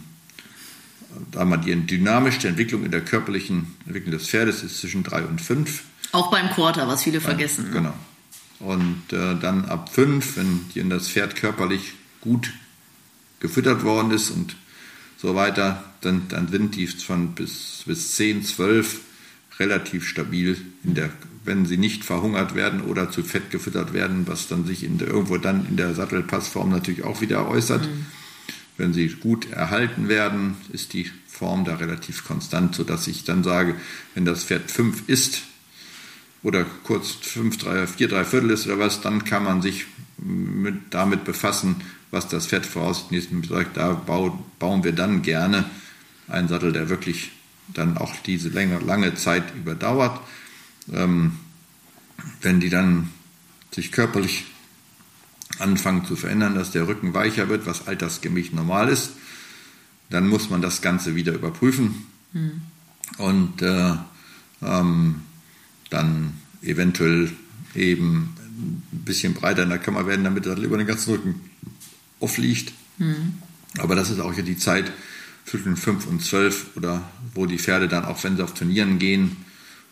da 1.30 1.44
mal 1.44 1.58
die 1.58 1.76
dynamische 1.86 2.48
Entwicklung 2.48 2.84
in 2.84 2.90
der 2.90 3.02
körperlichen 3.02 3.76
Entwicklung 3.86 4.10
des 4.10 4.28
Pferdes 4.28 4.64
ist 4.64 4.80
zwischen 4.80 5.04
drei 5.04 5.22
und 5.22 5.40
fünf. 5.40 5.84
Auch 6.10 6.32
beim 6.32 6.50
Quarter, 6.50 6.88
was 6.88 7.04
viele 7.04 7.20
vergessen. 7.20 7.66
Ja, 7.68 7.74
genau. 7.74 7.94
Und 8.58 9.12
äh, 9.12 9.38
dann 9.38 9.66
ab 9.66 9.94
fünf, 9.94 10.36
wenn 10.36 10.90
das 10.90 11.08
Pferd 11.08 11.36
körperlich 11.36 11.92
gut 12.20 12.52
gefüttert 13.38 13.84
worden 13.84 14.10
ist 14.10 14.30
und 14.30 14.56
so 15.24 15.34
weiter, 15.34 15.82
dann, 16.02 16.28
dann 16.28 16.48
sind 16.48 16.76
die 16.76 16.86
von 16.86 17.34
bis, 17.34 17.82
bis 17.86 18.14
10, 18.16 18.44
12 18.44 19.00
relativ 19.58 20.06
stabil, 20.06 20.60
in 20.84 20.94
der, 20.94 21.08
wenn 21.46 21.64
sie 21.64 21.78
nicht 21.78 22.04
verhungert 22.04 22.54
werden 22.54 22.82
oder 22.82 23.10
zu 23.10 23.22
fett 23.22 23.50
gefüttert 23.50 23.94
werden, 23.94 24.26
was 24.26 24.48
dann 24.48 24.66
sich 24.66 24.84
in 24.84 24.98
der, 24.98 25.08
irgendwo 25.08 25.38
dann 25.38 25.66
in 25.66 25.78
der 25.78 25.94
Sattelpassform 25.94 26.68
natürlich 26.68 27.04
auch 27.04 27.22
wieder 27.22 27.48
äußert. 27.48 27.86
Mhm. 27.86 28.06
Wenn 28.76 28.92
sie 28.92 29.08
gut 29.08 29.50
erhalten 29.50 30.08
werden, 30.08 30.56
ist 30.72 30.92
die 30.92 31.10
Form 31.26 31.64
da 31.64 31.76
relativ 31.76 32.26
konstant, 32.26 32.74
sodass 32.74 33.06
ich 33.06 33.24
dann 33.24 33.42
sage, 33.42 33.76
wenn 34.14 34.26
das 34.26 34.44
Pferd 34.44 34.70
5 34.70 35.04
ist 35.08 35.44
oder 36.42 36.66
kurz 36.82 37.12
5, 37.12 37.56
3, 37.56 37.86
4, 37.86 38.08
3 38.08 38.24
Viertel 38.24 38.50
ist 38.50 38.66
oder 38.66 38.78
was, 38.78 39.00
dann 39.00 39.24
kann 39.24 39.44
man 39.44 39.62
sich 39.62 39.86
mit, 40.18 40.74
damit 40.90 41.24
befassen, 41.24 41.76
was 42.14 42.28
das 42.28 42.46
Pferd 42.46 42.64
sagt, 42.64 43.76
da 43.76 43.92
bauen 43.92 44.84
wir 44.84 44.92
dann 44.92 45.22
gerne 45.22 45.64
einen 46.28 46.48
Sattel, 46.48 46.72
der 46.72 46.88
wirklich 46.88 47.32
dann 47.68 47.98
auch 47.98 48.14
diese 48.24 48.48
lange, 48.48 48.78
lange 48.78 49.14
Zeit 49.16 49.54
überdauert. 49.54 50.20
Ähm, 50.92 51.32
wenn 52.40 52.60
die 52.60 52.70
dann 52.70 53.10
sich 53.72 53.90
körperlich 53.90 54.44
anfangen 55.58 56.06
zu 56.06 56.14
verändern, 56.14 56.54
dass 56.54 56.70
der 56.70 56.86
Rücken 56.86 57.14
weicher 57.14 57.48
wird, 57.48 57.66
was 57.66 57.88
altersgemäß 57.88 58.52
normal 58.52 58.88
ist, 58.88 59.10
dann 60.10 60.28
muss 60.28 60.50
man 60.50 60.62
das 60.62 60.82
Ganze 60.82 61.16
wieder 61.16 61.32
überprüfen 61.32 62.06
mhm. 62.32 62.62
und 63.18 63.60
äh, 63.62 63.94
ähm, 64.62 65.22
dann 65.90 66.34
eventuell 66.62 67.32
eben 67.74 68.34
ein 68.38 68.82
bisschen 69.04 69.34
breiter 69.34 69.64
in 69.64 69.70
der 69.70 69.78
Kammer 69.78 70.06
werden, 70.06 70.24
damit 70.24 70.46
er 70.46 70.56
über 70.58 70.78
den 70.78 70.86
ganzen 70.86 71.14
Rücken 71.14 71.40
aufliegt. 72.24 72.72
Mhm. 72.98 73.34
Aber 73.78 73.94
das 73.94 74.10
ist 74.10 74.20
auch 74.20 74.32
hier 74.32 74.44
die 74.44 74.56
Zeit 74.56 74.90
zwischen 75.44 75.76
5 75.76 76.06
und 76.06 76.24
12 76.24 76.76
oder 76.76 77.02
wo 77.34 77.44
die 77.44 77.58
Pferde 77.58 77.86
dann 77.86 78.04
auch, 78.04 78.24
wenn 78.24 78.36
sie 78.36 78.42
auf 78.42 78.54
Turnieren 78.54 78.98
gehen 78.98 79.36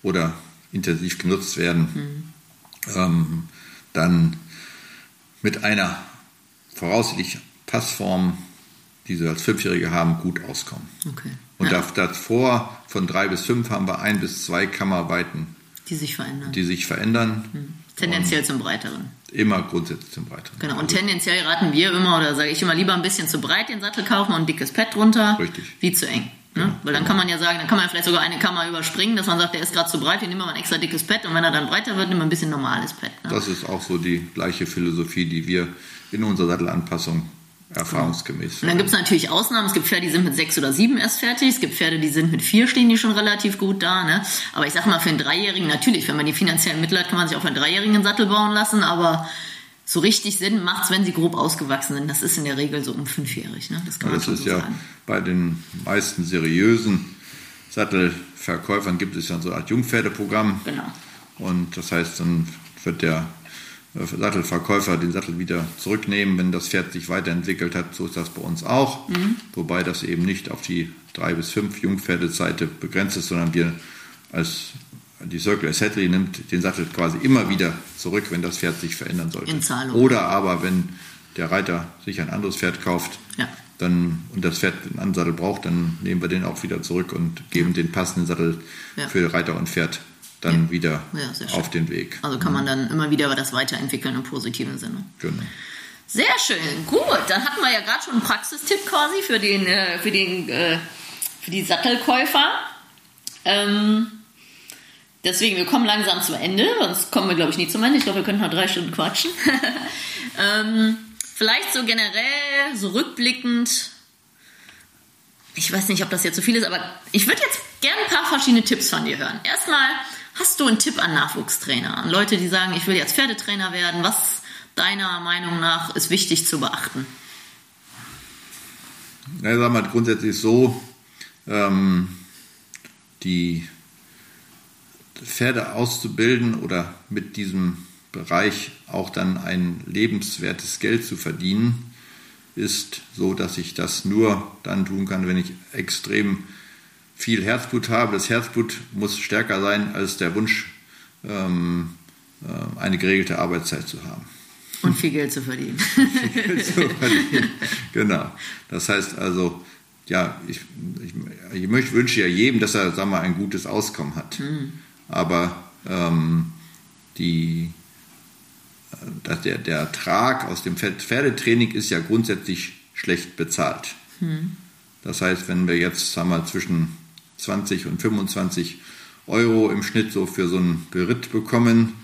oder 0.02 0.32
intensiv 0.72 1.18
genutzt 1.18 1.58
werden, 1.58 2.32
mhm. 2.86 2.94
ähm, 2.94 3.48
dann 3.92 4.36
mit 5.42 5.64
einer 5.64 5.98
voraussichtlich 6.74 7.38
Passform, 7.66 8.38
die 9.08 9.16
sie 9.16 9.28
als 9.28 9.42
Fünfjährige 9.42 9.90
haben, 9.90 10.18
gut 10.20 10.42
auskommen. 10.44 10.88
Okay. 11.06 11.32
Und 11.58 11.70
ja. 11.70 11.82
davor 11.94 12.82
von 12.88 13.06
drei 13.06 13.28
bis 13.28 13.42
fünf 13.42 13.70
haben 13.70 13.86
wir 13.86 14.00
ein 14.00 14.20
bis 14.20 14.46
zwei 14.46 14.66
Kammerweiten, 14.66 15.54
die 15.88 15.96
sich 15.96 16.16
verändern. 16.16 16.52
Die 16.52 16.64
sich 16.64 16.86
verändern. 16.86 17.48
Mhm. 17.52 17.74
Tendenziell 17.96 18.44
zum 18.44 18.58
Breiteren. 18.58 19.10
Immer 19.32 19.62
grundsätzlich 19.62 20.10
zum 20.10 20.24
Breiteren. 20.24 20.58
Genau, 20.58 20.78
und 20.78 20.88
tendenziell 20.88 21.44
raten 21.46 21.72
wir 21.72 21.92
immer, 21.92 22.18
oder 22.18 22.34
sage 22.34 22.50
ich 22.50 22.62
immer, 22.62 22.74
lieber 22.74 22.94
ein 22.94 23.02
bisschen 23.02 23.28
zu 23.28 23.40
breit 23.40 23.68
den 23.68 23.80
Sattel 23.80 24.04
kaufen 24.04 24.32
und 24.32 24.40
ein 24.40 24.46
dickes 24.46 24.72
Pad 24.72 24.94
drunter. 24.94 25.36
Richtig. 25.38 25.64
Wie 25.80 25.92
zu 25.92 26.06
eng. 26.08 26.30
Ne? 26.54 26.64
Ja, 26.64 26.80
Weil 26.82 26.92
dann 26.92 27.04
kann 27.04 27.16
man 27.16 27.28
ja 27.28 27.38
sagen, 27.38 27.58
dann 27.58 27.66
kann 27.66 27.78
man 27.78 27.88
vielleicht 27.88 28.04
sogar 28.04 28.20
eine 28.20 28.38
Kammer 28.38 28.68
überspringen, 28.68 29.16
dass 29.16 29.26
man 29.26 29.38
sagt, 29.38 29.54
der 29.54 29.62
ist 29.62 29.72
gerade 29.72 29.90
zu 29.90 29.98
breit, 30.00 30.20
wir 30.20 30.28
nehmen 30.28 30.40
mal 30.40 30.50
ein 30.50 30.56
extra 30.56 30.76
dickes 30.76 31.02
Pad 31.02 31.24
und 31.26 31.34
wenn 31.34 31.44
er 31.44 31.50
dann 31.50 31.66
breiter 31.66 31.96
wird, 31.96 32.08
nehmen 32.08 32.20
wir 32.20 32.26
ein 32.26 32.30
bisschen 32.30 32.50
normales 32.50 32.92
Pad. 32.92 33.10
Ne? 33.24 33.30
Das 33.30 33.48
ist 33.48 33.66
auch 33.68 33.80
so 33.80 33.96
die 33.96 34.26
gleiche 34.34 34.66
Philosophie, 34.66 35.24
die 35.24 35.46
wir 35.46 35.68
in 36.12 36.24
unserer 36.24 36.48
Sattelanpassung 36.48 37.28
erfahrungsgemäß. 37.74 38.62
Und 38.62 38.68
dann 38.68 38.76
gibt 38.76 38.88
es 38.88 38.94
natürlich 38.94 39.30
Ausnahmen. 39.30 39.66
Es 39.66 39.72
gibt 39.72 39.86
Pferde, 39.86 40.06
die 40.06 40.12
sind 40.12 40.24
mit 40.24 40.34
sechs 40.34 40.58
oder 40.58 40.72
sieben 40.72 40.98
erst 40.98 41.20
fertig. 41.20 41.48
Es 41.48 41.60
gibt 41.60 41.74
Pferde, 41.74 41.98
die 41.98 42.08
sind 42.08 42.30
mit 42.30 42.42
vier, 42.42 42.66
stehen 42.66 42.88
die 42.88 42.98
schon 42.98 43.12
relativ 43.12 43.58
gut 43.58 43.82
da. 43.82 44.04
Ne? 44.04 44.22
Aber 44.52 44.66
ich 44.66 44.72
sag 44.72 44.86
mal, 44.86 44.98
für 44.98 45.08
einen 45.08 45.18
Dreijährigen, 45.18 45.68
natürlich, 45.68 46.08
wenn 46.08 46.16
man 46.16 46.26
die 46.26 46.32
finanziellen 46.32 46.80
Mittel 46.80 46.98
hat, 46.98 47.08
kann 47.08 47.18
man 47.18 47.28
sich 47.28 47.36
auch 47.36 47.42
für 47.42 47.48
einen 47.48 47.56
Dreijährigen 47.56 47.94
einen 47.94 48.04
Sattel 48.04 48.26
bauen 48.26 48.52
lassen. 48.52 48.82
Aber 48.82 49.28
so 49.84 50.00
richtig 50.00 50.38
Sinn 50.38 50.62
macht 50.64 50.84
es, 50.84 50.90
wenn 50.90 51.04
sie 51.04 51.12
grob 51.12 51.34
ausgewachsen 51.34 51.94
sind. 51.94 52.08
Das 52.08 52.22
ist 52.22 52.38
in 52.38 52.44
der 52.44 52.56
Regel 52.56 52.84
so 52.84 52.92
um 52.92 53.06
fünfjährig. 53.06 53.70
Ne? 53.70 53.82
Das, 53.86 53.98
kann 53.98 54.10
man 54.10 54.18
das 54.18 54.28
ist 54.28 54.44
so 54.44 54.50
ja 54.50 54.60
sagen. 54.60 54.78
bei 55.06 55.20
den 55.20 55.62
meisten 55.84 56.24
seriösen 56.24 57.16
Sattelverkäufern 57.70 58.98
gibt 58.98 59.16
es 59.16 59.28
ja 59.28 59.40
so 59.40 59.50
eine 59.50 59.58
Art 59.58 59.70
Jungpferdeprogramm. 59.70 60.60
Genau. 60.64 60.84
Und 61.38 61.76
das 61.76 61.90
heißt, 61.90 62.20
dann 62.20 62.46
wird 62.84 63.02
der 63.02 63.26
Sattelverkäufer 63.94 64.96
den 64.96 65.12
Sattel 65.12 65.38
wieder 65.38 65.66
zurücknehmen, 65.78 66.38
wenn 66.38 66.50
das 66.50 66.68
Pferd 66.68 66.92
sich 66.92 67.08
weiterentwickelt 67.08 67.74
hat. 67.74 67.94
So 67.94 68.06
ist 68.06 68.16
das 68.16 68.30
bei 68.30 68.40
uns 68.40 68.64
auch. 68.64 69.08
Mhm. 69.08 69.36
Wobei 69.54 69.82
das 69.82 70.02
eben 70.02 70.24
nicht 70.24 70.50
auf 70.50 70.62
die 70.62 70.90
drei 71.12 71.34
bis 71.34 71.50
fünf 71.50 71.82
Jungpferdezeite 71.82 72.66
begrenzt 72.66 73.18
ist, 73.18 73.28
sondern 73.28 73.52
wir 73.52 73.72
als 74.32 74.70
die 75.20 75.38
Circle 75.38 75.68
Assetry 75.68 76.08
nimmt 76.08 76.50
den 76.50 76.62
Sattel 76.62 76.86
quasi 76.86 77.18
immer 77.18 77.48
wieder 77.48 77.74
zurück, 77.96 78.24
wenn 78.30 78.42
das 78.42 78.58
Pferd 78.58 78.80
sich 78.80 78.96
verändern 78.96 79.30
sollte. 79.30 79.50
In 79.50 79.62
Zahlung. 79.62 79.94
Oder 79.94 80.22
aber 80.22 80.62
wenn 80.62 80.88
der 81.36 81.50
Reiter 81.50 81.86
sich 82.04 82.20
ein 82.20 82.30
anderes 82.30 82.56
Pferd 82.56 82.82
kauft 82.82 83.18
ja. 83.36 83.48
dann, 83.78 84.22
und 84.34 84.44
das 84.44 84.58
Pferd 84.58 84.74
einen 84.82 84.98
anderen 84.98 85.14
Sattel 85.14 85.32
braucht, 85.32 85.66
dann 85.66 85.98
nehmen 86.02 86.20
wir 86.20 86.28
den 86.28 86.44
auch 86.44 86.62
wieder 86.62 86.82
zurück 86.82 87.12
und 87.12 87.50
geben 87.50 87.74
den 87.74 87.92
passenden 87.92 88.26
Sattel 88.26 88.58
ja. 88.96 89.08
für 89.08 89.32
Reiter 89.32 89.56
und 89.56 89.68
Pferd 89.68 90.00
dann 90.42 90.70
wieder 90.70 91.02
auf 91.52 91.70
den 91.70 91.88
Weg. 91.88 92.18
Also 92.22 92.38
kann 92.38 92.52
man 92.52 92.66
dann 92.66 92.90
immer 92.90 93.10
wieder 93.10 93.34
das 93.34 93.52
weiterentwickeln 93.52 94.14
im 94.14 94.22
positiven 94.22 94.78
Sinne. 94.78 95.04
Genau. 95.20 95.42
Sehr 96.06 96.38
schön, 96.44 96.86
gut. 96.86 97.00
Dann 97.28 97.42
hatten 97.44 97.60
wir 97.62 97.72
ja 97.72 97.80
gerade 97.80 98.02
schon 98.04 98.14
einen 98.14 98.22
Praxistipp 98.22 98.84
quasi 98.84 99.22
für, 99.22 99.38
den, 99.38 99.66
äh, 99.66 99.98
für, 99.98 100.10
den, 100.10 100.48
äh, 100.48 100.78
für 101.40 101.50
die 101.50 101.62
Sattelkäufer. 101.62 102.60
Ähm, 103.44 104.08
Deswegen, 105.24 105.56
wir 105.56 105.66
kommen 105.66 105.86
langsam 105.86 106.20
zum 106.20 106.34
Ende, 106.34 106.68
sonst 106.80 107.12
kommen 107.12 107.28
wir, 107.28 107.36
glaube 107.36 107.52
ich, 107.52 107.56
nie 107.56 107.68
zum 107.68 107.84
Ende. 107.84 107.96
Ich 107.96 108.02
glaube, 108.02 108.18
wir 108.18 108.24
können 108.24 108.40
noch 108.40 108.50
drei 108.50 108.66
Stunden 108.66 108.90
quatschen. 108.90 109.30
ähm, 110.38 110.98
vielleicht 111.34 111.72
so 111.72 111.84
generell, 111.84 112.74
so 112.74 112.88
rückblickend. 112.88 113.90
Ich 115.54 115.70
weiß 115.70 115.88
nicht, 115.88 116.02
ob 116.02 116.10
das 116.10 116.24
jetzt 116.24 116.34
so 116.34 116.42
viel 116.42 116.56
ist, 116.56 116.66
aber 116.66 116.80
ich 117.12 117.28
würde 117.28 117.40
jetzt 117.40 117.60
gerne 117.80 118.00
ein 118.02 118.12
paar 118.12 118.26
verschiedene 118.26 118.64
Tipps 118.64 118.90
von 118.90 119.04
dir 119.04 119.16
hören. 119.16 119.38
Erstmal, 119.44 119.90
hast 120.42 120.58
du 120.58 120.66
einen 120.66 120.80
Tipp 120.80 120.98
an 120.98 121.14
Nachwuchstrainer, 121.14 121.98
an 121.98 122.10
Leute, 122.10 122.36
die 122.36 122.48
sagen, 122.48 122.74
ich 122.76 122.88
will 122.88 122.96
jetzt 122.96 123.14
Pferdetrainer 123.14 123.72
werden? 123.72 124.02
Was 124.02 124.42
deiner 124.74 125.20
Meinung 125.20 125.60
nach 125.60 125.94
ist 125.94 126.10
wichtig 126.10 126.48
zu 126.48 126.58
beachten? 126.58 127.06
Ja, 129.40 129.56
sagen 129.56 129.72
wir 129.72 129.82
grundsätzlich 129.82 130.36
so, 130.36 130.82
ähm, 131.46 132.08
die 133.22 133.68
Pferde 135.22 135.74
auszubilden 135.74 136.56
oder 136.56 136.92
mit 137.08 137.36
diesem 137.36 137.86
Bereich 138.10 138.72
auch 138.88 139.10
dann 139.10 139.38
ein 139.38 139.84
lebenswertes 139.86 140.80
Geld 140.80 141.06
zu 141.06 141.16
verdienen, 141.16 141.94
ist 142.56 143.02
so, 143.16 143.32
dass 143.32 143.58
ich 143.58 143.74
das 143.74 144.04
nur 144.04 144.50
dann 144.64 144.86
tun 144.86 145.06
kann, 145.06 145.28
wenn 145.28 145.36
ich 145.36 145.52
extrem 145.72 146.42
viel 147.22 147.44
Herzblut 147.44 147.88
habe. 147.88 148.12
Das 148.12 148.28
Herzblut 148.28 148.76
muss 148.92 149.18
stärker 149.18 149.60
sein 149.60 149.94
als 149.94 150.16
der 150.16 150.34
Wunsch, 150.34 150.66
ähm, 151.24 151.90
äh, 152.42 152.80
eine 152.80 152.98
geregelte 152.98 153.38
Arbeitszeit 153.38 153.88
zu 153.88 154.02
haben. 154.04 154.24
Und 154.82 154.96
viel 154.96 155.10
Geld 155.10 155.32
zu 155.32 155.40
verdienen. 155.42 155.78
viel 156.32 156.42
Geld 156.42 156.66
zu 156.66 156.72
verdienen. 156.72 157.50
Genau. 157.92 158.30
Das 158.68 158.88
heißt 158.88 159.16
also, 159.18 159.62
ja, 160.06 160.40
ich, 160.48 160.60
ich, 161.04 161.14
ich 161.54 161.92
wünsche 161.92 162.20
ja 162.20 162.26
jedem, 162.26 162.58
dass 162.58 162.74
er 162.74 162.90
sagen 162.92 163.10
wir, 163.10 163.20
ein 163.20 163.36
gutes 163.36 163.66
Auskommen 163.66 164.16
hat. 164.16 164.40
Mhm 164.40 164.72
aber 165.12 165.62
ähm, 165.88 166.52
die, 167.18 167.70
äh, 168.92 169.36
der, 169.44 169.58
der 169.58 169.78
Ertrag 169.78 170.48
aus 170.48 170.62
dem 170.62 170.76
Pferdetraining 170.76 171.72
ist 171.72 171.90
ja 171.90 172.00
grundsätzlich 172.00 172.72
schlecht 172.94 173.36
bezahlt. 173.36 173.94
Hm. 174.18 174.56
Das 175.02 175.20
heißt, 175.20 175.48
wenn 175.48 175.68
wir 175.68 175.76
jetzt 175.76 176.12
sagen 176.12 176.30
wir, 176.30 176.44
zwischen 176.46 176.96
20 177.42 177.86
und 177.86 178.00
25 178.00 178.80
Euro 179.26 179.70
im 179.70 179.82
Schnitt 179.82 180.12
so 180.12 180.26
für 180.26 180.48
so 180.48 180.56
einen 180.56 180.86
Beritt 180.90 181.32
bekommen, 181.32 181.94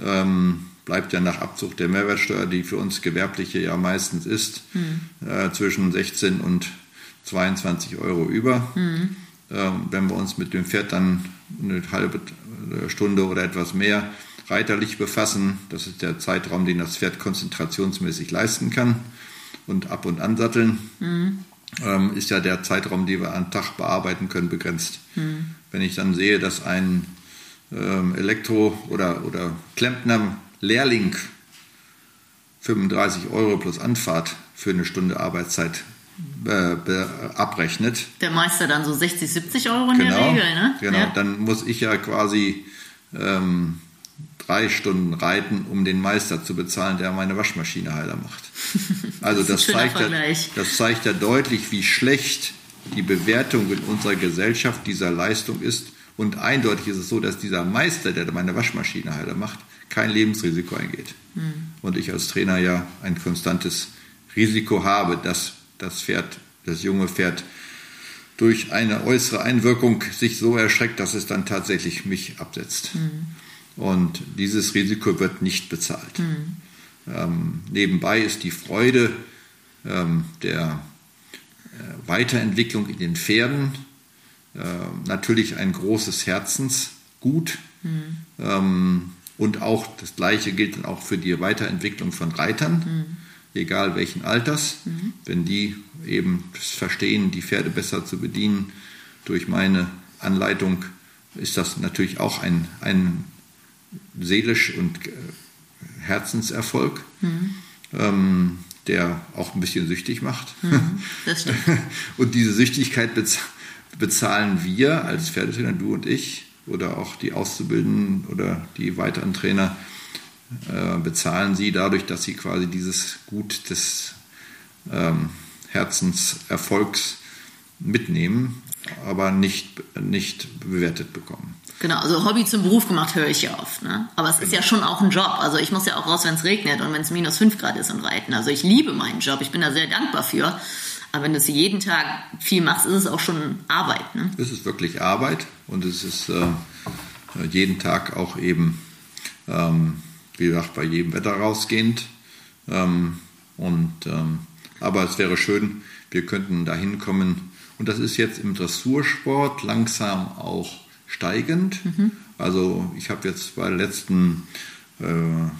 ähm, 0.00 0.66
bleibt 0.84 1.12
ja 1.12 1.20
nach 1.20 1.40
Abzug 1.40 1.76
der 1.76 1.88
Mehrwertsteuer, 1.88 2.46
die 2.46 2.62
für 2.62 2.76
uns 2.76 3.02
gewerbliche 3.02 3.58
ja 3.58 3.76
meistens 3.76 4.24
ist, 4.24 4.62
hm. 4.72 5.28
äh, 5.28 5.50
zwischen 5.52 5.92
16 5.92 6.40
und 6.40 6.68
22 7.24 7.98
Euro 7.98 8.24
über. 8.24 8.72
Hm. 8.74 9.16
Ähm, 9.50 9.86
wenn 9.90 10.08
wir 10.08 10.16
uns 10.16 10.38
mit 10.38 10.54
dem 10.54 10.64
Pferd 10.64 10.92
dann 10.92 11.24
eine 11.62 11.82
halbe 11.92 12.20
Stunde 12.88 13.26
oder 13.26 13.44
etwas 13.44 13.74
mehr 13.74 14.10
reiterlich 14.48 14.98
befassen. 14.98 15.58
Das 15.68 15.86
ist 15.86 16.02
der 16.02 16.18
Zeitraum, 16.18 16.66
den 16.66 16.78
das 16.78 16.96
Pferd 16.96 17.18
konzentrationsmäßig 17.18 18.30
leisten 18.30 18.70
kann. 18.70 18.96
Und 19.66 19.90
ab 19.90 20.06
und 20.06 20.20
ansatteln 20.20 20.78
mhm. 21.00 21.38
Ähm, 21.84 22.16
ist 22.16 22.30
ja 22.30 22.40
der 22.40 22.62
Zeitraum, 22.62 23.06
den 23.06 23.20
wir 23.20 23.34
am 23.34 23.50
Tag 23.50 23.76
bearbeiten 23.76 24.28
können, 24.28 24.48
begrenzt. 24.48 24.98
Mhm. 25.14 25.54
Wenn 25.70 25.82
ich 25.82 25.94
dann 25.94 26.14
sehe, 26.14 26.38
dass 26.38 26.64
ein 26.64 27.06
ähm, 27.72 28.14
Elektro- 28.16 28.78
oder, 28.88 29.24
oder 29.24 29.52
Klempner-Lehrling 29.76 31.16
35 32.60 33.30
Euro 33.30 33.58
plus 33.58 33.78
Anfahrt 33.78 34.34
für 34.54 34.70
eine 34.70 34.84
Stunde 34.84 35.20
Arbeitszeit 35.20 35.84
abrechnet. 37.34 38.06
Der 38.22 38.30
Meister 38.30 38.66
dann 38.66 38.86
so 38.86 38.94
60, 38.94 39.30
70 39.30 39.70
Euro 39.70 39.90
in 39.90 39.98
genau, 39.98 40.16
der 40.16 40.28
Regel, 40.30 40.54
ne? 40.54 40.74
Genau, 40.80 40.98
ja. 40.98 41.12
dann 41.14 41.40
muss 41.40 41.66
ich 41.66 41.80
ja 41.80 41.94
quasi 41.98 42.64
ähm, 43.14 43.80
drei 44.46 44.68
Stunden 44.68 45.14
reiten, 45.14 45.66
um 45.70 45.84
den 45.84 46.00
Meister 46.00 46.44
zu 46.44 46.54
bezahlen, 46.54 46.98
der 46.98 47.12
meine 47.12 47.36
Waschmaschine 47.36 47.94
heiler 47.94 48.16
macht. 48.16 48.44
Also 49.22 49.42
das, 49.42 49.66
das 49.66 49.74
zeigt, 49.74 49.98
ja, 49.98 50.08
das 50.54 50.76
zeigt 50.76 51.04
ja 51.04 51.12
deutlich, 51.12 51.72
wie 51.72 51.82
schlecht 51.82 52.52
die 52.94 53.02
Bewertung 53.02 53.72
in 53.72 53.78
unserer 53.80 54.14
Gesellschaft 54.14 54.86
dieser 54.86 55.10
Leistung 55.10 55.62
ist. 55.62 55.88
Und 56.16 56.38
eindeutig 56.38 56.88
ist 56.88 56.98
es 56.98 57.08
so, 57.08 57.18
dass 57.18 57.38
dieser 57.38 57.64
Meister, 57.64 58.12
der 58.12 58.30
meine 58.30 58.54
Waschmaschine 58.54 59.14
heiler 59.14 59.34
macht, 59.34 59.58
kein 59.88 60.10
Lebensrisiko 60.10 60.76
eingeht. 60.76 61.14
Mhm. 61.34 61.72
Und 61.82 61.96
ich 61.96 62.12
als 62.12 62.28
Trainer 62.28 62.58
ja 62.58 62.86
ein 63.02 63.20
konstantes 63.20 63.88
Risiko 64.36 64.84
habe, 64.84 65.16
dass 65.16 65.54
das 65.78 66.02
Pferd, 66.02 66.38
das 66.64 66.82
junge 66.82 67.08
Pferd, 67.08 67.42
durch 68.36 68.72
eine 68.72 69.04
äußere 69.04 69.42
Einwirkung 69.42 70.04
sich 70.12 70.38
so 70.38 70.56
erschreckt, 70.56 71.00
dass 71.00 71.14
es 71.14 71.26
dann 71.26 71.46
tatsächlich 71.46 72.04
mich 72.04 72.34
absetzt. 72.38 72.94
Mhm. 72.94 73.26
Und 73.76 74.22
dieses 74.38 74.74
Risiko 74.74 75.20
wird 75.20 75.42
nicht 75.42 75.68
bezahlt. 75.68 76.18
Mhm. 76.18 76.56
Ähm, 77.08 77.60
nebenbei 77.70 78.20
ist 78.20 78.42
die 78.42 78.50
Freude 78.50 79.12
ähm, 79.84 80.24
der 80.42 80.80
äh, 81.72 82.08
Weiterentwicklung 82.08 82.88
in 82.88 82.98
den 82.98 83.16
Pferden 83.16 83.72
äh, 84.54 84.60
natürlich 85.06 85.56
ein 85.56 85.72
großes 85.72 86.26
Herzensgut. 86.26 87.58
Mhm. 87.82 88.16
Ähm, 88.38 89.02
und 89.38 89.60
auch 89.60 89.86
das 89.98 90.16
Gleiche 90.16 90.52
gilt 90.52 90.76
dann 90.76 90.86
auch 90.86 91.02
für 91.02 91.18
die 91.18 91.38
Weiterentwicklung 91.38 92.10
von 92.10 92.32
Reitern, 92.32 92.78
mhm. 92.78 93.16
egal 93.60 93.94
welchen 93.94 94.24
Alters. 94.24 94.78
Mhm. 94.86 95.12
Wenn 95.26 95.44
die 95.44 95.76
eben 96.06 96.44
verstehen, 96.54 97.30
die 97.30 97.42
Pferde 97.42 97.68
besser 97.68 98.06
zu 98.06 98.18
bedienen 98.18 98.72
durch 99.26 99.46
meine 99.46 99.88
Anleitung, 100.18 100.86
ist 101.34 101.58
das 101.58 101.76
natürlich 101.76 102.18
auch 102.18 102.42
ein, 102.42 102.66
ein 102.80 103.24
seelisch 104.20 104.74
und 104.74 105.06
äh, 105.06 105.12
Herzenserfolg, 106.00 107.04
mhm. 107.20 107.54
ähm, 107.92 108.58
der 108.86 109.20
auch 109.34 109.54
ein 109.54 109.60
bisschen 109.60 109.88
süchtig 109.88 110.22
macht. 110.22 110.54
Mhm, 110.62 111.02
und 112.18 112.34
diese 112.34 112.52
Süchtigkeit 112.52 113.10
bezahlen 113.98 114.60
wir 114.64 115.04
als 115.04 115.30
Pferdetrainer, 115.30 115.72
du 115.72 115.94
und 115.94 116.06
ich, 116.06 116.46
oder 116.66 116.96
auch 116.98 117.16
die 117.16 117.32
Auszubildenden 117.32 118.26
oder 118.26 118.66
die 118.76 118.96
weiteren 118.96 119.34
Trainer, 119.34 119.76
äh, 120.68 120.98
bezahlen 120.98 121.56
sie 121.56 121.72
dadurch, 121.72 122.04
dass 122.06 122.22
sie 122.22 122.34
quasi 122.34 122.66
dieses 122.66 123.18
Gut 123.26 123.68
des 123.70 124.14
ähm, 124.92 125.30
Herzenserfolgs 125.68 127.18
mitnehmen, 127.78 128.62
aber 129.04 129.32
nicht, 129.32 129.82
nicht 130.00 130.60
bewertet 130.60 131.12
bekommen. 131.12 131.55
Genau, 131.78 131.98
also 131.98 132.24
Hobby 132.24 132.44
zum 132.44 132.62
Beruf 132.62 132.88
gemacht 132.88 133.14
höre 133.14 133.28
ich 133.28 133.42
ja 133.42 133.58
oft. 133.58 133.82
Ne? 133.82 134.08
Aber 134.16 134.30
es 134.30 134.40
ist 134.40 134.52
ja 134.52 134.62
schon 134.62 134.82
auch 134.82 135.02
ein 135.02 135.10
Job. 135.10 135.36
Also 135.38 135.58
ich 135.58 135.72
muss 135.72 135.84
ja 135.84 135.96
auch 135.96 136.06
raus, 136.06 136.24
wenn 136.24 136.34
es 136.34 136.44
regnet 136.44 136.80
und 136.80 136.92
wenn 136.92 137.02
es 137.02 137.10
minus 137.10 137.36
5 137.36 137.58
Grad 137.58 137.76
ist 137.76 137.90
und 137.90 138.00
reiten. 138.00 138.32
Also 138.32 138.50
ich 138.50 138.62
liebe 138.62 138.92
meinen 138.92 139.20
Job, 139.20 139.40
ich 139.42 139.50
bin 139.50 139.60
da 139.60 139.70
sehr 139.72 139.86
dankbar 139.86 140.22
für. 140.22 140.58
Aber 141.12 141.24
wenn 141.24 141.32
du 141.32 141.38
es 141.38 141.48
jeden 141.48 141.80
Tag 141.80 142.06
viel 142.40 142.62
machst, 142.62 142.86
ist 142.86 142.94
es 142.94 143.06
auch 143.06 143.20
schon 143.20 143.58
Arbeit. 143.68 144.14
Ne? 144.14 144.30
Es 144.38 144.50
ist 144.50 144.64
wirklich 144.64 145.02
Arbeit 145.02 145.46
und 145.66 145.84
es 145.84 146.02
ist 146.02 146.30
äh, 146.30 146.46
jeden 147.50 147.78
Tag 147.78 148.16
auch 148.16 148.38
eben, 148.38 148.80
ähm, 149.46 150.02
wie 150.38 150.46
gesagt, 150.46 150.74
bei 150.74 150.82
jedem 150.82 151.12
Wetter 151.12 151.32
rausgehend. 151.32 152.06
Ähm, 152.68 153.18
und, 153.58 154.06
ähm, 154.06 154.40
aber 154.80 155.04
es 155.04 155.18
wäre 155.18 155.36
schön, 155.36 155.82
wir 156.10 156.24
könnten 156.24 156.64
dahin 156.64 156.98
kommen. 156.98 157.50
Und 157.78 157.88
das 157.88 157.98
ist 157.98 158.16
jetzt 158.16 158.38
im 158.38 158.54
Dressursport 158.54 159.62
langsam 159.62 160.26
auch 160.38 160.85
steigend. 161.06 161.84
Mhm. 161.84 162.12
Also 162.38 162.90
ich 162.96 163.10
habe 163.10 163.26
jetzt 163.28 163.56
bei 163.56 163.68
der 163.68 163.78
letzten 163.78 164.42
äh, 165.00 165.04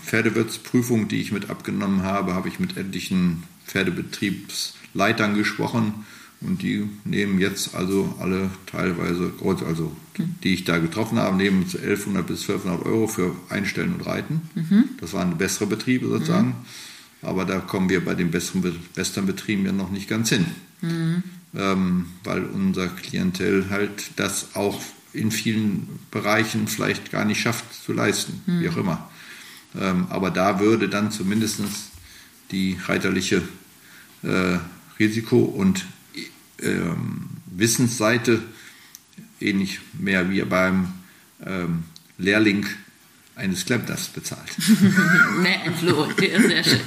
Pferdewirtsprüfung, 0.04 1.08
die 1.08 1.20
ich 1.20 1.32
mit 1.32 1.50
abgenommen 1.50 2.02
habe, 2.02 2.34
habe 2.34 2.48
ich 2.48 2.60
mit 2.60 2.76
etlichen 2.76 3.44
Pferdebetriebsleitern 3.66 5.34
gesprochen 5.34 6.06
und 6.40 6.62
die 6.62 6.88
nehmen 7.04 7.38
jetzt 7.38 7.74
also 7.74 8.14
alle 8.20 8.50
teilweise, 8.66 9.32
also 9.42 9.96
mhm. 10.18 10.34
die 10.42 10.54
ich 10.54 10.64
da 10.64 10.78
getroffen 10.78 11.18
habe, 11.18 11.36
nehmen 11.36 11.62
1100 11.62 12.26
bis 12.26 12.42
1200 12.42 12.84
Euro 12.86 13.06
für 13.06 13.34
Einstellen 13.48 13.94
und 13.94 14.06
Reiten. 14.06 14.42
Mhm. 14.54 14.84
Das 15.00 15.14
waren 15.14 15.38
bessere 15.38 15.66
Betriebe 15.66 16.08
sozusagen. 16.08 16.48
Mhm. 16.48 16.54
Aber 17.22 17.44
da 17.44 17.58
kommen 17.58 17.88
wir 17.88 18.04
bei 18.04 18.14
den 18.14 18.30
besseren 18.30 18.76
Westernbetrieben 18.94 19.64
ja 19.64 19.72
noch 19.72 19.90
nicht 19.90 20.08
ganz 20.08 20.28
hin. 20.28 20.46
Mhm. 20.82 21.22
Ähm, 21.54 22.06
weil 22.22 22.44
unser 22.44 22.88
Klientel 22.88 23.70
halt 23.70 24.10
das 24.16 24.54
auch 24.54 24.80
in 25.16 25.30
vielen 25.30 25.98
Bereichen 26.10 26.68
vielleicht 26.68 27.10
gar 27.10 27.24
nicht 27.24 27.40
schafft 27.40 27.64
zu 27.84 27.92
leisten, 27.92 28.42
mhm. 28.46 28.60
wie 28.60 28.68
auch 28.68 28.76
immer. 28.76 29.10
Ähm, 29.80 30.06
aber 30.10 30.30
da 30.30 30.60
würde 30.60 30.88
dann 30.88 31.10
zumindest 31.10 31.60
die 32.50 32.78
reiterliche 32.86 33.42
äh, 34.22 34.58
Risiko- 34.98 35.44
und 35.44 35.84
ähm, 36.62 37.28
Wissensseite 37.46 38.42
ähnlich 39.40 39.80
mehr 39.92 40.30
wie 40.30 40.42
beim 40.42 40.92
ähm, 41.44 41.84
Lehrling 42.18 42.66
eines 43.34 43.66
Klempners 43.66 44.08
bezahlt. 44.08 44.56
ne, 45.42 45.62
entflohen, 45.64 46.14
sehr 46.18 46.64
schön. 46.64 46.80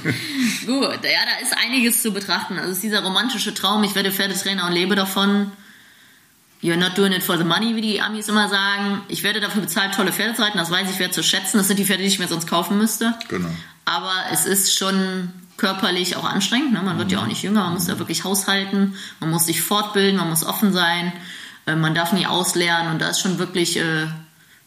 Gut, 0.66 0.82
ja, 1.04 1.24
da 1.24 1.38
ist 1.42 1.56
einiges 1.56 2.02
zu 2.02 2.12
betrachten. 2.12 2.58
Also 2.58 2.72
ist 2.72 2.82
dieser 2.82 3.02
romantische 3.02 3.54
Traum, 3.54 3.84
ich 3.84 3.94
werde 3.94 4.10
Pferdetrainer 4.10 4.66
und 4.66 4.72
lebe 4.72 4.96
davon, 4.96 5.52
You're 6.62 6.76
not 6.76 6.96
doing 6.96 7.12
it 7.12 7.22
for 7.22 7.38
the 7.38 7.44
money, 7.44 7.74
wie 7.74 7.80
die 7.80 8.00
Amis 8.02 8.28
immer 8.28 8.48
sagen. 8.48 9.00
Ich 9.08 9.22
werde 9.22 9.40
dafür 9.40 9.62
bezahlt, 9.62 9.94
tolle 9.94 10.12
Pferde 10.12 10.34
zu 10.34 10.42
reiten. 10.42 10.58
Das 10.58 10.70
weiß 10.70 10.90
ich 10.90 10.98
wer 10.98 11.10
zu 11.10 11.22
schätzen. 11.22 11.56
Das 11.56 11.68
sind 11.68 11.78
die 11.78 11.86
Pferde, 11.86 12.02
die 12.02 12.08
ich 12.08 12.18
mir 12.18 12.28
sonst 12.28 12.46
kaufen 12.46 12.76
müsste. 12.76 13.14
Genau. 13.28 13.48
Aber 13.86 14.12
es 14.30 14.44
ist 14.44 14.76
schon 14.76 15.32
körperlich 15.56 16.16
auch 16.16 16.24
anstrengend. 16.24 16.72
Ne? 16.72 16.82
Man 16.82 16.98
wird 16.98 17.08
mhm. 17.08 17.14
ja 17.14 17.22
auch 17.22 17.26
nicht 17.26 17.42
jünger. 17.42 17.64
Man 17.64 17.74
muss 17.74 17.88
ja 17.88 17.98
wirklich 17.98 18.24
haushalten. 18.24 18.94
Man 19.20 19.30
muss 19.30 19.46
sich 19.46 19.62
fortbilden. 19.62 20.18
Man 20.18 20.28
muss 20.28 20.44
offen 20.44 20.72
sein. 20.72 21.12
Äh, 21.64 21.76
man 21.76 21.94
darf 21.94 22.12
nie 22.12 22.26
auslernen. 22.26 22.92
Und 22.92 23.00
da 23.00 23.08
ist 23.08 23.20
schon 23.20 23.38
wirklich 23.38 23.78
äh, 23.78 24.08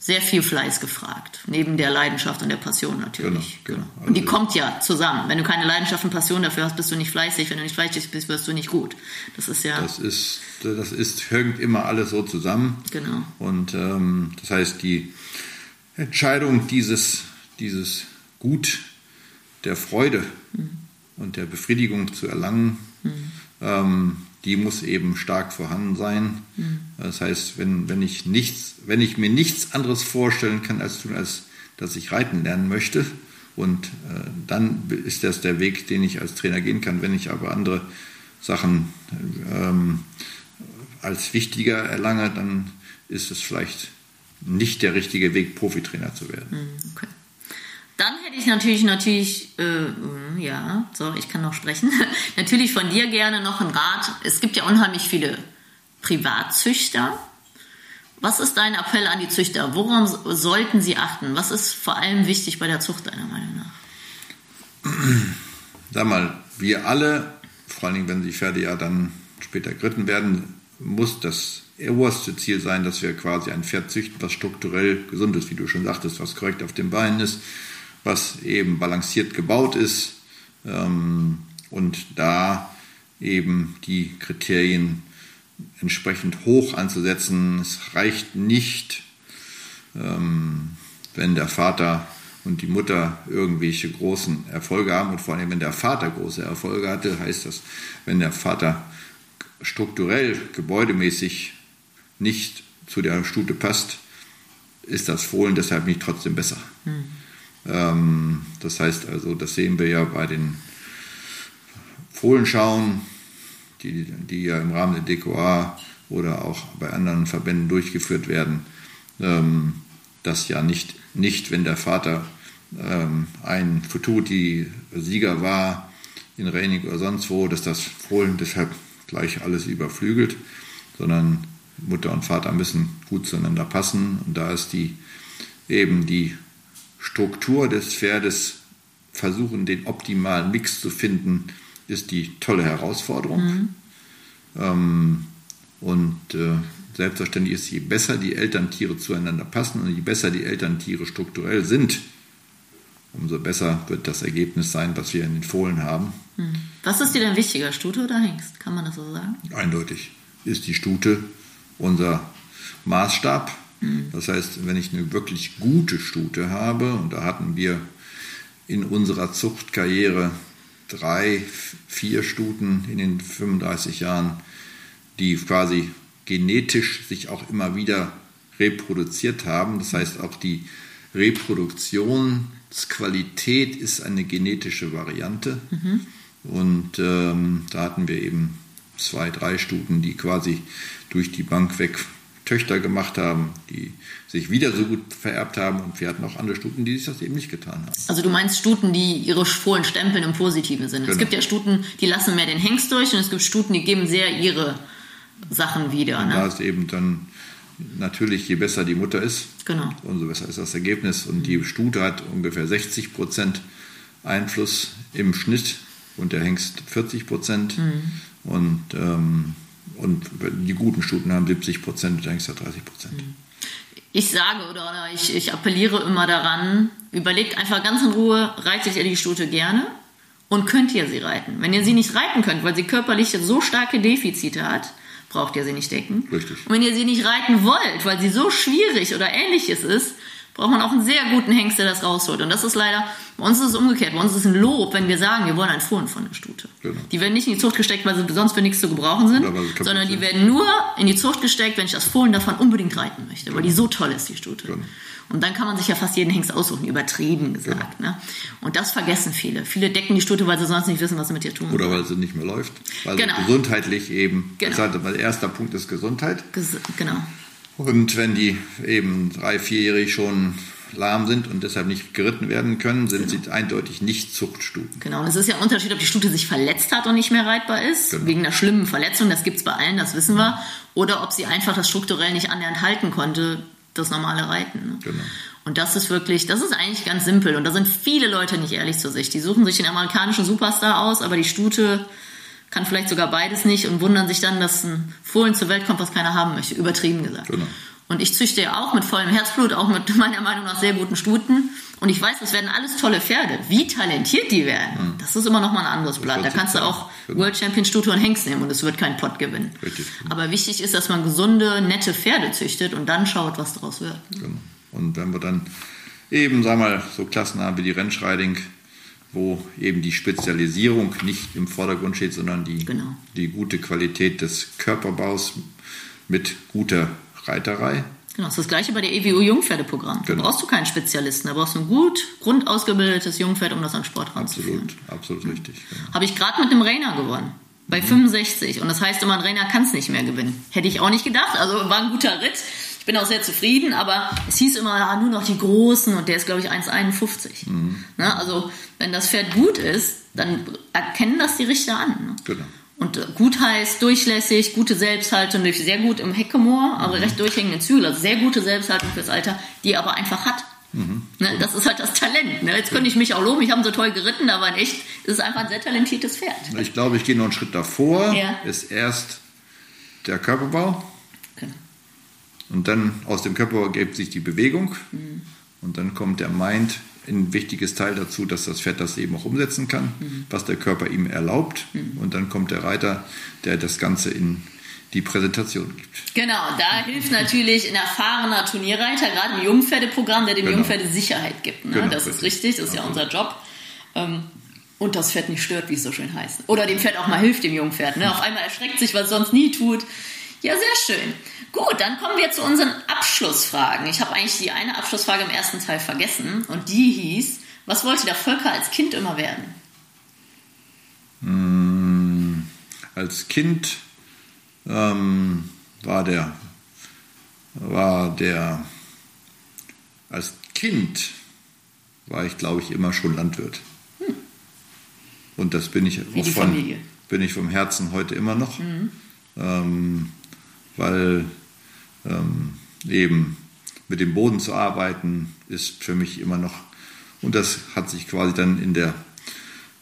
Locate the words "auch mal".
397.17-397.39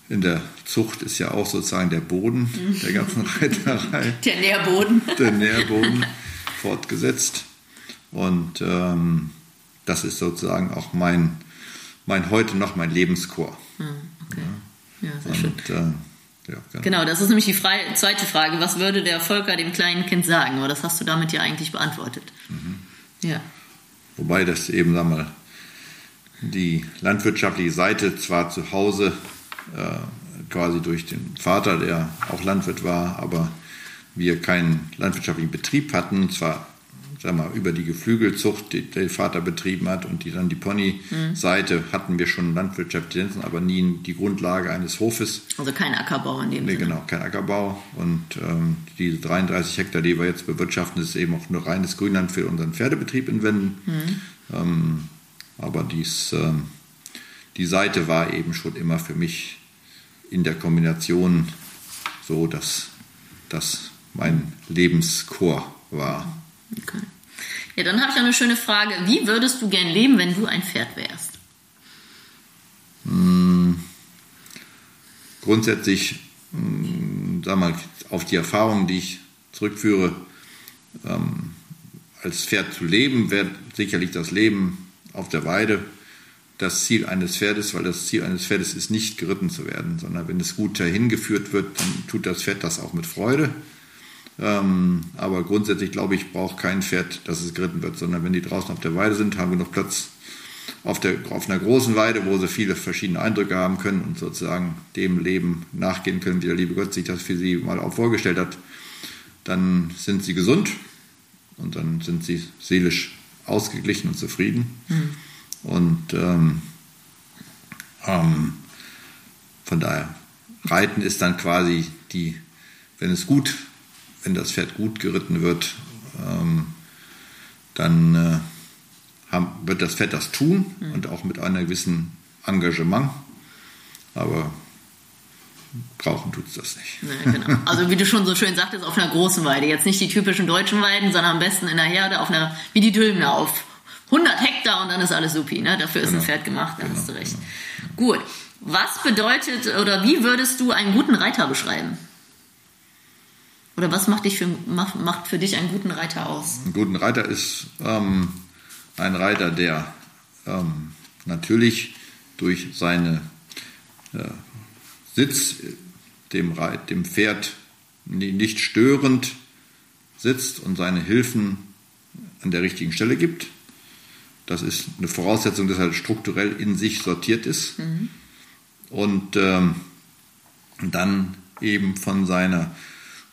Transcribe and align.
in 0.10 0.20
der 0.20 0.42
Zucht 0.66 1.04
ist 1.04 1.20
ja 1.20 1.32
auch 1.32 1.46
sozusagen 1.46 1.90
der 1.90 2.02
Boden 2.02 2.50
der 2.84 2.92
ganzen 3.02 3.26
Reiterei. 3.26 4.14
Der 4.26 4.40
Nährboden. 4.42 5.02
Der 5.18 5.32
Nährboden 5.32 6.06
fortgesetzt. 6.62 7.46
Und 8.12 8.62
ähm, 8.62 9.30
das 9.86 10.04
ist 10.04 10.20
sozusagen 10.20 10.72
auch 10.74 10.92
mein, 10.92 11.38
mein 12.06 12.30
heute 12.30 12.58
noch 12.58 12.76
mein 12.76 12.92
Lebenschor. 12.92 13.58
Hm, 13.78 13.86
okay. 14.28 14.42
Ja, 15.02 15.12
sehr 15.24 15.34
schön. 15.34 15.54
Und, 15.54 15.70
äh, 15.70 15.94
ja, 16.52 16.58
genau. 16.72 16.84
Genau, 16.84 17.06
das 17.06 17.22
ist 17.22 17.30
nämlich 17.30 17.46
die 17.46 17.54
frei- 17.54 17.94
zweite 17.96 18.26
Frage. 18.26 18.60
Was 18.60 18.80
würde 18.80 19.04
der 19.04 19.20
Volker 19.20 19.56
dem 19.56 19.72
kleinen 19.72 20.06
Kind 20.06 20.26
sagen? 20.26 20.58
Aber 20.58 20.68
das 20.68 20.84
hast 20.84 21.00
du 21.00 21.06
damit 21.06 21.32
ja 21.32 21.42
eigentlich 21.42 21.72
beantwortet. 21.72 22.24
Ja. 23.22 23.40
Wobei 24.18 24.46
das 24.46 24.70
eben, 24.70 24.94
sag 24.94 25.06
mal, 25.10 25.28
die 26.42 26.86
landwirtschaftliche 27.02 27.72
Seite 27.72 28.16
zwar 28.18 28.50
zu 28.50 28.72
Hause 28.72 29.14
äh, 29.76 30.50
quasi 30.50 30.82
durch 30.82 31.06
den 31.06 31.36
Vater, 31.40 31.78
der 31.78 32.10
auch 32.30 32.44
Landwirt 32.44 32.84
war, 32.84 33.20
aber 33.20 33.50
wir 34.16 34.42
keinen 34.42 34.90
landwirtschaftlichen 34.98 35.52
Betrieb 35.52 35.94
hatten, 35.94 36.30
zwar 36.32 36.68
sag 37.22 37.36
mal, 37.36 37.52
über 37.54 37.72
die 37.72 37.84
Geflügelzucht, 37.84 38.74
die 38.74 38.82
der 38.82 39.10
Vater 39.10 39.42
betrieben 39.42 39.88
hat 39.88 40.06
und 40.06 40.24
die 40.26 40.32
dann 40.32 40.50
die 40.50 40.56
Pony-Seite 40.56 41.84
hatten 41.92 42.18
wir 42.18 42.26
schon 42.26 42.56
landwirtschaftliche, 42.56 43.30
aber 43.44 43.62
nie 43.62 43.98
die 44.06 44.16
Grundlage 44.16 44.72
eines 44.72 45.00
Hofes. 45.00 45.44
Also 45.58 45.72
kein 45.72 45.94
Ackerbau 45.94 46.42
in 46.42 46.50
dem 46.52 46.66
Nee, 46.66 46.74
Sinne. 46.74 46.86
genau, 46.86 47.04
kein 47.06 47.22
Ackerbau. 47.22 47.82
Und 47.96 48.24
ähm, 48.42 48.78
diese 48.98 49.18
33 49.18 49.78
Hektar, 49.78 50.02
die 50.02 50.18
wir 50.18 50.26
jetzt 50.26 50.48
bewirtschaften, 50.48 51.02
ist 51.02 51.16
eben 51.16 51.36
auch 51.36 51.50
nur 51.50 51.66
reines 51.68 51.96
Grünland 51.98 52.32
für 52.32 52.48
unseren 52.48 52.74
Pferdebetrieb 52.74 53.30
in 53.30 53.44
Wenden. 53.44 54.22
Ähm, 54.52 55.10
aber 55.60 55.84
dies, 55.84 56.34
ähm, 56.34 56.64
die 57.58 57.66
Seite 57.68 58.08
war 58.08 58.34
eben 58.34 58.54
schon 58.56 58.76
immer 58.76 58.98
für 58.98 59.14
mich 59.14 59.60
in 60.32 60.44
der 60.44 60.56
Kombination 60.56 61.50
so, 62.28 62.48
dass 62.48 62.88
das 63.50 63.92
mein 64.16 64.54
Lebenschor 64.70 65.76
war. 65.92 66.41
Okay. 66.78 67.02
Ja, 67.76 67.84
dann 67.84 68.02
habe 68.02 68.12
ich 68.12 68.16
noch 68.16 68.24
eine 68.24 68.34
schöne 68.34 68.56
Frage. 68.56 68.94
Wie 69.06 69.26
würdest 69.26 69.62
du 69.62 69.70
gern 69.70 69.88
leben, 69.88 70.18
wenn 70.18 70.36
du 70.36 70.46
ein 70.46 70.62
Pferd 70.62 70.96
wärst? 70.96 71.32
grundsätzlich, 75.42 76.20
mh, 76.52 77.44
sag 77.44 77.58
mal, 77.58 77.76
auf 78.10 78.26
die 78.26 78.36
Erfahrungen, 78.36 78.88
die 78.88 79.00
ich 79.00 79.20
zurückführe, 79.52 80.16
ähm, 81.06 81.52
als 82.22 82.46
Pferd 82.46 82.74
zu 82.74 82.86
leben, 82.86 83.32
wäre 83.32 83.50
sicherlich 83.76 84.12
das 84.12 84.32
Leben 84.32 84.90
auf 85.14 85.30
der 85.30 85.44
Weide 85.46 85.84
das 86.58 86.86
Ziel 86.86 87.08
eines 87.08 87.38
Pferdes, 87.38 87.74
weil 87.74 87.84
das 87.84 88.06
Ziel 88.06 88.24
eines 88.24 88.46
Pferdes 88.46 88.76
ist 88.76 88.92
nicht 88.92 89.18
geritten 89.18 89.50
zu 89.50 89.66
werden, 89.66 89.98
sondern 89.98 90.28
wenn 90.28 90.40
es 90.40 90.56
gut 90.56 90.80
dahin 90.80 91.10
geführt 91.10 91.54
wird, 91.54 91.80
dann 91.80 92.08
tut 92.08 92.28
das 92.28 92.44
Pferd 92.44 92.64
das 92.64 92.80
auch 92.80 92.94
mit 92.94 93.08
Freude. 93.08 93.50
Ähm, 94.40 95.02
aber 95.18 95.44
grundsätzlich 95.44 95.92
glaube 95.92 96.16
ich, 96.16 96.32
braucht 96.32 96.58
kein 96.58 96.82
Pferd, 96.82 97.22
dass 97.28 97.42
es 97.42 97.54
geritten 97.54 97.84
wird, 97.84 97.98
sondern 97.98 98.24
wenn 98.24 98.34
die 98.34 98.42
draußen 98.42 98.72
auf 98.72 98.80
der 98.80 98.96
Weide 98.96 99.16
sind, 99.16 99.38
haben 99.38 99.52
wir 99.52 99.58
noch 99.58 99.72
Platz 99.72 100.10
auf, 100.84 101.00
der, 101.00 101.16
auf 101.30 101.50
einer 101.50 101.60
großen 101.60 101.96
Weide, 101.96 102.26
wo 102.26 102.38
sie 102.38 102.48
viele 102.48 102.76
verschiedene 102.76 103.22
Eindrücke 103.22 103.56
haben 103.56 103.78
können 103.78 104.02
und 104.02 104.18
sozusagen 104.18 104.76
dem 104.96 105.20
Leben 105.20 105.66
nachgehen 105.74 106.20
können, 106.20 106.42
wie 106.42 106.48
der 106.48 106.56
liebe 106.56 106.74
Gott 106.74 106.94
sich 106.94 107.04
das 107.04 107.22
für 107.22 107.38
sie 107.38 107.58
mal 107.58 107.80
auch 107.80 107.94
vorgestellt 107.94 108.38
hat, 108.38 108.58
dann 109.44 109.92
sind 109.98 110.24
sie 110.24 110.34
gesund 110.34 110.72
und 111.58 111.76
dann 111.76 112.02
sind 112.02 112.24
sie 112.24 112.44
seelisch 112.60 113.16
ausgeglichen 113.46 114.10
und 114.10 114.18
zufrieden. 114.18 114.66
Und 115.64 116.14
ähm, 116.14 116.62
ähm, 118.06 118.54
von 119.64 119.80
daher, 119.80 120.16
Reiten 120.66 121.02
ist 121.02 121.22
dann 121.22 121.38
quasi 121.38 121.86
die, 122.12 122.36
wenn 123.00 123.12
es 123.12 123.26
gut, 123.26 123.56
wenn 124.24 124.34
das 124.34 124.52
Pferd 124.52 124.76
gut 124.76 125.00
geritten 125.00 125.42
wird, 125.42 125.74
ähm, 126.26 126.68
dann 127.74 128.16
äh, 128.16 129.32
haben, 129.34 129.48
wird 129.66 129.82
das 129.82 129.96
Pferd 129.96 130.14
das 130.14 130.32
tun 130.32 130.76
und 130.94 131.08
auch 131.08 131.24
mit 131.24 131.40
einer 131.40 131.62
gewissen 131.64 132.12
Engagement. 132.46 133.10
Aber 134.14 134.52
brauchen 135.98 136.32
tut 136.34 136.48
es 136.48 136.56
das 136.56 136.76
nicht. 136.76 137.00
Ja, 137.26 137.32
genau. 137.32 137.58
Also 137.66 137.90
wie 137.90 137.96
du 137.96 138.06
schon 138.06 138.26
so 138.26 138.36
schön 138.36 138.56
sagtest, 138.56 138.84
auf 138.84 138.98
einer 138.98 139.08
großen 139.10 139.46
Weide. 139.46 139.68
Jetzt 139.68 139.86
nicht 139.86 140.02
die 140.02 140.10
typischen 140.10 140.48
deutschen 140.48 140.82
Weiden, 140.82 141.14
sondern 141.14 141.32
am 141.32 141.40
besten 141.40 141.68
in 141.70 141.78
der 141.78 141.86
Herde, 141.86 142.20
auf 142.20 142.30
einer, 142.30 142.56
wie 142.74 142.82
die 142.82 142.92
Dülmner, 142.92 143.34
auf 143.34 143.64
100 144.12 144.42
Hektar 144.42 144.82
und 144.84 144.90
dann 144.90 145.00
ist 145.00 145.14
alles 145.14 145.34
supi. 145.34 145.62
Ne? 145.62 145.78
Dafür 145.78 146.02
ist 146.02 146.10
ein 146.10 146.14
Genau. 146.16 146.24
Pferd 146.26 146.44
gemacht, 146.44 146.74
da 146.80 146.84
Genau, 146.88 146.98
hast 147.00 147.08
du 147.08 147.14
recht. 147.14 147.36
Gut. 147.96 148.20
Was 148.60 149.02
bedeutet 149.02 149.76
oder 149.78 150.04
wie 150.04 150.24
würdest 150.24 150.60
du 150.60 150.72
einen 150.72 150.94
guten 150.94 151.16
Reiter 151.16 151.48
beschreiben? 151.48 151.98
Oder 153.82 153.92
was 153.92 154.08
macht, 154.08 154.26
dich 154.26 154.38
für, 154.38 154.48
macht, 154.68 155.26
für 155.26 155.40
dich 155.40 155.56
einen 155.56 155.70
guten 155.70 155.90
Reiter 155.90 156.30
aus? 156.30 156.60
Ein 156.68 156.74
guter 156.74 157.02
Reiter 157.02 157.26
ist 157.26 157.66
ähm, 157.84 158.28
ein 158.96 159.16
Reiter, 159.16 159.50
der 159.50 159.92
ähm, 160.46 160.92
natürlich 161.26 161.96
durch 162.38 162.68
seine 162.76 163.22
äh, 164.14 164.20
Sitz 165.16 165.56
dem, 166.32 166.52
Reit, 166.52 166.92
dem 166.92 167.06
Pferd 167.06 167.54
ni- 168.06 168.32
nicht 168.32 168.60
störend 168.60 169.32
sitzt 170.16 170.60
und 170.60 170.76
seine 170.76 171.02
Hilfen 171.02 171.58
an 172.44 172.52
der 172.52 172.62
richtigen 172.62 172.92
Stelle 172.92 173.16
gibt. 173.16 173.48
Das 174.46 174.62
ist 174.62 174.90
eine 175.00 175.08
Voraussetzung, 175.08 175.68
dass 175.68 175.80
er 175.80 175.92
strukturell 175.92 176.52
in 176.52 176.78
sich 176.78 177.02
sortiert 177.02 177.48
ist. 177.48 177.80
Und 178.92 179.36
ähm, 179.38 179.74
dann 180.84 181.34
eben 181.62 181.98
von 181.98 182.28
seiner 182.28 182.70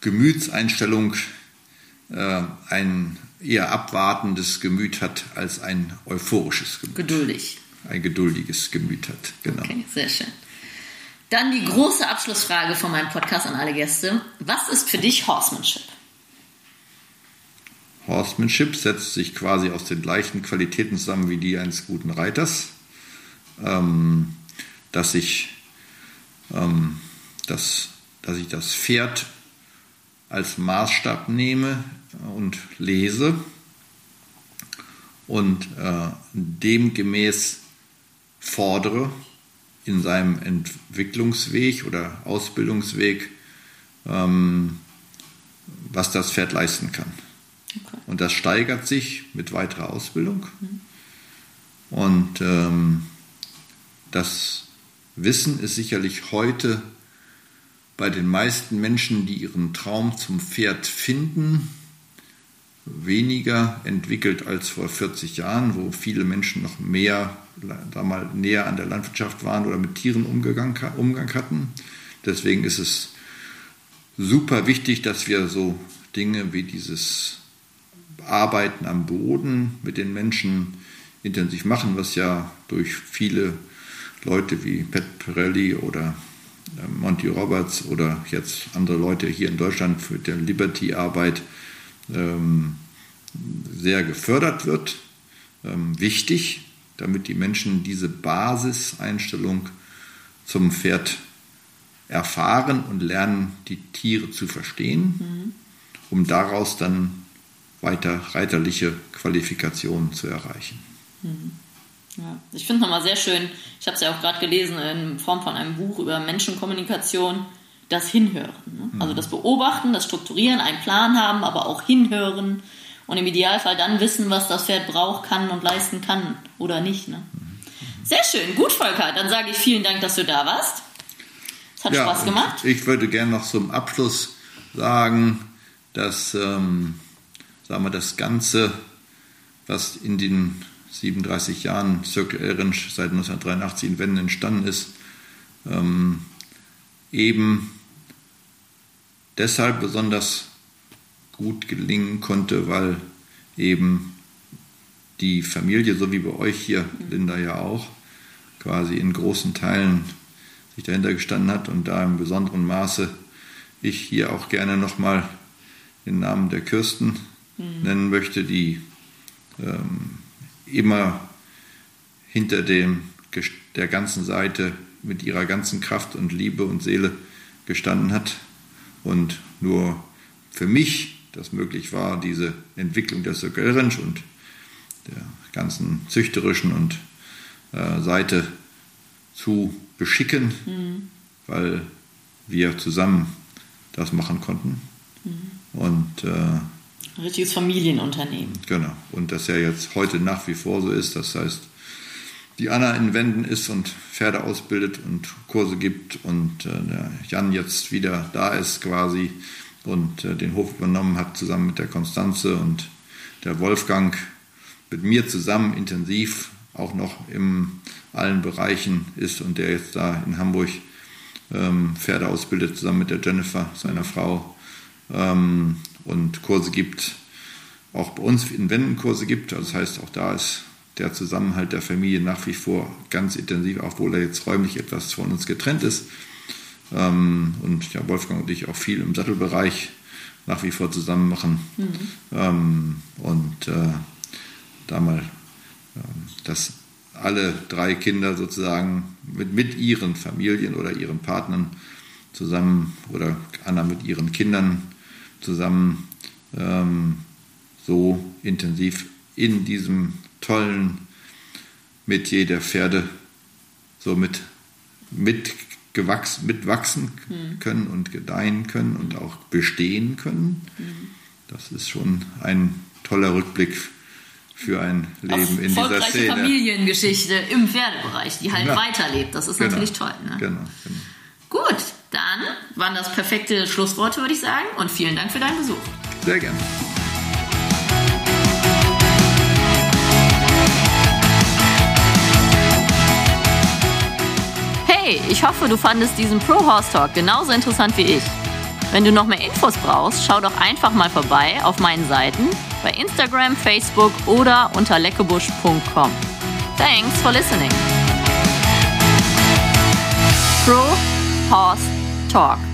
Gemütseinstellung 0.00 1.14
äh, 2.10 2.42
ein 2.68 3.16
eher 3.40 3.70
abwartendes 3.70 4.60
Gemüt 4.60 5.00
hat 5.00 5.24
als 5.34 5.60
ein 5.60 5.92
euphorisches 6.06 6.80
Gemüt, 6.80 6.96
Geduldig. 6.96 7.58
ein 7.88 8.02
geduldiges 8.02 8.70
Gemüt 8.70 9.08
hat. 9.08 9.32
Genau. 9.42 9.62
Okay, 9.62 9.84
sehr 9.92 10.08
schön. 10.08 10.26
Dann 11.30 11.52
die 11.52 11.64
große 11.64 12.08
Abschlussfrage 12.08 12.74
von 12.74 12.90
meinem 12.90 13.10
Podcast 13.10 13.46
an 13.46 13.54
alle 13.54 13.74
Gäste. 13.74 14.22
Was 14.40 14.68
ist 14.70 14.88
für 14.88 14.98
dich 14.98 15.26
Horsemanship? 15.26 15.82
Horsemanship 18.06 18.74
setzt 18.74 19.12
sich 19.12 19.34
quasi 19.34 19.70
aus 19.70 19.84
den 19.84 20.00
gleichen 20.00 20.42
Qualitäten 20.42 20.96
zusammen 20.96 21.28
wie 21.28 21.36
die 21.36 21.58
eines 21.58 21.86
guten 21.86 22.10
Reiters, 22.10 22.68
ähm, 23.62 24.34
dass 24.92 25.14
ich 25.14 25.50
ähm, 26.54 26.98
das, 27.46 27.90
dass 28.22 28.38
ich 28.38 28.48
das 28.48 28.74
Pferd 28.74 29.26
als 30.28 30.58
Maßstab 30.58 31.28
nehme 31.28 31.82
und 32.34 32.58
lese 32.78 33.34
und 35.26 35.68
äh, 35.78 36.08
demgemäß 36.32 37.60
fordere 38.40 39.10
in 39.84 40.02
seinem 40.02 40.38
Entwicklungsweg 40.42 41.86
oder 41.86 42.20
Ausbildungsweg, 42.24 43.30
ähm, 44.06 44.78
was 45.92 46.12
das 46.12 46.30
Pferd 46.30 46.52
leisten 46.52 46.92
kann. 46.92 47.12
Okay. 47.74 47.98
Und 48.06 48.20
das 48.20 48.32
steigert 48.32 48.86
sich 48.86 49.24
mit 49.34 49.52
weiterer 49.52 49.92
Ausbildung. 49.92 50.46
Und 51.90 52.40
ähm, 52.40 53.06
das 54.10 54.64
Wissen 55.16 55.60
ist 55.60 55.74
sicherlich 55.74 56.32
heute 56.32 56.82
bei 57.98 58.08
den 58.10 58.28
meisten 58.28 58.80
Menschen, 58.80 59.26
die 59.26 59.34
ihren 59.34 59.74
Traum 59.74 60.16
zum 60.16 60.40
Pferd 60.40 60.86
finden, 60.86 61.68
weniger 62.86 63.80
entwickelt 63.84 64.46
als 64.46 64.70
vor 64.70 64.88
40 64.88 65.36
Jahren, 65.36 65.74
wo 65.74 65.90
viele 65.90 66.24
Menschen 66.24 66.62
noch 66.62 66.78
mehr 66.78 67.36
da 67.90 68.02
mal 68.04 68.30
näher 68.32 68.68
an 68.68 68.76
der 68.76 68.86
Landwirtschaft 68.86 69.44
waren 69.44 69.66
oder 69.66 69.76
mit 69.78 69.96
Tieren 69.96 70.24
Umgang, 70.24 70.78
Umgang 70.96 71.34
hatten. 71.34 71.72
Deswegen 72.24 72.62
ist 72.62 72.78
es 72.78 73.10
super 74.16 74.68
wichtig, 74.68 75.02
dass 75.02 75.26
wir 75.26 75.48
so 75.48 75.76
Dinge 76.14 76.52
wie 76.52 76.62
dieses 76.62 77.38
Arbeiten 78.26 78.86
am 78.86 79.06
Boden 79.06 79.72
mit 79.82 79.98
den 79.98 80.14
Menschen 80.14 80.74
intensiv 81.24 81.64
machen, 81.64 81.96
was 81.96 82.14
ja 82.14 82.52
durch 82.68 82.94
viele 82.94 83.54
Leute 84.22 84.64
wie 84.64 84.84
Pat 84.84 85.18
Pirelli 85.18 85.74
oder 85.74 86.14
Monty 86.86 87.28
Roberts 87.28 87.86
oder 87.86 88.24
jetzt 88.30 88.68
andere 88.74 88.96
Leute 88.96 89.26
hier 89.26 89.48
in 89.48 89.56
Deutschland 89.56 90.00
für 90.00 90.18
der 90.18 90.36
Liberty-Arbeit 90.36 91.42
ähm, 92.14 92.76
sehr 93.76 94.04
gefördert 94.04 94.66
wird. 94.66 94.96
Ähm, 95.64 95.98
wichtig, 95.98 96.66
damit 96.96 97.28
die 97.28 97.34
Menschen 97.34 97.82
diese 97.82 98.08
Basiseinstellung 98.08 99.68
zum 100.44 100.70
Pferd 100.70 101.18
erfahren 102.08 102.84
und 102.84 103.02
lernen, 103.02 103.52
die 103.68 103.76
Tiere 103.92 104.30
zu 104.30 104.46
verstehen, 104.46 105.54
um 106.10 106.26
daraus 106.26 106.76
dann 106.78 107.22
weiter 107.80 108.20
reiterliche 108.32 108.94
Qualifikationen 109.12 110.12
zu 110.12 110.26
erreichen. 110.26 110.78
Ja, 112.18 112.36
ich 112.52 112.66
finde 112.66 112.82
es 112.82 112.88
nochmal 112.88 113.02
sehr 113.02 113.16
schön, 113.16 113.48
ich 113.80 113.86
habe 113.86 113.94
es 113.94 114.00
ja 114.00 114.10
auch 114.10 114.20
gerade 114.20 114.40
gelesen 114.40 114.78
in 114.78 115.18
Form 115.20 115.42
von 115.42 115.54
einem 115.54 115.76
Buch 115.76 116.00
über 116.00 116.18
Menschenkommunikation, 116.18 117.46
das 117.88 118.08
Hinhören. 118.08 118.52
Ne? 118.66 118.90
Mhm. 118.92 119.00
Also 119.00 119.14
das 119.14 119.28
Beobachten, 119.28 119.92
das 119.92 120.04
Strukturieren, 120.04 120.60
einen 120.60 120.80
Plan 120.80 121.16
haben, 121.16 121.44
aber 121.44 121.66
auch 121.66 121.82
hinhören 121.82 122.62
und 123.06 123.16
im 123.16 123.26
Idealfall 123.26 123.76
dann 123.76 124.00
wissen, 124.00 124.30
was 124.30 124.48
das 124.48 124.64
Pferd 124.64 124.88
braucht, 124.88 125.28
kann 125.28 125.48
und 125.48 125.62
leisten 125.62 126.00
kann 126.00 126.36
oder 126.58 126.80
nicht. 126.80 127.06
Ne? 127.06 127.22
Mhm. 127.32 128.04
Sehr 128.04 128.24
schön, 128.24 128.56
gut 128.56 128.72
Volker, 128.72 129.12
dann 129.12 129.28
sage 129.28 129.50
ich 129.50 129.56
vielen 129.56 129.84
Dank, 129.84 130.00
dass 130.00 130.16
du 130.16 130.24
da 130.24 130.44
warst. 130.44 130.82
Es 131.76 131.84
hat 131.84 131.92
ja, 131.92 132.02
Spaß 132.02 132.24
gemacht. 132.24 132.64
Ich 132.64 132.84
würde 132.86 133.08
gerne 133.08 133.30
noch 133.30 133.44
zum 133.44 133.70
Abschluss 133.70 134.34
sagen, 134.74 135.48
dass 135.92 136.34
ähm, 136.34 136.98
sagen 137.68 137.84
wir, 137.84 137.90
das 137.90 138.16
Ganze, 138.16 138.72
was 139.68 139.94
in 139.96 140.18
den 140.18 140.64
37 140.90 141.64
Jahren 141.64 142.04
Circle 142.04 142.56
Ranch 142.58 142.90
seit 142.94 143.10
1983 143.10 143.90
in 143.90 143.98
Wenden 143.98 144.16
entstanden 144.18 144.66
ist, 144.66 144.90
ähm, 145.66 146.20
eben 147.12 147.70
deshalb 149.36 149.80
besonders 149.80 150.48
gut 151.32 151.68
gelingen 151.68 152.20
konnte, 152.20 152.68
weil 152.68 152.96
eben 153.56 154.14
die 155.20 155.42
Familie, 155.42 155.94
so 155.94 156.12
wie 156.12 156.18
bei 156.18 156.30
euch 156.30 156.60
hier, 156.60 156.84
Linda 157.10 157.38
ja 157.38 157.56
auch, 157.56 157.88
quasi 158.60 158.96
in 158.96 159.12
großen 159.12 159.54
Teilen 159.54 160.04
sich 160.74 160.84
dahinter 160.84 161.12
gestanden 161.12 161.50
hat 161.50 161.68
und 161.68 161.88
da 161.88 162.04
im 162.04 162.18
besonderen 162.18 162.66
Maße 162.66 163.10
ich 163.82 164.00
hier 164.00 164.32
auch 164.32 164.48
gerne 164.48 164.76
nochmal 164.76 165.28
den 166.06 166.20
Namen 166.20 166.48
der 166.50 166.60
Kirsten 166.60 167.16
mhm. 167.56 167.82
nennen 167.82 168.10
möchte, 168.10 168.44
die 168.44 168.80
ähm, 169.60 170.18
immer 170.72 171.28
hinter 172.28 172.62
dem, 172.62 173.02
der 173.76 173.88
ganzen 173.88 174.24
Seite 174.24 174.72
mit 175.02 175.22
ihrer 175.22 175.46
ganzen 175.46 175.80
Kraft 175.80 176.14
und 176.14 176.32
Liebe 176.32 176.64
und 176.64 176.82
Seele 176.82 177.12
gestanden 177.66 178.12
hat 178.12 178.36
und 179.04 179.38
nur 179.60 180.02
für 180.50 180.66
mich 180.66 181.18
das 181.32 181.52
möglich 181.52 181.92
war, 181.92 182.18
diese 182.20 182.52
Entwicklung 182.76 183.22
der 183.22 183.34
Circle 183.34 183.76
Ranch 183.76 183.98
und 183.98 184.22
der 185.06 185.22
ganzen 185.52 186.00
züchterischen 186.08 186.72
und 186.72 186.98
äh, 187.72 188.00
Seite 188.00 188.46
zu 189.34 189.74
beschicken, 189.98 190.52
mhm. 190.66 191.08
weil 191.46 191.82
wir 192.48 192.76
zusammen 192.78 193.26
das 193.92 194.12
machen 194.12 194.40
konnten. 194.40 194.80
Mhm. 195.24 195.50
Und 195.74 196.24
äh, 196.24 196.60
ein 197.18 197.24
richtiges 197.24 197.52
Familienunternehmen. 197.52 198.52
Genau. 198.66 198.92
Und 199.12 199.32
das 199.32 199.48
ja 199.48 199.56
jetzt 199.56 199.94
heute 199.96 200.18
nach 200.18 200.46
wie 200.46 200.54
vor 200.54 200.80
so 200.80 200.90
ist. 200.90 201.16
Das 201.16 201.34
heißt, 201.34 201.62
die 202.58 202.70
Anna 202.70 202.92
in 202.92 203.12
Wenden 203.12 203.44
ist 203.44 203.68
und 203.68 203.88
Pferde 203.88 204.44
ausbildet 204.44 205.00
und 205.04 205.28
Kurse 205.48 205.76
gibt 205.76 206.18
und 206.24 206.64
äh, 206.66 206.70
der 206.70 207.10
Jan 207.28 207.52
jetzt 207.52 207.92
wieder 207.92 208.30
da 208.32 208.50
ist 208.50 208.80
quasi 208.80 209.30
und 209.84 210.24
äh, 210.24 210.34
den 210.34 210.54
Hof 210.54 210.72
übernommen 210.78 211.16
hat 211.16 211.36
zusammen 211.36 211.66
mit 211.66 211.78
der 211.78 211.86
Konstanze 211.86 212.56
und 212.56 212.88
der 213.44 213.60
Wolfgang 213.60 214.16
mit 214.90 215.02
mir 215.02 215.28
zusammen 215.28 215.76
intensiv 215.76 216.50
auch 216.74 216.94
noch 216.94 217.28
in 217.28 217.68
allen 218.12 218.42
Bereichen 218.42 219.06
ist 219.16 219.40
und 219.40 219.58
der 219.58 219.70
jetzt 219.70 219.96
da 219.96 220.22
in 220.26 220.38
Hamburg 220.38 220.68
ähm, 221.52 221.94
Pferde 221.96 222.28
ausbildet 222.28 222.76
zusammen 222.76 223.00
mit 223.00 223.10
der 223.10 223.20
Jennifer, 223.20 223.70
seiner 223.74 224.04
Frau 224.04 224.56
ähm, 225.12 225.76
und 226.04 226.42
Kurse 226.42 226.70
gibt, 226.70 227.16
auch 227.92 228.10
bei 228.10 228.22
uns 228.22 228.50
in 228.50 228.70
Wänden 228.70 228.96
Kurse 228.96 229.26
gibt. 229.26 229.52
Also 229.52 229.72
das 229.72 229.74
heißt, 229.74 230.00
auch 230.02 230.10
da 230.10 230.32
ist 230.32 230.64
der 230.98 231.12
Zusammenhalt 231.12 231.72
der 231.72 231.82
Familie 231.82 232.20
nach 232.20 232.46
wie 232.46 232.54
vor 232.54 232.92
ganz 233.10 233.36
intensiv, 233.36 233.78
obwohl 233.82 234.14
er 234.14 234.22
jetzt 234.22 234.46
räumlich 234.46 234.76
etwas 234.76 235.12
von 235.12 235.30
uns 235.30 235.46
getrennt 235.46 235.82
ist. 235.82 236.06
Ähm, 236.94 237.54
und 237.62 237.92
ja, 237.92 238.06
Wolfgang 238.08 238.42
und 238.42 238.50
ich 238.50 238.68
auch 238.68 238.76
viel 238.76 239.00
im 239.00 239.14
Sattelbereich 239.14 239.90
nach 240.46 240.62
wie 240.62 240.70
vor 240.70 240.90
zusammen 240.90 241.28
machen. 241.28 241.60
Mhm. 241.76 241.88
Ähm, 242.32 242.96
und 243.18 243.68
äh, 243.68 243.92
da 244.86 245.00
mal, 245.00 245.18
äh, 245.18 246.00
dass 246.44 246.72
alle 247.12 247.54
drei 247.68 247.94
Kinder 247.94 248.36
sozusagen 248.36 249.16
mit, 249.22 249.52
mit 249.52 249.76
ihren 249.76 250.16
Familien 250.16 250.74
oder 250.74 250.92
ihren 250.92 251.18
Partnern 251.18 251.70
zusammen 252.32 252.96
oder 253.10 253.36
Anna 253.64 253.82
mit 253.82 254.04
ihren 254.04 254.32
Kindern 254.32 254.82
zusammen 255.40 256.08
ähm, 256.56 257.18
so 257.86 258.22
intensiv 258.42 259.06
in 259.36 259.64
diesem 259.64 260.14
tollen 260.40 260.98
Metier 262.06 262.46
der 262.46 262.60
Pferde 262.60 263.08
so 263.98 264.16
mit, 264.16 264.40
mit 265.10 265.54
gewachsen, 265.92 266.46
mitwachsen 266.46 267.12
mhm. 267.28 267.58
können 267.60 267.86
und 267.88 268.12
gedeihen 268.12 268.66
können 268.66 268.96
und 268.96 269.16
auch 269.16 269.36
bestehen 269.36 270.16
können. 270.16 270.62
Mhm. 270.78 271.10
Das 271.48 271.72
ist 271.72 271.88
schon 271.88 272.24
ein 272.42 272.74
toller 273.04 273.34
Rückblick 273.34 273.76
für 274.54 274.80
ein 274.80 275.06
Leben 275.22 275.34
Auf 275.34 275.62
in 275.62 275.68
dieser 275.68 276.02
Szene. 276.02 276.26
Familiengeschichte 276.28 277.34
im 277.50 277.68
Pferdebereich, 277.68 278.38
die 278.38 278.52
halt 278.52 278.66
ja. 278.66 278.76
weiterlebt. 278.76 279.34
Das 279.34 279.48
ist 279.48 279.58
genau. 279.58 279.70
natürlich 279.70 279.92
toll. 279.92 280.12
Ne? 280.24 280.36
Genau, 280.38 280.60
genau. 280.84 281.00
Gut, 281.48 281.76
dann 282.10 282.56
waren 282.74 282.94
das 282.94 283.12
perfekte 283.12 283.66
Schlussworte, 283.66 284.20
würde 284.20 284.34
ich 284.34 284.40
sagen. 284.40 284.66
Und 284.76 284.90
vielen 284.90 285.16
Dank 285.16 285.30
für 285.30 285.38
deinen 285.38 285.58
Besuch. 285.58 285.76
Sehr 286.24 286.38
gerne. 286.38 286.58
Hey, 294.86 295.22
ich 295.30 295.42
hoffe, 295.42 295.68
du 295.68 295.78
fandest 295.78 296.18
diesen 296.18 296.38
Pro 296.38 296.64
Horse 296.66 296.92
Talk 296.92 297.14
genauso 297.14 297.52
interessant 297.52 297.96
wie 297.96 298.02
ich. 298.02 298.22
Wenn 298.92 299.04
du 299.04 299.12
noch 299.12 299.26
mehr 299.26 299.40
Infos 299.40 299.74
brauchst, 299.78 300.24
schau 300.26 300.40
doch 300.40 300.54
einfach 300.60 300.92
mal 300.92 301.08
vorbei 301.08 301.58
auf 301.62 301.78
meinen 301.78 302.06
Seiten 302.08 302.48
bei 302.82 302.90
Instagram, 302.90 303.56
Facebook 303.56 304.12
oder 304.26 304.70
unter 304.74 304.98
leckebusch.com. 304.98 306.10
Thanks 306.76 307.20
for 307.22 307.32
listening. 307.32 307.70
Pro 310.64 311.17
Horse 311.50 311.88
Talk. 312.30 312.67